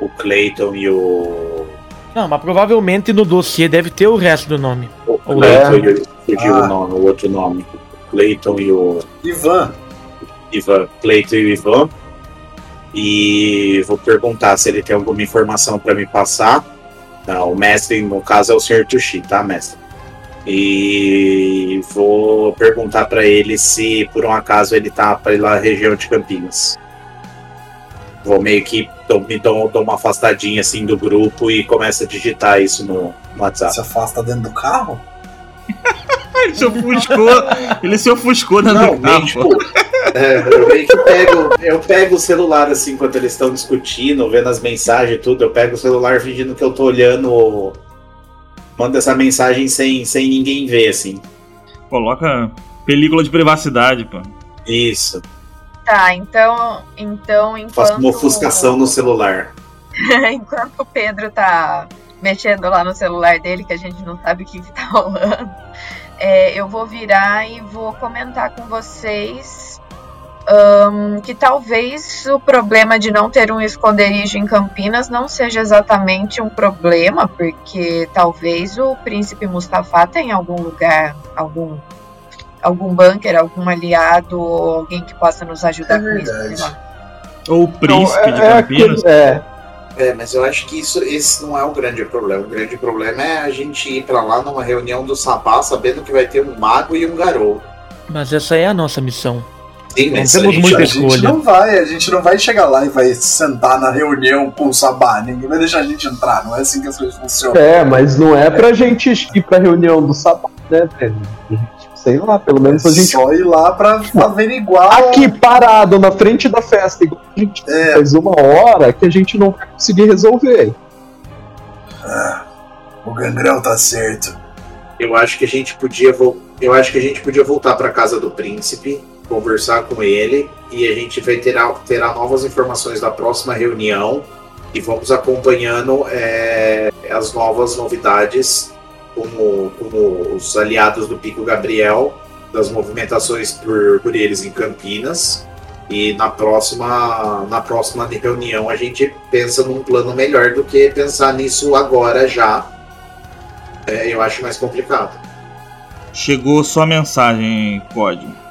o 0.00 0.08
Clayton 0.08 0.74
e 0.74 0.88
o. 0.88 1.66
Não, 2.14 2.26
mas 2.26 2.40
provavelmente 2.40 3.12
no 3.12 3.24
dossiê 3.24 3.68
deve 3.68 3.90
ter 3.90 4.06
o 4.08 4.16
resto 4.16 4.48
do 4.48 4.58
nome. 4.58 4.88
O 5.06 5.12
Ou 5.12 5.18
Clayton 5.18 6.02
e 6.26 6.34
o. 6.34 6.54
Ah. 6.54 6.62
o 6.64 6.66
nome, 6.66 6.94
o 6.94 7.02
outro 7.04 7.28
nome. 7.28 7.64
O 7.72 8.10
Clayton 8.10 8.58
e 8.58 8.72
o. 8.72 8.98
Ivan. 9.22 9.72
Ivan, 10.50 10.88
Cleiton 11.02 11.36
e 11.36 11.44
o 11.44 11.48
Ivan. 11.50 11.88
E 13.00 13.80
vou 13.86 13.96
perguntar 13.96 14.56
se 14.56 14.68
ele 14.68 14.82
tem 14.82 14.96
alguma 14.96 15.22
informação 15.22 15.78
para 15.78 15.94
me 15.94 16.04
passar. 16.04 16.64
Não, 17.24 17.52
o 17.52 17.56
mestre, 17.56 18.02
no 18.02 18.20
caso, 18.20 18.50
é 18.50 18.54
o 18.56 18.60
Sr. 18.60 18.84
Tushi, 18.84 19.20
tá, 19.20 19.44
mestre? 19.44 19.78
E 20.44 21.80
vou 21.92 22.52
perguntar 22.54 23.04
para 23.04 23.24
ele 23.24 23.56
se 23.56 24.08
por 24.12 24.24
um 24.24 24.32
acaso 24.32 24.74
ele 24.74 24.90
tá 24.90 25.14
pela 25.14 25.60
região 25.60 25.94
de 25.94 26.08
Campinas. 26.08 26.76
Vou 28.24 28.42
meio 28.42 28.64
que 28.64 28.90
Então, 29.04 29.20
me 29.20 29.38
dou, 29.38 29.68
dou 29.68 29.82
uma 29.84 29.94
afastadinha 29.94 30.60
assim 30.60 30.84
do 30.84 30.96
grupo 30.96 31.50
e 31.52 31.62
começo 31.64 32.02
a 32.02 32.06
digitar 32.06 32.60
isso 32.60 32.84
no, 32.84 33.14
no 33.36 33.42
WhatsApp. 33.42 33.74
Se 33.74 33.80
afasta 33.80 34.22
dentro 34.24 34.42
do 34.42 34.50
carro? 34.50 35.00
Ele 36.34 36.54
se 36.54 36.64
ofuscou. 36.64 37.28
Ele 37.82 37.98
se 37.98 38.10
ofuscou 38.10 38.62
dentro 38.62 38.80
Não, 38.80 38.96
do 38.96 39.02
carro. 39.02 39.14
meio, 39.20 39.26
tipo, 39.26 39.48
é, 40.18 40.38
eu 40.52 40.66
meio 40.66 40.86
que 40.86 40.96
pego, 40.96 41.50
eu 41.60 41.78
pego 41.78 42.16
o 42.16 42.18
celular 42.18 42.68
assim 42.68 42.92
enquanto 42.92 43.14
eles 43.14 43.32
estão 43.32 43.52
discutindo, 43.52 44.28
vendo 44.28 44.48
as 44.48 44.60
mensagens 44.60 45.16
e 45.16 45.22
tudo, 45.22 45.44
eu 45.44 45.50
pego 45.50 45.74
o 45.74 45.78
celular 45.78 46.20
fingindo 46.20 46.56
que 46.56 46.64
eu 46.64 46.72
tô 46.72 46.84
olhando. 46.84 47.72
Mando 48.76 48.98
essa 48.98 49.14
mensagem 49.14 49.68
sem, 49.68 50.04
sem 50.04 50.28
ninguém 50.28 50.66
ver, 50.66 50.88
assim. 50.88 51.20
Coloca 51.88 52.50
película 52.84 53.22
de 53.22 53.30
privacidade, 53.30 54.04
pô. 54.04 54.20
Isso. 54.66 55.22
Tá, 55.84 56.14
então, 56.14 56.82
então 56.96 57.56
enquanto 57.56 57.74
Faço 57.74 57.98
uma 57.98 58.10
ofuscação 58.10 58.76
no 58.76 58.86
celular. 58.86 59.54
enquanto 60.32 60.80
o 60.80 60.84
Pedro 60.84 61.30
tá 61.30 61.88
mexendo 62.20 62.68
lá 62.68 62.82
no 62.82 62.94
celular 62.94 63.38
dele, 63.38 63.64
que 63.64 63.72
a 63.72 63.76
gente 63.76 64.02
não 64.02 64.18
sabe 64.20 64.42
o 64.42 64.46
que, 64.46 64.60
que 64.60 64.72
tá 64.72 64.84
rolando, 64.86 65.50
é, 66.18 66.58
eu 66.58 66.68
vou 66.68 66.86
virar 66.86 67.48
e 67.48 67.60
vou 67.60 67.92
comentar 67.94 68.50
com 68.50 68.66
vocês 68.66 69.77
ahn, 70.48 71.20
que 71.20 71.34
talvez 71.34 72.26
o 72.26 72.40
problema 72.40 72.98
de 72.98 73.10
não 73.10 73.28
ter 73.28 73.52
um 73.52 73.60
esconderijo 73.60 74.38
em 74.38 74.46
Campinas 74.46 75.08
não 75.08 75.28
seja 75.28 75.60
exatamente 75.60 76.40
um 76.40 76.48
problema, 76.48 77.28
porque 77.28 78.08
talvez 78.14 78.78
o 78.78 78.96
príncipe 78.96 79.46
Mustafa 79.46 80.06
tenha 80.06 80.34
algum 80.34 80.60
lugar, 80.60 81.14
algum 81.36 81.76
algum 82.62 82.92
bunker, 82.94 83.38
algum 83.38 83.68
aliado, 83.68 84.40
ou 84.40 84.74
alguém 84.74 85.00
que 85.02 85.14
possa 85.14 85.44
nos 85.44 85.64
ajudar 85.64 85.96
É 85.96 86.00
com 86.00 86.18
isso. 86.18 86.32
verdade. 86.32 86.76
Ou 87.48 87.62
o 87.64 87.68
príncipe 87.68 88.32
de 88.32 88.42
é, 88.42 88.48
Campinas. 88.62 89.04
é, 89.04 89.42
É, 89.96 90.14
mas 90.14 90.34
eu 90.34 90.44
acho 90.44 90.66
que 90.66 90.78
isso, 90.80 91.02
esse 91.02 91.44
não 91.44 91.58
é 91.58 91.64
o 91.64 91.72
grande 91.72 92.04
problema. 92.04 92.42
O 92.44 92.48
grande 92.48 92.76
problema 92.76 93.22
é 93.22 93.38
a 93.38 93.50
gente 93.50 93.90
ir 93.98 94.02
pra 94.04 94.22
lá 94.22 94.42
numa 94.42 94.62
reunião 94.62 95.04
do 95.04 95.16
Sabá 95.16 95.62
sabendo 95.62 96.02
que 96.02 96.12
vai 96.12 96.26
ter 96.26 96.40
um 96.40 96.58
mago 96.58 96.94
e 96.94 97.06
um 97.06 97.16
garou. 97.16 97.62
Mas 98.08 98.32
essa 98.32 98.56
é 98.56 98.66
a 98.66 98.74
nossa 98.74 99.00
missão. 99.00 99.42
Sim, 99.98 100.10
Não 100.10 100.18
mas 100.18 100.32
temos 100.32 100.48
a 100.48 100.50
gente- 100.52 100.62
muita 100.62 100.76
A 100.78 100.84
gente 100.84 101.06
escolha. 101.06 101.22
não 101.32 101.42
vai, 101.42 101.78
a 101.78 101.84
gente 101.84 102.10
não 102.10 102.22
vai 102.22 102.38
chegar 102.38 102.66
lá 102.66 102.84
e 102.84 102.88
vai 102.88 103.14
sentar 103.14 103.80
na 103.80 103.90
reunião 103.90 104.50
com 104.50 104.68
o 104.68 104.72
Sabá. 104.74 105.20
Ninguém 105.20 105.48
vai 105.48 105.58
deixar 105.58 105.80
a 105.80 105.82
gente 105.82 106.06
entrar, 106.06 106.44
não 106.44 106.56
é 106.56 106.60
assim 106.60 106.80
que 106.80 106.88
as 106.88 106.96
coisas 106.96 107.16
funcionam. 107.18 107.60
é, 107.60 107.84
mas 107.84 108.16
não 108.18 108.36
é 108.36 108.48
pra 108.48 108.72
gente 108.72 109.10
ir 109.34 109.42
pra 109.42 109.58
reunião 109.58 110.00
do 110.00 110.14
sábado, 110.14 110.50
né, 110.70 110.88
velho? 111.00 111.16
A 111.50 111.54
gente, 111.54 111.78
Sei 111.98 112.16
lá, 112.16 112.38
pelo 112.38 112.60
menos 112.60 112.86
a 112.86 112.90
É 112.90 112.92
gente 112.92 113.08
só 113.08 113.32
ir 113.32 113.42
lá 113.44 113.72
pra 113.72 114.00
averiguar. 114.20 114.98
aqui 115.00 115.28
parado 115.28 115.98
na 115.98 116.12
frente 116.12 116.48
da 116.48 116.62
festa, 116.62 117.02
igual 117.04 117.20
a 117.36 117.40
gente 117.40 117.64
É. 117.68 117.94
faz 117.94 118.14
uma 118.14 118.30
hora 118.40 118.92
que 118.92 119.04
a 119.04 119.10
gente 119.10 119.36
não 119.36 119.50
vai 119.50 119.66
conseguir 119.66 120.04
resolver. 120.06 120.72
Ah, 122.04 122.42
o 123.04 123.12
Gangrel 123.12 123.60
tá 123.60 123.76
certo. 123.76 124.34
Eu 124.98 125.14
acho 125.16 125.38
que 125.38 125.44
a 125.44 125.48
gente 125.48 125.74
podia 125.76 126.12
vol- 126.12 126.36
eu 126.60 126.72
acho 126.72 126.92
que 126.92 126.98
a 126.98 127.02
gente 127.02 127.20
podia 127.20 127.42
voltar 127.44 127.74
para 127.74 127.88
casa 127.90 128.18
do 128.20 128.30
príncipe, 128.30 129.02
conversar 129.28 129.84
com 129.84 130.02
ele 130.02 130.50
e 130.70 130.86
a 130.86 130.94
gente 130.94 131.20
vai 131.20 131.36
ter 131.36 131.56
terá 131.86 132.14
novas 132.14 132.44
informações 132.44 133.00
da 133.00 133.10
próxima 133.10 133.54
reunião 133.54 134.22
e 134.74 134.80
vamos 134.80 135.10
acompanhando 135.10 136.06
é, 136.08 136.92
as 137.10 137.32
novas 137.32 137.76
novidades 137.76 138.72
como, 139.14 139.70
como 139.78 140.36
os 140.36 140.56
aliados 140.56 141.08
do 141.08 141.16
Pico 141.16 141.44
Gabriel, 141.44 142.16
das 142.52 142.70
movimentações 142.70 143.52
por, 143.52 144.00
por 144.00 144.14
eles 144.14 144.44
em 144.44 144.50
Campinas. 144.50 145.46
E 145.90 146.12
na 146.12 146.28
próxima, 146.28 147.46
na 147.48 147.62
próxima 147.62 148.06
reunião 148.06 148.68
a 148.68 148.76
gente 148.76 149.14
pensa 149.30 149.62
num 149.62 149.82
plano 149.82 150.14
melhor 150.14 150.52
do 150.52 150.62
que 150.62 150.90
pensar 150.90 151.32
nisso 151.32 151.74
agora 151.74 152.28
já. 152.28 152.66
É, 153.86 154.12
eu 154.12 154.20
acho 154.20 154.42
mais 154.42 154.58
complicado. 154.58 155.18
Chegou 156.12 156.62
sua 156.62 156.84
mensagem, 156.84 157.82
código. 157.94 158.47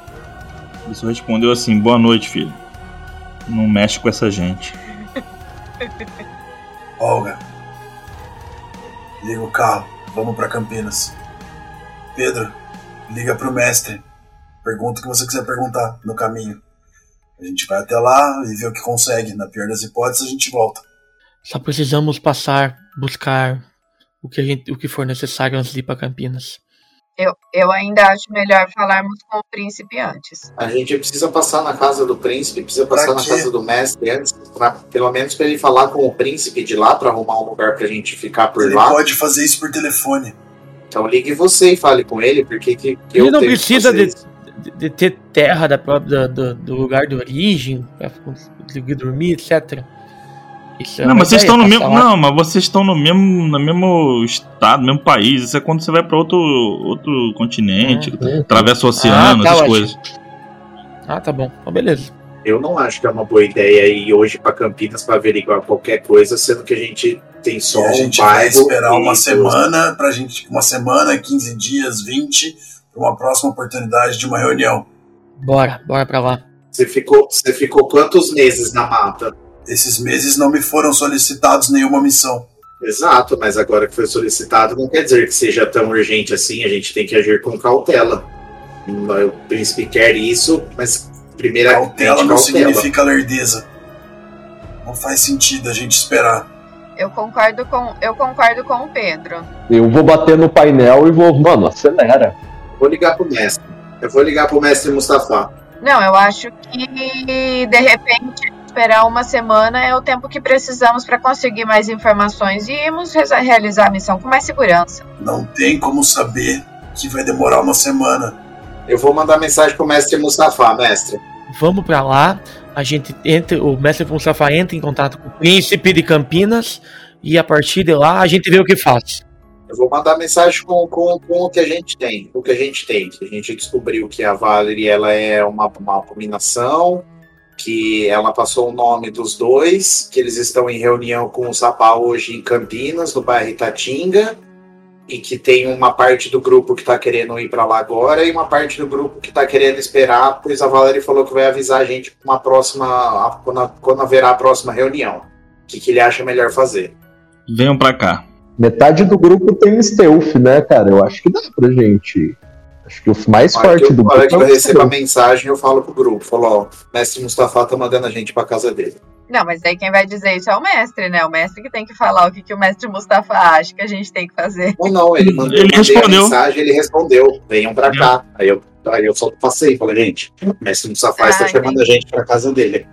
Ele 0.88 0.94
só 0.94 1.06
respondeu 1.06 1.52
assim: 1.52 1.78
boa 1.78 1.98
noite, 1.98 2.30
filho. 2.30 2.52
Não 3.46 3.68
mexe 3.68 4.00
com 4.00 4.08
essa 4.08 4.30
gente. 4.30 4.72
Olga, 6.98 7.38
liga 9.22 9.42
o 9.42 9.50
carro, 9.50 9.86
vamos 10.14 10.34
pra 10.34 10.48
Campinas. 10.48 11.14
Pedro, 12.16 12.50
liga 13.10 13.34
pro 13.34 13.52
mestre. 13.52 14.02
Pergunta 14.64 15.00
o 15.00 15.02
que 15.02 15.08
você 15.08 15.26
quiser 15.26 15.44
perguntar 15.44 16.00
no 16.06 16.14
caminho. 16.14 16.60
A 17.38 17.44
gente 17.44 17.66
vai 17.66 17.80
até 17.80 17.96
lá 17.98 18.42
e 18.46 18.56
vê 18.56 18.66
o 18.66 18.72
que 18.72 18.80
consegue. 18.80 19.34
Na 19.34 19.46
pior 19.46 19.68
das 19.68 19.82
hipóteses, 19.82 20.26
a 20.26 20.30
gente 20.30 20.50
volta. 20.50 20.80
Só 21.42 21.58
precisamos 21.58 22.18
passar, 22.18 22.78
buscar 22.98 23.62
o 24.22 24.28
que, 24.28 24.40
a 24.40 24.44
gente, 24.44 24.72
o 24.72 24.76
que 24.76 24.88
for 24.88 25.04
necessário 25.04 25.58
antes 25.58 25.70
de 25.70 25.80
ir 25.80 25.82
para 25.82 25.96
Campinas. 25.96 26.60
Eu, 27.18 27.34
eu 27.52 27.72
ainda 27.72 28.06
acho 28.06 28.30
melhor 28.30 28.68
falarmos 28.72 29.18
com 29.28 29.38
o 29.38 29.42
príncipe 29.50 29.98
antes. 29.98 30.52
A 30.56 30.68
gente 30.68 30.96
precisa 30.96 31.28
passar 31.28 31.62
na 31.64 31.76
casa 31.76 32.06
do 32.06 32.16
príncipe, 32.16 32.62
precisa 32.62 32.86
Pra 32.86 32.96
passar 32.98 33.14
na 33.14 33.20
quê? 33.22 33.28
casa 33.30 33.50
do 33.50 33.60
mestre 33.60 34.08
antes, 34.10 34.32
pra- 34.56 34.70
pelo 34.70 35.10
menos 35.10 35.34
para 35.34 35.46
ele 35.46 35.58
falar 35.58 35.88
com 35.88 36.06
o 36.06 36.14
príncipe 36.14 36.62
de 36.62 36.76
lá, 36.76 36.94
para 36.94 37.10
arrumar 37.10 37.40
um 37.42 37.50
lugar 37.50 37.74
pra 37.74 37.88
gente 37.88 38.16
ficar 38.16 38.48
por 38.48 38.62
Ele 38.66 38.74
lá. 38.74 38.88
pode 38.90 39.14
fazer 39.14 39.44
isso 39.44 39.58
por 39.58 39.68
telefone. 39.72 40.32
Então 40.88 41.06
ligue 41.08 41.34
você 41.34 41.72
e 41.72 41.76
fale 41.76 42.04
com 42.04 42.22
ele, 42.22 42.44
porque 42.44 42.76
que, 42.76 42.94
que 43.08 43.18
Ele 43.18 43.28
eu 43.28 43.32
não 43.32 43.40
precisa 43.40 43.92
de, 43.92 44.06
de, 44.58 44.70
de 44.76 44.88
ter 44.90 45.18
terra 45.32 45.66
da 45.66 45.76
própria, 45.76 46.28
do, 46.28 46.54
do 46.54 46.74
lugar 46.76 47.08
de 47.08 47.16
origem, 47.16 47.84
pra 47.98 48.10
conseguir 48.10 48.94
dormir, 48.94 49.32
etc. 49.32 49.82
Isso 50.80 51.02
é 51.02 51.06
Não, 51.06 51.14
mas 51.14 51.28
vocês 51.28 51.42
estão 51.42 51.56
no 51.56 51.64
passar 51.64 51.78
mesmo. 51.78 51.94
lá. 51.94 52.00
Não, 52.04 52.16
mas 52.16 52.34
vocês 52.34 52.64
estão 52.64 52.84
no 52.84 52.94
mesmo, 52.96 53.48
no 53.48 53.58
mesmo 53.58 54.24
estado, 54.24 54.80
no 54.80 54.86
mesmo 54.86 55.00
país. 55.00 55.42
Isso 55.42 55.56
é 55.56 55.60
quando 55.60 55.80
você 55.82 55.90
vai 55.90 56.02
pra 56.02 56.16
outro, 56.16 56.38
outro 56.38 57.32
continente, 57.36 58.12
atravessa 58.40 58.86
o 58.86 58.90
oceano, 58.90 59.42
Ah, 59.42 59.44
tá 59.44 59.48
essas 59.50 59.60
ótimo. 59.62 59.68
coisas. 59.76 59.98
Ah, 61.06 61.20
tá 61.20 61.32
bom. 61.32 61.50
Então, 61.60 61.72
beleza. 61.72 62.12
Eu 62.44 62.60
não 62.60 62.78
acho 62.78 63.00
que 63.00 63.06
é 63.06 63.10
uma 63.10 63.24
boa 63.24 63.44
ideia 63.44 63.86
ir 63.92 64.12
hoje 64.14 64.38
pra 64.38 64.52
Campinas 64.52 65.02
para 65.02 65.16
averiguar 65.16 65.60
qualquer 65.62 65.98
coisa, 65.98 66.36
sendo 66.38 66.62
que 66.64 66.72
a 66.72 66.76
gente 66.78 67.20
tem 67.42 67.58
só 67.60 67.80
E 67.80 67.86
a 67.86 67.90
um 67.90 67.94
gente 67.94 68.18
vai 68.18 68.34
bairro 68.34 68.48
esperar 68.60 68.92
uma 68.92 69.14
semana 69.14 69.94
pra 69.96 70.10
gente. 70.12 70.46
Uma 70.48 70.62
semana, 70.62 71.18
15 71.18 71.56
dias, 71.56 72.02
20, 72.02 72.56
pra 72.92 73.02
uma 73.02 73.16
próxima 73.16 73.50
oportunidade 73.50 74.18
de 74.18 74.26
uma 74.26 74.38
reunião. 74.38 74.86
Bora, 75.42 75.80
bora 75.86 76.06
pra 76.06 76.20
lá. 76.20 76.42
Você 76.70 76.86
ficou, 76.86 77.28
você 77.30 77.52
ficou 77.52 77.88
quantos 77.88 78.32
meses 78.32 78.72
na 78.72 78.86
mata? 78.86 79.34
Esses 79.68 79.98
meses 79.98 80.36
não 80.36 80.50
me 80.50 80.62
foram 80.62 80.92
solicitados 80.92 81.68
nenhuma 81.70 82.00
missão. 82.00 82.46
Exato, 82.82 83.36
mas 83.38 83.56
agora 83.58 83.86
que 83.86 83.94
foi 83.94 84.06
solicitado 84.06 84.76
não 84.76 84.88
quer 84.88 85.02
dizer 85.02 85.26
que 85.26 85.34
seja 85.34 85.66
tão 85.66 85.88
urgente 85.88 86.32
assim, 86.32 86.64
a 86.64 86.68
gente 86.68 86.94
tem 86.94 87.06
que 87.06 87.14
agir 87.14 87.42
com 87.42 87.58
cautela. 87.58 88.24
O 88.86 89.48
príncipe 89.48 89.84
quer 89.86 90.16
isso, 90.16 90.62
mas 90.76 91.10
primeiramente 91.36 91.88
Cautela 91.88 92.22
não 92.24 92.36
cautela. 92.36 92.38
significa 92.38 93.02
lerdeza. 93.02 93.66
Não 94.86 94.94
faz 94.94 95.20
sentido 95.20 95.68
a 95.68 95.74
gente 95.74 95.92
esperar. 95.92 96.46
Eu 96.96 97.10
concordo 97.10 97.66
com, 97.66 97.94
eu 98.00 98.14
concordo 98.14 98.64
com 98.64 98.74
o 98.84 98.88
Pedro. 98.88 99.44
Eu 99.70 99.90
vou 99.90 100.02
bater 100.02 100.38
no 100.38 100.48
painel 100.48 101.06
e 101.06 101.10
vou, 101.12 101.38
mano, 101.38 101.66
acelera. 101.66 102.34
Vou 102.80 102.88
ligar 102.88 103.16
pro 103.16 103.28
mestre. 103.28 103.62
Eu 104.00 104.08
vou 104.08 104.22
ligar 104.22 104.48
pro 104.48 104.60
mestre 104.60 104.90
Mustafa. 104.90 105.50
Não, 105.82 106.02
eu 106.02 106.14
acho 106.14 106.50
que 106.50 107.66
de 107.66 107.76
repente 107.76 108.52
esperar 108.78 109.08
uma 109.08 109.24
semana 109.24 109.84
é 109.84 109.92
o 109.96 110.00
tempo 110.00 110.28
que 110.28 110.40
precisamos 110.40 111.04
para 111.04 111.18
conseguir 111.18 111.64
mais 111.64 111.88
informações 111.88 112.68
e 112.68 112.72
irmos 112.72 113.12
realizar 113.12 113.88
a 113.88 113.90
missão 113.90 114.20
com 114.20 114.28
mais 114.28 114.44
segurança. 114.44 115.04
Não 115.20 115.44
tem 115.44 115.80
como 115.80 116.04
saber 116.04 116.64
que 116.94 117.08
vai 117.08 117.24
demorar 117.24 117.60
uma 117.60 117.74
semana. 117.74 118.38
Eu 118.86 118.96
vou 118.96 119.12
mandar 119.12 119.36
mensagem 119.36 119.76
pro 119.76 119.84
mestre 119.84 120.16
Mustafa, 120.16 120.74
mestre. 120.74 121.18
Vamos 121.58 121.84
pra 121.84 122.02
lá. 122.02 122.40
A 122.72 122.84
gente 122.84 123.12
entra, 123.24 123.60
o 123.60 123.76
mestre 123.76 124.06
Mustafa 124.06 124.52
entra 124.52 124.76
em 124.76 124.80
contato 124.80 125.18
com 125.18 125.28
o 125.28 125.32
príncipe 125.32 125.92
de 125.92 126.04
Campinas 126.04 126.80
e 127.20 127.36
a 127.36 127.42
partir 127.42 127.82
de 127.82 127.94
lá 127.94 128.20
a 128.20 128.28
gente 128.28 128.48
vê 128.48 128.60
o 128.60 128.64
que 128.64 128.76
faz. 128.76 129.26
Eu 129.68 129.76
vou 129.76 129.90
mandar 129.90 130.16
mensagem 130.16 130.64
com, 130.64 130.86
com, 130.86 131.18
com 131.18 131.40
o 131.40 131.50
que 131.50 131.58
a 131.58 131.66
gente 131.66 131.98
tem. 131.98 132.30
O 132.32 132.40
que 132.40 132.52
a 132.52 132.56
gente 132.56 132.86
tem. 132.86 133.10
A 133.20 133.24
gente 133.24 133.56
descobriu 133.56 134.08
que 134.08 134.22
a 134.22 134.34
Valerie 134.34 134.88
ela 134.88 135.12
é 135.12 135.44
uma, 135.44 135.66
uma 135.66 135.98
abominação, 135.98 137.02
que 137.58 138.08
ela 138.08 138.32
passou 138.32 138.68
o 138.68 138.72
nome 138.72 139.10
dos 139.10 139.36
dois, 139.36 140.08
que 140.10 140.20
eles 140.20 140.36
estão 140.36 140.70
em 140.70 140.78
reunião 140.78 141.28
com 141.28 141.50
o 141.50 141.52
Sapá 141.52 141.96
hoje 141.96 142.36
em 142.36 142.40
Campinas, 142.40 143.12
no 143.14 143.20
bairro 143.20 143.50
Itatinga, 143.50 144.38
e 145.08 145.18
que 145.18 145.36
tem 145.36 145.66
uma 145.66 145.92
parte 145.92 146.30
do 146.30 146.40
grupo 146.40 146.74
que 146.74 146.82
está 146.82 146.96
querendo 146.98 147.38
ir 147.40 147.48
para 147.50 147.64
lá 147.64 147.78
agora 147.78 148.24
e 148.24 148.30
uma 148.30 148.46
parte 148.46 148.78
do 148.78 148.86
grupo 148.86 149.20
que 149.20 149.30
está 149.30 149.44
querendo 149.44 149.78
esperar, 149.78 150.40
pois 150.40 150.62
a 150.62 150.68
Valerie 150.68 151.00
falou 151.00 151.24
que 151.24 151.34
vai 151.34 151.46
avisar 151.46 151.80
a 151.80 151.84
gente 151.84 152.16
uma 152.24 152.38
próxima, 152.38 153.40
quando, 153.44 153.68
quando 153.80 154.02
haverá 154.02 154.30
a 154.30 154.34
próxima 154.34 154.72
reunião. 154.72 155.22
O 155.64 155.66
que, 155.66 155.80
que 155.80 155.90
ele 155.90 156.00
acha 156.00 156.24
melhor 156.24 156.50
fazer. 156.52 156.94
Venham 157.56 157.76
pra 157.76 157.92
cá. 157.92 158.24
Metade 158.58 159.04
do 159.04 159.18
grupo 159.18 159.54
tem 159.54 159.82
stealth, 159.82 160.34
né, 160.34 160.60
cara? 160.60 160.90
Eu 160.90 161.04
acho 161.04 161.22
que 161.22 161.30
dá 161.32 161.40
pra 161.56 161.70
gente. 161.70 162.36
Acho 162.88 163.02
que 163.02 163.10
o 163.10 163.14
mais 163.30 163.54
A 163.54 163.60
forte 163.60 163.86
que 163.86 163.92
do 163.92 164.02
eu, 164.02 164.10
a 164.10 164.14
hora 164.14 164.26
grupo 164.26 164.28
que 164.28 164.34
é 164.34 164.38
eu 164.38 164.50
o 164.50 164.54
recebo 164.54 164.80
a 164.80 164.86
mensagem, 164.86 165.48
eu 165.48 165.56
falo 165.58 165.82
pro 165.82 165.92
grupo, 165.92 166.24
falo, 166.24 166.44
ó, 166.46 166.66
mestre 166.92 167.22
Mustafa 167.22 167.66
tá 167.66 167.76
mandando 167.76 168.06
a 168.06 168.10
gente 168.10 168.32
pra 168.32 168.44
casa 168.46 168.72
dele. 168.72 168.96
Não, 169.28 169.44
mas 169.44 169.62
aí 169.62 169.76
quem 169.76 169.90
vai 169.90 170.06
dizer 170.06 170.36
isso 170.36 170.50
é 170.50 170.56
o 170.56 170.60
mestre, 170.62 171.10
né? 171.10 171.22
O 171.26 171.30
mestre 171.30 171.62
que 171.62 171.68
tem 171.70 171.84
que 171.84 171.94
falar 171.94 172.26
o 172.26 172.32
que, 172.32 172.40
que 172.40 172.54
o 172.54 172.58
mestre 172.58 172.88
Mustafa 172.88 173.34
acha 173.34 173.74
que 173.74 173.82
a 173.82 173.86
gente 173.86 174.10
tem 174.10 174.26
que 174.26 174.32
fazer. 174.34 174.74
Ou 174.78 174.90
não, 174.90 175.14
ele 175.14 175.34
mandou 175.34 175.54
Ele 175.54 175.68
respondeu. 175.76 176.02
a 176.02 176.22
mensagem, 176.22 176.62
ele 176.62 176.72
respondeu, 176.72 177.42
venham 177.46 177.74
pra 177.74 177.90
cá. 177.94 178.24
Aí 178.36 178.48
eu, 178.48 178.62
aí 178.86 179.04
eu 179.04 179.14
só 179.14 179.30
passei, 179.38 179.76
falei, 179.76 179.96
gente, 180.06 180.32
o 180.42 180.56
mestre 180.64 180.88
Mustafa 180.88 181.28
está 181.28 181.44
Ah, 181.44 181.48
chamando 181.48 181.78
a 181.78 181.84
gente 181.84 182.06
pra 182.06 182.24
casa 182.24 182.50
dele. 182.54 182.86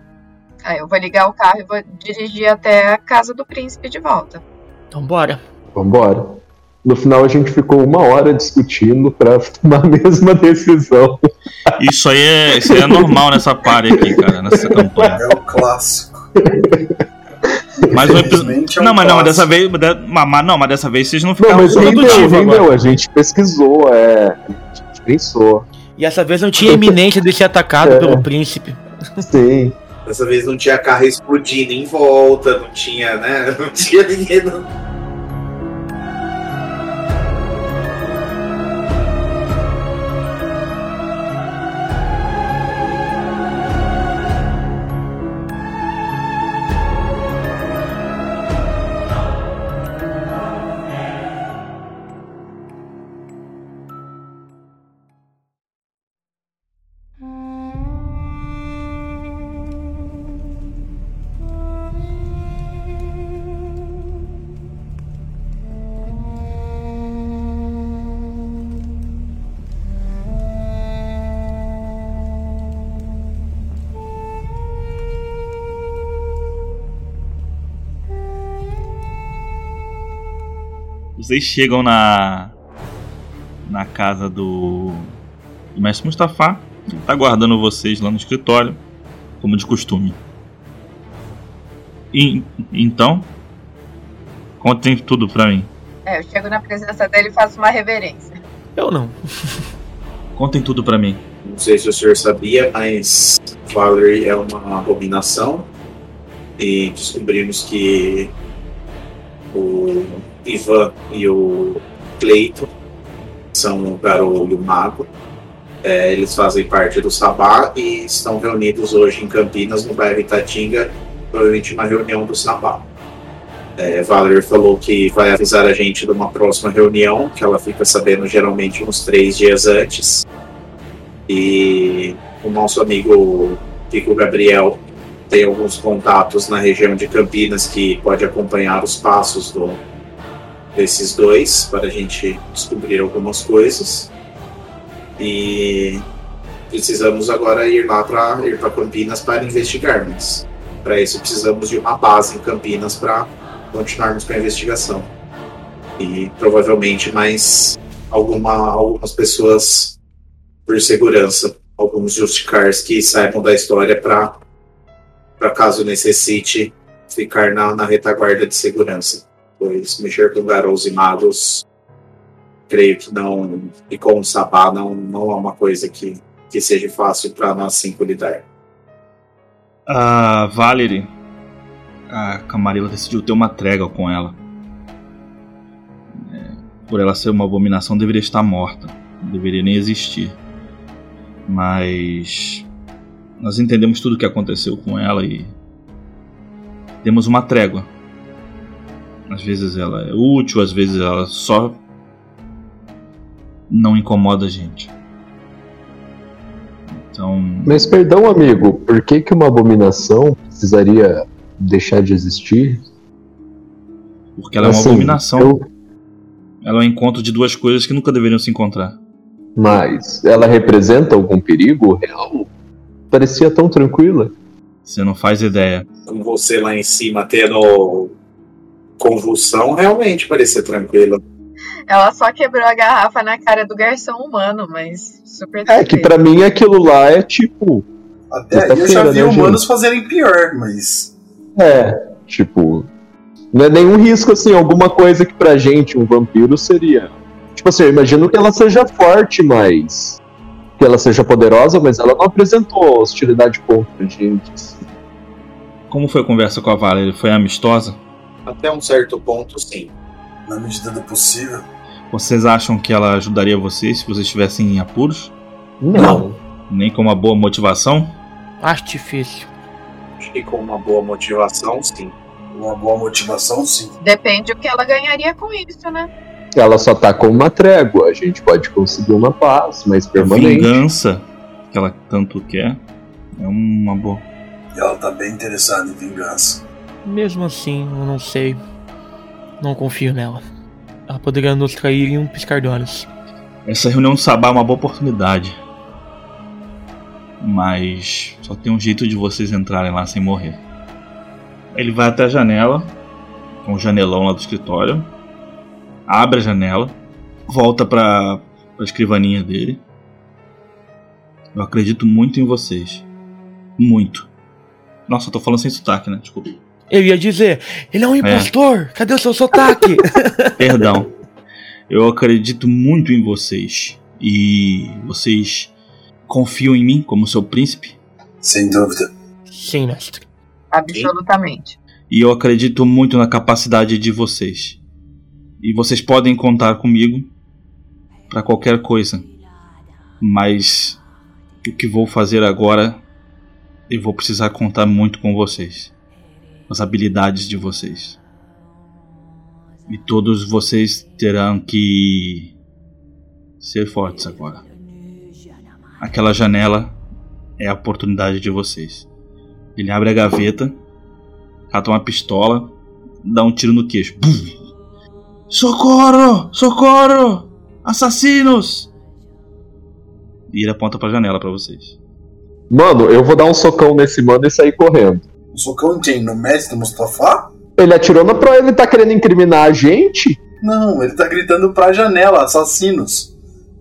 Aí 0.62 0.80
eu 0.80 0.88
vou 0.90 1.00
ligar 1.00 1.30
o 1.30 1.34
carro 1.34 1.60
e 1.62 1.64
vou 1.64 1.82
dirigir 2.00 2.48
até 2.50 2.88
a 2.90 2.98
casa 2.98 3.34
do 3.34 3.46
príncipe 3.46 3.88
de 3.88 4.00
volta. 4.00 4.44
Então 4.90 5.02
bora. 5.02 5.40
Vambora. 5.74 6.26
No 6.86 6.96
final 6.96 7.26
a 7.26 7.28
gente 7.28 7.50
ficou 7.52 7.84
uma 7.84 8.04
hora 8.04 8.32
discutindo 8.32 9.12
pra 9.12 9.40
tomar 9.40 9.84
a 9.84 9.88
mesma 9.90 10.36
decisão. 10.36 11.20
Isso 11.82 12.08
aí 12.08 12.20
é, 12.22 12.58
isso 12.60 12.74
aí 12.74 12.82
é 12.82 12.88
normal 12.88 13.32
nessa 13.32 13.56
party 13.56 13.92
aqui, 13.94 14.14
cara, 14.16 14.44
nessa 14.44 14.70
campanha. 14.70 15.18
É 15.20 15.34
o 15.34 15.38
clássico. 15.38 16.30
Mas 17.92 18.10
um 18.10 18.18
episódio. 18.20 18.52
É 18.78 18.82
um 18.82 18.84
Não, 18.84 18.94
mas 18.94 19.08
não, 19.08 19.16
mas 19.16 19.26
dessa 19.26 19.46
vez. 19.46 19.70
Mas, 20.08 20.28
mas 20.28 20.46
não, 20.46 20.58
mas 20.58 20.70
dessa 20.70 20.90
vez 20.90 21.08
vocês 21.08 21.24
não 21.24 21.30
Não, 21.32 21.36
ficaram 21.36 21.58
mas 21.58 21.76
rendeu, 21.76 21.92
produtivos 21.94 22.32
rendeu. 22.32 22.72
A 22.72 22.78
gente 22.78 23.10
pesquisou, 23.10 23.90
é. 23.92 24.36
A 24.48 24.76
gente 24.76 25.02
pensou. 25.04 25.66
E 25.98 26.06
essa 26.06 26.24
vez 26.24 26.42
não 26.42 26.52
tinha 26.52 26.74
iminência 26.74 27.22
de 27.22 27.32
ser 27.34 27.46
atacado 27.46 27.94
É. 27.94 27.98
pelo 28.00 28.22
príncipe. 28.22 28.76
Sim. 29.20 29.72
Dessa 30.06 30.26
vez 30.26 30.46
não 30.46 30.56
tinha 30.56 30.78
carro 30.78 31.06
explodindo 31.06 31.74
em 31.74 31.86
volta, 31.86 32.60
não 32.60 32.70
tinha, 32.72 33.16
né? 33.18 33.56
Não 33.58 33.70
tinha 33.70 34.08
ninguém. 34.08 34.44
Não... 34.44 34.64
Vocês 81.26 81.44
chegam 81.44 81.82
na. 81.82 82.52
na 83.68 83.84
casa 83.84 84.30
do. 84.30 84.92
do 85.74 85.82
mestre 85.82 86.06
Mustafa. 86.06 86.60
Ele 86.88 87.02
tá 87.04 87.14
aguardando 87.14 87.60
vocês 87.60 88.00
lá 88.00 88.12
no 88.12 88.18
escritório, 88.18 88.78
como 89.42 89.58
de 89.58 89.66
costume. 89.66 90.14
E, 92.14 92.44
então. 92.72 93.24
Contem 94.60 94.96
tudo 94.96 95.28
pra 95.28 95.48
mim. 95.48 95.66
É, 96.06 96.20
eu 96.20 96.24
chego 96.26 96.48
na 96.48 96.60
presença 96.60 97.10
dele 97.10 97.30
e 97.30 97.32
faço 97.32 97.58
uma 97.58 97.72
reverência. 97.72 98.40
Eu 98.78 98.92
não. 98.92 99.10
Contem 100.38 100.62
tudo 100.62 100.84
pra 100.84 101.00
mim. 101.00 101.18
Não 101.44 101.58
sei 101.58 101.80
se 101.80 101.90
o 101.90 101.94
senhor 101.94 102.16
sabia, 102.16 102.70
mas 102.72 103.42
Valerie 103.74 104.30
é 104.30 104.36
uma 104.36 104.78
abominação. 104.78 105.66
E 106.60 106.92
descobrimos 106.92 107.64
que 107.64 108.30
o 109.56 110.06
Ivan 110.46 110.94
e 111.12 111.28
o 111.28 111.78
Cleito 112.20 112.68
são 113.54 113.84
o 113.84 113.98
Garou 113.98 114.48
e 114.50 114.54
o 114.54 114.58
Mago. 114.58 115.08
É, 115.84 116.12
eles 116.12 116.36
fazem 116.36 116.66
parte 116.66 117.00
do 117.00 117.12
Sabá 117.12 117.72
e 117.76 118.06
estão 118.06 118.40
reunidos 118.40 118.94
hoje 118.94 119.24
em 119.24 119.28
Campinas, 119.28 119.86
no 119.86 119.94
bairro 119.94 120.20
Itatinga, 120.20 120.90
provavelmente 121.32 121.74
uma 121.74 121.86
reunião 121.86 122.26
do 122.26 122.36
Sabá. 122.36 122.82
É, 123.78 124.02
Valerie 124.02 124.42
falou 124.42 124.78
que 124.78 125.10
vai 125.10 125.32
avisar 125.32 125.66
a 125.66 125.74
gente 125.74 126.06
de 126.06 126.12
uma 126.12 126.30
próxima 126.30 126.72
reunião, 126.72 127.30
que 127.30 127.44
ela 127.44 127.60
fica 127.60 127.84
sabendo 127.84 128.26
geralmente 128.26 128.84
uns 128.84 129.04
três 129.04 129.38
dias 129.38 129.68
antes. 129.68 130.26
E 131.28 132.16
o 132.44 132.50
nosso 132.50 132.82
amigo 132.82 133.58
Kiko 133.90 134.16
Gabriel 134.16 134.80
tem 135.30 135.44
alguns 135.44 135.78
contatos 135.78 136.48
na 136.48 136.60
região 136.60 136.96
de 136.96 137.08
Campinas 137.08 137.68
que 137.68 137.98
pode 137.98 138.24
acompanhar 138.24 138.84
os 138.84 138.96
passos 138.96 139.52
do, 139.52 139.72
desses 140.76 141.16
dois 141.16 141.66
para 141.66 141.88
a 141.88 141.90
gente 141.90 142.40
descobrir 142.54 143.00
algumas 143.00 143.42
coisas. 143.42 144.12
E 145.20 146.00
precisamos 146.70 147.30
agora 147.30 147.68
ir 147.68 147.86
lá 147.86 148.04
para 148.04 148.46
ir 148.48 148.60
para 148.60 148.70
Campinas 148.70 149.22
para 149.22 149.44
investigar, 149.44 150.08
mas 150.08 150.46
para 150.84 151.00
isso 151.00 151.20
precisamos 151.20 151.70
de 151.70 151.78
uma 151.78 151.98
base 151.98 152.36
em 152.36 152.40
Campinas 152.40 152.96
para 152.96 153.28
continuarmos 153.72 154.24
com 154.24 154.34
a 154.34 154.38
investigação. 154.38 155.04
E 156.00 156.30
provavelmente 156.38 157.12
mais 157.12 157.78
alguma, 158.12 158.54
algumas 158.54 159.14
pessoas 159.14 159.98
por 160.66 160.82
segurança, 160.82 161.56
alguns 161.78 162.14
justicars 162.14 162.82
que 162.82 163.02
saibam 163.02 163.42
da 163.42 163.54
história 163.54 164.00
para 164.00 164.38
para 165.38 165.52
caso 165.52 165.84
necessite 165.84 166.74
ficar 167.10 167.54
na, 167.54 167.76
na 167.76 167.86
retaguarda 167.86 168.48
de 168.48 168.56
segurança. 168.56 169.25
Pois 169.66 170.00
mexer 170.00 170.32
com 170.32 170.44
garotos 170.44 170.86
e 170.86 170.92
magos, 170.92 171.66
creio 172.70 173.00
que 173.00 173.12
não, 173.12 173.64
e 173.90 173.98
com 173.98 174.20
o 174.20 174.24
sabá 174.24 174.72
não, 174.72 174.94
não 174.94 175.32
é 175.32 175.36
uma 175.36 175.54
coisa 175.54 175.90
que, 175.90 176.22
que 176.52 176.62
seja 176.62 176.88
fácil 176.88 177.32
para 177.32 177.56
nós 177.56 177.74
cinco 177.74 178.04
lidar. 178.04 178.44
A 179.88 180.46
Valerie, 180.54 181.08
a 182.08 182.38
Camarilla 182.48 182.88
decidiu 182.88 183.24
ter 183.24 183.32
uma 183.32 183.50
trégua 183.50 183.90
com 183.90 184.08
ela. 184.08 184.36
É, 186.32 186.52
por 186.88 187.00
ela 187.00 187.16
ser 187.16 187.32
uma 187.32 187.46
abominação, 187.46 187.98
deveria 187.98 188.20
estar 188.20 188.44
morta. 188.44 188.86
Não 189.24 189.32
deveria 189.32 189.64
nem 189.64 189.74
existir. 189.74 190.32
Mas 191.50 192.64
nós 193.40 193.58
entendemos 193.58 194.00
tudo 194.00 194.14
o 194.14 194.18
que 194.18 194.26
aconteceu 194.28 194.78
com 194.78 195.00
ela 195.00 195.26
e 195.26 195.44
temos 197.04 197.26
uma 197.26 197.42
trégua. 197.42 197.95
Às 199.30 199.42
vezes 199.44 199.76
ela 199.78 200.08
é 200.08 200.14
útil, 200.14 200.62
às 200.62 200.72
vezes 200.72 201.00
ela 201.02 201.26
só 201.26 201.74
não 203.70 203.98
incomoda 203.98 204.46
a 204.46 204.50
gente. 204.50 204.90
Então, 207.12 207.40
Mas 207.66 207.86
perdão, 207.86 208.30
amigo, 208.30 208.74
por 208.74 209.02
que, 209.02 209.22
que 209.22 209.34
uma 209.34 209.48
abominação 209.48 210.36
precisaria 210.48 211.26
deixar 211.60 212.02
de 212.02 212.14
existir? 212.14 212.80
porque 214.42 214.58
ela 214.58 214.68
é 214.68 214.70
uma 214.70 214.78
Assim, 214.78 214.90
abominação. 214.90 215.40
eu- 215.40 215.72
Ela 216.64 216.80
é 216.84 216.86
um 216.86 216.90
encontro 216.90 217.22
de 217.24 217.32
duas 217.32 217.56
coisas 217.56 217.86
que 217.86 217.94
nunca 217.94 218.12
deveriam 218.12 218.38
se 218.40 218.50
encontrar. 218.50 219.00
Mas 219.56 220.26
ela 220.26 220.46
representa 220.48 221.16
algum 221.16 221.40
perigo 221.40 221.94
real? 221.94 222.46
Parecia 223.10 223.50
tão 223.50 223.70
tranquila. 223.70 224.32
Você 224.84 225.04
não 225.04 225.16
faz 225.16 225.42
ideia. 225.42 225.88
Com 226.06 226.22
você 226.22 226.60
lá 226.60 226.76
em 226.76 226.84
cima 226.84 227.24
tendo 227.24 228.10
convulsão, 228.98 229.74
realmente 229.74 230.28
parecia 230.28 230.64
tranquilo. 230.64 231.22
Ela 231.88 232.12
só 232.12 232.32
quebrou 232.32 232.66
a 232.66 232.74
garrafa 232.74 233.22
na 233.22 233.38
cara 233.38 233.66
do 233.66 233.76
garçom 233.76 234.14
humano, 234.14 234.68
mas 234.70 235.22
super 235.26 235.64
É 235.68 235.84
que 235.84 235.98
pra 235.98 236.18
mim 236.18 236.44
aquilo 236.44 236.84
lá 236.84 237.12
é 237.12 237.22
tipo. 237.22 237.84
Até 238.32 238.64
aí 238.64 238.80
eu 238.80 238.88
já 238.88 239.04
vi 239.04 239.20
né, 239.20 239.24
humanos 239.24 239.62
gente? 239.62 239.68
fazerem 239.68 240.08
pior, 240.08 240.56
mas. 240.56 241.16
É, 241.60 242.08
tipo. 242.26 242.86
Não 243.54 243.66
é 243.66 243.70
nenhum 243.70 243.98
risco 243.98 244.34
assim, 244.34 244.54
alguma 244.54 244.90
coisa 244.90 245.26
que 245.26 245.34
pra 245.34 245.58
gente, 245.58 245.98
um 245.98 246.06
vampiro, 246.06 246.58
seria. 246.58 247.10
Tipo 247.54 247.70
assim, 247.70 247.84
eu 247.84 247.90
imagino 247.90 248.30
que 248.30 248.36
ela 248.36 248.52
seja 248.52 248.86
forte, 248.86 249.42
mas. 249.44 250.20
Que 250.78 250.84
ela 250.84 250.98
seja 250.98 251.24
poderosa, 251.24 251.80
mas 251.80 252.00
ela 252.00 252.16
não 252.16 252.26
apresentou 252.26 253.00
hostilidade 253.02 253.60
contra 253.62 254.06
a 254.06 254.10
gente. 254.10 254.52
assim. 254.54 254.86
Como 255.90 256.10
foi 256.10 256.22
a 256.22 256.26
conversa 256.26 256.62
com 256.62 256.70
a 256.70 256.76
Valerie? 256.76 257.14
Foi 257.14 257.30
amistosa? 257.30 257.96
Até 258.46 258.72
um 258.72 258.80
certo 258.82 259.20
ponto, 259.20 259.60
sim. 259.60 259.90
Na 260.48 260.60
medida 260.60 260.92
do 260.92 261.02
possível. 261.02 261.62
Vocês 262.12 262.46
acham 262.46 262.78
que 262.78 262.94
ela 262.94 263.14
ajudaria 263.14 263.58
vocês 263.58 264.00
se 264.00 264.06
vocês 264.06 264.26
estivessem 264.26 264.76
em 264.76 264.80
apuros? 264.80 265.32
Não. 265.82 266.36
Nem 266.70 266.92
com 266.92 267.02
uma 267.02 267.16
boa 267.16 267.36
motivação? 267.36 268.10
Acho 268.62 268.86
difícil. 268.86 269.48
Acho 270.18 270.32
que 270.32 270.44
com 270.44 270.58
uma 270.58 270.78
boa 270.78 271.02
motivação, 271.02 271.82
sim. 271.84 272.12
Uma 272.56 272.76
boa 272.76 272.98
motivação, 272.98 273.66
sim. 273.66 273.92
Depende 274.02 274.52
o 274.54 274.56
que 274.56 274.68
ela 274.68 274.86
ganharia 274.86 275.34
com 275.34 275.52
isso, 275.52 275.90
né? 275.92 276.10
Ela 276.56 276.78
só 276.78 276.96
tá 276.96 277.14
com 277.14 277.28
uma 277.28 277.50
trégua. 277.50 278.08
A 278.08 278.14
gente 278.14 278.42
pode 278.42 278.70
conseguir 278.70 279.12
uma 279.12 279.32
paz 279.32 279.84
mais 279.86 280.08
A 280.08 280.10
permanente. 280.12 280.62
vingança 280.62 281.22
que 281.72 281.78
ela 281.78 281.94
tanto 282.10 282.40
quer 282.42 282.78
é 283.42 283.48
uma 283.48 283.96
boa. 283.96 284.20
E 284.76 284.80
ela 284.80 284.96
tá 284.96 285.12
bem 285.12 285.32
interessada 285.34 285.90
em 285.90 285.94
vingança. 285.94 286.64
Mesmo 287.06 287.44
assim, 287.44 287.82
eu 287.82 288.06
não 288.06 288.18
sei. 288.18 288.56
Não 289.62 289.76
confio 289.76 290.14
nela. 290.14 290.42
Ela 291.08 291.20
poderia 291.20 291.56
nos 291.56 291.76
trair 291.76 292.10
em 292.10 292.18
um 292.18 292.28
piscar 292.28 292.60
de 292.60 292.68
olhos. 292.68 293.08
Essa 293.68 293.90
reunião 293.90 294.14
do 294.14 294.20
Sabá 294.20 294.48
é 294.48 294.52
uma 294.52 294.64
boa 294.64 294.78
oportunidade. 294.78 295.56
Mas 297.42 298.38
só 298.42 298.56
tem 298.56 298.72
um 298.72 298.80
jeito 298.80 299.08
de 299.08 299.16
vocês 299.16 299.52
entrarem 299.52 299.92
lá 299.92 300.06
sem 300.06 300.22
morrer. 300.22 300.58
Ele 301.76 301.92
vai 301.92 302.08
até 302.08 302.24
a 302.24 302.30
janela, 302.30 302.84
com 303.66 303.74
o 303.74 303.80
janelão 303.80 304.24
lá 304.24 304.34
do 304.34 304.40
escritório, 304.40 305.06
abre 306.08 306.40
a 306.40 306.42
janela, 306.42 306.90
volta 307.48 307.86
pra, 307.86 308.40
pra 308.76 308.84
escrivaninha 308.84 309.44
dele. 309.44 309.80
Eu 311.56 311.62
acredito 311.62 312.06
muito 312.06 312.40
em 312.40 312.46
vocês. 312.46 313.06
Muito. 313.78 314.28
Nossa, 315.08 315.28
eu 315.28 315.32
tô 315.32 315.40
falando 315.40 315.60
sem 315.60 315.70
sotaque, 315.70 316.10
né? 316.10 316.18
Desculpa. 316.18 316.50
Eu 316.90 317.02
ia 317.02 317.18
dizer, 317.18 317.60
ele 317.92 318.04
é 318.04 318.08
um 318.08 318.16
impostor! 318.16 318.92
Cadê 318.94 319.14
o 319.14 319.18
seu 319.18 319.34
sotaque? 319.34 319.98
Perdão. 320.58 321.12
Eu 321.90 322.08
acredito 322.08 322.68
muito 322.68 323.12
em 323.12 323.24
vocês. 323.24 324.00
E 324.20 324.90
vocês 325.06 325.74
confiam 326.28 326.76
em 326.76 326.84
mim 326.84 327.02
como 327.02 327.28
seu 327.28 327.44
príncipe? 327.44 327.96
Sem 328.40 328.70
dúvida. 328.70 329.12
Sim, 329.52 329.88
mestre. 329.88 330.26
Absolutamente. 330.72 331.80
E 332.10 332.22
eu 332.22 332.32
acredito 332.32 332.86
muito 332.86 333.18
na 333.18 333.28
capacidade 333.28 333.98
de 333.98 334.12
vocês. 334.12 334.80
E 335.62 335.74
vocês 335.74 336.02
podem 336.02 336.36
contar 336.36 336.76
comigo 336.76 337.28
para 338.30 338.44
qualquer 338.44 338.82
coisa. 338.82 339.24
Mas 340.22 341.00
o 341.68 341.72
que 341.72 341.88
vou 341.88 342.06
fazer 342.06 342.44
agora, 342.44 342.96
eu 343.90 344.02
vou 344.02 344.14
precisar 344.14 344.50
contar 344.52 344.86
muito 344.86 345.20
com 345.20 345.34
vocês. 345.34 345.95
As 346.70 346.82
habilidades 346.82 347.48
de 347.48 347.58
vocês. 347.58 348.20
E 349.90 349.98
todos 349.98 350.50
vocês 350.50 351.08
terão 351.18 351.60
que 351.60 352.56
ser 353.60 353.86
fortes 353.86 354.26
agora. 354.26 354.64
Aquela 356.00 356.34
janela 356.34 356.94
é 357.60 357.68
a 357.68 357.74
oportunidade 357.74 358.40
de 358.40 358.50
vocês. 358.50 359.08
Ele 359.78 359.92
abre 359.92 360.10
a 360.10 360.14
gaveta, 360.14 360.74
cata 361.70 361.92
uma 361.92 362.00
pistola, 362.00 362.72
dá 363.24 363.44
um 363.44 363.54
tiro 363.54 363.74
no 363.74 363.88
queixo. 363.88 364.18
Bum! 364.20 364.66
Socorro! 365.48 366.50
Socorro! 366.52 367.50
Assassinos! 367.84 368.92
E 370.52 370.64
ele 370.64 370.72
aponta 370.72 370.98
pra 370.98 371.10
janela 371.10 371.40
pra 371.40 371.50
vocês. 371.50 372.00
Mano, 372.70 373.06
eu 373.06 373.24
vou 373.24 373.36
dar 373.36 373.46
um 373.46 373.54
socão 373.54 373.96
nesse 373.96 374.22
mano 374.22 374.48
e 374.48 374.52
sair 374.52 374.72
correndo. 374.72 375.22
O 375.56 375.58
socão 375.58 375.98
de 376.00 376.12
quem? 376.12 376.22
No 376.24 376.36
mestre 376.36 376.76
Mustafa? 376.78 377.50
Ele 377.78 377.94
atirou 377.94 378.26
na 378.26 378.36
pro 378.36 378.54
ele 378.54 378.74
tá 378.74 378.86
querendo 378.86 379.14
incriminar 379.14 379.64
a 379.70 379.72
gente? 379.72 380.38
Não, 380.62 381.02
ele 381.02 381.14
tá 381.14 381.28
gritando 381.30 381.72
pra 381.72 381.94
janela, 381.94 382.44
assassinos. 382.44 383.34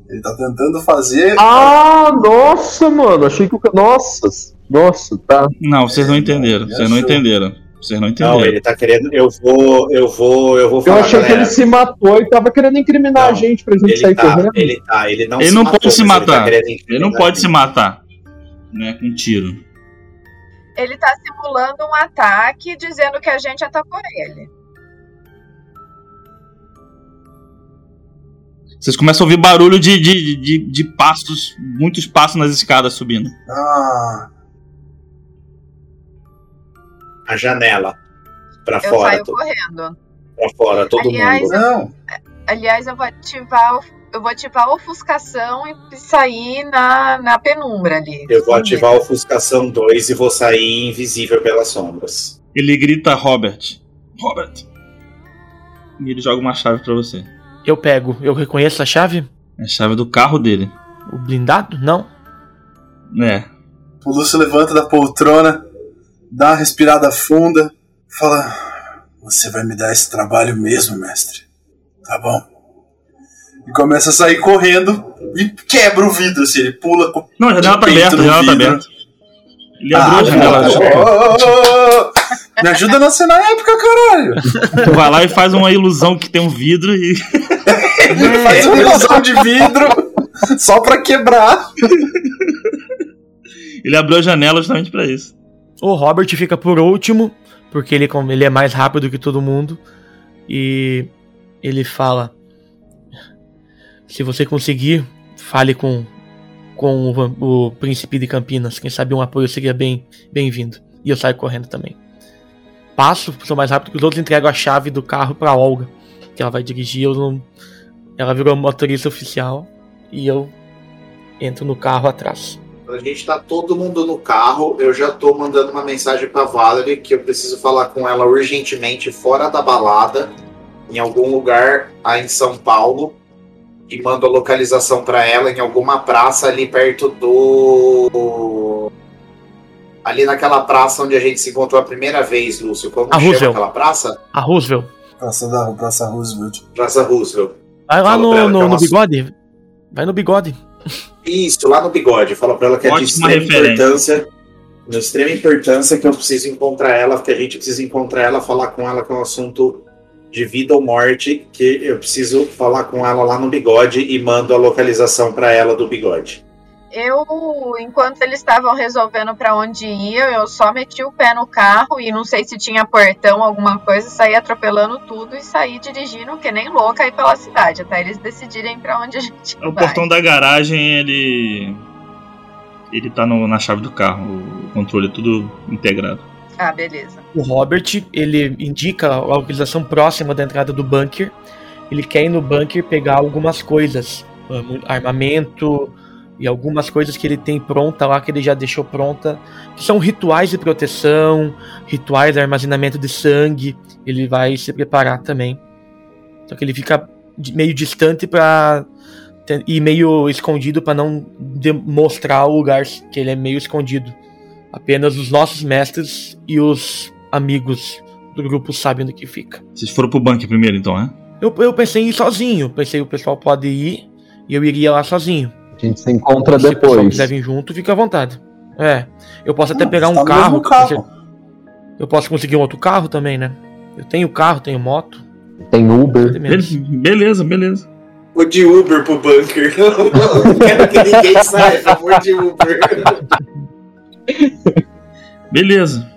Ele 0.09 0.21
tá 0.23 0.31
tentando 0.37 0.81
fazer. 0.83 1.35
Ah, 1.37 2.13
nossa, 2.23 2.89
mano. 2.89 3.27
Achei 3.27 3.49
que 3.49 3.57
o. 3.57 3.61
Nossa, 3.75 4.29
nossa, 4.71 5.19
tá. 5.27 5.49
Não, 5.61 5.89
vocês 5.89 6.07
não 6.07 6.17
entenderam. 6.17 6.67
Vocês 6.69 6.89
não 6.89 6.99
entenderam. 6.99 7.53
Vocês 7.83 8.01
não 8.01 8.09
entenderam. 8.09 8.39
Não, 8.39 8.47
ele 8.47 8.61
tá 8.61 8.77
querendo. 8.77 9.13
Eu 9.13 9.29
vou. 9.43 9.91
Eu 9.93 10.09
vou. 10.09 10.59
Eu 10.59 10.71
vou 10.71 10.79
Eu 10.79 10.85
falar. 10.85 11.01
achei 11.01 11.23
que 11.25 11.33
ele 11.33 11.47
se 11.47 11.65
matou 11.65 12.21
e 12.21 12.29
tava 12.29 12.53
querendo 12.53 12.79
incriminar 12.79 13.29
a 13.29 13.33
Não, 13.33 13.35
gente 13.37 13.65
pra 13.65 13.75
gente 13.77 13.91
Ele 13.91 13.97
sair 13.97 14.15
tá, 14.15 14.23
correndo. 14.35 14.51
ele 14.55 14.81
tá, 14.87 15.11
ele 15.11 15.27
não 15.27 15.41
Ele 15.41 15.49
se 15.49 15.55
não 15.55 15.65
matou, 15.65 15.81
pode 15.81 15.95
se 15.95 16.05
mas 16.05 16.17
Ele, 16.19 16.27
tá 16.27 16.33
matar. 16.41 16.53
Ele 16.53 16.99
não 17.01 17.11
pode 17.13 17.39
a 17.39 17.41
se 17.41 17.49
matar. 17.49 18.05
Né, 18.73 18.93
com 19.01 19.13
tiro. 19.15 19.57
Ele 20.77 20.97
tá 20.97 21.15
simulando 21.25 21.85
um 21.85 21.95
ataque 21.95 22.77
dizendo 22.77 23.21
que 23.21 23.31
a 23.31 23.39
gente 23.39 23.65
atacou 23.65 24.01
ele. 24.17 24.51
Vocês 28.81 28.97
começam 28.97 29.25
a 29.25 29.31
ouvir 29.31 29.41
barulho 29.41 29.79
de, 29.81 29.99
de, 29.99 30.37
de, 30.37 30.59
de 30.71 30.85
passos, 30.97 31.57
muitos 31.59 32.07
passos 32.07 32.37
nas 32.37 32.51
escadas 32.51 32.93
subindo. 32.95 33.31
Ah, 33.49 34.31
A 37.29 37.37
janela. 37.37 37.97
Pra 38.65 38.77
Eu 38.79 38.91
fora. 38.91 39.11
saio 39.13 39.25
to- 39.25 39.33
correndo. 39.33 39.97
Pra 40.37 40.49
fora, 40.57 40.89
todo 40.89 41.09
Aliás, 41.09 41.43
mundo. 41.43 41.53
não. 41.53 41.95
Aliás, 42.47 42.87
eu 42.87 42.97
vou 42.97 43.07
ativar, 43.07 43.77
o- 43.77 43.85
eu 44.15 44.23
vou 44.23 44.31
ativar 44.31 44.69
a 44.69 44.75
ofuscação 44.75 45.65
e 45.67 45.97
sair 45.97 46.63
na, 46.65 47.21
na 47.21 47.37
penumbra 47.37 47.97
ali. 47.97 48.25
Eu 48.31 48.45
vou 48.45 48.55
ativar 48.55 48.93
a 48.93 48.99
ofuscação 48.99 49.69
2 49.69 50.11
e 50.11 50.15
vou 50.15 50.31
sair 50.31 50.89
invisível 50.89 51.43
pelas 51.43 51.69
sombras. 51.69 52.41
Ele 52.55 52.77
grita 52.77 53.13
Robert. 53.15 53.81
Robert. 54.21 54.53
E 56.01 56.11
ele 56.11 56.21
joga 56.21 56.41
uma 56.41 56.55
chave 56.55 56.85
pra 56.85 56.95
você. 56.95 57.25
Eu 57.67 57.77
pego. 57.77 58.17
Eu 58.21 58.35
reconheço 58.35 58.81
a 58.83 58.87
chave? 58.87 59.29
É 59.59 59.65
a 59.65 59.67
chave 59.67 59.97
do 59.97 60.07
carro 60.07 60.39
dele. 60.39 60.71
O 61.13 61.19
blindado? 61.19 61.77
Não. 61.79 62.07
É. 63.21 63.45
O 64.07 64.11
Lúcio 64.11 64.39
levanta 64.39 64.73
da 64.73 64.87
poltrona, 64.87 65.67
dá 66.31 66.51
uma 66.51 66.57
respirada 66.57 67.11
funda, 67.11 67.73
fala: 68.09 68.55
Você 69.23 69.51
vai 69.51 69.65
me 69.65 69.77
dar 69.77 69.91
esse 69.91 70.09
trabalho 70.09 70.57
mesmo, 70.57 70.99
mestre? 70.99 71.43
Tá 72.05 72.19
bom. 72.21 72.54
E 73.67 73.73
começa 73.73 74.11
a 74.11 74.13
sair 74.13 74.37
correndo 74.41 75.05
e 75.37 75.49
quebra 75.49 76.05
o 76.07 76.11
vidro, 76.11 76.43
assim, 76.43 76.61
ele 76.61 76.73
pula 76.73 77.11
com 77.13 77.27
Não, 77.39 77.49
a 77.49 77.55
janela 77.55 77.77
de 77.77 77.81
tá 77.81 77.87
peito 77.87 77.99
aberta, 77.99 78.15
a 78.15 78.19
no 78.19 78.25
janela 78.25 78.45
tá 78.45 78.53
vidro. 78.53 78.67
aberta. 78.67 78.87
Ele 79.81 79.95
abriu 79.95 80.19
a 80.19 80.25
janela. 80.25 80.69
oh, 80.97 81.37
oh, 81.43 82.11
oh. 82.11 82.63
Me 82.63 82.69
ajuda 82.69 82.99
na 82.99 83.11
cena 83.11 83.35
épica, 83.51 83.73
caralho! 83.77 84.35
Tu 84.85 84.93
vai 84.93 85.11
lá 85.11 85.25
e 85.25 85.29
faz 85.29 85.53
uma 85.55 85.73
ilusão 85.73 86.17
que 86.17 86.31
tem 86.31 86.41
um 86.41 86.49
vidro 86.49 86.95
e. 86.95 87.15
Ele 88.11 88.39
faz 88.45 88.67
uma 88.67 88.79
ilusão 88.79 89.21
de 89.21 89.33
vidro 89.43 89.89
só 90.59 90.81
pra 90.81 91.01
quebrar. 91.03 91.71
Ele 93.85 93.97
abriu 93.97 94.19
a 94.19 94.23
janela 94.23 94.61
justamente 94.61 94.91
pra 94.91 95.05
isso. 95.05 95.35
O 95.83 95.95
Robert 95.95 96.29
fica 96.37 96.57
por 96.57 96.79
último, 96.79 97.35
porque 97.71 97.95
ele, 97.95 98.09
ele 98.31 98.45
é 98.45 98.51
mais 98.51 98.73
rápido 98.73 99.11
que 99.11 99.19
todo 99.19 99.43
mundo. 99.43 99.79
E 100.49 101.07
ele 101.63 101.83
fala: 101.85 102.33
Se 104.07 104.23
você 104.23 104.45
conseguir, 104.45 105.05
fale 105.37 105.75
com, 105.75 106.05
com 106.77 107.11
o, 107.41 107.67
o 107.67 107.71
príncipe 107.73 108.19
de 108.19 108.27
Campinas. 108.27 108.79
Quem 108.79 108.91
sabe 108.91 109.15
um 109.15 109.21
apoio 109.21 109.49
seria 109.49 109.75
bem 109.75 110.07
bem-vindo. 110.33 110.79
E 111.05 111.11
eu 111.11 111.17
saio 111.17 111.35
correndo 111.37 111.69
também. 111.69 111.97
Passo, 112.97 113.35
sou 113.45 113.57
mais 113.57 113.71
rápido 113.71 113.91
que 113.91 113.97
os 113.97 114.03
outros, 114.03 114.21
entrego 114.21 114.47
a 114.47 114.53
chave 114.53 114.91
do 114.91 115.03
carro 115.03 115.35
pra 115.35 115.55
Olga, 115.55 115.89
que 116.35 116.43
ela 116.43 116.51
vai 116.51 116.63
dirigir. 116.63 117.03
Eu 117.03 117.15
não, 117.15 117.43
ela 118.17 118.35
virou 118.35 118.55
motorista 118.55 119.09
oficial 119.09 119.67
e 120.13 120.27
eu 120.27 120.49
entro 121.41 121.65
no 121.65 121.75
carro 121.75 122.09
atrás. 122.09 122.59
Quando 122.87 122.99
a 122.99 123.03
gente 123.03 123.25
tá 123.25 123.39
todo 123.39 123.75
mundo 123.75 124.07
no 124.07 124.19
carro, 124.19 124.77
eu 124.79 124.93
já 124.93 125.11
tô 125.11 125.35
mandando 125.37 125.73
uma 125.73 125.83
mensagem 125.83 126.29
pra 126.29 126.45
Valerie 126.45 126.99
que 126.99 127.15
eu 127.15 127.21
preciso 127.21 127.59
falar 127.59 127.87
com 127.87 128.09
ela 128.09 128.27
urgentemente 128.27 129.11
fora 129.11 129.49
da 129.49 129.63
balada, 129.63 130.31
em 130.91 130.99
algum 130.99 131.31
lugar 131.31 131.91
aí 132.05 132.25
em 132.25 132.29
São 132.29 132.57
Paulo. 132.57 133.15
E 133.89 134.01
mando 134.03 134.27
a 134.27 134.29
localização 134.29 135.05
pra 135.05 135.27
ela 135.27 135.51
em 135.51 135.61
alguma 135.61 135.99
praça 136.01 136.49
ali 136.49 136.67
perto 136.67 137.11
do. 137.11 138.91
Ali 140.05 140.25
naquela 140.25 140.61
praça 140.63 141.03
onde 141.03 141.17
a 141.17 141.21
gente 141.21 141.41
se 141.41 141.51
encontrou 141.51 141.81
a 141.81 141.85
primeira 141.85 142.23
vez, 142.23 142.61
Lúcio. 142.61 142.91
Como 142.91 143.09
A 143.11 143.15
chama 143.15 143.27
Roosevelt. 143.27 143.51
aquela 143.53 143.71
praça? 143.71 144.21
A 144.33 144.41
Roosevelt. 144.41 144.85
Praça 145.19 145.49
da 145.49 145.73
Praça 145.73 146.07
Roosevelt. 146.09 146.61
Praça 146.75 147.03
Roosevelt. 147.03 147.53
Vai 147.89 148.03
lá 148.03 148.17
no, 148.19 148.49
no, 148.49 148.63
é 148.63 148.69
no 148.69 148.77
bigode. 148.79 149.35
Vai 149.93 150.05
no 150.07 150.13
bigode. 150.13 150.55
Isso, 151.25 151.67
lá 151.69 151.81
no 151.83 151.89
bigode. 151.91 152.35
Fala 152.35 152.57
pra 152.57 152.69
ela 152.69 152.79
que 152.79 152.87
é 152.87 152.91
de 152.91 152.97
Ótima 152.97 153.09
extrema 153.09 153.31
referência. 153.41 153.73
importância. 153.85 154.29
De 154.87 154.99
extrema 154.99 155.31
importância 155.31 155.99
que 155.99 156.07
eu 156.07 156.13
preciso 156.13 156.49
encontrar 156.49 156.91
ela, 156.97 157.19
que 157.23 157.31
a 157.31 157.35
gente 157.35 157.57
precisa 157.57 157.83
encontrar 157.83 158.23
ela, 158.23 158.41
falar 158.43 158.69
com 158.69 158.87
ela 158.89 159.03
que 159.03 159.11
é 159.11 159.15
um 159.15 159.23
assunto 159.23 159.83
de 160.35 160.45
vida 160.45 160.75
ou 160.75 160.83
morte, 160.83 161.47
que 161.53 161.81
eu 161.83 161.97
preciso 161.99 162.45
falar 162.45 162.85
com 162.85 163.07
ela 163.07 163.23
lá 163.23 163.39
no 163.39 163.49
bigode 163.49 164.01
e 164.01 164.19
mando 164.21 164.53
a 164.53 164.57
localização 164.59 165.33
pra 165.33 165.53
ela 165.53 165.77
do 165.77 165.87
bigode. 165.87 166.45
Eu, 166.93 167.25
enquanto 167.81 168.23
eles 168.23 168.39
estavam 168.39 168.75
resolvendo 168.75 169.35
pra 169.35 169.57
onde 169.57 169.85
ia, 169.87 170.31
eu 170.33 170.47
só 170.47 170.73
meti 170.73 171.03
o 171.03 171.11
pé 171.13 171.35
no 171.35 171.45
carro 171.47 172.01
e 172.01 172.11
não 172.13 172.25
sei 172.25 172.45
se 172.45 172.57
tinha 172.59 172.85
portão, 172.85 173.43
alguma 173.43 173.79
coisa, 173.79 174.09
saí 174.11 174.35
atropelando 174.35 174.99
tudo 175.01 175.37
e 175.37 175.43
saí 175.43 175.79
dirigindo 175.81 176.37
que 176.37 176.51
nem 176.53 176.69
louca 176.69 177.03
aí 177.05 177.11
pela 177.13 177.35
cidade, 177.37 177.83
até 177.83 178.01
eles 178.01 178.19
decidirem 178.19 178.79
pra 178.79 179.01
onde 179.01 179.17
a 179.17 179.21
gente 179.21 179.57
O 179.57 179.73
vai. 179.73 179.85
portão 179.87 180.07
da 180.07 180.21
garagem, 180.21 180.99
ele. 180.99 181.75
Ele 182.93 183.11
tá 183.11 183.27
no- 183.27 183.49
na 183.49 183.59
chave 183.59 183.81
do 183.83 183.91
carro. 183.91 184.25
O 184.69 184.71
controle 184.73 185.09
é 185.09 185.11
tudo 185.11 185.51
integrado. 185.69 186.21
Ah, 186.59 186.73
beleza. 186.73 187.19
O 187.35 187.43
Robert, 187.43 187.85
ele 188.13 188.57
indica 188.59 189.09
a 189.09 189.21
localização 189.21 189.83
próxima 189.83 190.35
da 190.35 190.45
entrada 190.45 190.73
do 190.73 190.85
bunker. 190.85 191.31
Ele 191.91 192.03
quer 192.03 192.25
ir 192.25 192.29
no 192.29 192.41
bunker 192.41 192.83
pegar 192.85 193.17
algumas 193.17 193.63
coisas. 193.63 194.25
Armamento, 194.87 195.93
e 196.39 196.47
algumas 196.47 196.91
coisas 196.91 197.17
que 197.17 197.27
ele 197.27 197.37
tem 197.37 197.61
pronta 197.61 198.07
lá, 198.07 198.21
que 198.21 198.31
ele 198.31 198.43
já 198.43 198.55
deixou 198.55 198.85
pronta, 198.85 199.39
que 199.77 199.83
são 199.85 199.99
rituais 199.99 200.51
de 200.51 200.59
proteção, 200.59 201.55
rituais 201.87 202.35
de 202.35 202.41
armazenamento 202.41 202.99
de 202.99 203.09
sangue, 203.09 203.77
ele 204.05 204.27
vai 204.27 204.57
se 204.57 204.73
preparar 204.73 205.23
também. 205.23 205.59
Só 206.47 206.57
que 206.57 206.65
ele 206.65 206.75
fica 206.75 207.09
meio 207.53 207.73
distante 207.73 208.27
para 208.27 208.85
e 209.67 209.79
meio 209.79 210.29
escondido 210.29 210.81
para 210.81 210.95
não 210.95 211.25
demonstrar 211.39 212.47
o 212.47 212.57
lugar 212.57 212.85
que 212.85 213.21
ele 213.21 213.31
é 213.31 213.37
meio 213.37 213.59
escondido. 213.59 214.13
Apenas 214.75 215.17
os 215.17 215.31
nossos 215.31 215.63
mestres 215.63 216.37
e 216.49 216.59
os 216.59 217.13
amigos 217.31 218.03
do 218.35 218.43
grupo 218.43 218.73
sabem 218.73 219.05
onde 219.05 219.13
que 219.15 219.25
fica. 219.27 219.63
Vocês 219.73 219.91
foram 219.93 220.11
pro 220.11 220.19
bunker 220.19 220.49
primeiro, 220.49 220.77
então, 220.77 220.97
né? 220.97 221.09
Eu, 221.41 221.55
eu 221.59 221.73
pensei 221.73 222.03
em 222.03 222.09
ir 222.09 222.13
sozinho, 222.13 222.69
pensei 222.69 223.01
o 223.01 223.07
pessoal 223.07 223.37
pode 223.37 223.69
ir 223.69 224.11
e 224.49 224.55
eu 224.55 224.65
iria 224.65 224.91
lá 224.91 225.05
sozinho. 225.05 225.53
A 225.77 225.87
gente 225.87 226.01
se 226.01 226.11
encontra 226.11 226.59
Se 226.59 226.67
o 226.67 226.69
pessoal 226.71 226.93
depois. 226.97 227.09
quiser 227.11 227.29
vir 227.29 227.41
junto, 227.43 227.73
fica 227.73 227.93
à 227.93 227.95
vontade. 227.95 228.41
É. 228.77 229.07
Eu 229.45 229.55
posso 229.55 229.73
até 229.73 229.85
Ah, 229.85 229.89
pegar 229.89 230.07
tá 230.09 230.13
um 230.13 230.17
no 230.17 230.25
carro. 230.25 230.61
carro. 230.61 231.07
Eu 231.99 232.09
posso 232.09 232.29
conseguir 232.29 232.57
um 232.57 232.61
outro 232.61 232.77
carro 232.79 233.09
também, 233.09 233.39
né? 233.39 233.53
Eu 233.97 234.05
tenho 234.05 234.29
carro, 234.29 234.59
tenho 234.61 234.81
moto. 234.81 235.23
Tem 235.71 235.89
Uber. 235.89 236.33
Beleza, 236.41 237.45
beleza. 237.45 237.89
Vou 238.35 238.45
de 238.45 238.65
Uber 238.65 239.05
pro 239.05 239.21
bunker. 239.21 239.73
Não 240.45 240.55
quero 240.59 240.89
que 240.89 240.99
ninguém 241.05 241.43
saiba. 241.45 241.95
Vou 241.95 242.19
de 242.19 242.33
Uber. 242.33 242.81
Beleza. 245.53 246.11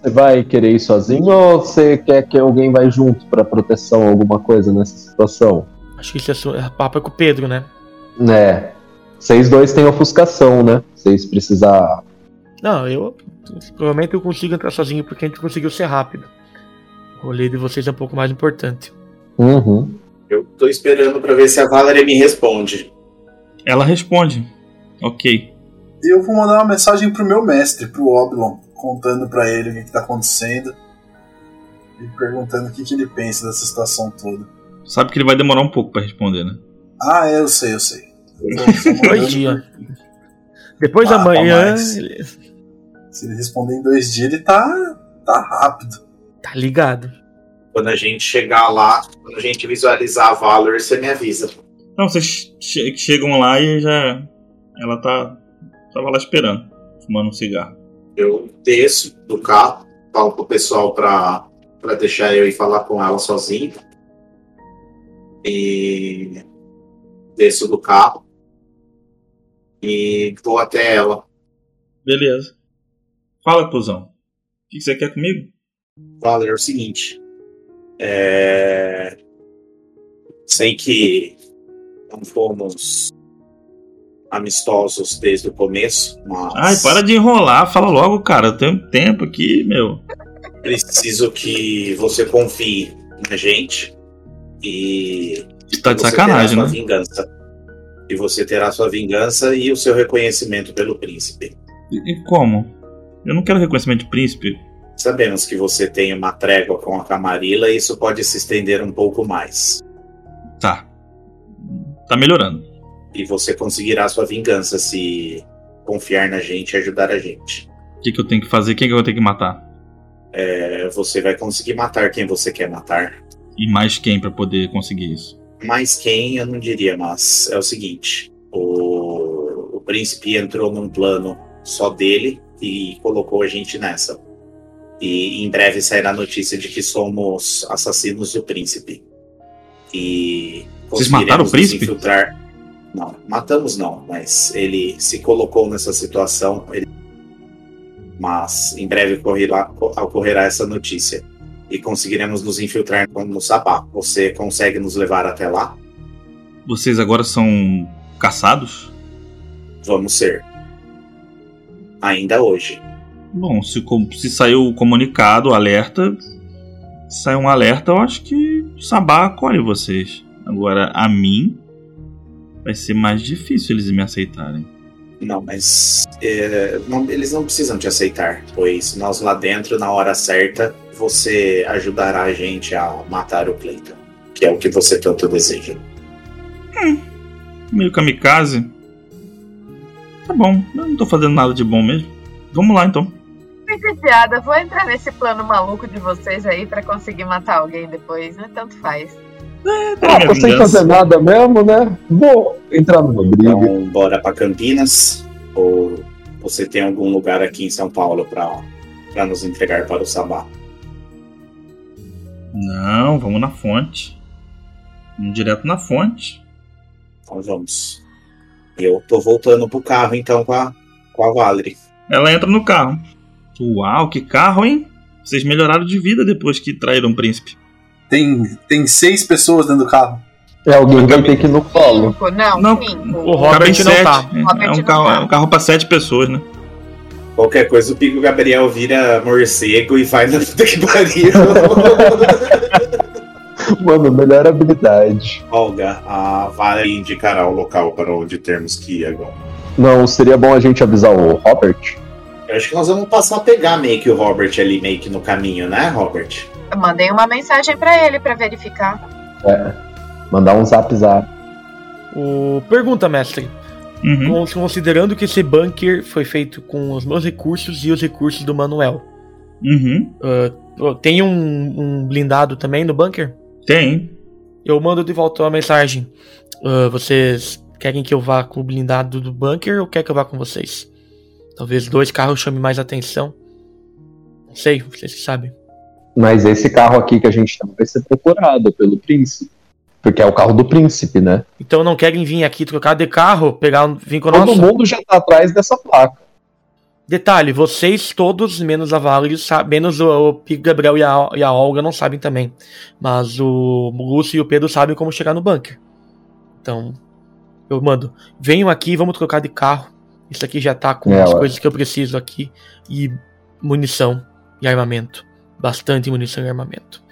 Você 0.00 0.10
vai 0.10 0.44
querer 0.44 0.70
ir 0.72 0.80
sozinho 0.80 1.24
ou 1.24 1.60
você 1.60 1.98
quer 1.98 2.22
que 2.22 2.38
alguém 2.38 2.70
vai 2.70 2.90
junto 2.90 3.26
pra 3.26 3.44
proteção 3.44 4.08
alguma 4.08 4.38
coisa 4.38 4.72
nessa 4.72 4.96
situação? 4.96 5.66
Acho 5.98 6.12
que 6.12 6.18
isso 6.18 6.54
é, 6.54 6.58
é 6.58 6.70
papo 6.70 6.98
é 6.98 7.00
com 7.00 7.08
o 7.08 7.12
Pedro, 7.12 7.48
né? 7.48 7.64
É. 8.28 8.70
Vocês 9.18 9.50
dois 9.50 9.72
têm 9.72 9.84
ofuscação, 9.84 10.62
né? 10.62 10.82
Vocês 10.94 11.26
precisar. 11.26 12.04
Não, 12.62 12.86
eu. 12.88 13.16
Provavelmente 13.76 14.14
eu 14.14 14.20
consigo 14.20 14.54
entrar 14.54 14.70
sozinho 14.70 15.02
porque 15.02 15.24
a 15.24 15.28
gente 15.28 15.40
conseguiu 15.40 15.70
ser 15.70 15.86
rápido. 15.86 16.24
O 17.20 17.26
rolê 17.26 17.48
de 17.48 17.56
vocês 17.56 17.86
é 17.88 17.90
um 17.90 17.94
pouco 17.94 18.14
mais 18.14 18.30
importante. 18.30 18.92
Uhum. 19.36 19.92
Eu 20.30 20.44
tô 20.56 20.68
esperando 20.68 21.20
pra 21.20 21.34
ver 21.34 21.48
se 21.48 21.58
a 21.58 21.68
Valerie 21.68 22.04
me 22.04 22.14
responde. 22.14 22.92
Ela 23.66 23.84
responde. 23.84 24.46
Ok. 25.02 25.57
E 26.02 26.12
eu 26.14 26.22
vou 26.22 26.34
mandar 26.36 26.54
uma 26.54 26.64
mensagem 26.66 27.12
pro 27.12 27.24
meu 27.24 27.42
mestre, 27.44 27.86
pro 27.88 28.06
Oblon, 28.08 28.58
contando 28.74 29.28
pra 29.28 29.50
ele 29.50 29.70
o 29.70 29.74
que, 29.74 29.84
que 29.84 29.92
tá 29.92 30.00
acontecendo. 30.00 30.74
E 32.00 32.06
perguntando 32.16 32.68
o 32.68 32.72
que, 32.72 32.84
que 32.84 32.94
ele 32.94 33.06
pensa 33.06 33.46
dessa 33.46 33.66
situação 33.66 34.10
toda. 34.10 34.46
Sabe 34.84 35.10
que 35.10 35.18
ele 35.18 35.26
vai 35.26 35.36
demorar 35.36 35.60
um 35.62 35.70
pouco 35.70 35.90
pra 35.90 36.00
responder, 36.02 36.44
né? 36.44 36.56
Ah, 37.02 37.28
é, 37.28 37.40
eu 37.40 37.48
sei, 37.48 37.74
eu 37.74 37.80
sei. 37.80 38.08
Eu 38.40 38.56
tô 38.56 38.64
mandando 38.66 39.02
Dois 39.08 39.28
dias. 39.30 39.62
Depois 40.80 41.10
Ah, 41.10 41.16
da 41.16 41.24
manhã. 41.24 41.70
mas- 41.72 41.96
ele 41.96 42.24
Se 43.10 43.26
ele 43.26 43.34
responder 43.34 43.74
em 43.74 43.82
dois 43.82 44.12
dias, 44.14 44.32
ele 44.32 44.42
tá, 44.42 44.64
tá 45.26 45.40
rápido. 45.40 45.96
Tá 46.40 46.54
ligado. 46.54 47.10
Quando 47.72 47.88
a 47.88 47.96
gente 47.96 48.22
chegar 48.22 48.68
lá, 48.68 49.02
quando 49.22 49.36
a 49.38 49.40
gente 49.40 49.66
visualizar 49.66 50.28
a 50.28 50.34
Valor, 50.34 50.78
você 50.80 50.98
me 51.00 51.10
avisa. 51.10 51.50
Não, 51.96 52.08
vocês 52.08 52.54
che- 52.60 52.96
chegam 52.96 53.38
lá 53.40 53.60
e 53.60 53.80
já. 53.80 54.22
Ela 54.80 55.00
tá. 55.02 55.36
Tava 55.98 56.10
lá 56.10 56.16
esperando, 56.16 56.70
fumando 57.04 57.30
um 57.30 57.32
cigarro. 57.32 57.76
Eu 58.16 58.48
desço 58.62 59.18
do 59.26 59.36
carro, 59.36 59.84
falo 60.12 60.30
pro 60.30 60.46
pessoal 60.46 60.94
pra, 60.94 61.50
pra 61.80 61.94
deixar 61.94 62.36
eu 62.36 62.46
ir 62.46 62.52
falar 62.52 62.84
com 62.84 63.02
ela 63.02 63.18
sozinho. 63.18 63.72
E 65.44 66.40
desço 67.36 67.66
do 67.66 67.78
carro 67.78 68.24
e 69.82 70.36
vou 70.44 70.58
até 70.58 70.94
ela. 70.94 71.24
Beleza. 72.06 72.56
Fala, 73.42 73.68
cuzão. 73.68 74.02
O 74.02 74.08
que 74.70 74.80
você 74.80 74.94
quer 74.94 75.12
comigo? 75.12 75.52
Valor, 76.20 76.46
é 76.46 76.52
o 76.52 76.58
seguinte. 76.58 77.20
É... 77.98 79.18
Sei 80.46 80.76
que 80.76 81.36
não 82.08 82.24
fomos 82.24 83.10
amistosos 84.30 85.18
desde 85.18 85.48
o 85.48 85.52
começo, 85.52 86.18
mas 86.26 86.52
Ai, 86.56 86.76
para 86.82 87.02
de 87.02 87.14
enrolar, 87.14 87.72
fala 87.72 87.88
logo, 87.88 88.20
cara. 88.20 88.48
Eu 88.48 88.56
tenho 88.56 88.78
tempo 88.90 89.24
aqui, 89.24 89.64
meu. 89.64 90.00
preciso 90.62 91.30
que 91.30 91.94
você 91.94 92.24
confie 92.26 92.92
na 93.28 93.36
gente 93.36 93.96
e 94.62 95.44
Tá 95.82 95.92
de 95.92 96.00
sacanagem, 96.02 96.56
né? 96.58 96.64
vingança. 96.66 97.28
E 98.08 98.16
você 98.16 98.44
terá 98.44 98.72
sua 98.72 98.88
vingança 98.88 99.54
e 99.54 99.70
o 99.70 99.76
seu 99.76 99.94
reconhecimento 99.94 100.72
pelo 100.72 100.98
príncipe. 100.98 101.54
E 101.90 102.12
e 102.12 102.24
como? 102.24 102.66
Eu 103.24 103.34
não 103.34 103.42
quero 103.42 103.58
reconhecimento 103.58 104.04
de 104.04 104.10
príncipe. 104.10 104.58
Sabemos 104.96 105.44
que 105.46 105.56
você 105.56 105.86
tem 105.88 106.12
uma 106.12 106.32
trégua 106.32 106.78
com 106.78 106.98
a 107.00 107.04
Camarilla 107.04 107.68
e 107.70 107.76
isso 107.76 107.96
pode 107.96 108.24
se 108.24 108.36
estender 108.38 108.82
um 108.82 108.90
pouco 108.90 109.26
mais. 109.26 109.80
Tá. 110.58 110.86
Tá 112.08 112.16
melhorando. 112.16 112.64
E 113.14 113.24
você 113.24 113.54
conseguirá 113.54 114.08
sua 114.08 114.24
vingança 114.24 114.78
se 114.78 115.44
confiar 115.84 116.28
na 116.28 116.40
gente 116.40 116.72
e 116.72 116.76
ajudar 116.76 117.10
a 117.10 117.18
gente. 117.18 117.68
O 117.96 118.00
que, 118.00 118.12
que 118.12 118.20
eu 118.20 118.26
tenho 118.26 118.42
que 118.42 118.48
fazer? 118.48 118.74
Quem 118.74 118.86
que 118.86 118.92
eu 118.92 118.96
vou 118.96 119.04
ter 119.04 119.14
que 119.14 119.20
matar? 119.20 119.66
É, 120.32 120.88
você 120.90 121.20
vai 121.20 121.36
conseguir 121.36 121.74
matar 121.74 122.10
quem 122.10 122.26
você 122.26 122.52
quer 122.52 122.68
matar. 122.68 123.24
E 123.56 123.66
mais 123.70 123.98
quem 123.98 124.20
pra 124.20 124.30
poder 124.30 124.70
conseguir 124.70 125.12
isso? 125.12 125.38
Mais 125.64 125.96
quem, 125.96 126.36
eu 126.36 126.46
não 126.46 126.58
diria, 126.58 126.96
mas 126.96 127.48
é 127.50 127.58
o 127.58 127.62
seguinte: 127.62 128.30
o, 128.52 129.76
o 129.78 129.80
príncipe 129.80 130.36
entrou 130.36 130.72
num 130.72 130.88
plano 130.88 131.36
só 131.64 131.90
dele 131.90 132.40
e 132.60 132.98
colocou 133.02 133.42
a 133.42 133.46
gente 133.46 133.78
nessa. 133.78 134.20
E 135.00 135.44
em 135.44 135.50
breve 135.50 135.80
sairá 135.80 136.10
a 136.10 136.12
notícia 136.12 136.58
de 136.58 136.68
que 136.68 136.82
somos 136.82 137.66
assassinos 137.70 138.32
do 138.32 138.42
príncipe. 138.42 139.02
E 139.94 140.66
Vocês 140.88 141.08
mataram 141.08 141.44
o 141.44 141.50
príncipe? 141.50 141.84
Infiltrar. 141.84 142.36
Não, 142.94 143.14
matamos 143.28 143.76
não, 143.76 144.04
mas 144.08 144.54
ele 144.54 144.96
se 144.98 145.18
colocou 145.20 145.68
nessa 145.68 145.92
situação. 145.92 146.64
ele- 146.72 146.88
Mas 148.18 148.76
em 148.76 148.88
breve 148.88 149.14
ocorrerá, 149.14 149.70
ocorrerá 149.80 150.44
essa 150.44 150.66
notícia. 150.66 151.22
E 151.70 151.78
conseguiremos 151.78 152.42
nos 152.42 152.58
infiltrar 152.58 153.06
no 153.10 153.40
Sabá. 153.40 153.84
Você 153.92 154.30
consegue 154.30 154.78
nos 154.78 154.96
levar 154.96 155.26
até 155.26 155.48
lá? 155.48 155.76
Vocês 156.66 156.98
agora 156.98 157.22
são 157.22 157.86
caçados? 158.18 158.90
Vamos 159.84 160.14
ser. 160.16 160.42
Ainda 162.00 162.42
hoje. 162.42 162.80
Bom, 163.32 163.62
se, 163.62 163.84
se 164.18 164.30
saiu 164.30 164.66
o 164.66 164.74
comunicado, 164.74 165.50
o 165.50 165.54
alerta, 165.54 166.16
saiu 167.08 167.40
um 167.40 167.48
alerta, 167.48 167.92
eu 167.92 167.98
acho 167.98 168.22
que 168.22 168.62
o 168.76 168.80
Sabá 168.80 169.26
acolhe 169.26 169.58
vocês. 169.60 170.24
Agora, 170.46 170.90
a 170.94 171.08
mim, 171.08 171.58
vai 172.68 172.74
ser 172.74 172.92
mais 172.92 173.22
difícil 173.22 173.76
eles 173.76 173.90
me 173.90 174.02
aceitarem. 174.02 174.66
Não, 175.22 175.40
mas 175.40 176.04
é, 176.20 176.78
não- 176.86 177.10
eles 177.10 177.32
não 177.32 177.42
precisam 177.42 177.78
te 177.78 177.88
aceitar, 177.88 178.42
pois 178.54 178.94
nós 178.94 179.22
lá 179.22 179.32
dentro, 179.32 179.78
na 179.78 179.90
hora 179.90 180.14
certa, 180.14 180.74
você 180.92 181.64
ajudará 181.66 182.24
a 182.24 182.32
gente 182.34 182.74
a 182.74 183.02
matar 183.08 183.48
o 183.48 183.54
Clayton, 183.54 183.94
que 184.34 184.44
é 184.44 184.50
o 184.50 184.58
que 184.58 184.68
você 184.68 185.00
tanto 185.00 185.26
deseja. 185.28 185.76
Meio 187.72 187.90
kamikaze. 187.90 188.70
Tá 190.26 190.34
bom, 190.34 190.62
eu 190.76 190.88
não 190.88 190.96
tô 190.96 191.06
fazendo 191.06 191.32
nada 191.32 191.54
de 191.54 191.64
bom 191.64 191.82
mesmo. 191.82 192.06
Vamos 192.52 192.76
lá 192.76 192.84
então. 192.84 193.10
Entediada, 193.66 194.40
vou 194.42 194.54
entrar 194.54 194.84
nesse 194.84 195.10
plano 195.12 195.42
maluco 195.42 195.88
de 195.88 195.98
vocês 195.98 196.44
aí 196.44 196.66
pra 196.66 196.82
conseguir 196.82 197.24
matar 197.24 197.60
alguém 197.60 197.88
depois, 197.88 198.36
né? 198.36 198.48
Tanto 198.54 198.76
faz. 198.76 199.16
Quero 199.62 199.98
Ah, 200.02 200.26
tô 200.26 200.34
sem 200.34 200.56
fazer 200.56 200.84
nada 200.84 201.20
mesmo, 201.20 201.62
né? 201.62 201.96
Vou 202.10 202.58
entrar 202.70 203.02
numa 203.02 203.24
briga. 203.24 203.50
Então, 203.50 203.88
bora 203.88 204.20
pra 204.20 204.32
Campinas? 204.32 205.24
Ou 205.54 206.02
você 206.40 206.66
tem 206.66 206.82
algum 206.82 207.10
lugar 207.10 207.42
aqui 207.42 207.64
em 207.64 207.70
São 207.70 207.90
Paulo 207.90 208.24
pra, 208.24 208.62
pra 209.12 209.26
nos 209.26 209.44
entregar 209.44 209.86
para 209.86 210.02
o 210.02 210.06
Sabá? 210.06 210.46
Não, 212.54 213.18
vamos 213.18 213.40
na 213.40 213.50
fonte. 213.50 214.18
Vamos 215.18 215.34
direto 215.34 215.66
na 215.66 215.76
fonte. 215.76 216.42
Então 217.22 217.42
vamos. 217.42 218.02
Eu 218.78 219.02
tô 219.06 219.20
voltando 219.20 219.68
pro 219.68 219.82
carro 219.82 220.14
então 220.14 220.44
com 220.44 220.52
a, 220.52 220.72
com 221.12 221.24
a 221.24 221.32
Valerie. 221.32 221.76
Ela 222.08 222.32
entra 222.32 222.48
no 222.48 222.64
carro. 222.64 222.98
Uau, 223.60 224.08
que 224.08 224.20
carro, 224.20 224.64
hein? 224.64 224.86
Vocês 225.24 225.44
melhoraram 225.44 225.84
de 225.84 225.98
vida 225.98 226.24
depois 226.24 226.60
que 226.60 226.72
traíram 226.72 227.10
o 227.10 227.16
príncipe. 227.16 227.56
Tem, 228.08 228.42
tem 228.68 228.86
seis 228.86 229.24
pessoas 229.24 229.66
dentro 229.66 229.84
do 229.84 229.90
carro. 229.90 230.18
É, 230.66 230.74
alguém 230.74 231.06
vai 231.06 231.22
ter 231.22 231.36
que 231.36 231.46
ir 231.46 231.48
no 231.48 231.62
colo. 231.62 232.08
Cinco, 232.12 232.30
não, 232.30 232.60
Não, 232.60 232.82
cinco. 232.82 233.18
O 233.18 233.36
Robert 233.36 233.68
não 233.68 233.74
sete. 233.92 234.02
tá. 234.04 234.28
É, 234.34 234.40
Robert 234.42 234.68
é 234.68 234.70
um 234.72 234.76
não 234.76 234.82
carro, 234.84 235.04
tá. 235.06 235.14
é 235.14 235.18
um 235.20 235.28
carro 235.28 235.48
pra 235.48 235.60
sete 235.60 235.86
pessoas, 235.86 236.28
né? 236.28 236.40
Qualquer 237.36 237.68
coisa, 237.68 237.92
o 237.92 237.96
Pico 237.96 238.20
Gabriel 238.20 238.68
vira 238.68 239.22
morcego 239.24 239.96
e 239.96 240.04
vai 240.04 240.26
na 240.26 240.40
puta 240.40 240.64
que 240.64 240.80
pariu. 240.84 241.30
Mano, 243.80 244.10
melhor 244.10 244.46
habilidade. 244.46 245.44
Olga, 245.50 246.00
a 246.06 246.48
Valerie 246.56 246.98
indicará 246.98 247.46
o 247.46 247.52
local 247.54 247.92
para 247.92 248.12
onde 248.12 248.38
temos 248.38 248.76
que 248.76 249.00
ir 249.00 249.06
agora. 249.06 249.32
Não 249.76 250.06
seria 250.06 250.36
bom 250.36 250.52
a 250.54 250.60
gente 250.60 250.82
avisar 250.82 251.12
o 251.12 251.34
Robert? 251.36 251.96
Eu 252.48 252.56
acho 252.56 252.68
que 252.70 252.74
nós 252.74 252.88
vamos 252.88 253.08
passar 253.08 253.36
a 253.36 253.40
pegar 253.40 253.76
meio 253.76 254.00
que 254.00 254.10
o 254.10 254.16
Robert 254.16 254.52
ali, 254.58 254.80
meio 254.80 254.98
que 254.98 255.08
no 255.10 255.20
caminho, 255.20 255.68
né, 255.68 255.88
Robert? 255.90 256.46
Eu 256.70 256.78
mandei 256.78 257.10
uma 257.10 257.26
mensagem 257.26 257.76
pra 257.76 258.06
ele 258.06 258.20
pra 258.20 258.34
verificar. 258.34 259.08
É. 259.44 259.72
Mandar 260.30 260.54
um 260.56 260.64
zap 260.64 260.94
zap. 260.94 261.26
O... 262.14 262.60
Pergunta, 262.68 263.08
mestre. 263.08 263.48
Uhum. 264.04 264.28
Cons- 264.28 264.54
Considerando 264.54 265.16
que 265.16 265.24
esse 265.24 265.42
bunker 265.42 266.04
foi 266.04 266.24
feito 266.24 266.60
com 266.62 266.92
os 266.92 267.04
meus 267.04 267.24
recursos 267.24 267.84
e 267.84 267.90
os 267.90 268.00
recursos 268.00 268.44
do 268.44 268.54
Manuel, 268.54 269.02
Uhum. 269.64 270.14
ah, 270.22 270.94
tem 271.02 271.20
um, 271.20 271.28
um 271.80 272.06
blindado 272.06 272.54
também 272.56 272.84
no 272.84 272.94
bunker? 272.94 273.34
Tem. 273.66 274.10
Eu 274.64 274.80
mando 274.80 275.02
de 275.02 275.12
volta 275.12 275.42
uma 275.42 275.50
mensagem. 275.50 276.06
Ah, 276.64 276.88
vocês 276.90 277.64
querem 277.80 278.02
que 278.04 278.14
eu 278.14 278.20
vá 278.20 278.44
com 278.44 278.60
o 278.60 278.64
blindado 278.64 279.20
do 279.20 279.32
bunker 279.32 279.80
ou 279.80 279.86
quer 279.86 280.02
que 280.04 280.10
eu 280.10 280.14
vá 280.14 280.24
com 280.24 280.38
vocês? 280.38 280.88
Talvez 281.56 281.88
dois 281.88 282.10
carros 282.12 282.38
chamem 282.40 282.60
mais 282.60 282.78
atenção. 282.78 283.34
Não 284.46 284.54
sei, 284.54 284.80
vocês 284.80 285.12
que 285.12 285.20
sabem. 285.20 285.50
Mas 286.18 286.44
esse 286.44 286.68
carro 286.68 286.96
aqui 286.98 287.20
que 287.20 287.26
a 287.28 287.30
gente 287.30 287.56
tá 287.56 287.66
vai 287.76 287.86
ser 287.86 288.02
procurado 288.02 288.72
pelo 288.72 288.96
príncipe. 288.98 289.50
Porque 290.02 290.20
é 290.20 290.26
o 290.26 290.32
carro 290.32 290.52
do 290.52 290.64
príncipe, 290.64 291.20
né? 291.20 291.44
Então 291.60 291.84
não 291.84 291.94
querem 291.94 292.24
vir 292.24 292.42
aqui 292.42 292.64
trocar 292.64 292.94
de 292.94 293.06
carro, 293.06 293.52
pegar 293.52 293.86
vir 293.86 294.18
com 294.20 294.28
o 294.28 294.32
Todo 294.32 294.46
nosso? 294.46 294.60
mundo 294.60 294.84
já 294.84 294.96
tá 295.06 295.16
atrás 295.18 295.52
dessa 295.54 295.76
placa. 295.76 296.18
Detalhe, 297.06 297.52
vocês 297.52 298.12
todos, 298.12 298.60
menos 298.60 298.92
a 298.92 298.98
Valerie, 298.98 299.36
menos 299.68 299.98
o, 300.00 300.28
o 300.28 300.34
Pico 300.34 300.62
Gabriel 300.62 300.98
e 300.98 301.02
a, 301.02 301.28
e 301.36 301.42
a 301.42 301.52
Olga 301.52 301.80
não 301.80 301.92
sabem 301.92 302.18
também. 302.18 302.52
Mas 303.00 303.38
o 303.40 303.92
Lúcio 303.96 304.36
e 304.36 304.40
o 304.40 304.44
Pedro 304.44 304.68
sabem 304.68 304.94
como 304.96 305.10
chegar 305.12 305.32
no 305.34 305.40
bunker. 305.40 305.78
Então, 306.60 306.92
eu 307.70 307.80
mando, 307.80 308.12
venham 308.40 308.68
aqui, 308.68 308.96
vamos 308.96 309.16
trocar 309.16 309.40
de 309.40 309.48
carro. 309.48 309.88
Isso 310.30 310.44
aqui 310.44 310.60
já 310.60 310.74
tá 310.74 310.94
com 310.94 311.12
É, 311.12 311.22
as 311.22 311.32
ué. 311.32 311.38
coisas 311.38 311.58
que 311.58 311.66
eu 311.66 311.72
preciso 311.72 312.16
aqui. 312.16 312.50
E 312.90 313.10
munição 313.62 314.22
e 314.60 314.68
armamento. 314.68 315.24
Bastante 315.58 316.10
munição 316.10 316.44
e 316.44 316.48
armamento. 316.48 317.02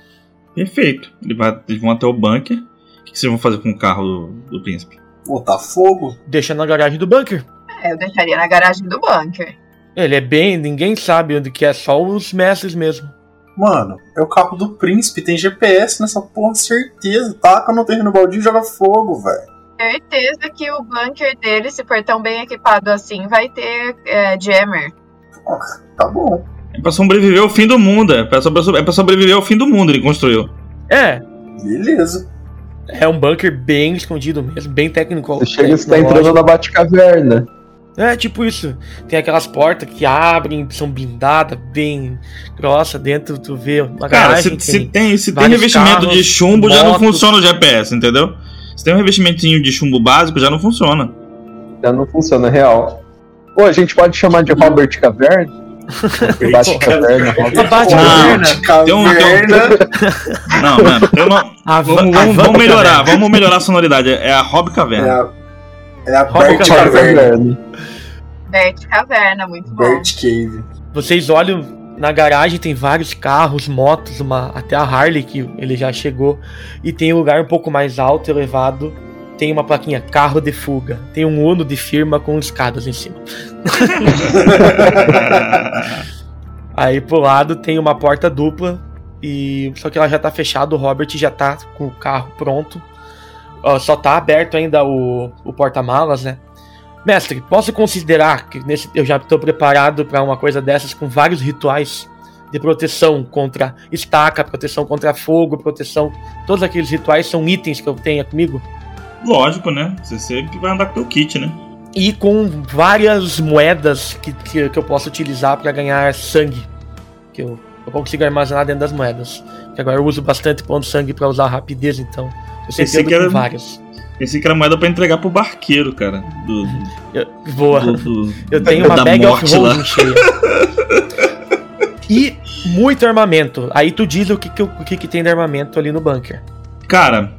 Perfeito. 0.55 1.13
Ele 1.23 1.35
vai- 1.35 1.61
eles 1.69 1.81
vão 1.81 1.91
até 1.91 2.07
o 2.07 2.13
bunker. 2.13 2.57
O 2.59 3.05
que 3.05 3.13
que 3.13 3.19
vocês 3.19 3.31
vão 3.31 3.39
fazer 3.39 3.59
com 3.59 3.71
o 3.71 3.79
carro 3.79 4.03
do, 4.05 4.27
do 4.51 4.63
príncipe? 4.63 4.99
Botar 5.27 5.59
fogo? 5.59 6.17
Deixa 6.27 6.55
na 6.55 6.65
garagem 6.67 6.99
do 6.99 7.07
bunker. 7.07 7.45
É, 7.83 7.93
eu 7.93 7.99
deixaria 7.99 8.37
na 8.37 8.47
garagem 8.49 8.89
do 8.89 8.99
bunker. 9.01 9.57
Ele 9.95 10.15
é 10.15 10.21
bem, 10.21 10.57
ninguém 10.57 10.95
sabe 10.95 11.37
onde 11.37 11.51
que 11.51 11.65
é, 11.65 11.73
só 11.73 12.03
os 12.03 12.33
mestres 12.33 12.75
mesmo. 12.75 13.09
Mano, 13.57 13.97
é 14.17 14.21
o 14.23 14.27
carro 14.27 14.57
do 14.57 14.75
príncipe, 14.75 15.23
tem 15.23 15.37
GPS 15.39 16.01
nessa 16.01 16.21
porra, 16.21 16.55
certeza. 16.55 17.35
Taca 17.41 17.73
no 17.73 17.85
terreno 17.85 18.13
baldio 18.13 18.39
e 18.39 18.43
joga 18.43 18.63
fogo, 18.63 19.21
velho. 19.23 19.57
Certeza 19.81 20.51
que 20.55 20.71
o 20.71 20.83
bunker 20.83 21.39
dele, 21.39 21.71
se 21.71 21.85
for 21.85 22.03
tão 22.03 22.21
bem 22.21 22.43
equipado 22.43 22.91
assim, 22.91 23.27
vai 23.29 23.49
ter 23.49 23.97
é, 24.07 24.39
jammer. 24.41 24.93
Tá 25.97 26.09
bom. 26.09 26.45
É 26.77 26.81
pra 26.81 26.93
sobreviver 26.93 27.41
ao 27.41 27.49
fim 27.49 27.67
do 27.67 27.79
mundo. 27.79 28.15
É 28.15 28.25
pra, 28.25 28.41
sobre- 28.43 28.79
é 28.79 28.83
pra 28.83 28.93
sobreviver 28.93 29.35
ao 29.35 29.43
fim 29.43 29.57
do 29.57 29.67
mundo, 29.67 29.91
ele 29.93 30.01
construiu. 30.03 30.49
É, 30.91 31.21
Beleza. 31.63 32.29
é 32.89 33.07
um 33.09 33.19
bunker 33.19 33.57
bem 33.59 33.95
escondido 33.95 34.43
mesmo, 34.43 34.73
bem 34.73 34.89
técnico. 34.91 35.39
Você 35.39 35.47
chega 35.47 35.69
e 35.71 35.77
você 35.79 35.89
tá 35.89 35.99
entrando 35.99 36.33
na 36.33 36.43
Batcaverna. 36.43 37.47
É, 37.97 38.15
tipo 38.15 38.45
isso. 38.45 38.77
Tem 39.09 39.19
aquelas 39.19 39.47
portas 39.47 39.89
que 39.89 40.05
abrem, 40.05 40.67
são 40.69 40.87
blindadas, 40.91 41.59
bem 41.73 42.19
grossa 42.55 42.99
dentro, 42.99 43.39
tu 43.39 43.57
vê 43.57 43.81
uma 43.81 44.07
Cara, 44.09 44.29
garagem. 44.29 44.59
se, 44.61 44.73
se 44.73 44.85
tem, 44.85 45.17
se 45.17 45.33
tem 45.33 45.49
revestimento 45.49 46.01
carros, 46.03 46.15
de 46.15 46.23
chumbo, 46.23 46.69
já 46.69 46.83
não 46.83 46.91
motos. 46.93 47.07
funciona 47.07 47.39
o 47.39 47.43
GPS, 47.43 47.95
entendeu? 47.95 48.35
Se 48.77 48.85
tem 48.85 48.93
um 48.93 48.99
revestimentinho 48.99 49.63
de 49.63 49.73
chumbo 49.73 49.99
básico, 49.99 50.39
já 50.39 50.51
não 50.51 50.59
funciona. 50.61 51.11
Já 51.83 51.91
não 51.91 52.07
funciona 52.07 52.51
real. 52.51 53.03
Pô, 53.57 53.65
a 53.65 53.73
gente 53.73 53.95
pode 53.95 54.15
chamar 54.15 54.45
de 54.45 54.53
Robert 54.53 55.01
Caverna? 55.01 55.66
Batcaverna, 56.53 57.33
Robert. 57.33 57.59
A 57.59 57.63
Batcaverna. 57.65 58.47
Tem 58.85 58.95
um- 58.95 59.15
tem 59.15 59.37
um- 59.45 60.63
Não, 60.63 60.77
mano, 60.85 61.09
eu 61.17 61.29
não. 61.29 61.51
A 61.65 61.81
van- 61.83 61.95
Vamos, 61.97 62.17
a 62.17 62.25
vamos- 62.43 62.59
melhorar, 62.59 62.91
Caverna. 62.99 63.13
vamos 63.13 63.31
melhorar 63.31 63.57
a 63.57 63.61
sonoridade. 63.61 64.13
É 64.13 64.33
a 64.33 64.41
Rob 64.43 64.71
É 64.71 64.75
Caverna. 64.75 65.13
a, 65.13 66.11
é 66.11 66.17
a 66.17 66.25
Bert 66.25 66.67
Caverna. 66.69 67.23
Caverna. 67.23 67.59
Bert 68.49 68.87
Caverna, 68.89 69.47
muito 69.49 69.71
bom. 69.71 69.77
Bert 69.85 70.15
Cave. 70.17 70.65
Vocês 70.95 71.29
olham 71.31 71.65
na 71.99 72.13
garagem, 72.13 72.59
tem 72.59 72.75
vários 72.75 73.15
carros, 73.15 73.67
motos, 73.69 74.21
uma, 74.21 74.53
até 74.55 74.77
a 74.77 74.83
Harley 74.83 75.23
que 75.23 75.49
ele 75.59 75.77
já 75.77 75.93
chegou. 75.93 76.39
E 76.85 76.93
tem 76.93 77.13
um 77.13 77.17
lugar 77.19 77.41
um 77.41 77.47
pouco 77.47 77.71
mais 77.71 77.99
alto, 77.99 78.31
elevado. 78.31 78.93
Tem 79.39 79.53
uma 79.53 79.65
plaquinha 79.65 80.01
carro 80.01 80.41
de 80.41 80.53
fuga. 80.53 80.99
Tem 81.13 81.25
um 81.25 81.45
Uno 81.45 81.65
de 81.65 81.77
firma 81.77 82.19
com 82.19 82.39
escadas 82.39 82.87
em 82.87 82.93
cima. 82.93 83.17
Aí 86.77 87.01
pro 87.01 87.19
lado 87.19 87.57
tem 87.57 87.79
uma 87.79 87.95
porta 87.95 88.29
dupla 88.29 88.81
e 89.23 89.73
só 89.77 89.89
que 89.89 89.97
ela 89.97 90.09
já 90.09 90.19
tá 90.19 90.31
fechada, 90.31 90.75
o 90.75 90.79
Robert 90.79 91.09
já 91.15 91.31
tá 91.31 91.57
com 91.77 91.87
o 91.87 91.91
carro 91.91 92.33
pronto. 92.37 92.81
Ó, 93.63 93.79
só 93.79 93.97
tá 93.97 94.17
aberto 94.17 94.57
ainda 94.57 94.85
o, 94.85 95.33
o 95.45 95.53
porta-malas, 95.53 96.23
né? 96.23 96.39
Mestre, 97.05 97.43
posso 97.49 97.73
considerar 97.73 98.49
que 98.49 98.59
nesse, 98.67 98.91
eu 98.95 99.05
já 99.05 99.17
estou 99.17 99.39
preparado 99.39 100.05
para 100.05 100.23
uma 100.23 100.37
coisa 100.37 100.61
dessas 100.61 100.93
com 100.93 101.09
vários 101.09 101.41
rituais 101.41 102.11
de 102.51 102.61
proteção 102.61 103.25
contra 103.25 103.75
estaca, 103.91 104.45
proteção 104.45 104.85
contra 104.85 105.15
fogo, 105.15 105.57
proteção. 105.57 106.13
Todos 106.47 106.63
aqueles 106.63 106.91
rituais 106.91 107.27
são 107.27 107.49
itens 107.49 107.81
que 107.81 107.89
eu 107.89 107.95
tenho 107.95 108.25
comigo. 108.25 108.61
Lógico, 109.27 109.71
né? 109.71 109.95
Você 110.03 110.19
sempre 110.19 110.59
vai 110.59 110.71
andar 110.73 110.87
com 110.87 110.93
o 110.93 110.95
teu 111.03 111.07
kit, 111.07 111.39
né? 111.39 111.51
E 111.95 112.13
com 112.13 112.49
várias 112.73 113.41
moedas 113.41 114.19
que, 114.23 114.33
que, 114.33 114.69
que 114.69 114.79
eu 114.79 114.83
posso 114.83 115.09
utilizar 115.09 115.57
para 115.57 115.73
ganhar 115.73 116.15
sangue. 116.15 116.63
Que 117.33 117.43
eu, 117.43 117.59
eu 117.87 117.93
consigo 117.93 118.23
armazenar 118.25 118.65
dentro 118.67 118.81
das 118.81 118.93
moedas. 118.93 119.43
Que 119.75 119.81
agora 119.81 119.97
eu 119.99 120.05
uso 120.05 120.23
bastante 120.23 120.63
ponto 120.63 120.85
de 120.85 120.91
sangue 120.91 121.13
para 121.13 121.27
usar 121.29 121.47
rapidez, 121.47 121.99
então. 121.99 122.27
Eu 122.69 122.77
Pensei 122.77 123.01
ando 123.01 123.09
que 123.09 123.15
era- 123.15 123.29
várias. 123.29 123.81
Pensei 124.19 124.41
que 124.41 124.47
era 124.47 124.55
moeda 124.55 124.79
pra 124.79 124.89
entregar 124.89 125.19
pro 125.19 125.29
barqueiro, 125.29 125.93
cara. 125.95 126.23
Do, 126.47 126.63
do- 126.65 126.69
Eu, 127.13 127.27
boa. 127.55 127.81
do- 127.81 127.93
do- 127.97 128.35
Eu 128.51 128.63
tenho 128.63 128.87
uma 128.87 129.03
bag 129.05 129.27
of 129.27 129.55
holding 129.55 129.85
cheia. 129.85 130.15
E 132.09 132.37
muito 132.67 133.07
armamento. 133.07 133.71
Aí 133.75 133.91
tu 133.91 134.07
diz 134.07 134.31
o 134.31 134.39
que, 134.39 134.49
que, 134.49 134.63
o 134.63 134.69
que, 134.85 134.97
que 134.97 135.09
tem 135.09 135.23
de 135.23 135.29
armamento 135.29 135.79
ali 135.79 135.91
no 135.93 136.01
bunker. 136.01 136.43
Cara, 136.89 137.33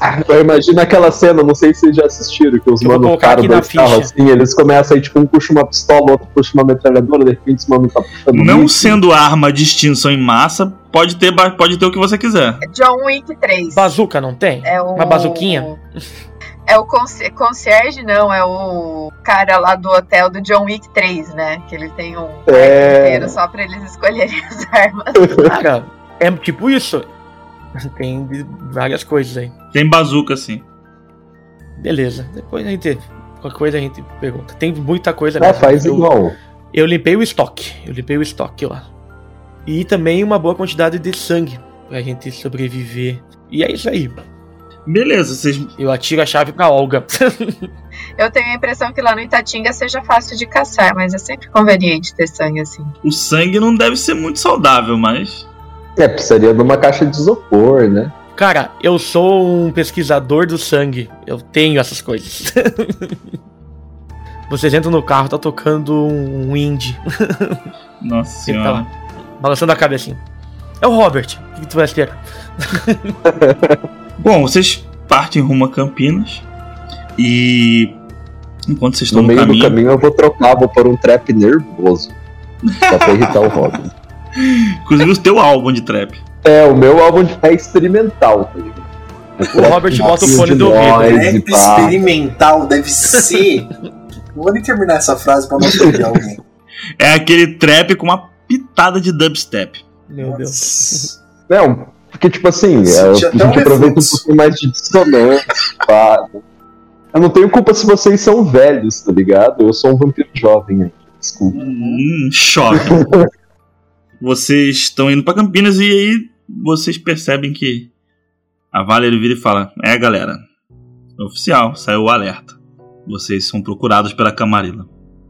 Eu 0.28 0.40
imagino 0.40 0.80
aquela 0.80 1.10
cena, 1.10 1.42
não 1.42 1.54
sei 1.54 1.74
se 1.74 1.80
vocês 1.80 1.96
já 1.96 2.06
assistiram, 2.06 2.58
que 2.58 2.70
os 2.70 2.82
manos 2.82 3.06
colocar 3.06 3.28
caram 3.28 3.40
aqui 3.40 3.48
na 3.48 3.54
dois 3.60 3.68
carros 3.72 3.98
assim, 4.12 4.28
eles 4.28 4.54
começam 4.54 4.96
aí, 4.96 5.00
tipo, 5.02 5.18
um 5.18 5.26
puxa 5.26 5.52
uma 5.52 5.66
pistola, 5.66 6.12
outro 6.12 6.28
puxa 6.34 6.52
uma 6.54 6.64
metralhadora, 6.64 7.24
de 7.24 7.30
repente 7.30 7.58
esse 7.60 7.70
mano 7.70 7.88
tá 7.88 8.00
puxando 8.00 8.44
não 8.44 8.60
um 8.62 8.68
sendo 8.68 9.12
arma 9.12 9.52
de 9.52 9.62
extinção 9.64 10.10
em 10.10 10.20
massa, 10.20 10.72
pode 10.92 11.16
ter, 11.16 11.34
pode 11.56 11.78
ter 11.78 11.86
o 11.86 11.90
que 11.90 11.98
você 11.98 12.16
quiser. 12.16 12.58
John 12.72 13.04
Wick 13.06 13.36
3. 13.36 13.74
Bazuca 13.74 14.20
não 14.20 14.34
tem? 14.34 14.62
É 14.64 14.80
o... 14.80 14.94
Uma 14.94 15.04
bazuquinha? 15.06 15.76
É 16.66 16.78
o 16.78 16.84
conci- 16.84 17.30
concierge, 17.30 18.02
não, 18.04 18.32
é 18.32 18.44
o 18.44 19.10
cara 19.24 19.56
lá 19.58 19.74
do 19.74 19.88
hotel 19.88 20.28
do 20.28 20.38
John 20.42 20.64
Wick 20.64 20.86
3, 20.90 21.32
né? 21.34 21.62
Que 21.66 21.74
ele 21.74 21.88
tem 21.90 22.16
um 22.16 22.28
É. 22.46 23.06
inteiro 23.06 23.28
só 23.30 23.48
pra 23.48 23.62
eles 23.62 23.82
escolherem 23.90 24.44
as 24.44 24.66
armas. 24.70 25.14
Cara, 25.62 25.84
é 26.20 26.30
tipo 26.32 26.68
isso. 26.68 27.02
Tem 27.96 28.26
várias 28.70 29.04
coisas 29.04 29.36
aí. 29.36 29.52
Tem 29.72 29.88
bazuca, 29.88 30.34
assim. 30.34 30.62
Beleza. 31.78 32.28
Depois 32.34 32.66
a 32.66 32.70
gente. 32.70 32.98
Qualquer 33.40 33.58
coisa 33.58 33.78
a 33.78 33.80
gente 33.80 34.02
pergunta. 34.20 34.54
Tem 34.54 34.72
muita 34.74 35.12
coisa 35.12 35.38
É, 35.38 35.40
mesmo. 35.40 35.54
faz 35.54 35.84
eu, 35.84 35.94
igual. 35.94 36.32
eu 36.74 36.86
limpei 36.86 37.14
o 37.16 37.22
estoque. 37.22 37.72
Eu 37.86 37.92
limpei 37.92 38.18
o 38.18 38.22
estoque 38.22 38.66
lá. 38.66 38.84
E 39.66 39.84
também 39.84 40.24
uma 40.24 40.38
boa 40.38 40.54
quantidade 40.54 40.98
de 40.98 41.16
sangue 41.16 41.58
pra 41.88 42.00
gente 42.02 42.30
sobreviver. 42.32 43.22
E 43.50 43.62
é 43.62 43.70
isso 43.70 43.88
aí. 43.88 44.10
Beleza, 44.86 45.34
vocês. 45.34 45.60
Eu 45.78 45.90
atiro 45.92 46.22
a 46.22 46.26
chave 46.26 46.50
pra 46.52 46.68
Olga. 46.70 47.04
Eu 48.18 48.30
tenho 48.30 48.46
a 48.46 48.54
impressão 48.54 48.92
que 48.92 49.00
lá 49.02 49.14
no 49.14 49.20
Itatinga 49.20 49.72
seja 49.72 50.02
fácil 50.02 50.36
de 50.36 50.46
caçar, 50.46 50.94
mas 50.94 51.14
é 51.14 51.18
sempre 51.18 51.48
conveniente 51.48 52.14
ter 52.14 52.26
sangue 52.26 52.60
assim. 52.60 52.84
O 53.04 53.12
sangue 53.12 53.60
não 53.60 53.74
deve 53.74 53.96
ser 53.96 54.14
muito 54.14 54.38
saudável, 54.38 54.96
mas. 54.98 55.46
É, 55.98 56.06
precisaria 56.08 56.54
de 56.54 56.62
uma 56.62 56.76
caixa 56.76 57.04
de 57.04 57.16
isopor, 57.16 57.88
né? 57.88 58.12
Cara, 58.36 58.70
eu 58.82 58.98
sou 58.98 59.44
um 59.66 59.72
pesquisador 59.72 60.46
do 60.46 60.56
sangue. 60.56 61.10
Eu 61.26 61.40
tenho 61.40 61.80
essas 61.80 62.00
coisas. 62.00 62.52
Vocês 64.48 64.72
entram 64.72 64.90
no 64.90 65.02
carro, 65.02 65.28
tá 65.28 65.36
tocando 65.36 65.92
um 65.94 66.56
indie. 66.56 66.96
Nossa 68.00 68.30
tá 68.30 68.36
senhora. 68.44 68.70
lá, 68.70 68.86
balançando 69.40 69.72
a 69.72 69.76
cabecinha. 69.76 70.16
É 70.80 70.86
o 70.86 70.94
Robert. 70.94 71.26
O 71.50 71.54
que, 71.56 71.60
que 71.62 71.66
tu 71.66 71.76
vai 71.76 71.88
ter? 71.88 72.10
Bom, 74.18 74.42
vocês 74.42 74.86
partem 75.08 75.42
rumo 75.42 75.64
a 75.64 75.68
Campinas. 75.70 76.40
E. 77.18 77.92
Enquanto 78.68 78.96
vocês 78.96 79.08
estão 79.08 79.22
No 79.22 79.28
no, 79.28 79.34
meio 79.34 79.40
caminho. 79.40 79.58
do 79.58 79.68
caminho 79.68 79.90
eu 79.90 79.98
vou 79.98 80.10
trocar, 80.12 80.54
vou 80.56 80.68
pôr 80.68 80.86
um 80.86 80.96
trap 80.96 81.32
nervoso. 81.32 82.10
Só 82.88 82.98
pra 82.98 83.12
irritar 83.14 83.40
o 83.40 83.48
Robin. 83.48 83.90
Inclusive 84.82 85.10
o 85.10 85.16
teu 85.18 85.38
álbum 85.38 85.72
de 85.72 85.82
trap. 85.82 86.18
É, 86.44 86.64
o 86.66 86.76
meu 86.76 87.02
álbum 87.02 87.26
é 87.42 87.52
experimental, 87.52 88.44
tá 88.44 88.58
ligado? 88.58 88.88
O 89.54 89.72
Robert 89.72 89.96
bota 89.98 90.24
o 90.24 90.28
fone 90.28 90.54
do 90.54 90.70
ouvido. 90.70 91.44
Pá. 91.50 91.56
experimental 91.76 92.66
deve 92.66 92.90
ser 92.90 93.68
Não 93.80 94.42
vou 94.42 94.52
nem 94.52 94.62
terminar 94.62 94.96
essa 94.96 95.16
frase 95.16 95.46
pra 95.46 95.58
não 95.58 95.68
ofender 95.68 96.04
alguém. 96.04 96.38
É 96.98 97.12
aquele 97.14 97.54
trap 97.54 97.94
com 97.96 98.06
uma 98.06 98.30
pitada 98.46 99.00
de 99.00 99.12
dubstep. 99.12 99.84
Meu 100.08 100.36
Deus. 100.36 101.20
Não, 101.48 101.88
porque, 102.10 102.30
tipo 102.30 102.48
assim, 102.48 102.82
a 102.82 103.14
gente 103.14 103.42
aproveita 103.42 104.00
um 104.00 104.04
pouquinho 104.04 104.36
mais 104.36 104.54
de 104.54 104.70
dissonância. 104.70 105.44
Eu 107.14 107.20
não 107.20 107.30
tenho 107.30 107.50
culpa 107.50 107.74
se 107.74 107.86
vocês 107.86 108.20
são 108.20 108.44
velhos, 108.44 109.00
tá 109.00 109.12
ligado? 109.12 109.66
Eu 109.66 109.72
sou 109.72 109.92
um 109.92 109.96
vampiro 109.96 110.28
jovem 110.34 110.84
aí. 110.84 110.92
Desculpa. 111.18 111.58
Hum, 111.58 112.28
choque. 112.32 112.78
vocês 114.20 114.76
estão 114.76 115.10
indo 115.10 115.22
pra 115.24 115.34
Campinas 115.34 115.78
e 115.78 115.82
aí 115.84 116.30
vocês 116.64 116.96
percebem 116.98 117.52
que 117.52 117.90
a 118.72 118.82
Valerie 118.82 119.18
vira 119.18 119.34
e 119.34 119.36
fala: 119.36 119.72
É, 119.82 119.96
galera, 119.98 120.36
oficial, 121.20 121.74
saiu 121.76 122.02
o 122.02 122.08
alerta. 122.08 122.58
Vocês 123.06 123.46
são 123.46 123.62
procurados 123.62 124.12
pela 124.12 124.30
Camarilla 124.30 124.86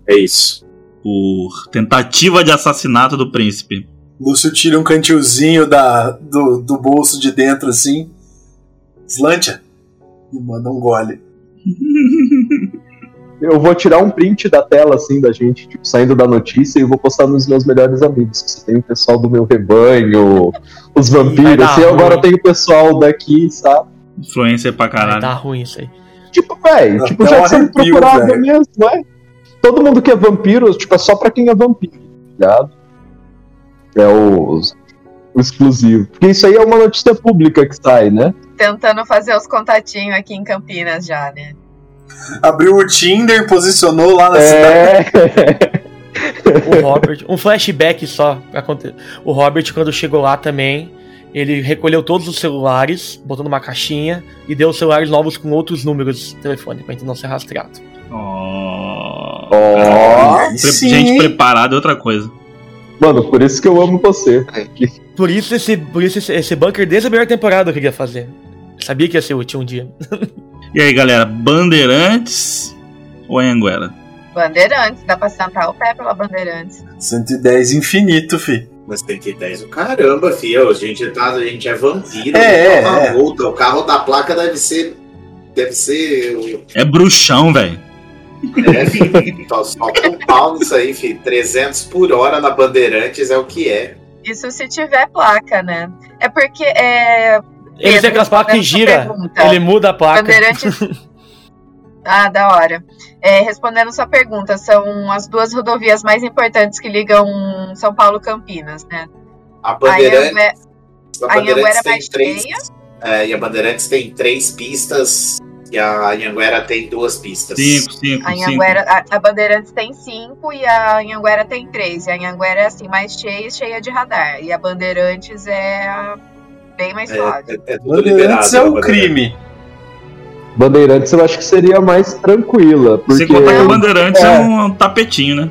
É 0.09 0.17
isso. 0.17 0.67
por 1.03 1.69
tentativa 1.71 2.43
de 2.43 2.51
assassinato 2.51 3.17
do 3.17 3.31
príncipe. 3.31 3.89
Lúcio 4.21 4.53
tira 4.53 4.79
um 4.79 4.83
cantilzinho 4.83 5.65
da, 5.65 6.11
do, 6.11 6.61
do 6.61 6.77
bolso 6.77 7.21
de 7.21 7.31
dentro 7.31 7.69
assim. 7.69 8.11
Slantia. 9.07 9.63
E 10.33 10.41
manda 10.41 10.69
um 10.71 10.81
gole. 10.81 11.21
Eu 13.41 13.61
vou 13.61 13.73
tirar 13.75 13.99
um 13.99 14.11
print 14.11 14.49
da 14.49 14.63
tela, 14.63 14.97
assim, 14.97 15.21
da 15.21 15.31
gente, 15.31 15.69
tipo, 15.69 15.87
saindo 15.87 16.17
da 16.17 16.27
notícia 16.27 16.81
e 16.81 16.85
vou 16.85 16.99
postar 16.99 17.27
nos 17.27 17.47
meus 17.47 17.65
melhores 17.65 18.03
amigos. 18.03 18.43
Que 18.43 18.65
tem 18.67 18.77
o 18.77 18.83
pessoal 18.83 19.17
do 19.17 19.31
meu 19.31 19.45
rebanho, 19.49 20.51
os 20.95 21.09
vai 21.09 21.23
vampiros, 21.23 21.65
assim, 21.65 21.85
agora 21.85 22.21
tem 22.21 22.35
o 22.35 22.43
pessoal 22.43 22.99
daqui, 22.99 23.49
sabe? 23.51 23.89
Influência 24.19 24.73
pra 24.73 24.89
Vai 24.89 24.99
caralho. 24.99 25.21
dar 25.21 25.35
ruim 25.35 25.63
isso 25.63 25.81
aí. 25.81 25.89
Tipo, 26.33 26.59
velho, 26.63 27.05
tipo, 27.05 27.27
já 27.27 27.43
um 27.43 27.47
sendo 27.47 27.73
procurado 27.73 28.37
mesmo, 28.39 28.65
é? 28.93 29.03
Todo 29.63 29.83
mundo 29.83 30.03
que 30.03 30.11
é 30.11 30.17
vampiro, 30.17 30.73
tipo, 30.77 30.95
é 30.95 30.99
só 30.99 31.15
pra 31.15 31.31
quem 31.31 31.49
é 31.49 31.55
vampiro, 31.55 31.93
tá 31.93 31.99
ligado? 32.41 32.71
É 33.97 34.07
o, 34.07 34.61
o 35.35 35.41
exclusivo. 35.41 36.07
Porque 36.09 36.29
isso 36.29 36.45
aí 36.47 36.55
é 36.55 36.61
uma 36.61 36.77
notícia 36.77 37.15
pública 37.15 37.67
que 37.67 37.77
sai, 37.77 38.11
né? 38.11 38.35
Tentando 38.57 39.07
fazer 39.07 39.37
os 39.37 39.47
contatinhos 39.47 40.17
aqui 40.17 40.35
em 40.35 40.43
Campinas 40.45 41.07
já, 41.07 41.33
né? 41.35 41.53
Abriu 42.43 42.77
o 42.77 42.87
Tinder, 42.87 43.47
posicionou 43.47 44.15
lá 44.17 44.31
na 44.31 44.41
cidade. 44.41 45.11
É. 45.75 46.79
O 46.79 46.83
Robert, 46.83 47.25
um 47.29 47.37
flashback 47.37 48.07
só. 48.07 48.41
O 49.25 49.33
Robert, 49.33 49.73
quando 49.73 49.93
chegou 49.93 50.21
lá 50.21 50.37
também, 50.37 50.91
ele 51.33 51.61
recolheu 51.61 52.03
todos 52.03 52.27
os 52.27 52.39
celulares, 52.39 53.21
botou 53.25 53.45
numa 53.45 53.61
caixinha 53.61 54.25
e 54.49 54.55
deu 54.55 54.71
os 54.71 54.79
celulares 54.79 55.11
novos 55.11 55.37
com 55.37 55.51
outros 55.51 55.85
números 55.85 56.31
de 56.31 56.37
telefone 56.37 56.83
pra 56.83 56.95
gente 56.95 57.05
não 57.05 57.15
ser 57.15 57.27
rastreado. 57.27 57.79
Oh. 58.11 59.47
Pre- 60.49 60.57
sim, 60.59 60.89
gente 60.89 61.19
preparada 61.19 61.75
é 61.75 61.77
outra 61.77 61.95
coisa. 61.95 62.31
Mano, 62.99 63.25
por 63.25 63.43
isso 63.43 63.63
que 63.63 63.69
eu 63.69 63.81
amo 63.81 63.99
você. 63.99 64.45
Por 65.15 65.31
isso 65.31 65.55
esse, 65.55 65.77
por 65.77 66.03
isso 66.03 66.19
esse, 66.19 66.33
esse 66.33 66.57
bunker 66.57 66.87
desde 66.87 67.07
a 67.07 67.11
primeira 67.11 67.29
temporada 67.29 67.71
eu 67.71 67.75
queria 67.75 67.93
fazer. 67.93 68.29
Sabia 68.81 69.09
que 69.09 69.17
ia 69.17 69.23
ser 69.23 69.35
útil 69.35 69.61
um 69.61 69.65
dia. 69.65 69.89
E 70.75 70.81
aí, 70.83 70.93
galera, 70.93 71.25
Bandeirantes 71.25 72.77
ou 73.29 73.39
Anhanguera? 73.39 73.93
Bandeirantes, 74.35 75.03
dá 75.05 75.17
pra 75.17 75.29
sentar 75.29 75.69
o 75.69 75.75
pé 75.75 75.95
pela 75.95 76.15
Bandeirantes. 76.15 76.85
110 76.99 77.73
infinito, 77.73 78.39
fi. 78.39 78.69
Mas 78.87 79.03
tem 79.03 79.19
que 79.19 79.33
10 79.35 79.65
o 79.65 79.69
caramba, 79.69 80.33
filho. 80.33 80.69
A 80.71 80.75
gente, 80.75 81.07
tá, 81.11 81.33
a 81.33 81.45
gente 81.45 81.69
é 81.69 81.75
vampiro. 81.75 82.37
É, 82.37 82.81
não 82.81 82.83
tá 82.83 82.91
uma 82.99 83.07
é. 83.07 83.13
multa. 83.13 83.47
O 83.49 83.53
carro 83.53 83.83
da 83.83 83.99
placa 83.99 84.35
deve 84.35 84.57
ser. 84.57 84.97
Deve 85.55 85.73
ser. 85.73 86.37
o- 86.37 86.65
É 86.75 86.85
bruxão, 86.85 87.53
velho. 87.53 87.79
É, 88.75 88.87
filho. 88.87 89.47
Só, 89.49 89.65
só 89.65 89.93
com 89.93 90.19
pau 90.27 90.57
nisso 90.59 90.75
aí, 90.75 90.95
filho. 90.95 91.19
300 91.23 91.85
por 91.85 92.11
hora 92.13 92.41
na 92.41 92.51
Bandeirantes 92.51 93.31
é 93.31 93.37
o 93.37 93.45
que 93.45 93.69
é. 93.69 93.97
Isso 94.25 94.51
se 94.51 94.69
tiver 94.69 95.09
placa, 95.09 95.63
né? 95.63 95.91
É 96.21 96.29
porque 96.29 96.65
é. 96.65 97.41
Ele 97.79 98.01
tem 98.01 98.11
aquelas 98.11 98.29
placas 98.29 98.55
que 98.55 98.63
gira, 98.63 99.07
pergunta. 99.07 99.45
ele 99.45 99.59
muda 99.61 99.91
a 99.91 99.95
placa. 99.95 100.23
Bandeirantes. 100.23 100.65
ah, 102.05 102.29
da 102.29 102.49
hora. 102.55 102.85
É, 103.21 103.41
respondendo 103.41 103.93
sua 103.93 104.07
pergunta, 104.07 104.57
são 104.59 105.11
as 105.11 105.29
duas 105.29 105.53
rodovias 105.53 106.03
mais 106.03 106.23
importantes 106.23 106.79
que 106.79 106.89
ligam 106.89 107.27
São 107.75 107.95
Paulo 107.95 108.21
Campinas, 108.21 108.85
né? 108.87 109.07
A 109.63 109.75
Bandeirantes, 109.75 110.69
a 111.23 111.35
Anhanguera 111.35 111.55
Bandeirantes 111.55 111.79
é 111.79 111.83
tem 111.83 111.93
mais 111.93 112.09
três. 112.09 112.43
cheia. 112.43 112.57
É, 113.01 113.27
e 113.27 113.35
a 113.35 113.39
Bandeirantes 113.39 113.89
tem 113.89 114.11
três 114.11 114.51
pistas. 114.51 115.39
E 115.71 115.79
a 115.79 116.11
Anhanguera 116.13 116.63
tem 116.63 116.89
duas 116.89 117.19
pistas. 117.19 117.59
Cinco, 117.59 117.93
cinco, 117.93 118.27
a, 118.27 118.33
cinco. 118.33 118.45
Anhanguera, 118.45 118.85
a, 118.89 119.17
a 119.17 119.19
Bandeirantes 119.19 119.73
tem 119.73 119.93
cinco 119.93 120.53
e 120.53 120.65
a 120.65 120.99
Anhanguera 120.99 121.45
tem 121.45 121.67
três. 121.67 122.07
E 122.07 122.11
a 122.11 122.15
Anhanguera 122.15 122.61
é 122.61 122.67
assim, 122.67 122.89
mais 122.89 123.13
cheia 123.21 123.47
e 123.47 123.51
cheia 123.51 123.81
de 123.81 123.91
radar. 123.91 124.43
E 124.43 124.51
a 124.51 124.59
Bandeirantes 124.59 125.47
é 125.47 125.87
a 125.89 126.19
bem 126.79 126.95
mais 126.95 127.11
É, 127.11 127.17
suave. 127.17 127.61
é, 127.67 127.75
é 127.75 127.79
tudo 127.79 127.89
Bandeirantes 127.97 128.47
liberado. 128.53 128.57
é 128.57 128.61
um 128.71 128.75
Bandeirantes. 128.75 128.87
crime. 129.03 129.37
Bandeirantes 130.57 131.13
eu 131.13 131.25
acho 131.25 131.39
que 131.39 131.45
seria 131.45 131.81
mais 131.81 132.15
tranquila. 132.15 132.99
Porque, 132.99 133.27
Sem 133.27 133.29
contar 133.29 133.55
que 133.55 133.61
o 133.63 133.69
Bandeirantes 133.69 134.23
é. 134.23 134.37
É. 134.37 134.41
um 134.41 134.71
tapetinho, 134.71 135.37
né? 135.37 135.49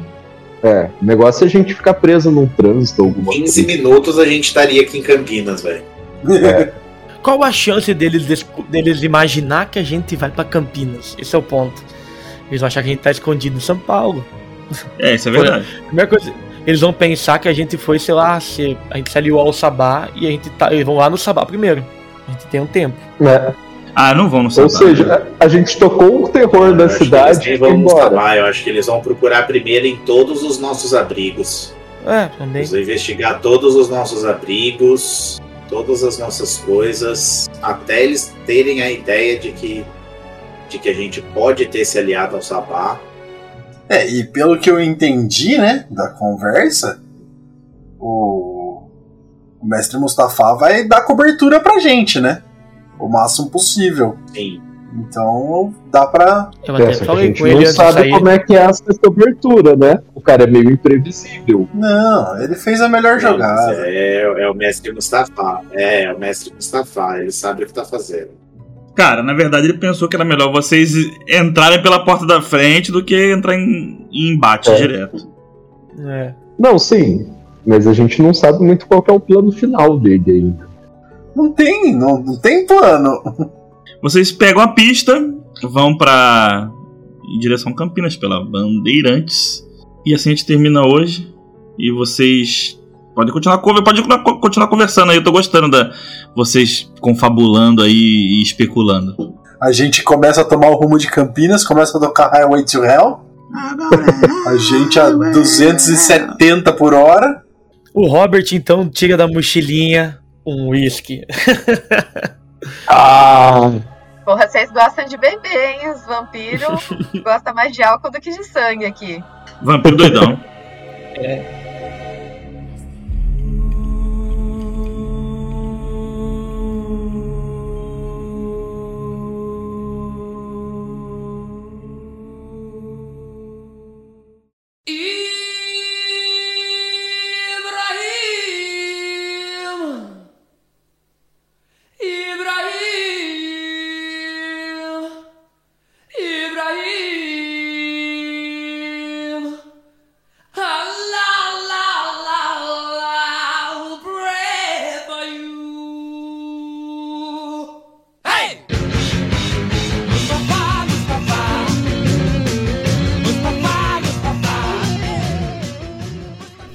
é, 0.64 0.90
o 1.02 1.06
negócio 1.06 1.44
é 1.44 1.48
a 1.48 1.50
gente 1.50 1.74
ficar 1.74 1.94
preso 1.94 2.30
num 2.32 2.48
trânsito 2.48 3.04
ou 3.04 3.08
alguma 3.10 3.32
15 3.32 3.64
coisa. 3.64 3.78
minutos 3.78 4.20
a 4.20 4.26
gente 4.26 4.46
estaria 4.46 4.82
aqui 4.82 4.98
em 4.98 5.02
Campinas, 5.04 5.62
velho. 5.62 5.84
É. 6.30 6.72
Qual 7.22 7.44
a 7.44 7.52
chance 7.52 7.94
deles, 7.94 8.26
deles 8.70 9.04
imaginar 9.04 9.70
que 9.70 9.78
a 9.80 9.84
gente 9.84 10.16
vai 10.16 10.30
pra 10.32 10.44
Campinas? 10.44 11.16
Esse 11.20 11.36
é 11.36 11.40
o 11.40 11.42
ponto. 11.42 11.82
Eles 12.50 12.62
vão 12.62 12.68
achar 12.68 12.82
que 12.82 12.88
a 12.90 12.92
gente 12.94 13.02
tá 13.02 13.12
escondido 13.12 13.58
em 13.58 13.60
São 13.62 13.78
Paulo. 13.78 14.26
É, 15.00 15.16
isso 15.16 15.28
é 15.30 15.32
verdade. 15.32 15.66
Primeira 15.88 16.10
coisa, 16.10 16.34
eles 16.68 16.82
vão 16.82 16.92
pensar 16.92 17.40
que 17.40 17.48
a 17.48 17.54
gente 17.54 17.78
foi, 17.78 17.98
sei 17.98 18.14
lá, 18.14 18.40
se 18.42 18.78
a 18.92 18.98
gente 18.98 19.10
se 19.10 19.18
aliou 19.18 19.40
ao 19.40 19.54
Sabá 19.54 20.10
e 20.14 20.28
a 20.28 20.30
gente 20.30 20.50
tá. 20.52 20.72
Eles 20.72 20.86
vão 20.86 20.98
lá 20.98 21.10
no 21.10 21.18
Sabá 21.18 21.46
primeiro. 21.46 21.84
A 22.28 22.32
gente 22.32 22.46
tem 22.48 22.60
um 22.60 22.68
tempo. 22.68 22.98
né? 23.20 23.56
Ah, 23.96 24.14
não 24.14 24.30
vão 24.30 24.40
no 24.44 24.46
Ou 24.50 24.52
Sabá. 24.52 24.70
seja, 24.70 25.26
a, 25.40 25.46
a 25.46 25.48
gente 25.48 25.76
tocou 25.80 26.26
o 26.26 26.30
terror 26.30 26.76
da 26.76 26.88
cidade 26.90 27.48
eles 27.50 27.58
e 27.58 27.60
vão 27.60 27.72
embora. 27.72 28.10
trabalhar, 28.10 28.42
Eu 28.42 28.46
acho 28.48 28.64
que 28.64 28.70
eles 28.70 28.86
vão 28.86 29.00
procurar 29.02 29.48
primeiro 29.48 29.88
em 29.88 29.96
todos 29.96 30.44
os 30.44 30.60
nossos 30.60 30.94
abrigos. 30.94 31.74
É, 32.06 32.26
também. 32.38 32.58
Eles 32.58 32.72
vão 32.72 32.80
investigar 32.82 33.40
todos 33.42 33.76
os 33.76 33.90
nossos 33.90 34.24
abrigos, 34.24 35.42
todas 35.70 36.04
as 36.04 36.20
nossas 36.20 36.58
coisas, 36.58 37.50
até 37.62 38.04
eles 38.04 38.36
terem 38.46 38.82
a 38.82 38.92
ideia 38.92 39.40
de 39.40 39.52
que, 39.52 39.84
de 40.70 40.78
que 40.80 40.90
a 40.90 40.94
gente 40.94 41.22
pode 41.34 41.66
ter 41.66 41.84
se 41.84 41.98
aliado 41.98 42.36
ao 42.36 42.42
Sabá. 42.42 43.00
É, 43.90 44.08
e 44.08 44.24
pelo 44.26 44.60
que 44.60 44.70
eu 44.70 44.82
entendi, 44.82 45.58
né, 45.58 45.86
da 45.90 46.10
conversa, 46.10 47.00
o, 48.00 48.84
o 49.62 49.66
mestre 49.66 49.98
Mustafa 49.98 50.54
vai 50.56 50.86
dar 50.88 51.02
cobertura 51.02 51.60
pra 51.60 51.80
gente, 51.80 52.20
né? 52.20 52.42
O 53.00 53.08
máximo 53.08 53.50
possível. 53.50 54.18
Sim. 54.34 54.62
Então 55.00 55.74
dá 55.92 56.08
pra. 56.08 56.50
Eu 56.66 56.76
É, 56.78 56.84
até 56.86 56.94
falei 57.06 57.28
gente 57.28 57.42
com 57.42 57.48
ele 57.48 57.66
não 57.66 57.74
sabe 57.74 57.94
sair. 57.94 58.10
como 58.12 58.30
é 58.30 58.40
que 58.40 58.56
é 58.56 58.60
essa 58.62 58.84
cobertura, 59.04 59.76
né? 59.76 60.00
O 60.16 60.22
cara 60.22 60.44
é 60.46 60.48
meio 60.48 60.72
imprevisível. 60.72 61.68
Não, 61.74 62.42
ele 62.42 62.56
fez 62.56 62.82
a 62.82 62.90
melhor 62.90 63.20
jogada. 63.20 63.74
É, 63.86 64.22
é 64.44 64.50
o 64.50 64.56
mestre 64.56 64.92
Mustafa. 64.92 65.62
É, 65.72 66.04
é 66.06 66.14
o 66.14 66.18
mestre 66.20 66.54
Mustafa. 66.54 67.20
Ele 67.20 67.32
sabe 67.32 67.64
o 67.64 67.68
que 67.68 67.74
tá 67.74 67.86
fazendo. 67.86 68.30
Cara, 68.98 69.22
na 69.22 69.34
verdade 69.36 69.68
ele 69.68 69.78
pensou 69.78 70.08
que 70.10 70.16
era 70.16 70.26
melhor 70.26 70.52
vocês 70.52 70.92
entrarem 71.30 71.80
pela 71.84 72.04
porta 72.04 72.26
da 72.26 72.42
frente 72.42 72.92
do 72.92 73.04
que 73.06 73.32
entrar 73.32 73.54
em, 73.56 74.08
em 74.12 74.34
embate 74.34 74.72
É. 74.72 74.76
direto. 74.76 75.28
É. 76.00 76.34
Não, 76.58 76.80
sim. 76.80 77.28
Mas 77.64 77.86
a 77.86 77.94
gente 77.94 78.20
não 78.24 78.34
sabe 78.34 78.58
muito 78.64 78.88
qual 78.88 79.04
que 79.04 79.12
é 79.12 79.14
o 79.14 79.20
plano 79.20 79.52
final 79.52 80.00
dele 80.00 80.24
ainda. 80.32 80.68
Não 81.36 81.52
tem, 81.52 81.94
não, 81.96 82.20
não 82.24 82.36
tem 82.40 82.66
plano. 82.66 83.22
Vocês 84.02 84.32
pegam 84.32 84.64
a 84.64 84.70
pista, 84.70 85.14
vão 85.62 85.96
pra. 85.96 86.68
em 87.36 87.38
direção 87.38 87.72
a 87.72 87.76
Campinas 87.76 88.16
pela 88.16 88.44
Bandeirantes. 88.44 89.64
E 90.04 90.16
assim 90.16 90.30
a 90.30 90.34
gente 90.34 90.46
termina 90.48 90.84
hoje. 90.88 91.32
E 91.78 91.92
vocês 91.92 92.77
podem 93.18 93.34
continuar, 93.34 93.58
pode 93.58 94.04
continuar, 94.40 94.68
conversando 94.68 95.12
aí. 95.12 95.18
Eu 95.18 95.24
tô 95.24 95.32
gostando 95.32 95.72
da 95.72 95.92
vocês 96.36 96.92
confabulando 97.02 97.82
aí 97.82 97.92
e 97.92 98.44
especulando. 98.44 99.16
A 99.60 99.72
gente 99.72 100.04
começa 100.04 100.42
a 100.42 100.44
tomar 100.44 100.70
o 100.70 100.76
rumo 100.76 101.00
de 101.00 101.08
Campinas, 101.08 101.66
começa 101.66 101.98
a 101.98 102.02
tocar 102.02 102.30
Highway 102.30 102.64
to 102.64 102.84
Hell. 102.86 103.26
A 104.46 104.56
gente 104.58 105.00
a 105.00 105.10
270 105.10 106.72
por 106.74 106.94
hora. 106.94 107.42
O 107.92 108.06
Robert 108.06 108.46
então 108.52 108.88
tira 108.88 109.18
da 109.18 109.28
mochilinha 109.28 110.20
um 110.46 110.70
whisky. 110.70 111.22
Ah! 112.88 113.72
Porra, 114.26 114.48
vocês 114.48 114.70
gostam 114.72 115.06
de 115.06 115.16
beber, 115.16 115.70
hein? 115.70 115.92
Os 115.92 116.06
vampiros 116.06 116.90
gostam 117.24 117.54
mais 117.54 117.72
de 117.72 117.84
álcool 117.84 118.12
do 118.12 118.20
que 118.20 118.32
de 118.32 118.44
sangue 118.44 118.84
aqui. 118.84 119.24
Vampiro 119.62 119.96
doidão. 119.96 120.38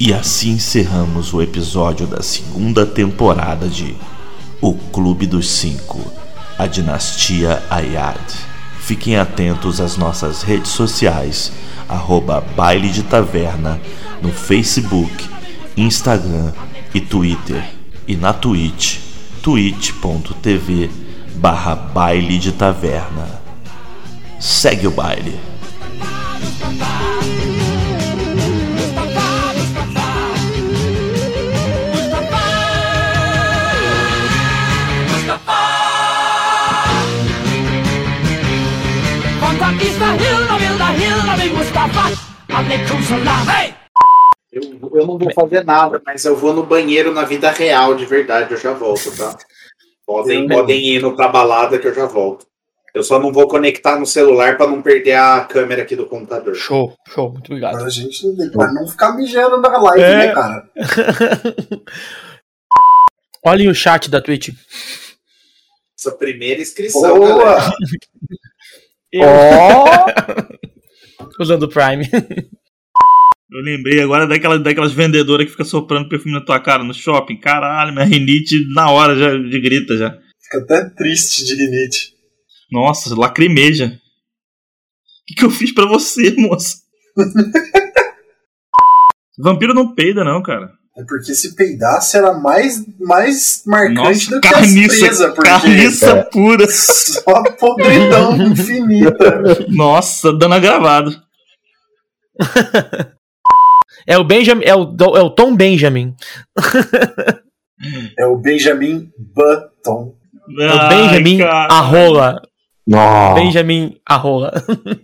E 0.05 0.13
assim 0.13 0.55
encerramos 0.55 1.33
o 1.33 1.41
episódio 1.41 2.05
da 2.05 2.21
segunda 2.21 2.85
temporada 2.85 3.69
de 3.69 3.95
O 4.59 4.73
Clube 4.73 5.25
dos 5.25 5.49
Cinco, 5.49 5.97
a 6.57 6.67
Dinastia 6.67 7.63
Ayad. 7.69 8.19
Fiquem 8.81 9.15
atentos 9.15 9.79
às 9.79 9.95
nossas 9.95 10.41
redes 10.41 10.71
sociais, 10.71 11.53
arroba 11.87 12.41
Baile 12.41 12.89
de 12.89 13.01
Taverna, 13.03 13.79
no 14.21 14.29
Facebook, 14.29 15.25
Instagram 15.77 16.51
e 16.93 16.99
Twitter. 16.99 17.63
E 18.05 18.17
na 18.17 18.33
Twitch, 18.33 18.97
twitch.tv 19.41 20.91
barra 21.35 21.75
Baile 21.75 22.39
de 22.39 22.51
Taverna. 22.51 23.41
Segue 24.37 24.85
o 24.85 24.91
baile. 24.91 25.52
Hey! 43.17 43.73
Eu, 44.51 44.61
eu 44.93 45.07
não 45.07 45.17
vou 45.17 45.33
fazer 45.33 45.63
nada, 45.63 46.01
mas 46.05 46.23
eu 46.25 46.35
vou 46.35 46.53
no 46.53 46.63
banheiro 46.63 47.13
na 47.13 47.23
vida 47.23 47.49
real, 47.51 47.95
de 47.95 48.05
verdade, 48.05 48.51
eu 48.53 48.57
já 48.57 48.71
volto, 48.73 49.15
tá? 49.17 49.35
Podem, 50.05 50.47
podem 50.47 50.79
ir 50.95 51.01
no 51.01 51.15
pra 51.15 51.27
balada 51.27 51.79
que 51.79 51.87
eu 51.87 51.93
já 51.93 52.05
volto. 52.05 52.45
Eu 52.93 53.01
só 53.01 53.17
não 53.19 53.33
vou 53.33 53.47
conectar 53.47 53.97
no 53.99 54.05
celular 54.05 54.55
pra 54.55 54.67
não 54.67 54.79
perder 54.79 55.13
a 55.15 55.43
câmera 55.45 55.81
aqui 55.81 55.95
do 55.95 56.05
computador. 56.05 56.53
Show, 56.53 56.93
show, 57.07 57.31
muito 57.31 57.47
obrigado. 57.47 57.73
Mas 57.73 57.83
a 57.85 57.89
gente 57.89 58.21
pra 58.51 58.71
não 58.71 58.87
ficar 58.87 59.13
mijando 59.15 59.59
na 59.59 59.75
live, 59.81 60.03
É. 60.03 60.17
né, 60.17 60.33
cara? 60.33 60.69
Olhem 63.45 63.67
o 63.67 63.73
chat 63.73 64.09
da 64.11 64.21
Twitch. 64.21 64.49
Essa 65.97 66.11
primeira 66.11 66.61
inscrição, 66.61 67.19
galera. 67.19 67.71
Boa! 69.11 69.25
Ó! 69.25 69.85
Usando 71.41 71.63
o 71.63 71.69
Prime. 71.69 72.07
Eu 73.53 73.61
lembrei 73.61 74.01
agora 74.01 74.25
daquela, 74.25 74.57
daquelas 74.57 74.91
vendedoras 74.91 75.45
que 75.45 75.51
fica 75.51 75.63
soprando 75.63 76.09
perfume 76.09 76.33
na 76.33 76.43
tua 76.43 76.59
cara 76.59 76.83
no 76.83 76.91
shopping. 76.93 77.39
Caralho, 77.39 77.93
minha 77.93 78.03
rinite 78.03 78.55
na 78.73 78.89
hora 78.89 79.15
já 79.15 79.37
de 79.37 79.61
grita 79.61 79.95
já. 79.95 80.17
Fica 80.41 80.57
até 80.57 80.89
triste 80.89 81.45
de 81.45 81.53
rinite. 81.53 82.13
Nossa, 82.71 83.13
lacrimeja. 83.15 83.85
O 83.85 85.25
que, 85.27 85.35
que 85.35 85.45
eu 85.45 85.51
fiz 85.51 85.71
pra 85.71 85.85
você, 85.85 86.31
moça? 86.35 86.77
Vampiro 89.37 89.75
não 89.75 89.93
peida, 89.93 90.23
não, 90.23 90.41
cara. 90.41 90.71
É 90.97 91.03
porque 91.07 91.35
se 91.35 91.55
peidasse 91.55 92.17
era 92.17 92.33
mais, 92.33 92.83
mais 92.99 93.63
marcante 93.67 94.29
Nossa, 94.29 94.35
do 94.35 94.41
que 94.41 94.47
as 94.47 94.53
carniça, 94.53 94.99
presas, 94.99 95.33
porque 95.33 95.49
carniça 95.49 96.23
pura. 96.31 96.67
só 96.69 97.43
podridão 97.59 98.35
infinita. 98.51 99.65
Nossa, 99.69 100.33
dando 100.33 100.55
agravado. 100.55 101.15
É 104.05 104.17
o 104.17 104.23
Benjamin, 104.23 104.63
é 104.65 104.75
o, 104.75 104.95
é 105.15 105.21
o 105.21 105.29
Tom 105.29 105.55
Benjamin. 105.55 106.13
É 108.17 108.25
o 108.25 108.37
Benjamin 108.37 109.11
Button. 109.17 110.15
É 110.57 110.71
o 110.71 110.89
Benjamin 110.89 111.41
Arrola. 111.41 112.41
Nossa. 112.85 113.41
Benjamin 113.41 113.99
Arrola. 114.05 114.53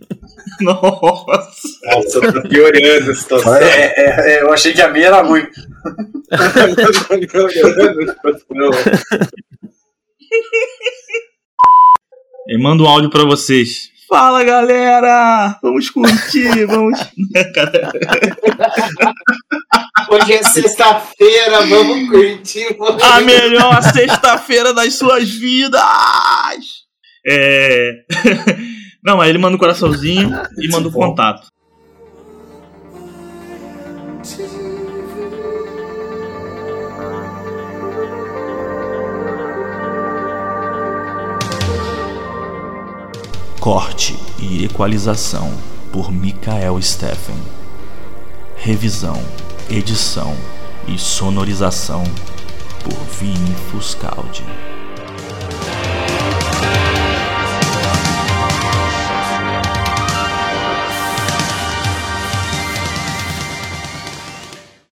Nossa. 0.60 1.68
Nossa, 1.84 2.32
tá 2.32 2.48
piorando 2.48 3.10
a 3.10 3.14
situação. 3.14 3.54
É, 3.54 3.94
é, 3.96 4.32
é, 4.32 4.42
eu 4.42 4.52
achei 4.52 4.72
que 4.72 4.82
a 4.82 4.90
minha 4.90 5.06
era 5.06 5.22
ruim. 5.22 5.46
Eu 12.48 12.60
mando 12.60 12.84
um 12.84 12.88
áudio 12.88 13.10
pra 13.10 13.24
vocês. 13.24 13.89
Fala 14.10 14.42
galera! 14.42 15.56
Vamos 15.62 15.88
curtir, 15.88 16.66
vamos. 16.66 16.98
Hoje 20.10 20.32
é 20.32 20.42
sexta-feira, 20.42 21.64
vamos 21.64 22.08
curtir. 22.08 22.76
Vamos... 22.76 23.00
A 23.00 23.20
melhor 23.20 23.80
sexta-feira 23.84 24.74
das 24.74 24.94
suas 24.94 25.30
vidas! 25.30 25.80
É. 27.24 28.02
Não, 29.00 29.20
aí 29.20 29.30
ele 29.30 29.38
manda 29.38 29.54
um 29.54 29.60
coraçãozinho 29.60 30.36
e 30.58 30.68
manda 30.68 30.88
o 30.88 30.92
contato. 30.92 31.46
Corte 43.60 44.18
e 44.38 44.64
equalização 44.64 45.52
por 45.92 46.10
Mikael 46.10 46.80
Steffen. 46.80 47.36
Revisão, 48.56 49.22
edição 49.68 50.34
e 50.88 50.98
sonorização 50.98 52.02
por 52.82 52.98
Vini 53.18 53.54
Fuscaldi. 53.70 54.46